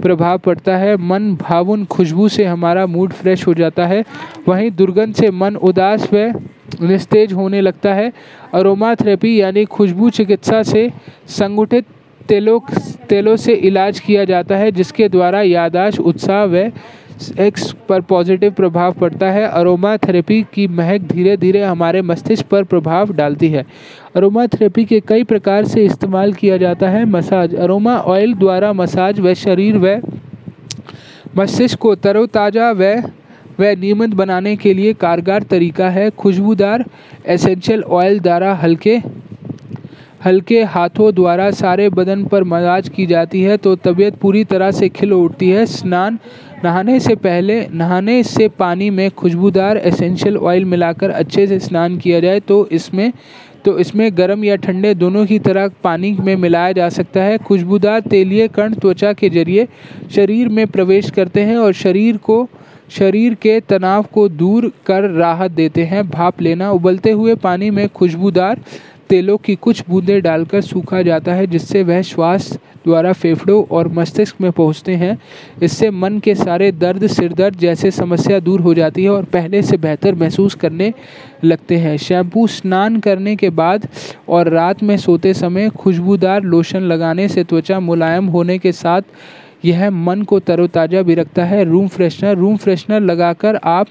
प्रभाव 0.02 0.38
पड़ता 0.38 0.76
है। 0.78 0.96
मन 0.98 1.36
भावुन 1.36 1.86
खुशबू 1.86 2.28
से 2.30 2.46
हमारा 2.46 2.86
मूड 2.86 3.14
फ्रेश 3.14 3.48
हो 3.48 3.54
जाता 3.54 3.86
है। 3.86 4.04
वहीं 4.48 4.70
दुर्गंध 4.72 5.16
से 5.16 5.32
मन 5.32 5.56
उदास 5.56 6.08
व 6.14 6.32
निस्तेज 6.82 7.34
होने 7.34 7.62
लगता 7.62 7.94
है। 7.94 8.12
अरोमा 8.54 8.94
थेरेपी 8.96 9.40
यानी 9.42 9.66
खुशबू 9.66 10.10
चिकित्सा 10.10 10.64
से 10.64 10.90
संगठित 11.28 11.86
तेलों 12.30 12.60
तेलों 13.10 13.36
से 13.36 13.54
इलाज 13.54 14.00
किया 14.00 14.24
जाता 14.26 14.56
है, 14.56 14.72
जिसके 14.72 15.10
द्वारा 15.10 15.42
यादाश्त 15.42 16.00
उत्साह 16.00 16.44
व 16.44 16.72
एक्स 17.40 17.72
पर 17.90 18.02
पॉजिटिव 18.02 18.52
प्रभाव 18.52 18.94
पड़ता 18.94 19.30
है। 19.32 19.44
अरोमा 19.44 19.96
थेरेपी 19.98 20.42
की 20.54 20.68
महक 20.70 21.02
धीरे 21.04 21.36
धीरे 21.38 21.64
हमारे 21.64 22.02
मस्तिष्क 22.04 22.46
पर 22.46 22.64
प्रभाव 22.66 23.14
डालती 23.14 23.50
है। 23.50 23.66
अरोमा 24.16 24.46
थेरेपी 24.48 24.86
के 24.86 25.00
कई 25.00 25.24
प्रकार 25.24 25.66
से 25.66 25.86
इस्तेमाल 25.86 26.34
किया 26.34 26.58
जाता 26.58 26.90
है। 26.90 27.04
मसाज 27.08 27.56
अरोमा 27.58 27.98
ऑयल 27.98 28.34
द्वारा 28.36 28.72
मसाज 28.76 29.20
व 29.20 29.34
शरीर 29.36 29.78
व 29.78 30.00
मस्तिष्क 31.38 31.80
को 31.80 31.96
तरोताज़ा 31.98 32.72
व 32.72 32.96
व 33.60 33.74
नियमित 33.80 34.14
बनाने 34.16 34.56
के 34.56 34.74
लिए 34.74 34.94
कारगर 34.96 35.44
तरीका 35.44 35.90
है। 35.90 36.10
खुशबूदार 36.14 36.84
एसेंशियल 37.26 37.84
ऑयल 37.84 38.20
द्वारा 38.20 38.54
हल्के 38.56 39.02
हल्के 40.26 40.62
हाथों 40.66 41.14
द्वारा 41.16 41.50
सारे 41.52 41.88
बदन 41.90 42.24
पर 42.26 42.44
मसाज 42.44 42.88
की 42.90 43.06
जाती 43.06 43.42
है 43.42 43.58
तो 43.58 43.76
तबीयत 43.78 44.16
पूरी 44.16 44.44
तरह 44.44 44.72
से 44.72 44.90
खिल 44.90 45.14
उठती 45.14 45.50
है। 45.50 45.66
स्नान 45.66 46.18
नहाने 46.64 47.00
से 47.00 47.16
पहले, 47.16 47.60
नहाने 47.70 48.22
से 48.24 48.48
पानी 48.50 48.90
में 48.90 49.10
खुशबूदार 49.12 49.78
एसेंशियल 49.78 50.38
ऑयल 50.38 50.64
मिलाकर 50.66 51.10
अच्छे 51.10 51.46
से 51.48 51.60
स्नान 51.60 51.98
किया 51.98 52.20
जाए 52.20 52.40
तो 52.40 52.68
इसमें 52.72 53.12
तो 53.66 53.78
इसमें 53.80 54.10
गर्म 54.18 54.44
या 54.44 54.56
ठंडे 54.56 54.94
दोनों 54.96 55.26
ही 55.28 55.38
तरह 55.40 55.68
पानी 55.84 56.12
में 56.20 56.36
मिलाया 56.36 56.72
जा 56.72 56.88
सकता 56.90 57.24
है। 57.24 57.38
खुशबूदार 57.38 58.00
तेलीय 58.02 58.48
कण 58.48 58.74
त्वचा 58.74 59.12
के 59.14 59.30
ज़रिए 59.30 59.68
शरीर 60.16 60.50
में 60.50 60.66
प्रवेश 60.68 61.10
करते 61.12 61.42
हैं 61.42 61.58
और 61.58 61.74
शरीर 61.74 62.18
को, 62.18 62.48
शरीर 62.90 63.34
के 63.34 63.60
तनाव 63.60 64.06
को 64.14 64.28
दूर 64.30 64.72
कर 64.86 65.10
राहत 65.12 65.52
देते 65.52 65.84
हैं। 65.84 66.10
भाप 66.10 66.42
लेना, 66.42 66.72
उबलते 66.72 67.12
हुए 67.12 67.36
पानी 67.38 67.70
में 67.70 67.88
खुशबूदार 67.90 68.62
तेलों 69.10 69.38
की 69.38 69.56
कुछ 69.56 69.84
बूंदें 69.90 70.22
डालकर 70.22 70.62
सूखा 70.62 71.02
जाता 71.02 71.34
है, 71.34 71.48
जिससे 71.48 71.84
वह 71.84 72.02
श्वास 72.02 72.52
द्वारा 72.86 73.12
फेफड़ों 73.14 73.64
और 73.72 73.88
मस्तिष्क 73.88 74.42
में 74.42 74.52
पहुँचते 74.52 74.96
हैं। 74.96 75.18
इससे 75.64 75.90
मन 75.92 76.20
के 76.20 76.36
सारे 76.36 76.72
दर्द 76.72 77.06
सिर 77.08 77.34
दर्द 77.34 77.58
जैसे 77.58 77.92
समस्या 77.92 78.40
दूर 78.40 78.62
हो 78.62 78.74
जाती 78.74 79.04
है 79.04 79.10
और 79.10 79.24
पहले 79.24 79.62
से 79.62 79.78
बेहतर 79.78 80.16
महसूस 80.16 80.56
करने 80.56 80.94
लगते 81.44 81.78
हैं। 81.78 81.96
शैम्पू 81.98 82.46
स्नान 82.48 83.00
करने 83.00 83.36
के 83.36 83.50
बाद 83.50 83.88
और 84.30 84.50
रात 84.50 84.84
में 84.84 84.96
सोते 84.98 85.34
समय 85.34 85.70
खुशबूदार 85.70 86.44
लोशन 86.44 86.84
लगाने 86.84 87.28
से 87.28 87.44
त्वचा 87.44 87.80
मुलायम 87.80 88.28
होने 88.28 88.58
के 88.58 88.72
साथ 88.72 89.02
यह 89.66 89.90
मन 89.90 90.22
को 90.22 90.40
तरोताज़ा 90.40 91.02
भी 91.02 91.16
रखता 91.16 91.46
है। 91.46 91.64
रूम 91.64 91.88
फ्रेशनर 91.88 92.36
रूम 92.36 92.58
फ्रेशनर 92.58 93.02
लगाकर 93.02 93.56
आप 93.56 93.88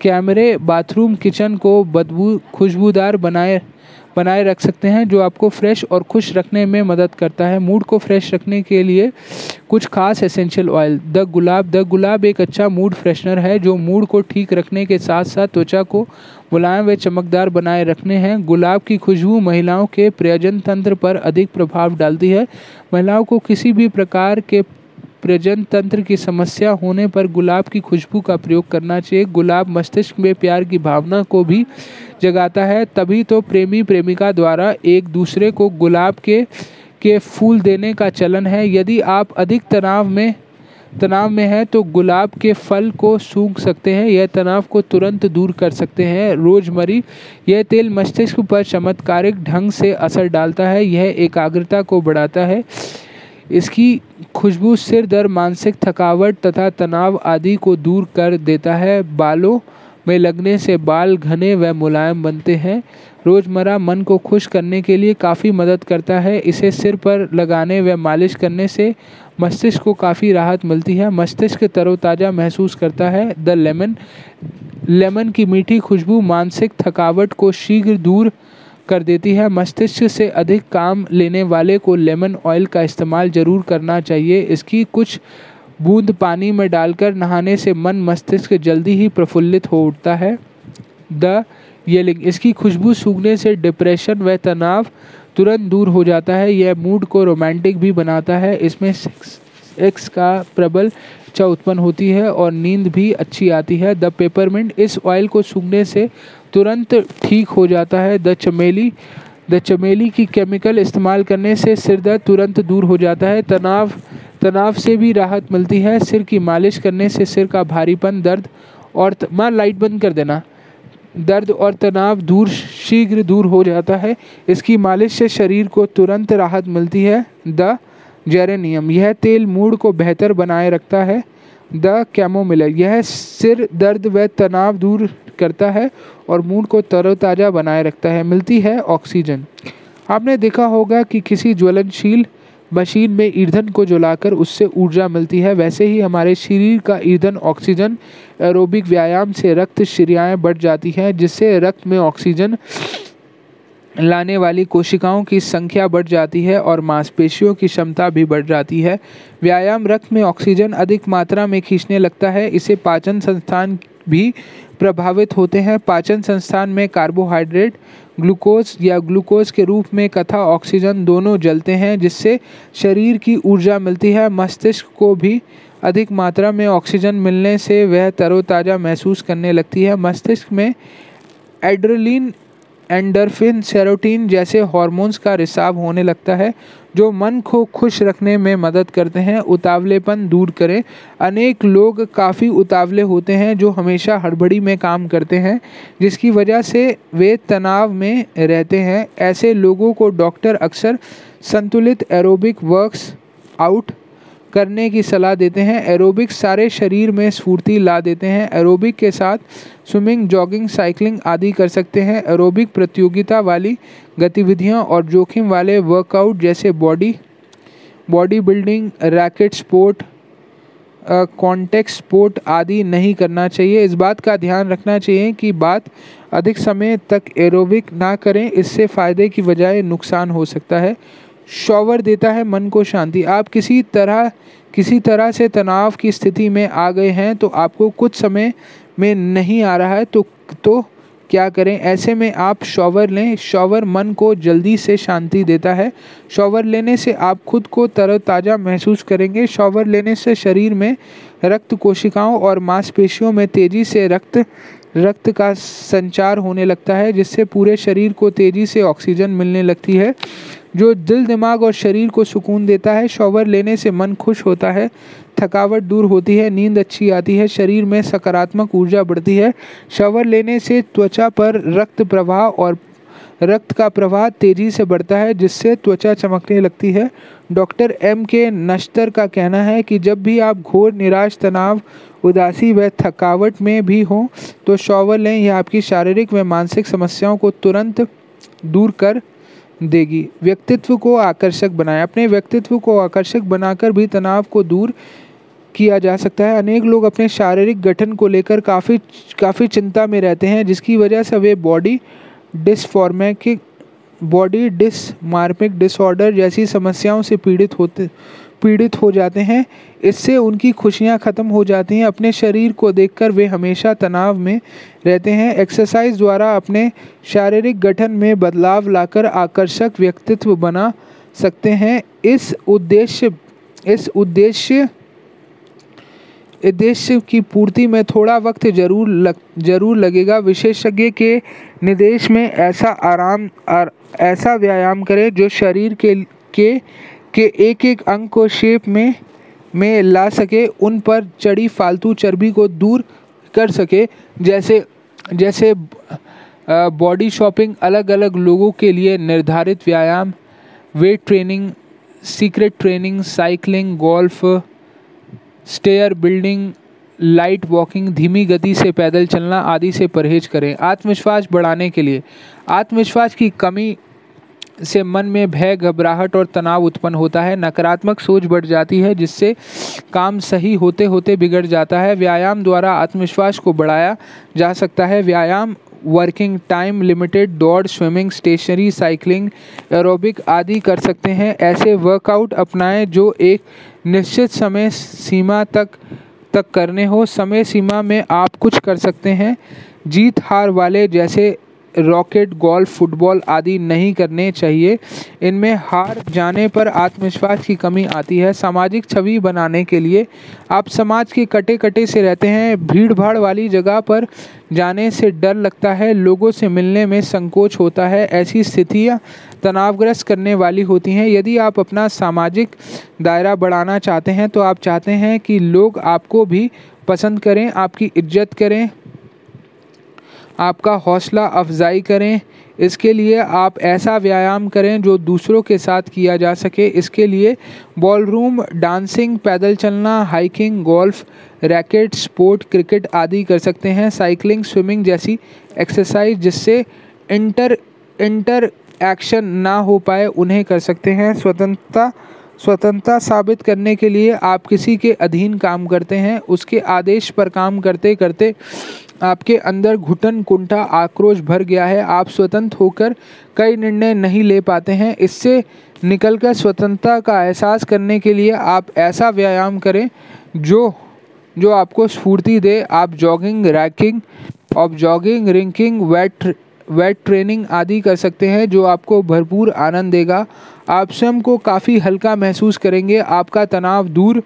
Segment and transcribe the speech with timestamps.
[0.00, 3.60] कैमरे, बाथरूम, किचन को बदबू, खुशबूदार बनाए
[4.16, 7.84] बनाए रख सकते हैं, जो आपको फ्रेश और खुश रखने में मदद करता है। मूड
[7.84, 9.10] को फ्रेश रखने के लिए
[9.68, 14.06] कुछ खास एसेंशियल ऑयल द गुलाब द गुलाब एक अच्छा मूड फ्रेशनर है, जो मूड
[14.06, 16.06] को ठीक रखने के साथ साथ त्वचा को
[16.52, 21.48] मुलायम व चमकदार बनाए रखने हैं। गुलाब की खुशबू महिलाओं के प्रजन तंत्र पर अधिक
[21.50, 22.46] प्रभाव डालती है।
[22.94, 24.62] महिलाओं को किसी भी प्रकार के
[25.22, 30.18] प्रजन तंत्र की समस्या होने पर गुलाब की खुशबू का प्रयोग करना चाहिए। गुलाब मस्तिष्क
[30.18, 31.64] में प्यार की भावना को भी
[32.22, 36.44] जगाता है। तभी तो प्रेमी प्रेमिका द्वारा एक दूसरे को गुलाब के
[37.02, 40.34] के फूल देने का चलन है। यदि आप अधिक तनाव में
[41.00, 45.26] तनाव में है तो गुलाब के फल को सूख सकते हैं। यह तनाव को तुरंत
[45.26, 47.02] दूर कर सकते हैं। रोजमरी
[47.48, 52.62] यह तेल मस्तिष्क पर चमत्कारिक ढंग से असर डालता है। यह एकाग्रता को बढ़ाता है।
[53.50, 54.00] इसकी
[54.34, 59.58] खुशबू, सिर दर्द, मानसिक थकावट तथा तनाव आदि को दूर कर देता है। बालों
[60.08, 62.82] में लगने से बाल घने व मुलायम बनते हैं।
[63.26, 67.80] रोज़मर्रा मन को खुश करने के लिए काफ़ी मदद करता है। इसे सिर पर लगाने
[67.80, 68.94] व मालिश करने से
[69.40, 73.96] मस्तिष्क को काफ़ी राहत मिलती है। मस्तिष्क तरोताज़ा महसूस करता है। द लेमन
[74.88, 78.30] लेमन की मीठी खुशबू मानसिक थकावट को शीघ्र दूर
[78.90, 83.62] कर देती है। मस्तिष्क से अधिक काम लेने वाले को लेमन ऑयल का इस्तेमाल ज़रूर
[83.62, 85.18] करना चाहिए। इसकी कुछ
[85.82, 90.36] बूंद पानी में डालकर नहाने से मन मस्तिष्क जल्दी ही प्रफुल्लित हो उठता है।
[91.12, 91.44] The
[91.88, 92.22] ylang.
[92.22, 94.86] इसकी खुशबू सूखने से डिप्रेशन व तनाव
[95.36, 99.38] तुरंत दूर हो जाता है। यह मूड को रोमांटिक भी बनाता है। इसमें सेक्स
[99.78, 104.72] एक्स का प्रबल इच्छा उत्पन्न होती है और नींद भी अच्छी आती है। The peppermint.
[104.78, 106.08] इस ऑयल को सूंघने से
[106.52, 108.92] तुरंत ठीक हो जाता है। द चमेली
[109.50, 113.92] द चमेली की केमिकल इस्तेमाल करने से सिर दर्द तुरंत दूर हो जाता है। तनाव
[114.40, 118.48] तनाव से भी राहत मिलती है। सिर की मालिश करने से सिर का भारीपन, दर्द
[118.94, 120.40] और माँ, लाइट बंद कर देना।
[121.18, 124.16] दर्द और तनाव दूर, शीघ्र दूर हो जाता है।
[124.48, 127.76] इसकी मालिश से शरीर को तुरंत राहत मिलती है। द
[128.28, 131.22] जेरेनियम यह तेल मूड को बेहतर बनाए रखता है।
[131.70, 135.08] द कैमोमिलर, यह सिर दर्द व तनाव दूर
[135.42, 135.90] करता है
[136.28, 139.44] और मूड को तरोताज़ा बनाए रखता है, मिलती है ऑक्सीजन
[140.08, 142.26] आपने देखा होगा कि किसी ज्वलनशील
[142.70, 147.36] मशीन में ईंधन को जलाकर उससे ऊर्जा मिलती है। वैसे ही हमारे शरीर का ईंधन
[147.44, 147.96] ऑक्सीजन
[148.40, 152.56] एरोबिक व्यायाम से रक्त श्रियाएँ बढ़ जाती हैं, जिससे रक्त में ऑक्सीजन
[153.92, 158.80] लाने वाली कोशिकाओं की संख्या बढ़ जाती है और मांसपेशियों की क्षमता भी बढ़ जाती
[158.80, 158.98] है।
[159.42, 164.32] व्यायाम रक्त में ऑक्सीजन अधिक मात्रा में खींचने लगता है। इसे पाचन संस्थान भी
[164.80, 167.74] प्रभावित होते हैं। पाचन संस्थान में कार्बोहाइड्रेट,
[168.20, 172.38] ग्लूकोज या ग्लूकोज के रूप में कथा, ऑक्सीजन दोनों जलते हैं, जिससे
[172.74, 175.40] शरीर की ऊर्जा मिलती है। मस्तिष्क को भी
[175.82, 180.74] अधिक मात्रा में ऑक्सीजन मिलने से वह तरोताज़ा महसूस करने लगती है। मस्तिष्क में
[181.64, 182.32] एड्रेलिन
[182.90, 186.54] एंडरफिन सेरोटीन जैसे हार्मोन्स का रिसाव होने लगता है,
[186.96, 190.82] जो मन को खुश रखने में मदद करते हैं। उतावलेपन दूर करें।
[191.20, 195.60] अनेक लोग काफ़ी उतावले होते हैं, जो हमेशा हड़बड़ी में काम करते हैं,
[196.00, 200.98] जिसकी वजह से वे तनाव में रहते हैं। ऐसे लोगों को डॉक्टर अक्सर
[201.42, 203.14] संतुलित एरोबिक वर्क्स
[203.60, 203.92] आउट
[204.52, 209.10] करने की सलाह देते हैं। एरोबिक सारे शरीर में स्फूर्ति ला देते हैं। एरोबिक के
[209.10, 209.38] साथ
[209.86, 213.76] स्विमिंग, जॉगिंग, साइकिलिंग आदि कर सकते हैं। एरोबिक प्रतियोगिता वाली
[214.20, 217.14] गतिविधियाँ और जोखिम वाले वर्कआउट जैसे body
[218.10, 220.02] body building racket sport
[221.38, 225.84] contact sport आदि नहीं करना चाहिए। इस बात का ध्यान रखना चाहिए कि बात
[226.32, 230.94] अधिक समय तक एरोबिक ना करें। इससे फ़ायदे की बजाय नुकसान हो सकता है।
[231.50, 234.30] शॉवर देता है मन को शांति। आप किसी तरह
[234.74, 238.52] किसी तरह से तनाव की स्थिति में आ गए हैं तो आपको कुछ समय
[238.98, 240.26] में नहीं आ रहा है तो
[240.64, 240.82] तो
[241.30, 241.78] क्या करें?
[241.78, 245.90] ऐसे में आप शॉवर लें। शॉवर मन को जल्दी से शांति देता है।
[246.30, 250.96] शॉवर लेने से आप खुद को तरोताज़ा महसूस करेंगे। शॉवर लेने से शरीर में
[251.44, 254.44] रक्त कोशिकाओं और मांसपेशियों में तेज़ी से रक्त
[254.96, 259.96] रक्त का संचार होने लगता है, जिससे पूरे शरीर को तेज़ी से ऑक्सीजन मिलने लगती
[259.96, 260.14] है।
[260.74, 264.70] जो दिल, दिमाग और शरीर को सुकून देता है शॉवर लेने से मन खुश होता
[264.72, 264.88] है,
[265.40, 269.52] थकावट दूर होती है, नींद अच्छी आती है, शरीर में सकारात्मक ऊर्जा बढ़ती है।
[269.90, 272.76] शॉवर लेने से त्वचा पर रक्त प्रवाह और
[273.42, 277.10] रक्त का प्रवाह तेज़ी से बढ़ता है, जिससे त्वचा चमकने लगती है।
[277.52, 281.80] डॉक्टर एम के नश्तर का कहना है कि जब भी आप घोर, निराश, तनाव,
[282.24, 284.26] उदासी व थकावट में भी हों
[284.66, 288.06] तो शॉवर लें, यह आपकी शारीरिक व मानसिक समस्याओं को तुरंत
[288.66, 289.20] दूर कर
[289.82, 294.92] देगी। व्यक्तित्व को आकर्षक बनाए। अपने व्यक्तित्व को आकर्षक बनाकर भी तनाव को दूर
[295.74, 298.98] किया जा सकता है। अनेक लोग अपने शारीरिक गठन को लेकर काफ़ी
[299.38, 302.00] काफ़ी चिंता में रहते हैं, जिसकी वजह से वे body
[302.56, 303.60] dysmorphic,
[304.24, 308.10] body dysmorphic disorder जैसी समस्याओं से पीड़ित होते
[308.62, 309.64] पीड़ित हो जाते हैं,
[310.02, 314.60] इससे उनकी खुशियाँ ख़त्म हो जाती हैं। अपने शरीर को देखकर वे हमेशा तनाव में
[315.06, 316.90] रहते हैं। एक्सरसाइज द्वारा अपने
[317.24, 320.92] शारीरिक गठन में बदलाव लाकर आकर्षक व्यक्तित्व बना
[321.36, 323.30] सकते हैं। इस उद्देश्य
[323.86, 324.88] इस उद्देश्य
[326.60, 331.36] उद्देश्य की पूर्ति में थोड़ा वक्त ज़रूर लग, ज़रूर लगेगा। विशेषज्ञ के
[331.84, 336.14] निर्देश में ऐसा आराम और ऐसा व्यायाम करें जो शरीर के
[336.54, 336.74] के
[337.34, 339.14] के एक एक अंग को शेप में
[339.74, 343.04] में ला सके, उन पर चढ़ी फालतू चर्बी को दूर
[343.54, 344.06] कर सके,
[344.40, 344.84] जैसे
[345.32, 345.74] जैसे
[346.70, 350.32] बॉडी शॉपिंग अलग अलग लोगों के लिए निर्धारित व्यायाम,
[350.94, 351.70] weight training,
[352.22, 354.44] circuit training, cycling, golf,
[355.66, 356.72] stair building,
[357.18, 362.22] light walking, धीमी गति से पैदल चलना आदि से परहेज करें। आत्मविश्वास बढ़ाने के लिए।
[362.68, 363.96] आत्मविश्वास की कमी
[364.84, 369.14] से मन में भय, घबराहट और तनाव उत्पन्न होता है। नकारात्मक सोच बढ़ जाती है,
[369.14, 369.56] जिससे
[370.12, 374.16] काम सही होते होते बिगड़ जाता है। व्यायाम द्वारा आत्मविश्वास को बढ़ाया
[374.56, 379.50] जा सकता है। व्यायाम, वर्किंग टाइम लिमिटेड, दौड़, स्विमिंग, स्टेशनरी, साइकिलिंग,
[379.92, 383.62] एरोबिक आदि कर सकते हैं। ऐसे वर्कआउट अपनाएँ जो एक
[384.06, 385.88] निश्चित समय सीमा तक
[386.52, 389.56] तक करने हो। समय सीमा में आप कुछ कर सकते हैं।
[390.08, 391.58] जीत हार वाले जैसे
[391.94, 394.98] रॉकेट, गोल्फ, फुटबॉल आदि नहीं करने चाहिए।
[395.42, 400.26] इनमें हार जाने पर आत्मविश्वास की कमी आती है। सामाजिक छवि बनाने के लिए
[400.70, 404.26] आप समाज के कटे कटे से रहते हैं। भीड़ भाड़ वाली जगह पर
[404.72, 409.18] जाने से डर लगता है। लोगों से मिलने में संकोच होता है। ऐसी स्थितियाँ
[409.62, 412.76] तनावग्रस्त करने वाली होती हैं। यदि आप अपना सामाजिक
[413.22, 416.70] दायरा बढ़ाना चाहते हैं तो आप चाहते हैं कि लोग आपको भी
[417.08, 418.88] पसंद करें, आपकी इज़्ज़त करें।
[420.60, 422.40] आपका हौसला अफजाई करें।
[422.78, 427.56] इसके लिए आप ऐसा व्यायाम करें जो दूसरों के साथ किया जा सके। इसके लिए
[427.98, 431.24] बॉलरूम डांसिंग पैदल चलना hiking golf
[431.64, 435.38] racket sport cricket आदि कर सकते हैं। साइकिलिंग स्विमिंग जैसी
[435.78, 436.84] एक्सरसाइज जिससे
[437.30, 437.76] इंटर
[438.18, 438.70] इंटर
[439.02, 442.12] एक्शन ना हो पाए, उन्हें कर सकते हैं। स्वतंत्रता
[442.58, 447.48] स्वतंत्रता साबित करने के लिए आप किसी के अधीन काम करते हैं। उसके आदेश पर
[447.48, 448.54] काम करते करते
[449.22, 453.14] आपके अंदर घुटन कुंठा आक्रोश भर गया है, आप स्वतंत्र होकर
[453.56, 455.62] कई निर्णय नहीं ले पाते हैं। इससे
[456.04, 460.08] निकलकर स्वतंत्रता का एहसास करने के लिए आप ऐसा व्यायाम करें
[460.56, 460.92] जो
[461.56, 464.20] जो आपको स्फूर्ति दे। आप जॉगिंग रैकिंग
[464.76, 466.54] और जॉगिंग रिंकिंग वेट
[466.90, 470.46] वेट ट्रेनिंग आदि कर सकते हैं, जो आपको भरपूर आनंद देगा।
[470.88, 474.42] आप स्वयं को काफ़ी हल्का महसूस करेंगे। आपका तनाव दूर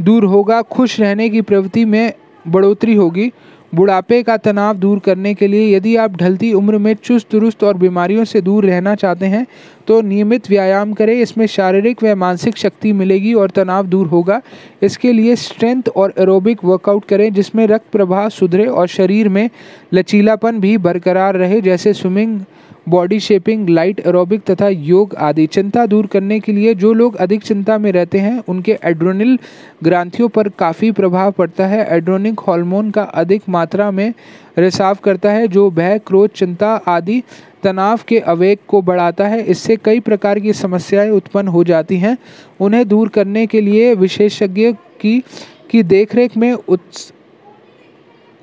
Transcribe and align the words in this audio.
दूर 0.00 0.24
होगा। 0.24 0.62
खुश 0.62 1.00
रहने 1.00 1.28
की 1.28 1.40
प्रवृत्ति 1.40 1.84
में 1.84 2.12
बढ़ोतरी 2.48 2.94
होगी। 2.94 3.30
बुढ़ापे 3.72 4.22
का 4.22 4.36
तनाव 4.36 4.76
दूर 4.76 4.98
करने 4.98 5.32
के 5.34 5.46
लिए 5.46 5.76
यदि 5.76 5.94
आप 5.96 6.16
ढलती 6.16 6.52
उम्र 6.52 6.78
में 6.78 6.94
चुस्त, 6.94 7.30
दुरुस्त 7.32 7.64
और 7.64 7.76
बीमारियों 7.76 8.24
से 8.24 8.40
दूर 8.40 8.64
रहना 8.64 8.94
चाहते 8.94 9.26
हैं 9.26 9.46
तो 9.88 10.00
नियमित 10.00 10.48
व्यायाम 10.50 10.92
करें। 10.92 11.14
इसमें 11.14 11.46
शारीरिक 11.46 12.02
व 12.04 12.14
मानसिक 12.16 12.56
शक्ति 12.56 12.92
मिलेगी 12.92 13.34
और 13.34 13.50
तनाव 13.50 13.86
दूर 13.86 14.06
होगा। 14.06 14.40
इसके 14.82 15.12
लिए 15.12 15.36
स्ट्रेंथ 15.36 15.88
और 15.96 16.14
एरोबिक 16.18 16.64
वर्कआउट 16.64 17.04
करें, 17.04 17.32
जिसमें 17.32 17.66
रक्त 17.66 17.90
प्रवाह 17.92 18.28
सुधरे 18.28 18.66
और 18.66 18.86
शरीर 18.88 19.28
में 19.28 19.48
लचीलापन 19.94 20.60
भी 20.60 20.76
बरकरार 20.78 21.36
रहे, 21.36 21.60
जैसे 21.60 21.92
swimming 21.92 22.40
body 22.88 23.18
shaping 23.20 23.68
light 23.68 24.00
aerobic 24.00 24.42
तथा 24.50 24.68
योग 24.68 25.14
आदि। 25.14 25.46
चिंता 25.46 25.84
दूर 25.86 26.06
करने 26.06 26.38
के 26.40 26.52
लिए 26.52 26.74
जो 26.74 26.92
लोग 26.92 27.16
अधिक 27.16 27.42
चिंता 27.42 27.78
में 27.78 27.90
रहते 27.92 28.18
हैं, 28.18 28.42
उनके 28.48 28.78
एड्रोनिल 28.84 29.38
ग्रांथियों 29.84 30.28
पर 30.28 30.48
काफ़ी 30.48 30.90
प्रभाव 30.92 31.32
पड़ता 31.32 31.66
है। 31.66 31.84
एड्रोनिक 31.88 32.40
हार्मोन 32.40 32.90
का 32.90 33.02
अधिक 33.02 33.42
मात्रा 33.48 33.90
में 33.90 34.12
रिसाव 34.58 34.96
करता 35.04 35.30
है, 35.30 35.48
जो 35.48 35.70
भय, 35.70 36.00
क्रोध, 36.06 36.30
चिंता 36.30 36.74
आदि 36.86 37.22
तनाव 37.62 38.00
के 38.08 38.18
अवेग 38.18 38.58
को 38.68 38.82
बढ़ाता 38.82 39.26
है। 39.26 39.42
इससे 39.42 39.76
कई 39.76 40.00
प्रकार 40.00 40.40
की 40.40 40.52
समस्याएँ 40.52 41.10
उत्पन्न 41.10 41.48
हो 41.48 41.64
जाती 41.64 41.96
हैं। 41.96 42.16
उन्हें 42.60 42.88
दूर 42.88 43.08
करने 43.08 43.46
के 43.46 43.60
लिए 43.60 43.94
विशेषज्ञ 43.94 44.72
की 45.00 45.22
की 45.70 45.82
देखरेख 45.82 46.36
में 46.36 46.52
उत्स 46.52 47.12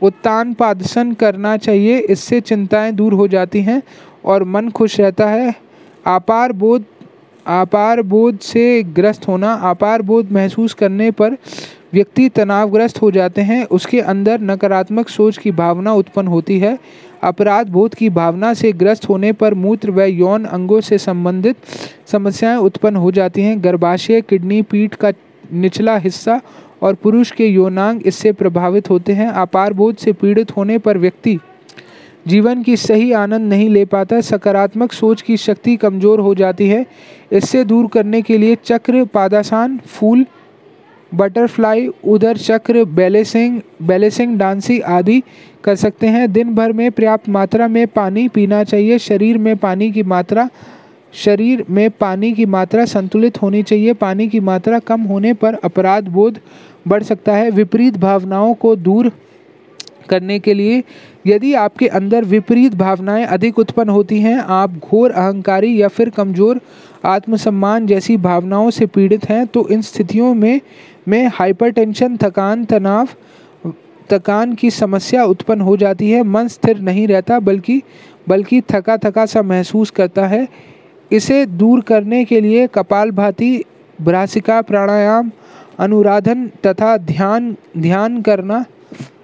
उत्तान 0.01 0.53
पादसन 0.53 1.13
करना 1.13 1.57
चाहिए। 1.57 1.97
इससे 1.97 2.41
चिंताएँ 2.41 2.91
दूर 2.91 3.13
हो 3.13 3.27
जाती 3.27 3.61
हैं। 3.61 3.81
और 4.26 4.43
मन 4.43 4.69
खुश 4.69 4.99
रहता 4.99 5.27
है। 5.27 5.56
आपार 6.07 6.52
बोध 6.52 6.84
आपार 7.45 8.02
बोध 8.02 8.38
से 8.39 8.84
ग्रस्त 8.84 9.27
होना, 9.27 9.52
आपार 9.53 10.02
बोध 10.02 10.31
महसूस 10.31 10.73
करने 10.73 11.10
पर 11.11 11.38
व्यक्ति 11.93 12.27
तनावग्रस्त 12.30 13.02
हो 13.02 13.11
जाते 13.11 13.41
हैं। 13.41 13.64
उसके 13.65 13.99
अंदर 14.02 14.41
नकारात्मक 14.41 15.10
सोच 15.10 15.38
की 15.38 15.52
भावना 15.52 15.93
उत्पन्न 15.93 16.27
होती 16.27 16.60
है। 16.60 16.77
अपराध 17.23 17.69
बोध 17.69 17.95
की 17.95 18.10
भावना 18.10 18.53
से 18.53 18.72
ग्रस्त 18.72 19.07
होने 19.10 19.31
पर 19.31 19.53
मूत्र 19.53 19.91
व 19.91 20.02
यौन 20.02 20.45
अंगों 20.45 20.81
से 20.81 20.97
संबंधित 20.97 21.56
समस्याएँ 22.07 22.57
उत्पन्न 22.57 22.95
हो 22.95 23.11
जाती 23.11 23.41
हैं। 23.41 23.64
गर्भाशय, 23.64 24.22
किडनी, 24.22 24.61
पीठ 24.61 24.95
का 24.95 25.11
निचला 25.53 25.97
हिस्सा 25.97 26.41
और 26.81 26.93
पुरुष 26.93 27.31
के 27.31 27.47
यौनांग 27.47 28.02
इससे 28.06 28.31
प्रभावित 28.31 28.89
होते 28.89 29.14
हैं। 29.14 29.27
अपार 29.27 29.73
बोध 29.73 29.95
से 29.95 30.14
पीड़ित 30.14 30.57
होने 30.57 30.77
पर 30.77 30.97
व्यक्ति 30.97 31.39
जीवन 32.26 32.64
की 32.64 32.76
सही 32.77 33.11
आनंद 33.11 33.49
नहीं 33.49 33.69
ले 33.69 33.85
पाता, 33.85 34.22
सकारात्मक 34.22 34.91
सोच 34.91 35.22
की 35.22 35.38
शक्ति 35.38 35.76
कमज़ोर 35.76 36.19
हो 36.19 36.34
जाती 36.35 36.68
है। 36.69 36.85
इससे 37.31 37.64
दूर 37.64 37.88
करने 37.88 38.22
के 38.22 38.38
लिए 38.38 38.56
चक्र, 38.56 39.03
पादासान, 39.06 39.77
फूल, 39.77 40.26
बटरफ्लाई 41.11 41.88
उधर 42.03 42.38
चक्र, 42.38 42.84
बैलेसिंग 42.85 43.60
बैलेसिंग, 43.81 44.38
डांसी 44.38 44.80
आदि 44.80 45.22
कर 45.64 45.76
सकते 45.76 46.07
हैं। 46.07 46.31
दिन 46.31 46.56
भर 46.56 46.72
में 46.73 46.91
पर्याप्त 46.91 47.30
मात्रा 47.30 47.68
में 47.68 47.85
पानी 47.88 48.27
पीना 48.27 48.64
चाहिए। 48.64 48.97
शरीर 48.99 49.38
में 49.38 49.56
पानी 49.57 49.91
की 49.91 50.03
मात्रा, 50.03 50.49
शरीर 51.14 51.65
में 51.69 51.89
पानी 51.91 52.31
की 52.34 52.45
मात्रा 52.45 52.85
संतुलित 52.85 53.41
होनी 53.41 53.64
चाहिए। 53.64 53.93
पानी 53.93 54.27
की 54.27 54.39
मात्रा 54.39 54.80
कम 54.80 55.02
होने 55.02 55.34
पर 55.34 55.53
अपराध 55.53 56.07
बोध 56.07 56.39
बढ़ 56.88 57.03
सकता 57.03 57.35
है। 57.35 57.52
विपरीत 57.52 57.97
भावनाओं 57.97 58.53
को 58.53 58.76
दूर 58.76 59.11
करने 60.06 60.40
के 60.40 60.53
लिए, 60.53 60.84
यदि 61.27 61.53
आपके 61.56 61.88
अंदर 61.90 62.26
विपरीत 62.26 62.76
भावनाएँ 62.76 63.26
अधिक 63.26 63.60
उत्पन्न 63.60 63.90
होती 63.90 64.19
हैं, 64.19 64.38
आप 64.38 64.77
घोर 64.80 65.11
अहंकारी 65.11 65.82
या 65.82 65.88
फिर 65.88 66.10
कमज़ोर 66.10 66.61
आत्मसम्मान 67.06 67.88
जैसी 67.88 68.18
भावनाओं 68.18 68.69
से 68.72 68.86
पीड़ित 68.88 69.30
हैं 69.30 69.45
तो 69.48 69.68
इन 69.69 69.82
स्थितियों 69.84 70.34
में 70.34 70.61
में 71.07 71.27
हाइपरटेंशन 71.34 72.18
थकान, 72.18 72.64
तनाव, 72.65 73.07
थकान 74.10 74.53
की 74.56 74.69
समस्या 74.72 75.23
उत्पन्न 75.26 75.61
हो 75.61 75.76
जाती 75.77 76.10
है। 76.11 76.23
मन 76.23 76.48
स्थिर 76.48 76.80
नहीं 76.80 77.07
रहता, 77.07 77.40
बल्कि 77.40 77.82
बल्कि 78.30 78.61
थका 78.72 78.98
थका 78.98 79.26
सा 79.26 79.41
महसूस 79.41 79.91
करता 79.91 80.27
है। 80.27 80.48
इसे 81.11 81.45
दूर 81.45 81.82
करने 81.82 82.23
के 82.26 82.40
लिए 82.41 82.68
कपाल 82.68 83.11
भाती 83.11 83.64
भ्रासिका 83.99 84.61
प्राणायाम, 84.61 85.32
अनुराधन 85.80 86.48
तथा 86.65 86.95
ध्यान 86.98 87.56
ध्यान 87.77 88.22
करना 88.22 88.64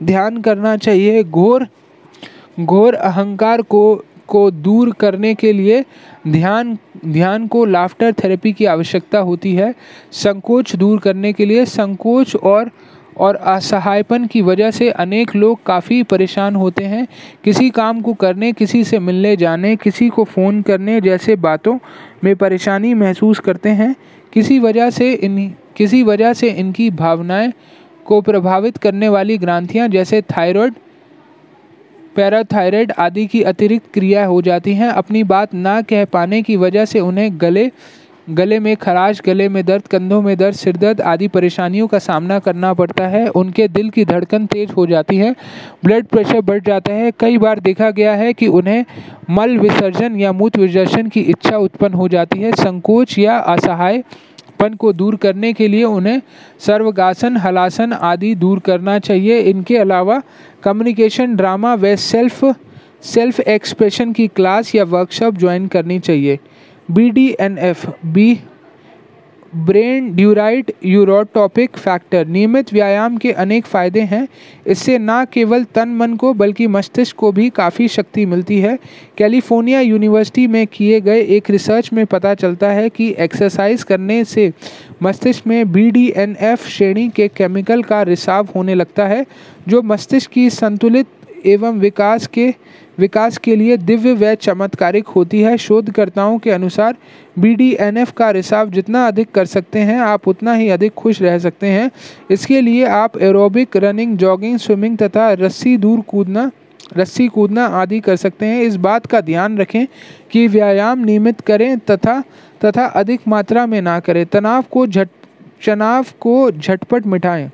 ध्यान 0.04 0.42
करना 0.42 0.78
चाहिए। 0.78 1.24
घोर 1.24 1.68
घोर 2.60 2.94
अहंकार 2.94 3.62
को 3.62 4.06
को 4.28 4.52
दूर 4.52 4.92
करने 4.94 5.34
के 5.36 5.54
लिए 5.54 5.84
ध्यान 6.28 6.78
ध्यान 7.06 7.48
को 7.48 7.66
लाफ्टर 7.66 8.14
थेरेपी 8.14 8.54
की 8.54 8.66
आवश्यकता 8.66 9.20
होती 9.20 9.56
है। 9.56 9.74
संकोच 10.12 10.76
दूर 10.76 11.00
करने 11.00 11.34
के 11.34 11.46
लिए 11.46 11.66
संकोच 11.66 12.36
और 12.36 12.72
और 13.18 13.36
असहायपन 13.36 14.28
की 14.28 14.42
वजह 14.42 14.72
से 14.72 14.90
अनेक 14.90 15.36
लोग 15.36 15.64
काफ़ी 15.66 16.04
परेशान 16.04 16.56
होते 16.56 16.84
हैं। 16.84 17.08
किसी 17.44 17.70
काम 17.70 18.02
को 18.02 18.14
करने, 18.14 18.52
किसी 18.52 18.84
से 18.84 19.00
मिलने, 19.00 19.36
जाने, 19.36 19.76
किसी 19.76 20.10
को 20.10 20.24
फ़ोन 20.24 20.62
करने 20.62 21.02
जैसे 21.02 21.36
बातों 21.36 21.78
में 22.24 22.36
परेशानी 22.36 22.94
महसूस 22.94 23.40
करते 23.40 23.70
हैं। 23.70 23.96
किसी 24.34 24.60
वजह 24.60 24.90
से 24.90 25.14
इन, 25.14 25.56
किसी 25.76 26.04
वजह 26.04 26.34
से 26.34 26.50
इनकी 26.50 26.90
भावनाएँ 26.90 27.54
को 28.06 28.22
प्रभावित 28.22 28.78
करने 28.78 29.10
वाली 29.10 29.38
ग्रांथियाँ, 29.38 29.88
जैसे 29.88 30.22
थायराइड, 30.22 30.74
पैराथायराइड 32.16 32.92
आदि 32.92 33.26
की 33.26 33.42
अतिरिक्त 33.44 33.94
क्रिया 33.94 34.26
हो 34.26 34.42
जाती 34.42 34.74
हैं। 34.74 34.90
अपनी 34.90 35.24
बात 35.24 35.54
ना 35.54 35.82
कह 35.82 36.06
पाने 36.06 36.42
की 36.42 36.56
वजह 36.58 36.86
से 36.86 37.00
उन्हें 37.00 37.32
गले 37.42 37.72
गले 38.30 38.60
में 38.60 38.76
खराश, 38.76 39.22
गले 39.26 39.48
में 39.50 39.66
दर्द, 39.66 39.88
कंधों 39.88 40.22
में 40.22 40.38
दर्द 40.38 40.56
सिर 40.56 40.78
दर्द 40.78 41.02
आदि 41.02 41.28
परेशानियों 41.28 41.88
का 41.88 42.00
सामना 42.00 42.38
करना 42.40 42.74
पड़ता 42.74 43.08
है। 43.08 43.28
उनके 43.28 43.68
दिल 43.68 43.90
की 43.90 44.06
धड़कन 44.06 44.46
तेज 44.46 44.72
हो 44.72 44.86
जाती 44.88 45.18
है, 45.18 45.36
ब्लड 45.86 46.06
प्रेशर 46.06 46.42
बढ़ 46.42 46.62
जाता 46.64 46.94
है। 46.94 47.12
कई 47.20 47.38
बार 47.38 47.60
देखा 47.60 47.90
गया 47.92 48.14
है 48.14 48.34
कि 48.34 48.48
उन्हें 48.48 48.86
मल 49.30 49.58
विसर्जन 49.58 50.16
या 50.16 50.32
मूत्र 50.32 50.60
विसर्जन 50.60 51.08
की 51.08 51.22
इच्छा 51.22 51.58
उत्पन्न 51.58 51.94
हो 51.94 52.08
जाती 52.08 52.40
है। 52.40 52.52
संकोच 52.52 53.18
या 53.20 53.38
असहाय 53.38 54.04
पन 54.62 54.74
को 54.74 54.92
दूर 54.94 55.16
करने 55.16 55.52
के 55.54 55.68
लिए 55.68 55.84
उन्हें 55.84 56.22
सर्वगासन, 56.60 57.38
हलासन 57.38 57.94
आदि 57.94 58.34
दूर 58.36 58.60
करना 58.60 58.98
चाहिए। 59.00 59.40
इनके 59.42 59.78
अलावा 59.78 60.22
कम्युनिकेशन 60.64 61.36
ड्रामा 61.36 61.74
व 61.76 61.96
सेल्फ 61.96 62.44
सेल्फ 63.04 63.40
एक्सप्रेशन 63.40 64.12
की 64.14 64.28
क्लास 64.28 64.74
या 64.76 64.84
वर्कशॉप 64.86 65.38
ज्वाइन 65.38 65.68
करनी 65.68 66.00
चाहिए। 66.00 66.40
B 66.92 67.10
D 67.10 67.28
N 67.40 67.58
F 67.58 67.86
B 68.06 68.40
brain 69.54 70.14
derived 70.16 70.72
neurotrophic 70.86 71.78
factor. 71.78 72.28
नियमित 72.28 72.72
व्यायाम 72.74 73.18
के 73.18 73.32
अनेक 73.32 73.66
फ़ायदे 73.66 74.02
हैं। 74.02 74.28
इससे 74.68 74.98
न 75.00 75.26
केवल 75.34 75.64
तन 75.76 75.90
मन 75.90 76.16
को, 76.16 76.34
बल्कि 76.34 76.68
मस्तिष्क 76.68 77.16
को 77.16 77.32
भी 77.32 77.50
काफ़ी 77.50 77.88
शक्ति 77.88 78.26
मिलती 78.26 78.60
है। 78.60 78.78
कैलिफ़ोर्निया 79.18 79.80
यूनिवर्सिटी 79.80 80.48
में 80.48 80.66
किए 80.68 81.02
गए 81.02 81.22
एक 81.28 81.50
रिसर्च 81.50 81.92
में 81.94 82.06
पता 82.06 82.34
चलता 82.34 82.70
है 82.70 82.90
कि 82.90 83.14
एक्सरसाइज 83.20 83.84
करने 83.84 84.24
से 84.26 84.52
मस्तिष्क 85.04 85.48
में 85.48 85.72
बी 85.72 85.90
डी 85.92 86.12
एन 86.16 86.36
एफ़ 86.42 86.68
श्रेणी 86.70 87.08
के 87.10 87.28
केमिकल 87.28 87.84
का 87.84 88.02
रिसाव 88.04 88.48
होने 88.56 88.76
लगता 88.76 89.08
है, 89.08 89.26
जो 89.68 89.82
मस्तिष्क 89.82 90.32
की 90.32 90.50
संतुलित 90.50 91.08
एवं 91.46 91.80
विकास 91.80 92.28
के 92.28 92.54
विकास 92.98 93.38
के 93.38 93.56
लिए 93.56 93.78
दिव्य 93.78 94.14
व 94.14 94.34
चमत्कारिक 94.36 95.08
होती 95.08 95.42
है। 95.42 95.58
शोधकर्ताओं 95.58 96.38
के 96.38 96.52
अनुसार 96.52 96.96
एफ़ 97.46 98.12
का 98.14 98.32
रिसाव 98.32 98.70
जितना 98.70 99.08
अधिक 99.08 99.32
कर 99.32 99.46
सकते 99.46 99.80
हैं, 99.80 100.00
आप 100.00 100.28
उतना 100.28 100.54
ही 100.54 100.70
अधिक 100.70 100.94
खुश 100.94 101.22
रह 101.22 101.40
सकते 101.40 101.68
हैं। 101.68 101.92
इसके 102.32 102.62
लिए 102.62 102.86
आप 102.86 103.22
एरोबिक, 103.22 103.78
रनिंग, 103.78 104.18
जॉगिंग, 104.18 104.58
स्विमिंग 104.58 104.98
तथा 104.98 105.32
रस्सी 105.34 105.78
दूर 105.78 106.02
कूदना, 106.02 106.52
रस्सी 106.98 107.28
कूदना 107.28 107.66
आदि 107.66 108.00
कर 108.00 108.16
सकते 108.16 108.46
हैं। 108.46 108.62
इस 108.62 108.76
बात 108.76 109.06
का 109.06 109.22
ध्यान 109.22 109.58
रखें 109.58 109.88
कि 110.32 110.48
व्यायाम 110.48 111.00
नियमित 111.00 111.42
करें 111.42 111.78
तथा 111.80 112.24
तथा 112.66 112.86
अधिक 112.86 113.22
मात्रा 113.28 113.66
में 113.66 113.82
ना 113.82 114.00
करें। 114.00 114.26
तनाव 114.26 114.64
को 114.72 114.88
झट 114.88 115.10
तनाव 115.66 116.06
को 116.20 116.52
झटपट 116.52 117.08
मिटाएँ। 117.08 117.52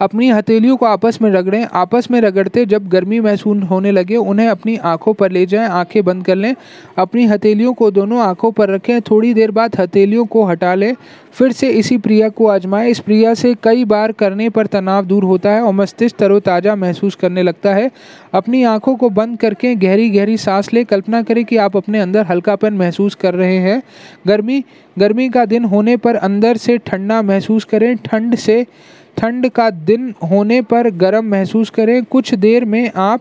अपनी 0.00 0.28
हथेलियों 0.30 0.76
को 0.76 0.86
आपस 0.86 1.18
में 1.22 1.30
रगड़ें। 1.30 1.66
आपस 1.72 2.10
में 2.10 2.20
रगड़ते 2.20 2.64
जब 2.66 2.88
गर्मी 2.88 3.20
महसूस 3.20 3.62
होने 3.70 3.90
लगे, 3.90 4.16
उन्हें 4.16 4.48
अपनी 4.48 4.76
आँखों 4.76 5.12
पर 5.14 5.30
ले 5.30 5.44
जाएँ, 5.46 5.68
आँखें 5.68 6.04
बंद 6.04 6.24
कर 6.24 6.34
लें। 6.34 6.54
अपनी 6.98 7.26
हथेलियों 7.26 7.72
को 7.72 7.90
दोनों 7.90 8.20
आँखों 8.20 8.50
पर 8.52 8.68
रखें। 8.68 9.00
थोड़ी 9.00 9.34
देर 9.34 9.50
बाद 9.50 9.76
हथेलियों 9.80 10.24
को 10.24 10.44
हटा 10.44 10.74
लें। 10.74 10.94
फिर 11.32 11.52
से 11.52 11.68
इसी 11.70 11.98
प्रिया 11.98 12.28
को 12.28 12.46
आजमाएँ। 12.46 12.90
इस 12.90 13.00
प्रिया 13.00 13.34
से 13.34 13.54
कई 13.62 13.84
बार 13.84 14.12
करने 14.12 14.48
पर 14.50 14.66
तनाव 14.66 15.04
दूर 15.04 15.24
होता 15.24 15.50
है 15.50 15.62
और 15.62 15.72
मस्तिष्क 15.72 16.16
तरोताज़ा 16.16 16.76
महसूस 16.76 17.14
करने 17.14 17.42
लगता 17.42 17.74
है। 17.74 17.90
अपनी 18.34 18.62
आँखों 18.64 18.96
को 18.96 19.10
बंद 19.10 19.38
करके 19.38 19.74
गहरी 19.74 20.08
गहरी 20.10 20.36
सांस 20.36 20.72
लें। 20.74 20.84
कल्पना 20.84 21.22
करें 21.22 21.44
कि 21.44 21.56
आप 21.56 21.76
अपने 21.76 22.00
अंदर 22.00 22.26
हल्कापन 22.26 22.74
महसूस 22.74 23.14
कर 23.14 23.34
रहे 23.34 23.58
हैं। 23.58 23.82
गर्मी 24.26 24.64
गर्मी 24.98 25.28
का 25.28 25.44
दिन 25.44 25.64
होने 25.64 25.96
पर 25.96 26.14
अंदर 26.14 26.56
से 26.56 26.78
ठंडा 26.78 27.22
महसूस 27.22 27.64
करें। 27.64 27.96
ठंड 27.96 28.34
से 28.34 28.66
ठंड 29.20 29.48
का 29.48 29.70
दिन 29.70 30.14
होने 30.30 30.60
पर 30.62 30.90
गर्म 30.90 31.24
महसूस 31.24 31.70
करें। 31.70 32.04
कुछ 32.04 32.34
देर 32.34 32.64
में 32.64 32.90
आप 32.96 33.20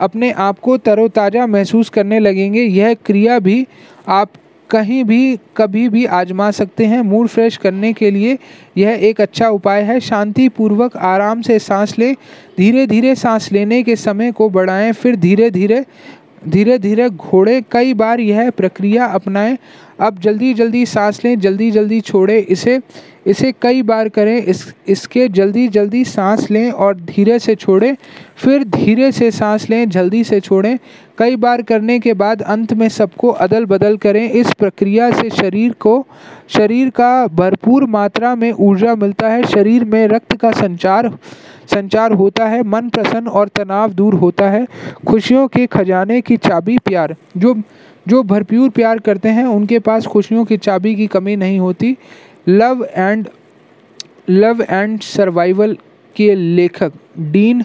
अपने 0.00 0.30
आप 0.32 0.58
को 0.58 0.76
तरोताज़ा 0.76 1.46
महसूस 1.46 1.88
करने 1.88 2.18
लगेंगे। 2.18 2.62
यह 2.62 2.94
क्रिया 2.94 3.38
भी 3.38 3.66
आप 4.08 4.30
कहीं 4.70 5.04
भी, 5.04 5.38
कभी 5.56 5.88
भी 5.88 6.04
आजमा 6.06 6.50
सकते 6.50 6.84
हैं। 6.86 7.00
मूड 7.00 7.28
फ्रेश 7.28 7.56
करने 7.56 7.92
के 7.92 8.10
लिए 8.10 8.38
यह 8.78 8.98
एक 9.02 9.20
अच्छा 9.20 9.48
उपाय 9.48 9.82
है। 9.82 9.98
शांति 10.00 10.48
पूर्वक 10.48 10.96
आराम 10.96 11.42
से 11.42 11.58
सांस 11.58 11.98
लें। 11.98 12.14
धीरे 12.58 12.86
धीरे 12.86 13.14
सांस 13.14 13.52
लेने 13.52 13.82
के 13.82 13.96
समय 13.96 14.32
को 14.32 14.48
बढ़ाएँ। 14.48 14.92
फिर 14.92 15.16
धीरे 15.16 15.50
धीरे 15.50 15.84
धीरे 16.48 16.78
धीरे 16.78 17.08
घोड़े। 17.10 17.60
कई 17.72 17.94
बार 17.94 18.20
यह 18.20 18.50
प्रक्रिया 18.50 19.06
अपनाएँ। 19.06 19.56
अब 20.00 20.18
जल्दी 20.18 20.54
जल्दी 20.54 20.86
सांस 20.86 21.24
लें, 21.24 21.40
जल्दी 21.40 21.70
जल्दी 21.70 22.00
छोड़ें, 22.00 22.38
इसे 22.38 22.80
इसे 23.26 23.52
कई 23.62 23.82
बार 23.82 24.08
करें, 24.08 24.42
इस, 24.42 24.74
इसके 24.88 25.28
जल्दी 25.28 25.68
जल्दी 25.68 26.04
सांस 26.04 26.50
लें 26.50 26.70
और 26.70 26.94
धीरे 26.96 27.38
से 27.38 27.54
छोड़ें, 27.54 27.96
फिर 28.36 28.64
धीरे 28.64 29.12
से 29.12 29.30
सांस 29.30 29.70
लें, 29.70 29.88
जल्दी 29.88 30.24
से 30.24 30.40
छोड़ें। 30.40 30.78
कई 31.18 31.36
बार 31.36 31.62
करने 31.62 31.98
के 31.98 32.12
बाद 32.12 32.42
अंत 32.42 32.72
में 32.72 32.88
सबको 32.88 33.28
अदल 33.28 33.64
बदल 33.64 33.96
करें। 33.96 34.30
इस 34.30 34.52
प्रक्रिया 34.52 35.10
से 35.10 35.30
शरीर 35.30 35.72
को, 35.72 36.06
शरीर 36.48 36.90
का 36.90 37.26
भरपूर 37.26 37.84
मात्रा 37.86 38.34
में 38.34 38.52
ऊर्जा 38.52 38.94
मिलता 38.94 39.28
है। 39.28 39.42
शरीर 39.42 39.84
में 39.84 40.06
रक्त 40.08 40.36
का 40.36 40.52
संचार 40.52 41.18
संचार 41.70 42.12
होता 42.12 42.46
है, 42.46 42.62
मन 42.62 42.88
प्रसन्न 42.88 43.28
और 43.28 43.48
तनाव 43.48 43.92
दूर 43.92 44.14
होता 44.14 44.50
है। 44.50 44.66
खुशियों 45.06 45.48
के 45.48 45.66
खजाने 45.66 46.20
की 46.20 46.36
चाबी 46.36 46.78
प्यार, 46.78 47.16
जो 47.36 47.54
जो 48.08 48.22
भरपूर 48.22 48.70
प्यार 48.70 48.98
करते 48.98 49.28
हैं, 49.28 49.44
उनके 49.44 49.78
पास 49.78 50.06
खुशियों 50.06 50.44
की 50.44 50.56
चाबी 50.56 50.94
की 50.94 51.06
कमी 51.06 51.36
नहीं 51.36 51.58
होती। 51.58 51.96
Love 52.48 52.86
and 52.96 53.28
love 54.30 54.62
and 54.62 55.00
survival 55.00 55.76
के 56.16 56.34
लेखक 56.34 56.92
डीन 57.18 57.64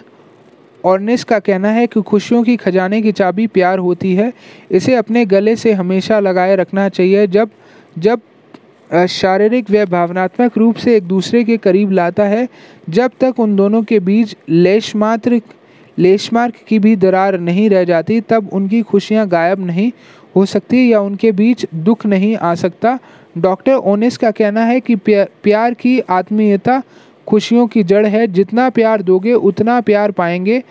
ऑर्नेस 0.84 1.24
का 1.24 1.38
कहना 1.38 1.68
है 1.68 1.86
कि 1.86 2.02
खुशियों 2.02 2.42
की 2.42 2.56
खजाने 2.56 3.00
की 3.02 3.12
चाबी 3.12 3.46
प्यार 3.46 3.78
होती 3.78 4.14
है। 4.14 4.32
इसे 4.70 4.94
अपने 4.94 5.24
गले 5.26 5.56
से 5.56 5.72
हमेशा 5.72 6.20
लगाए 6.20 6.56
रखना 6.56 6.88
चाहिए, 6.88 7.26
जब 7.26 7.50
जब 7.98 8.20
शारीरिक 9.08 9.70
व 9.70 9.84
भावनात्मक 9.84 10.58
रूप 10.58 10.76
से 10.76 10.96
एक 10.96 11.04
दूसरे 11.04 11.42
के 11.44 11.56
करीब 11.56 11.90
लाता 11.90 12.24
है, 12.24 12.48
जब 12.90 13.12
तक 13.20 13.40
उन 13.40 13.56
दोनों 13.56 13.82
के 13.82 14.00
बीच 14.00 14.36
लेश 14.48 14.94
मात्र 14.96 15.40
लेशमार्क 15.98 16.54
की 16.68 16.78
भी 16.78 16.94
दरार 16.96 17.38
नहीं 17.40 17.68
रह 17.70 17.84
जाती, 17.84 18.20
तब 18.20 18.48
उनकी 18.52 18.82
खुशियाँ 18.82 19.26
गायब 19.28 19.66
नहीं 19.66 19.90
हो 20.36 20.44
सकती 20.46 20.76
है 20.76 20.84
या 20.84 21.00
उनके 21.00 21.32
बीच 21.32 21.66
दुख 21.74 22.06
नहीं 22.06 22.36
आ 22.36 22.54
सकता। 22.54 22.98
डॉक्टर 23.38 23.72
ओनेस 23.72 24.16
का 24.16 24.30
कहना 24.30 24.64
है 24.64 24.80
कि 24.80 24.96
प्यार 25.06 25.74
की 25.74 25.98
आत्मीयता 26.00 26.82
खुशियों 27.26 27.66
की 27.66 27.82
जड़ 27.84 28.06
है। 28.06 28.26
जितना 28.28 28.68
प्यार 28.70 29.02
दोगे, 29.02 29.32
उतना 29.32 29.80
प्यार 29.80 30.10
पाएँगे। 30.12 30.62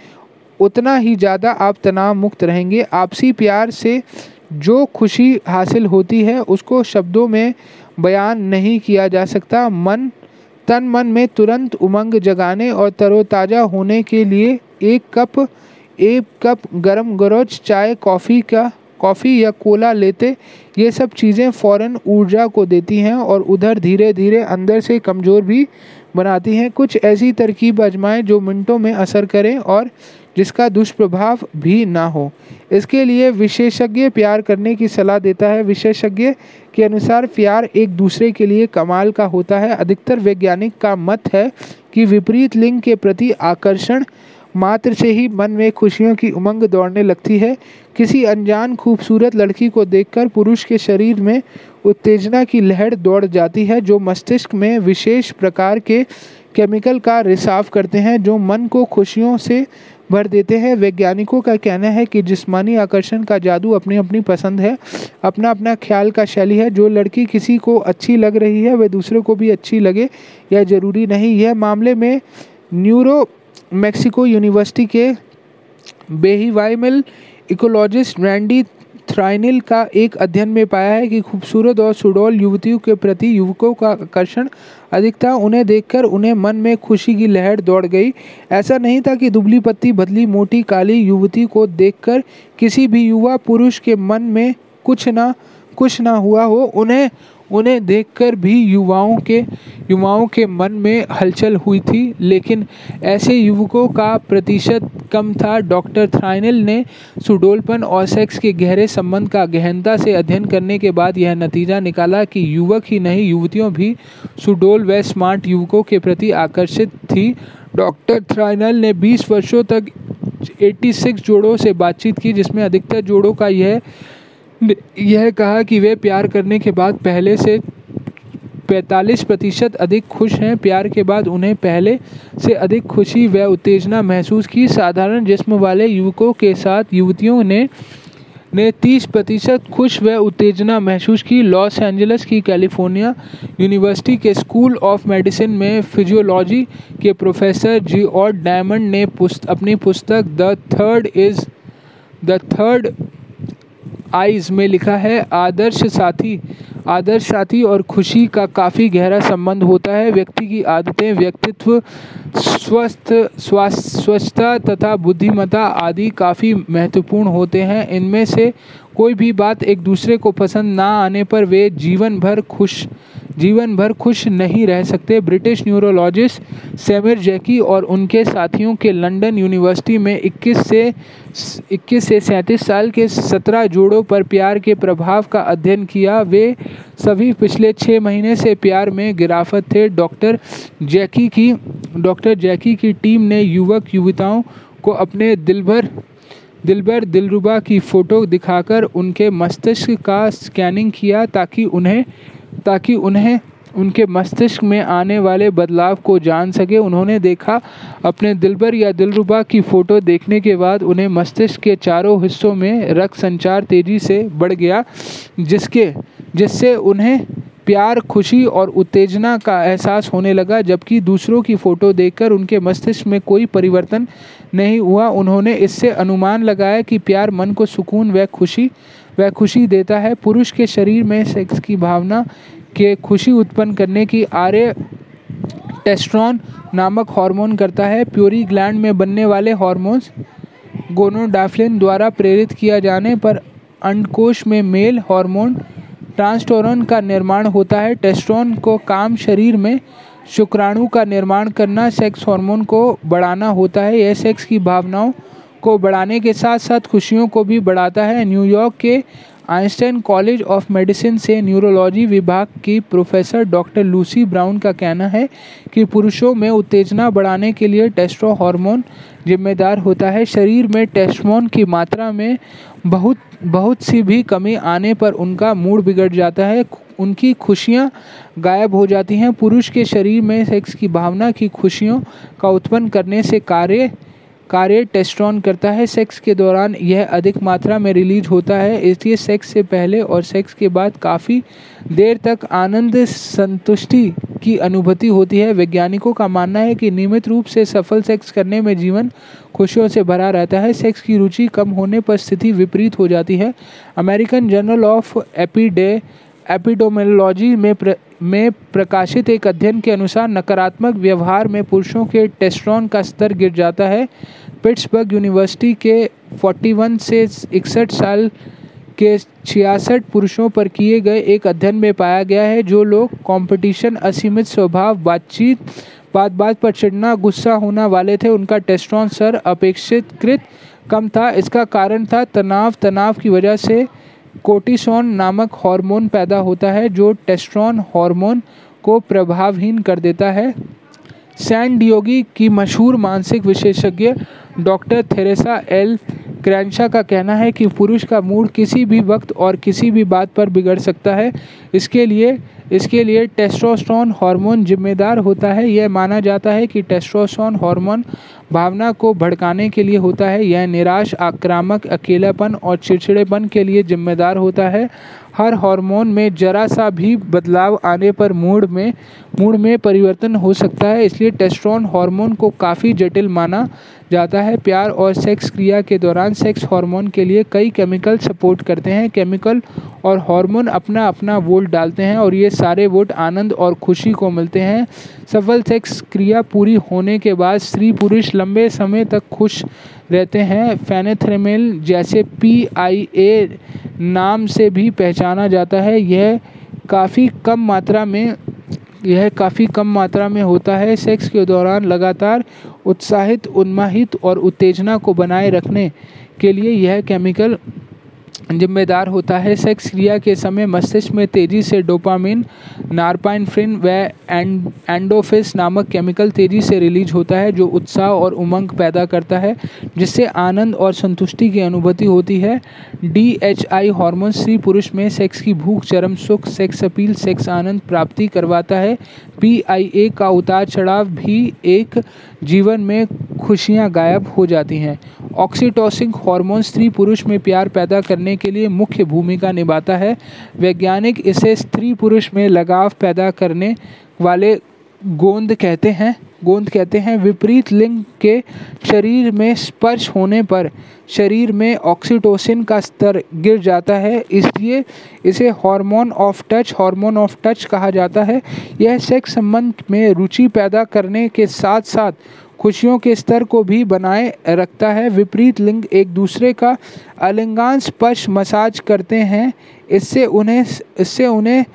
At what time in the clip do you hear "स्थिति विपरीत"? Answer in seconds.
302.18-303.00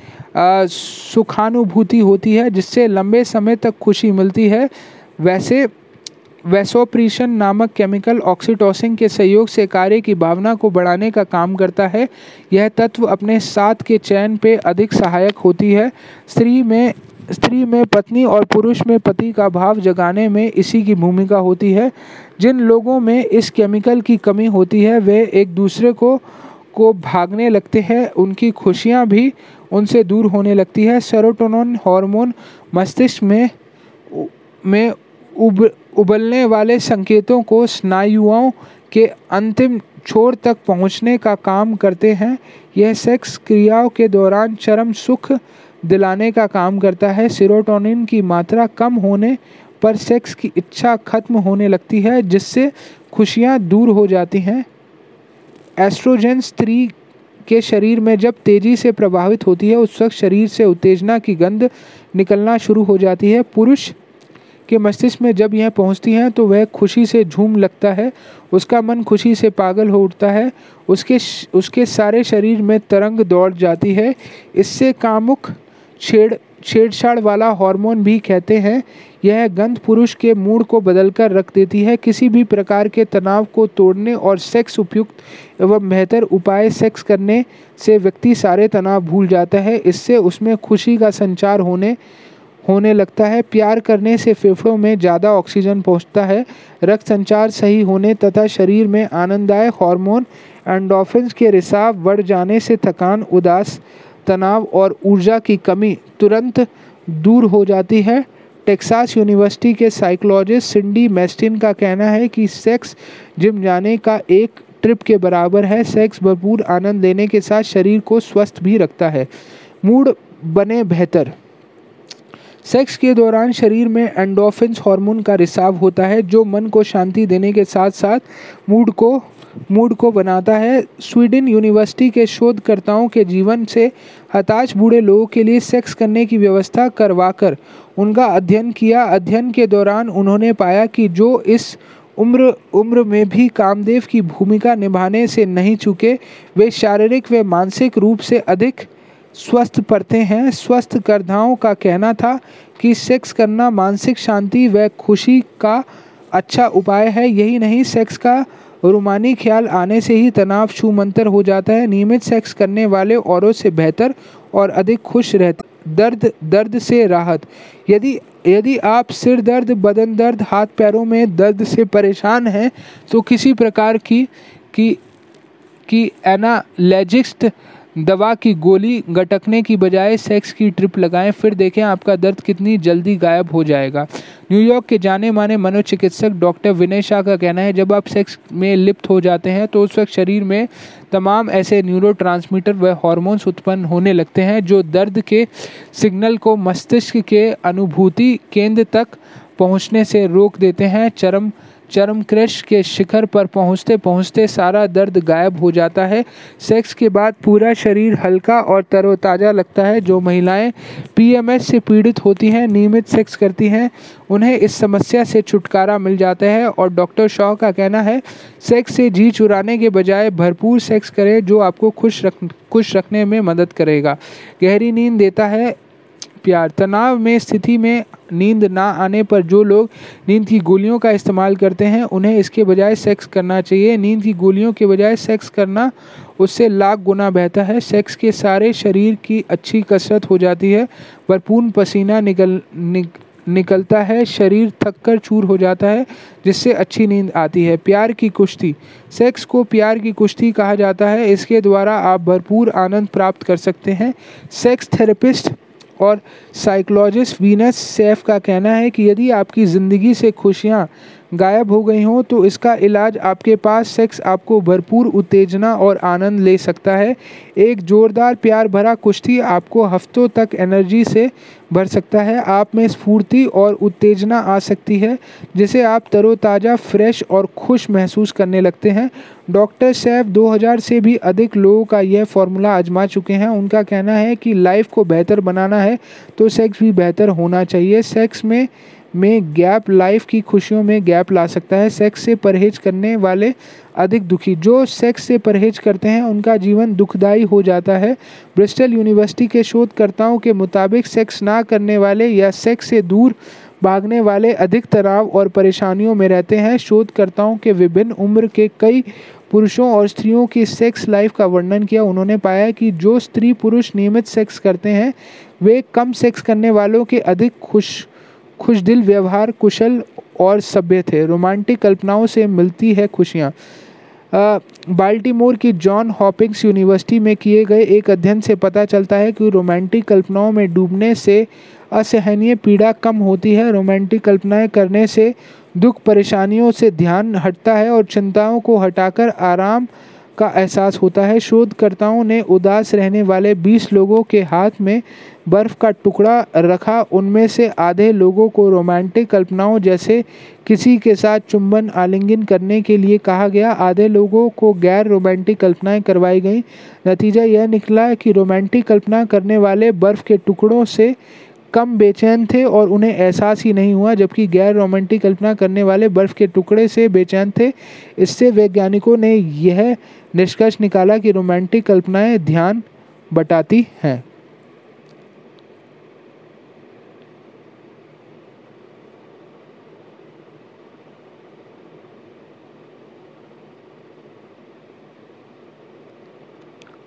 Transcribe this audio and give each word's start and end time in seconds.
सुखानुभूति 0.66 1.98
होती 1.98 2.34
है, 2.34 2.50
जिससे 2.50 2.86
लंबे 2.86 3.24
समय 3.24 3.56
तक 3.56 3.74
खुशी 3.80 4.12
मिलती 4.12 4.48
है। 4.48 4.68
वैसे, 5.20 5.68
वैसोप्रीशन 6.46 7.30
नामक 7.30 7.72
केमिकल 7.72 8.18
ऑक्सीटोसिन 8.18 8.96
के 8.96 9.08
सहयोग 9.08 9.48
से 9.48 9.66
कार्य 9.66 10.00
की 10.00 10.14
भावना 10.14 10.54
को 10.54 10.70
बढ़ाने 10.70 11.10
का 11.10 11.24
काम 11.24 11.54
करता 11.54 11.86
है। 11.86 12.08
यह 12.52 12.68
तत्व 12.68 13.04
अपने 13.04 13.40
साथ 13.40 13.74
के 13.74 13.98
चयन 13.98 14.36
पे 14.36 14.56
अधिक 14.56 14.94
सहायक 14.94 15.38
होती 15.38 15.72
है। 15.72 15.92
स्त्री 16.28 16.62
में 16.62 16.94
स्त्री 17.32 17.64
में 17.64 17.86
पत्नी 17.86 18.24
और 18.24 18.44
पुरुष 18.44 18.82
में 18.86 19.00
पति 19.00 19.32
का 19.32 19.48
भाव 19.48 19.80
जगाने 19.80 20.28
में 20.28 20.52
इसी 20.52 20.82
की 20.82 20.94
भूमिका 20.94 21.36
होती 21.36 21.72
है। 21.72 21.92
जिन 22.40 22.60
लोगों 22.60 23.00
में 23.00 23.24
इस 23.24 23.50
केमिकल 23.50 24.00
की 24.00 24.16
कमी 24.16 24.46
होती 24.46 24.82
है, 24.82 24.98
वे 24.98 25.30
एक 25.34 25.54
दूसरे 25.54 25.92
को 25.92 26.20
को 26.74 26.92
भागने 26.92 27.48
लगते 27.48 27.80
हैं। 27.80 28.10
उनकी 28.10 28.50
खुशियाँ 28.50 29.06
भी 29.06 29.32
उनसे 29.72 30.04
दूर 30.04 30.26
होने 30.26 30.54
लगती 30.54 30.84
है। 30.84 31.00
सेरोटोनिन 31.00 31.76
हार्मोन 31.76 32.32
मस्तिष्क 32.74 33.22
में 33.22 33.50
में 34.66 34.92
उब, 35.36 35.70
उबलने 35.96 36.44
वाले 36.44 36.78
संकेतों 36.78 37.42
को 37.42 37.66
स्नायुओं 37.66 38.50
के 38.92 39.06
अंतिम 39.30 39.80
छोर 40.06 40.34
तक 40.34 40.56
पहुँचने 40.66 41.18
का 41.18 41.34
काम 41.34 41.74
करते 41.74 42.12
हैं। 42.12 42.38
यह 42.76 42.94
सेक्स 42.94 43.36
क्रियाओं 43.36 43.88
के 43.88 44.08
दौरान 44.08 44.54
चरम 44.54 44.92
सुख 44.92 45.32
दिलाने 45.86 46.30
का 46.32 46.46
काम 46.46 46.78
करता 46.78 47.10
है। 47.10 47.28
सीरोटोनिन 47.28 48.04
की 48.04 48.22
मात्रा 48.22 48.66
कम 48.66 48.94
होने 48.94 49.36
पर 49.82 49.96
सेक्स 49.96 50.34
की 50.34 50.52
इच्छा 50.56 50.96
खत्म 50.96 51.38
होने 51.38 51.68
लगती 51.68 52.00
है, 52.00 52.22
जिससे 52.22 52.70
खुशियाँ 53.12 53.58
दूर 53.58 53.88
हो 53.88 54.06
जाती 54.06 54.38
हैं। 54.38 54.64
एस्ट्रोजन 55.78 56.40
स्त्री 56.40 56.90
के 57.48 57.60
शरीर 57.60 58.00
में 58.00 58.16
जब 58.16 58.34
तेज़ी 58.44 58.76
से 58.76 58.92
प्रभावित 58.92 59.46
होती 59.46 59.68
है, 59.68 59.76
उस 59.76 60.02
वक्त 60.02 60.14
शरीर 60.14 60.48
से 60.48 60.64
उत्तेजना 60.64 61.18
की 61.18 61.34
गंध 61.34 61.68
निकलना 62.16 62.58
शुरू 62.58 62.82
हो 62.82 62.98
जाती 62.98 63.30
है। 63.30 63.42
पुरुष 63.42 63.90
के 64.68 64.78
मस्तिष्क 64.78 65.22
में 65.22 65.34
जब 65.34 65.54
यह 65.54 65.68
पहुँचती 65.68 66.12
हैं 66.12 66.30
तो 66.30 66.46
वह 66.46 66.64
खुशी 66.64 67.06
से 67.06 67.24
झूम 67.24 67.56
लगता 67.56 67.92
है। 67.92 68.12
उसका 68.52 68.80
मन 68.82 69.02
खुशी 69.02 69.34
से 69.34 69.50
पागल 69.50 69.88
हो 69.88 70.02
उठता 70.04 70.30
है। 70.30 70.50
उसके 70.88 71.18
उसके 71.54 71.86
सारे 71.86 72.22
शरीर 72.24 72.62
में 72.62 72.78
तरंग 72.80 73.20
दौड़ 73.20 73.52
जाती 73.54 73.94
है। 73.94 74.14
इससे 74.54 74.92
कामुक 74.92 75.50
छेड़, 76.00 76.34
छेड़छाड़ 76.64 77.18
वाला 77.20 77.50
हार्मोन 77.52 78.02
भी 78.04 78.18
कहते 78.18 78.58
हैं, 78.58 78.82
यह 79.24 79.46
गंध 79.48 79.78
पुरुष 79.78 80.14
के 80.14 80.34
मूड 80.34 80.64
को 80.64 80.80
बदलकर 80.80 81.32
रख 81.32 81.52
देती 81.54 81.82
है। 81.82 81.96
किसी 81.96 82.28
भी 82.28 82.44
प्रकार 82.44 82.88
के 82.88 83.04
तनाव 83.04 83.46
को 83.54 83.66
तोड़ने 83.66 84.14
और 84.14 84.38
सेक्स 84.38 84.78
उपयुक्त 84.78 85.62
एवं 85.62 85.88
बेहतर 85.88 86.22
उपाय 86.22 86.70
सेक्स 86.70 87.02
करने 87.02 87.44
से 87.78 87.98
व्यक्ति 87.98 88.34
सारे 88.36 88.68
तनाव 88.68 89.00
भूल 89.02 89.26
जाता 89.28 89.58
है। 89.58 89.76
इससे 89.76 90.16
उसमें 90.18 90.56
खुशी 90.58 90.96
का 90.96 91.10
संचार 91.12 91.60
होने 91.60 91.96
होने 92.64 92.92
लगता 92.92 93.26
है। 93.26 93.42
प्यार 93.42 93.80
करने 93.80 94.16
से 94.18 94.32
फेफड़ों 94.34 94.76
में 94.76 94.98
ज़्यादा 94.98 95.32
ऑक्सीजन 95.32 95.80
पहुँचता 95.80 96.24
है। 96.24 96.44
रक्त 96.84 97.08
संचार 97.08 97.50
सही 97.50 97.80
होने 97.82 98.14
तथा 98.14 98.46
शरीर 98.48 98.86
में 98.86 99.04
आनंददायक 99.04 99.74
हार्मोन 99.74 100.26
एंडोफिन्स 100.68 101.32
के 101.32 101.50
रिसाव 101.50 101.94
बढ़ 101.94 102.20
जाने 102.22 102.60
से 102.60 102.76
थकान, 102.76 103.22
उदास 103.22 103.80
तनाव 104.30 104.64
और 104.74 104.96
ऊर्जा 105.06 105.38
की 105.38 105.56
कमी 105.56 105.96
तुरंत 106.20 106.66
दूर 107.10 107.44
हो 107.44 107.64
जाती 107.64 108.02
है। 108.02 108.24
टेक्सास 108.66 109.16
यूनिवर्सिटी 109.16 109.72
के 109.74 109.90
साइकोलॉजिस्ट 109.90 110.72
सिंडी 110.72 111.06
मेस्टिन 111.08 111.58
का 111.58 111.72
कहना 111.72 112.10
है 112.10 112.28
कि 112.28 112.46
सेक्स 112.46 112.96
जिम 113.38 113.62
जाने 113.62 113.96
का 113.96 114.20
एक 114.30 114.60
ट्रिप 114.82 115.02
के 115.02 115.16
बराबर 115.16 115.64
है। 115.64 115.82
सेक्स 115.84 116.22
भरपूर 116.22 116.62
आनंद 116.62 117.02
लेने 117.02 117.26
के 117.26 117.40
साथ 117.40 117.62
शरीर 117.62 118.00
को 118.00 118.20
स्वस्थ 118.20 118.62
भी 118.62 118.76
रखता 118.76 119.08
है। 119.08 119.26
मूड 119.84 120.14
बने 120.44 120.82
बेहतर। 120.84 121.32
सेक्स 122.64 122.96
के 122.96 123.14
दौरान 123.14 123.52
शरीर 123.52 123.88
में 123.88 124.04
एंडोफिन्स 124.16 124.80
हार्मोन 124.80 125.20
का 125.22 125.34
रिसाव 125.34 125.76
होता 125.76 126.06
है, 126.06 126.22
जो 126.22 126.44
मन 126.44 126.66
को 126.66 126.82
शांति 126.82 127.26
देने 127.26 127.52
के 127.52 127.64
साथ 127.64 127.90
साथ 127.90 128.20
मूड 128.70 128.90
को 128.90 129.16
मूड 129.72 129.94
को 129.94 130.10
बनाता 130.12 130.56
है। 130.56 130.82
स्वीडन 131.00 131.48
यूनिवर्सिटी 131.48 132.10
के 132.10 132.26
शोधकर्ताओं 132.26 133.08
के 133.08 133.24
जीवन 133.24 133.64
से 133.64 133.90
हताश 134.34 134.76
बूढ़े 134.76 135.00
लोगों 135.00 135.26
के 135.26 135.42
लिए 135.42 135.60
सेक्स 135.60 135.94
करने 135.94 136.26
की 136.26 136.38
व्यवस्था 136.38 136.88
करवाकर 136.88 137.56
उनका 137.98 138.24
अध्ययन 138.26 138.70
किया। 138.72 139.04
अध्ययन 139.04 139.50
के 139.50 139.66
दौरान 139.66 140.08
उन्होंने 140.08 140.52
पाया 140.52 140.86
कि 140.86 141.08
जो 141.08 141.40
इस 141.40 141.76
उम्र 142.18 142.52
उम्र 142.74 143.02
में 143.04 143.28
भी 143.28 143.48
कामदेव 143.48 144.02
की 144.10 144.20
भूमिका 144.20 144.74
निभाने 144.74 145.26
से 145.26 145.44
नहीं 145.46 145.76
चुके, 145.76 146.18
वे 146.56 146.70
शारीरिक 146.70 147.32
व 147.32 147.44
मानसिक 147.44 147.98
रूप 147.98 148.18
से 148.18 148.38
अधिक 148.38 148.80
स्वस्थ 149.34 149.80
पड़ते 149.80 150.18
हैं। 150.18 150.50
स्वस्थ 150.50 150.98
करधाओं 150.98 151.56
का 151.56 151.74
कहना 151.74 152.12
था 152.12 152.38
कि 152.80 152.94
सेक्स 152.94 153.32
करना 153.32 153.70
मानसिक 153.70 154.18
शांति 154.18 154.68
व 154.68 154.88
खुशी 154.88 155.40
का 155.60 155.82
अच्छा 156.32 156.66
उपाय 156.66 157.08
है। 157.08 157.28
यही 157.28 157.58
नहीं, 157.58 157.82
सेक्स 157.84 158.16
का 158.16 158.44
रूमानी 158.84 159.34
ख्याल 159.34 159.66
आने 159.68 160.00
से 160.00 160.14
ही 160.14 160.30
तनाव 160.30 160.68
छूमंतर 160.68 161.26
हो 161.26 161.42
जाता 161.42 161.72
है। 161.72 161.86
नियमित 161.86 162.22
सेक्स 162.22 162.52
करने 162.52 162.86
वाले 162.86 163.14
औरों 163.16 163.52
से 163.52 163.70
बेहतर 163.70 164.14
और 164.54 164.70
अधिक 164.70 165.02
खुश 165.02 165.34
रहते 165.34 165.68
दर्द 165.88 166.30
दर्द 166.44 166.78
से 166.78 167.06
राहत। 167.06 167.46
यदि 167.90 168.18
यदि 168.46 168.76
आप 168.78 169.10
सिर 169.12 169.40
दर्द, 169.40 169.70
बदन 169.70 170.14
दर्द, 170.16 170.42
हाथ 170.42 170.66
पैरों 170.78 171.04
में 171.04 171.36
दर्द 171.36 171.64
से 171.64 171.84
परेशान 171.84 172.46
हैं 172.46 172.70
तो 173.10 173.20
किसी 173.20 173.52
प्रकार 173.52 173.98
की 173.98 174.24
की 174.74 174.92
की 175.88 176.10
दवा 177.98 178.34
की 178.34 178.52
गोली 178.54 179.02
गटकने 179.10 179.60
की 179.62 179.76
बजाय 179.76 180.16
सेक्स 180.16 180.52
की 180.52 180.68
ट्रिप 180.70 180.98
लगाएँ, 180.98 181.30
फिर 181.30 181.54
देखें 181.54 181.82
आपका 181.82 182.16
दर्द 182.16 182.40
कितनी 182.40 182.76
जल्दी 182.78 183.16
गायब 183.16 183.48
हो 183.52 183.62
जाएगा। 183.64 184.06
न्यूयॉर्क 184.52 184.84
के 184.84 184.98
जाने 184.98 185.30
माने 185.30 185.56
मनोचिकित्सक 185.56 186.30
डॉक्टर 186.40 186.72
विनय 186.72 187.02
शाह 187.02 187.22
का 187.22 187.36
कहना 187.36 187.60
है, 187.60 187.72
जब 187.72 187.92
आप 187.92 188.06
सेक्स 188.06 188.38
में 188.52 188.76
लिप्त 188.76 189.08
हो 189.10 189.20
जाते 189.20 189.50
हैं 189.50 189.66
तो 189.68 189.82
उस 189.82 189.98
वक्त 189.98 190.12
शरीर 190.12 190.44
में 190.44 190.68
तमाम 191.12 191.50
ऐसे 191.50 191.82
न्यूरो 191.82 192.14
व 192.68 192.96
हॉर्मोन्स 193.04 193.46
उत्पन्न 193.48 193.84
होने 193.84 194.12
लगते 194.12 194.42
हैं, 194.42 194.64
जो 194.64 194.82
दर्द 194.82 195.20
के 195.20 195.46
सिग्नल 195.92 196.36
को 196.36 196.56
मस्तिष्क 196.58 197.16
के 197.18 197.46
अनुभूति 197.64 198.38
केंद्र 198.52 198.84
तक 198.92 199.08
पहुँचने 199.58 200.04
से 200.04 200.26
रोक 200.26 200.58
देते 200.58 200.84
हैं। 200.84 201.08
चरम 201.08 201.50
चरम 201.90 202.22
क्रश 202.22 202.60
के 202.62 202.82
शिखर 202.82 203.24
पर 203.26 203.46
पहुँचते 203.46 203.96
पहुँचते 203.96 204.46
सारा 204.46 204.86
दर्द 204.86 205.18
गायब 205.18 205.58
हो 205.60 205.70
जाता 205.72 206.04
है। 206.06 206.24
सेक्स 206.60 206.94
के 206.94 207.08
बाद 207.08 207.34
पूरा 207.44 207.72
शरीर 207.74 208.14
हल्का 208.14 208.60
और 208.60 208.82
तरोताज़ा 208.82 209.50
लगता 209.52 209.86
है, 209.86 210.00
जो 210.00 210.20
महिलाएँ 210.20 210.72
पीएमएस 211.16 211.66
से 211.66 211.80
पीड़ित 211.80 212.24
होती 212.24 212.50
हैं, 212.50 212.66
नियमित 212.68 213.06
सेक्स 213.06 213.36
करती 213.36 213.68
हैं। 213.68 213.90
उन्हें 214.30 214.56
इस 214.58 214.74
समस्या 214.74 215.24
से 215.24 215.42
छुटकारा 215.42 215.98
मिल 215.98 216.16
जाता 216.16 216.46
है 216.46 216.68
और 216.68 216.92
डॉक्टर 216.94 217.28
शॉ 217.28 217.54
का 217.54 217.70
कहना 217.72 218.02
है, 218.02 218.20
सेक्स 218.60 218.94
से 218.94 219.10
जी 219.10 219.30
चुराने 219.30 219.78
के 219.78 219.90
बजाय 219.90 220.30
भरपूर 220.30 220.80
सेक्स 220.80 221.10
करें, 221.10 221.44
जो 221.44 221.58
आपको 221.58 221.90
खुश 221.90 222.24
रख, 222.24 222.34
खुश 222.72 222.96
रखने 222.96 223.24
में 223.24 223.40
मदद 223.40 223.72
करेगा। 223.72 224.16
गहरी 224.62 224.92
नींद 224.92 225.18
देता 225.18 225.46
है 225.46 225.74
प्यार। 226.44 226.70
तनाव 226.70 227.18
में 227.18 227.38
स्थिति 227.38 227.76
में 227.78 228.04
नींद 228.32 228.64
ना 228.64 228.84
आने 228.98 229.22
पर 229.22 229.42
जो 229.42 229.62
लोग 229.62 229.90
नींद 230.28 230.46
की 230.46 230.58
गोलियों 230.60 230.98
का 230.98 231.10
इस्तेमाल 231.10 231.56
करते 231.56 231.84
हैं 231.84 232.02
उन्हें 232.04 232.38
इसके 232.38 232.64
बजाय 232.64 232.94
सेक्स 232.96 233.26
करना 233.26 233.60
चाहिए। 233.60 233.96
नींद 233.96 234.22
की 234.22 234.32
गोलियों 234.32 234.72
के 234.72 234.86
बजाय 234.86 235.16
सेक्स 235.16 235.48
करना 235.48 235.90
उससे 236.38 236.68
लाख 236.68 236.98
गुना 236.98 237.30
बेहतर 237.30 237.62
है। 237.62 237.80
सेक्स 237.80 238.16
के 238.16 238.32
सारे 238.32 238.72
शरीर 238.72 239.14
की 239.24 239.44
अच्छी 239.50 239.82
कसरत 239.82 240.30
हो 240.30 240.38
जाती 240.38 240.72
है 240.72 240.86
भरपूर 241.28 241.70
पसीना 241.70 242.20
निकल 242.20 242.60
निक, 242.76 243.08
निकलता 243.48 244.02
है 244.02 244.24
शरीर 244.24 244.72
थक 244.82 244.94
कर 245.04 245.18
चूर 245.18 245.44
हो 245.44 245.56
जाता 245.58 245.88
है 245.88 246.06
जिससे 246.44 246.72
अच्छी 246.72 247.06
नींद 247.06 247.30
आती 247.36 247.64
है। 247.64 247.76
प्यार 247.76 248.12
की 248.12 248.28
कुश्ती। 248.28 248.74
सेक्स 249.10 249.44
को 249.44 249.62
प्यार 249.64 249.98
की 249.98 250.12
कुश्ती 250.12 250.52
कहा 250.52 250.74
जाता 250.74 251.08
है। 251.08 251.32
इसके 251.32 251.60
द्वारा 251.60 251.96
आप 251.98 252.20
भरपूर 252.20 252.70
आनंद 252.70 253.08
प्राप्त 253.08 253.42
कर 253.42 253.56
सकते 253.56 253.92
हैं। 253.92 254.12
सेक्स 254.50 254.88
थेरेपिस्ट 255.00 255.50
और 256.00 256.20
साइकोलॉजिस्ट 256.54 257.40
वीनस 257.40 257.76
सैफ 257.76 258.22
का 258.22 258.38
कहना 258.40 258.74
है 258.74 258.90
कि 258.90 259.08
यदि 259.10 259.30
आपकी 259.30 259.66
ज़िंदगी 259.66 260.14
से 260.14 260.30
खुशियाँ 260.32 260.86
गायब 261.32 261.70
हो 261.72 261.82
गई 261.84 262.02
हों 262.02 262.22
तो 262.22 262.44
इसका 262.44 262.74
इलाज 262.76 263.16
आपके 263.20 263.54
पास 263.58 263.88
सेक्स 263.88 264.20
आपको 264.22 264.60
भरपूर 264.60 265.06
उत्तेजना 265.08 265.74
और 265.76 265.96
आनंद 266.04 266.40
ले 266.40 266.56
सकता 266.58 266.96
है। 266.96 267.14
एक 267.58 267.80
ज़ोरदार 267.80 268.34
प्यार 268.34 268.68
भरा 268.68 268.94
कुश्ती 268.96 269.38
आपको 269.40 269.84
हफ्तों 269.86 270.26
तक 270.28 270.54
एनर्जी 270.56 271.04
से 271.04 271.30
भर 271.72 271.86
सकता 271.86 272.22
है। 272.22 272.38
आप 272.42 272.74
में 272.74 272.86
स्फूर्ति 272.88 273.44
और 273.46 273.74
उत्तेजना 273.74 274.38
आ 274.38 274.58
सकती 274.60 274.98
है, 274.98 275.16
जिसे 275.56 275.82
आप 275.84 276.04
तरोताज़ा 276.12 276.76
फ्रेश 276.76 277.22
और 277.30 277.48
खुश 277.56 277.88
महसूस 277.90 278.32
करने 278.32 278.60
लगते 278.60 278.90
हैं। 278.90 279.10
डॉक्टर 279.50 279.92
सैफ 279.94 280.26
2000 280.28 280.80
से 280.80 281.00
भी 281.00 281.16
अधिक 281.16 281.56
लोगों 281.56 281.84
का 281.84 282.00
यह 282.00 282.24
फॉर्मूला 282.26 282.76
आजमा 282.76 283.06
चुके 283.08 283.34
हैं। 283.34 283.48
उनका 283.48 283.82
कहना 283.84 284.12
है 284.12 284.34
कि 284.36 284.52
लाइफ 284.54 284.88
को 284.88 285.04
बेहतर 285.06 285.40
बनाना 285.40 285.80
है 285.80 285.98
तो 286.38 286.48
सेक्स 286.48 286.82
भी 286.82 286.92
बेहतर 286.92 287.28
होना 287.30 287.64
चाहिए। 287.64 288.02
सेक्स 288.04 288.44
में 288.44 288.66
में 289.16 289.54
गैप 289.54 289.90
लाइफ 289.90 290.24
की 290.24 290.40
खुशियों 290.40 290.82
में 290.82 291.04
गैप 291.04 291.32
ला 291.32 291.46
सकता 291.46 291.76
है। 291.76 291.90
सेक्स 291.90 292.22
से 292.22 292.34
परहेज 292.34 292.78
करने 292.78 293.16
वाले 293.16 293.54
अधिक 293.96 294.22
दुखी। 294.22 294.56
जो 294.56 294.84
सेक्स 294.86 295.24
से 295.24 295.38
परहेज 295.38 295.78
करते 295.78 296.08
हैं, 296.08 296.22
उनका 296.22 296.56
जीवन 296.56 296.94
दुखदाई 296.94 297.42
हो 297.42 297.62
जाता 297.62 297.96
है। 297.98 298.16
ब्रिस्टल 298.56 298.92
यूनिवर्सिटी 298.92 299.46
के 299.46 299.62
शोधकर्ताओं 299.62 300.38
के 300.38 300.52
मुताबिक, 300.52 301.06
सेक्स 301.06 301.42
ना 301.42 301.62
करने 301.62 301.98
वाले 301.98 302.28
या 302.28 302.50
सेक्स 302.50 302.88
से 302.88 303.02
दूर 303.02 303.34
भागने 303.82 304.20
वाले 304.20 304.52
अधिक 304.52 304.86
तनाव 304.86 305.28
और 305.28 305.48
परेशानियों 305.48 306.14
में 306.14 306.28
रहते 306.28 306.56
हैं। 306.56 306.76
शोधकर्ताओं 306.76 307.56
के 307.56 307.72
विभिन्न 307.72 308.12
उम्र 308.12 308.46
के 308.46 308.70
कई 308.80 309.04
पुरुषों 309.50 309.92
और 309.92 310.08
स्त्रियों 310.08 310.46
की 310.46 310.66
सेक्स 310.66 311.08
लाइफ 311.08 311.32
का 311.32 311.46
वर्णन 311.46 311.84
किया। 311.84 312.02
उन्होंने 312.02 312.36
पाया 312.36 312.70
कि 312.70 312.90
जो 312.90 313.18
स्त्री 313.18 313.52
पुरुष 313.52 313.90
नियमित 313.96 314.26
सेक्स 314.26 314.58
करते 314.58 314.88
हैं, 314.88 315.12
वे 315.62 315.82
कम 315.94 316.12
सेक्स 316.12 316.42
करने 316.42 316.70
वालों 316.70 317.04
के 317.04 317.18
अधिक 317.18 317.52
खुश 317.62 318.06
खुश 318.60 318.78
दिल 318.78 319.02
व्यवहार, 319.02 319.50
कुशल 319.50 320.02
और 320.40 320.60
सभ्य 320.60 321.02
थे। 321.02 321.24
रोमांटिक 321.26 321.78
कल्पनाओं 321.78 322.26
से 322.26 322.46
मिलती 322.46 322.92
है 322.94 323.06
खुशियाँ। 323.06 323.52
बाल्टीमोर 324.90 325.56
की 325.56 325.72
जॉन 325.72 326.10
हॉपिंग्स 326.10 326.64
यूनिवर्सिटी 326.64 327.18
में 327.18 327.34
किए 327.36 327.64
गए 327.64 327.82
एक 327.84 328.10
अध्ययन 328.10 328.40
से 328.40 328.54
पता 328.54 328.84
चलता 328.84 329.16
है 329.16 329.32
कि 329.32 329.48
रोमांटिक 329.50 330.04
कल्पनाओं 330.04 330.52
में 330.52 330.72
डूबने 330.74 331.14
से 331.14 331.46
असहनीय 331.92 332.54
पीड़ा 332.54 332.92
कम 332.92 333.16
होती 333.16 333.54
है। 333.54 333.70
रोमांटिक 333.72 334.22
कल्पनाएँ 334.24 334.68
करने 334.68 335.06
से 335.06 335.34
दुख, 335.76 336.00
परेशानियों 336.02 336.70
से 336.70 336.90
ध्यान 336.90 337.34
हटता 337.36 337.74
है 337.74 337.90
और 337.90 338.04
चिंताओं 338.04 338.60
को 338.60 338.76
हटाकर 338.76 339.28
आराम 339.28 339.86
का 340.38 340.52
एहसास 340.56 340.98
होता 341.02 341.26
है। 341.26 341.40
शोधकर्ताओं 341.40 342.24
ने 342.24 342.40
उदास 342.40 342.94
रहने 342.94 343.22
वाले 343.22 343.54
20 343.54 343.92
लोगों 343.92 344.22
के 344.22 344.42
हाथ 344.42 344.70
में 344.80 345.02
बर्फ़ 345.48 345.74
का 345.80 345.90
टुकड़ा 345.90 346.46
रखा। 346.56 347.00
उनमें 347.12 347.46
से 347.48 347.68
आधे 347.68 348.10
लोगों 348.12 348.48
को 348.48 348.68
रोमांटिक 348.70 349.28
कल्पनाओं 349.30 349.78
जैसे 349.78 350.24
किसी 350.66 350.96
के 350.98 351.14
साथ 351.14 351.40
चुंबन 351.48 351.90
आलिंगन 351.90 352.42
करने 352.42 352.80
के 352.82 352.96
लिए 352.96 353.18
कहा 353.18 353.48
गया। 353.48 353.70
आधे 353.70 354.08
लोगों 354.08 354.48
को 354.50 354.72
गैर 354.72 355.06
रोमांटिक 355.06 355.58
कल्पनाएँ 355.58 356.00
करवाई 356.00 356.40
गई। 356.40 356.62
नतीजा 357.08 357.44
यह 357.44 357.66
निकला 357.66 358.14
कि 358.14 358.32
रोमांटिक 358.32 358.86
कल्पना 358.86 359.24
करने 359.24 359.58
वाले 359.58 359.92
बर्फ़ 359.92 360.22
के 360.22 360.36
टुकड़ों 360.36 360.84
से 360.84 361.14
कम 361.74 361.98
बेचैन 361.98 362.46
थे 362.46 362.64
और 362.64 362.88
उन्हें 362.88 363.16
एहसास 363.16 363.62
ही 363.62 363.72
नहीं 363.72 363.94
हुआ, 363.94 364.14
जबकि 364.14 364.46
गैर 364.46 364.74
रोमांटिक 364.74 365.22
कल्पना 365.22 365.54
करने 365.54 365.82
वाले 365.82 366.08
बर्फ़ 366.08 366.34
के 366.34 366.46
टुकड़े 366.46 366.88
से 366.88 367.08
बेचैन 367.08 367.52
थे। 367.58 367.72
इससे 368.18 368.50
वैज्ञानिकों 368.50 369.16
ने 369.16 369.34
यह 369.34 369.96
निष्कर्ष 370.36 370.76
निकाला 370.80 371.18
कि 371.18 371.30
रोमांटिक 371.30 371.86
कल्पनाएँ 371.86 372.38
ध्यान 372.38 372.82
बटाती 373.32 373.86
हैं। 374.02 374.24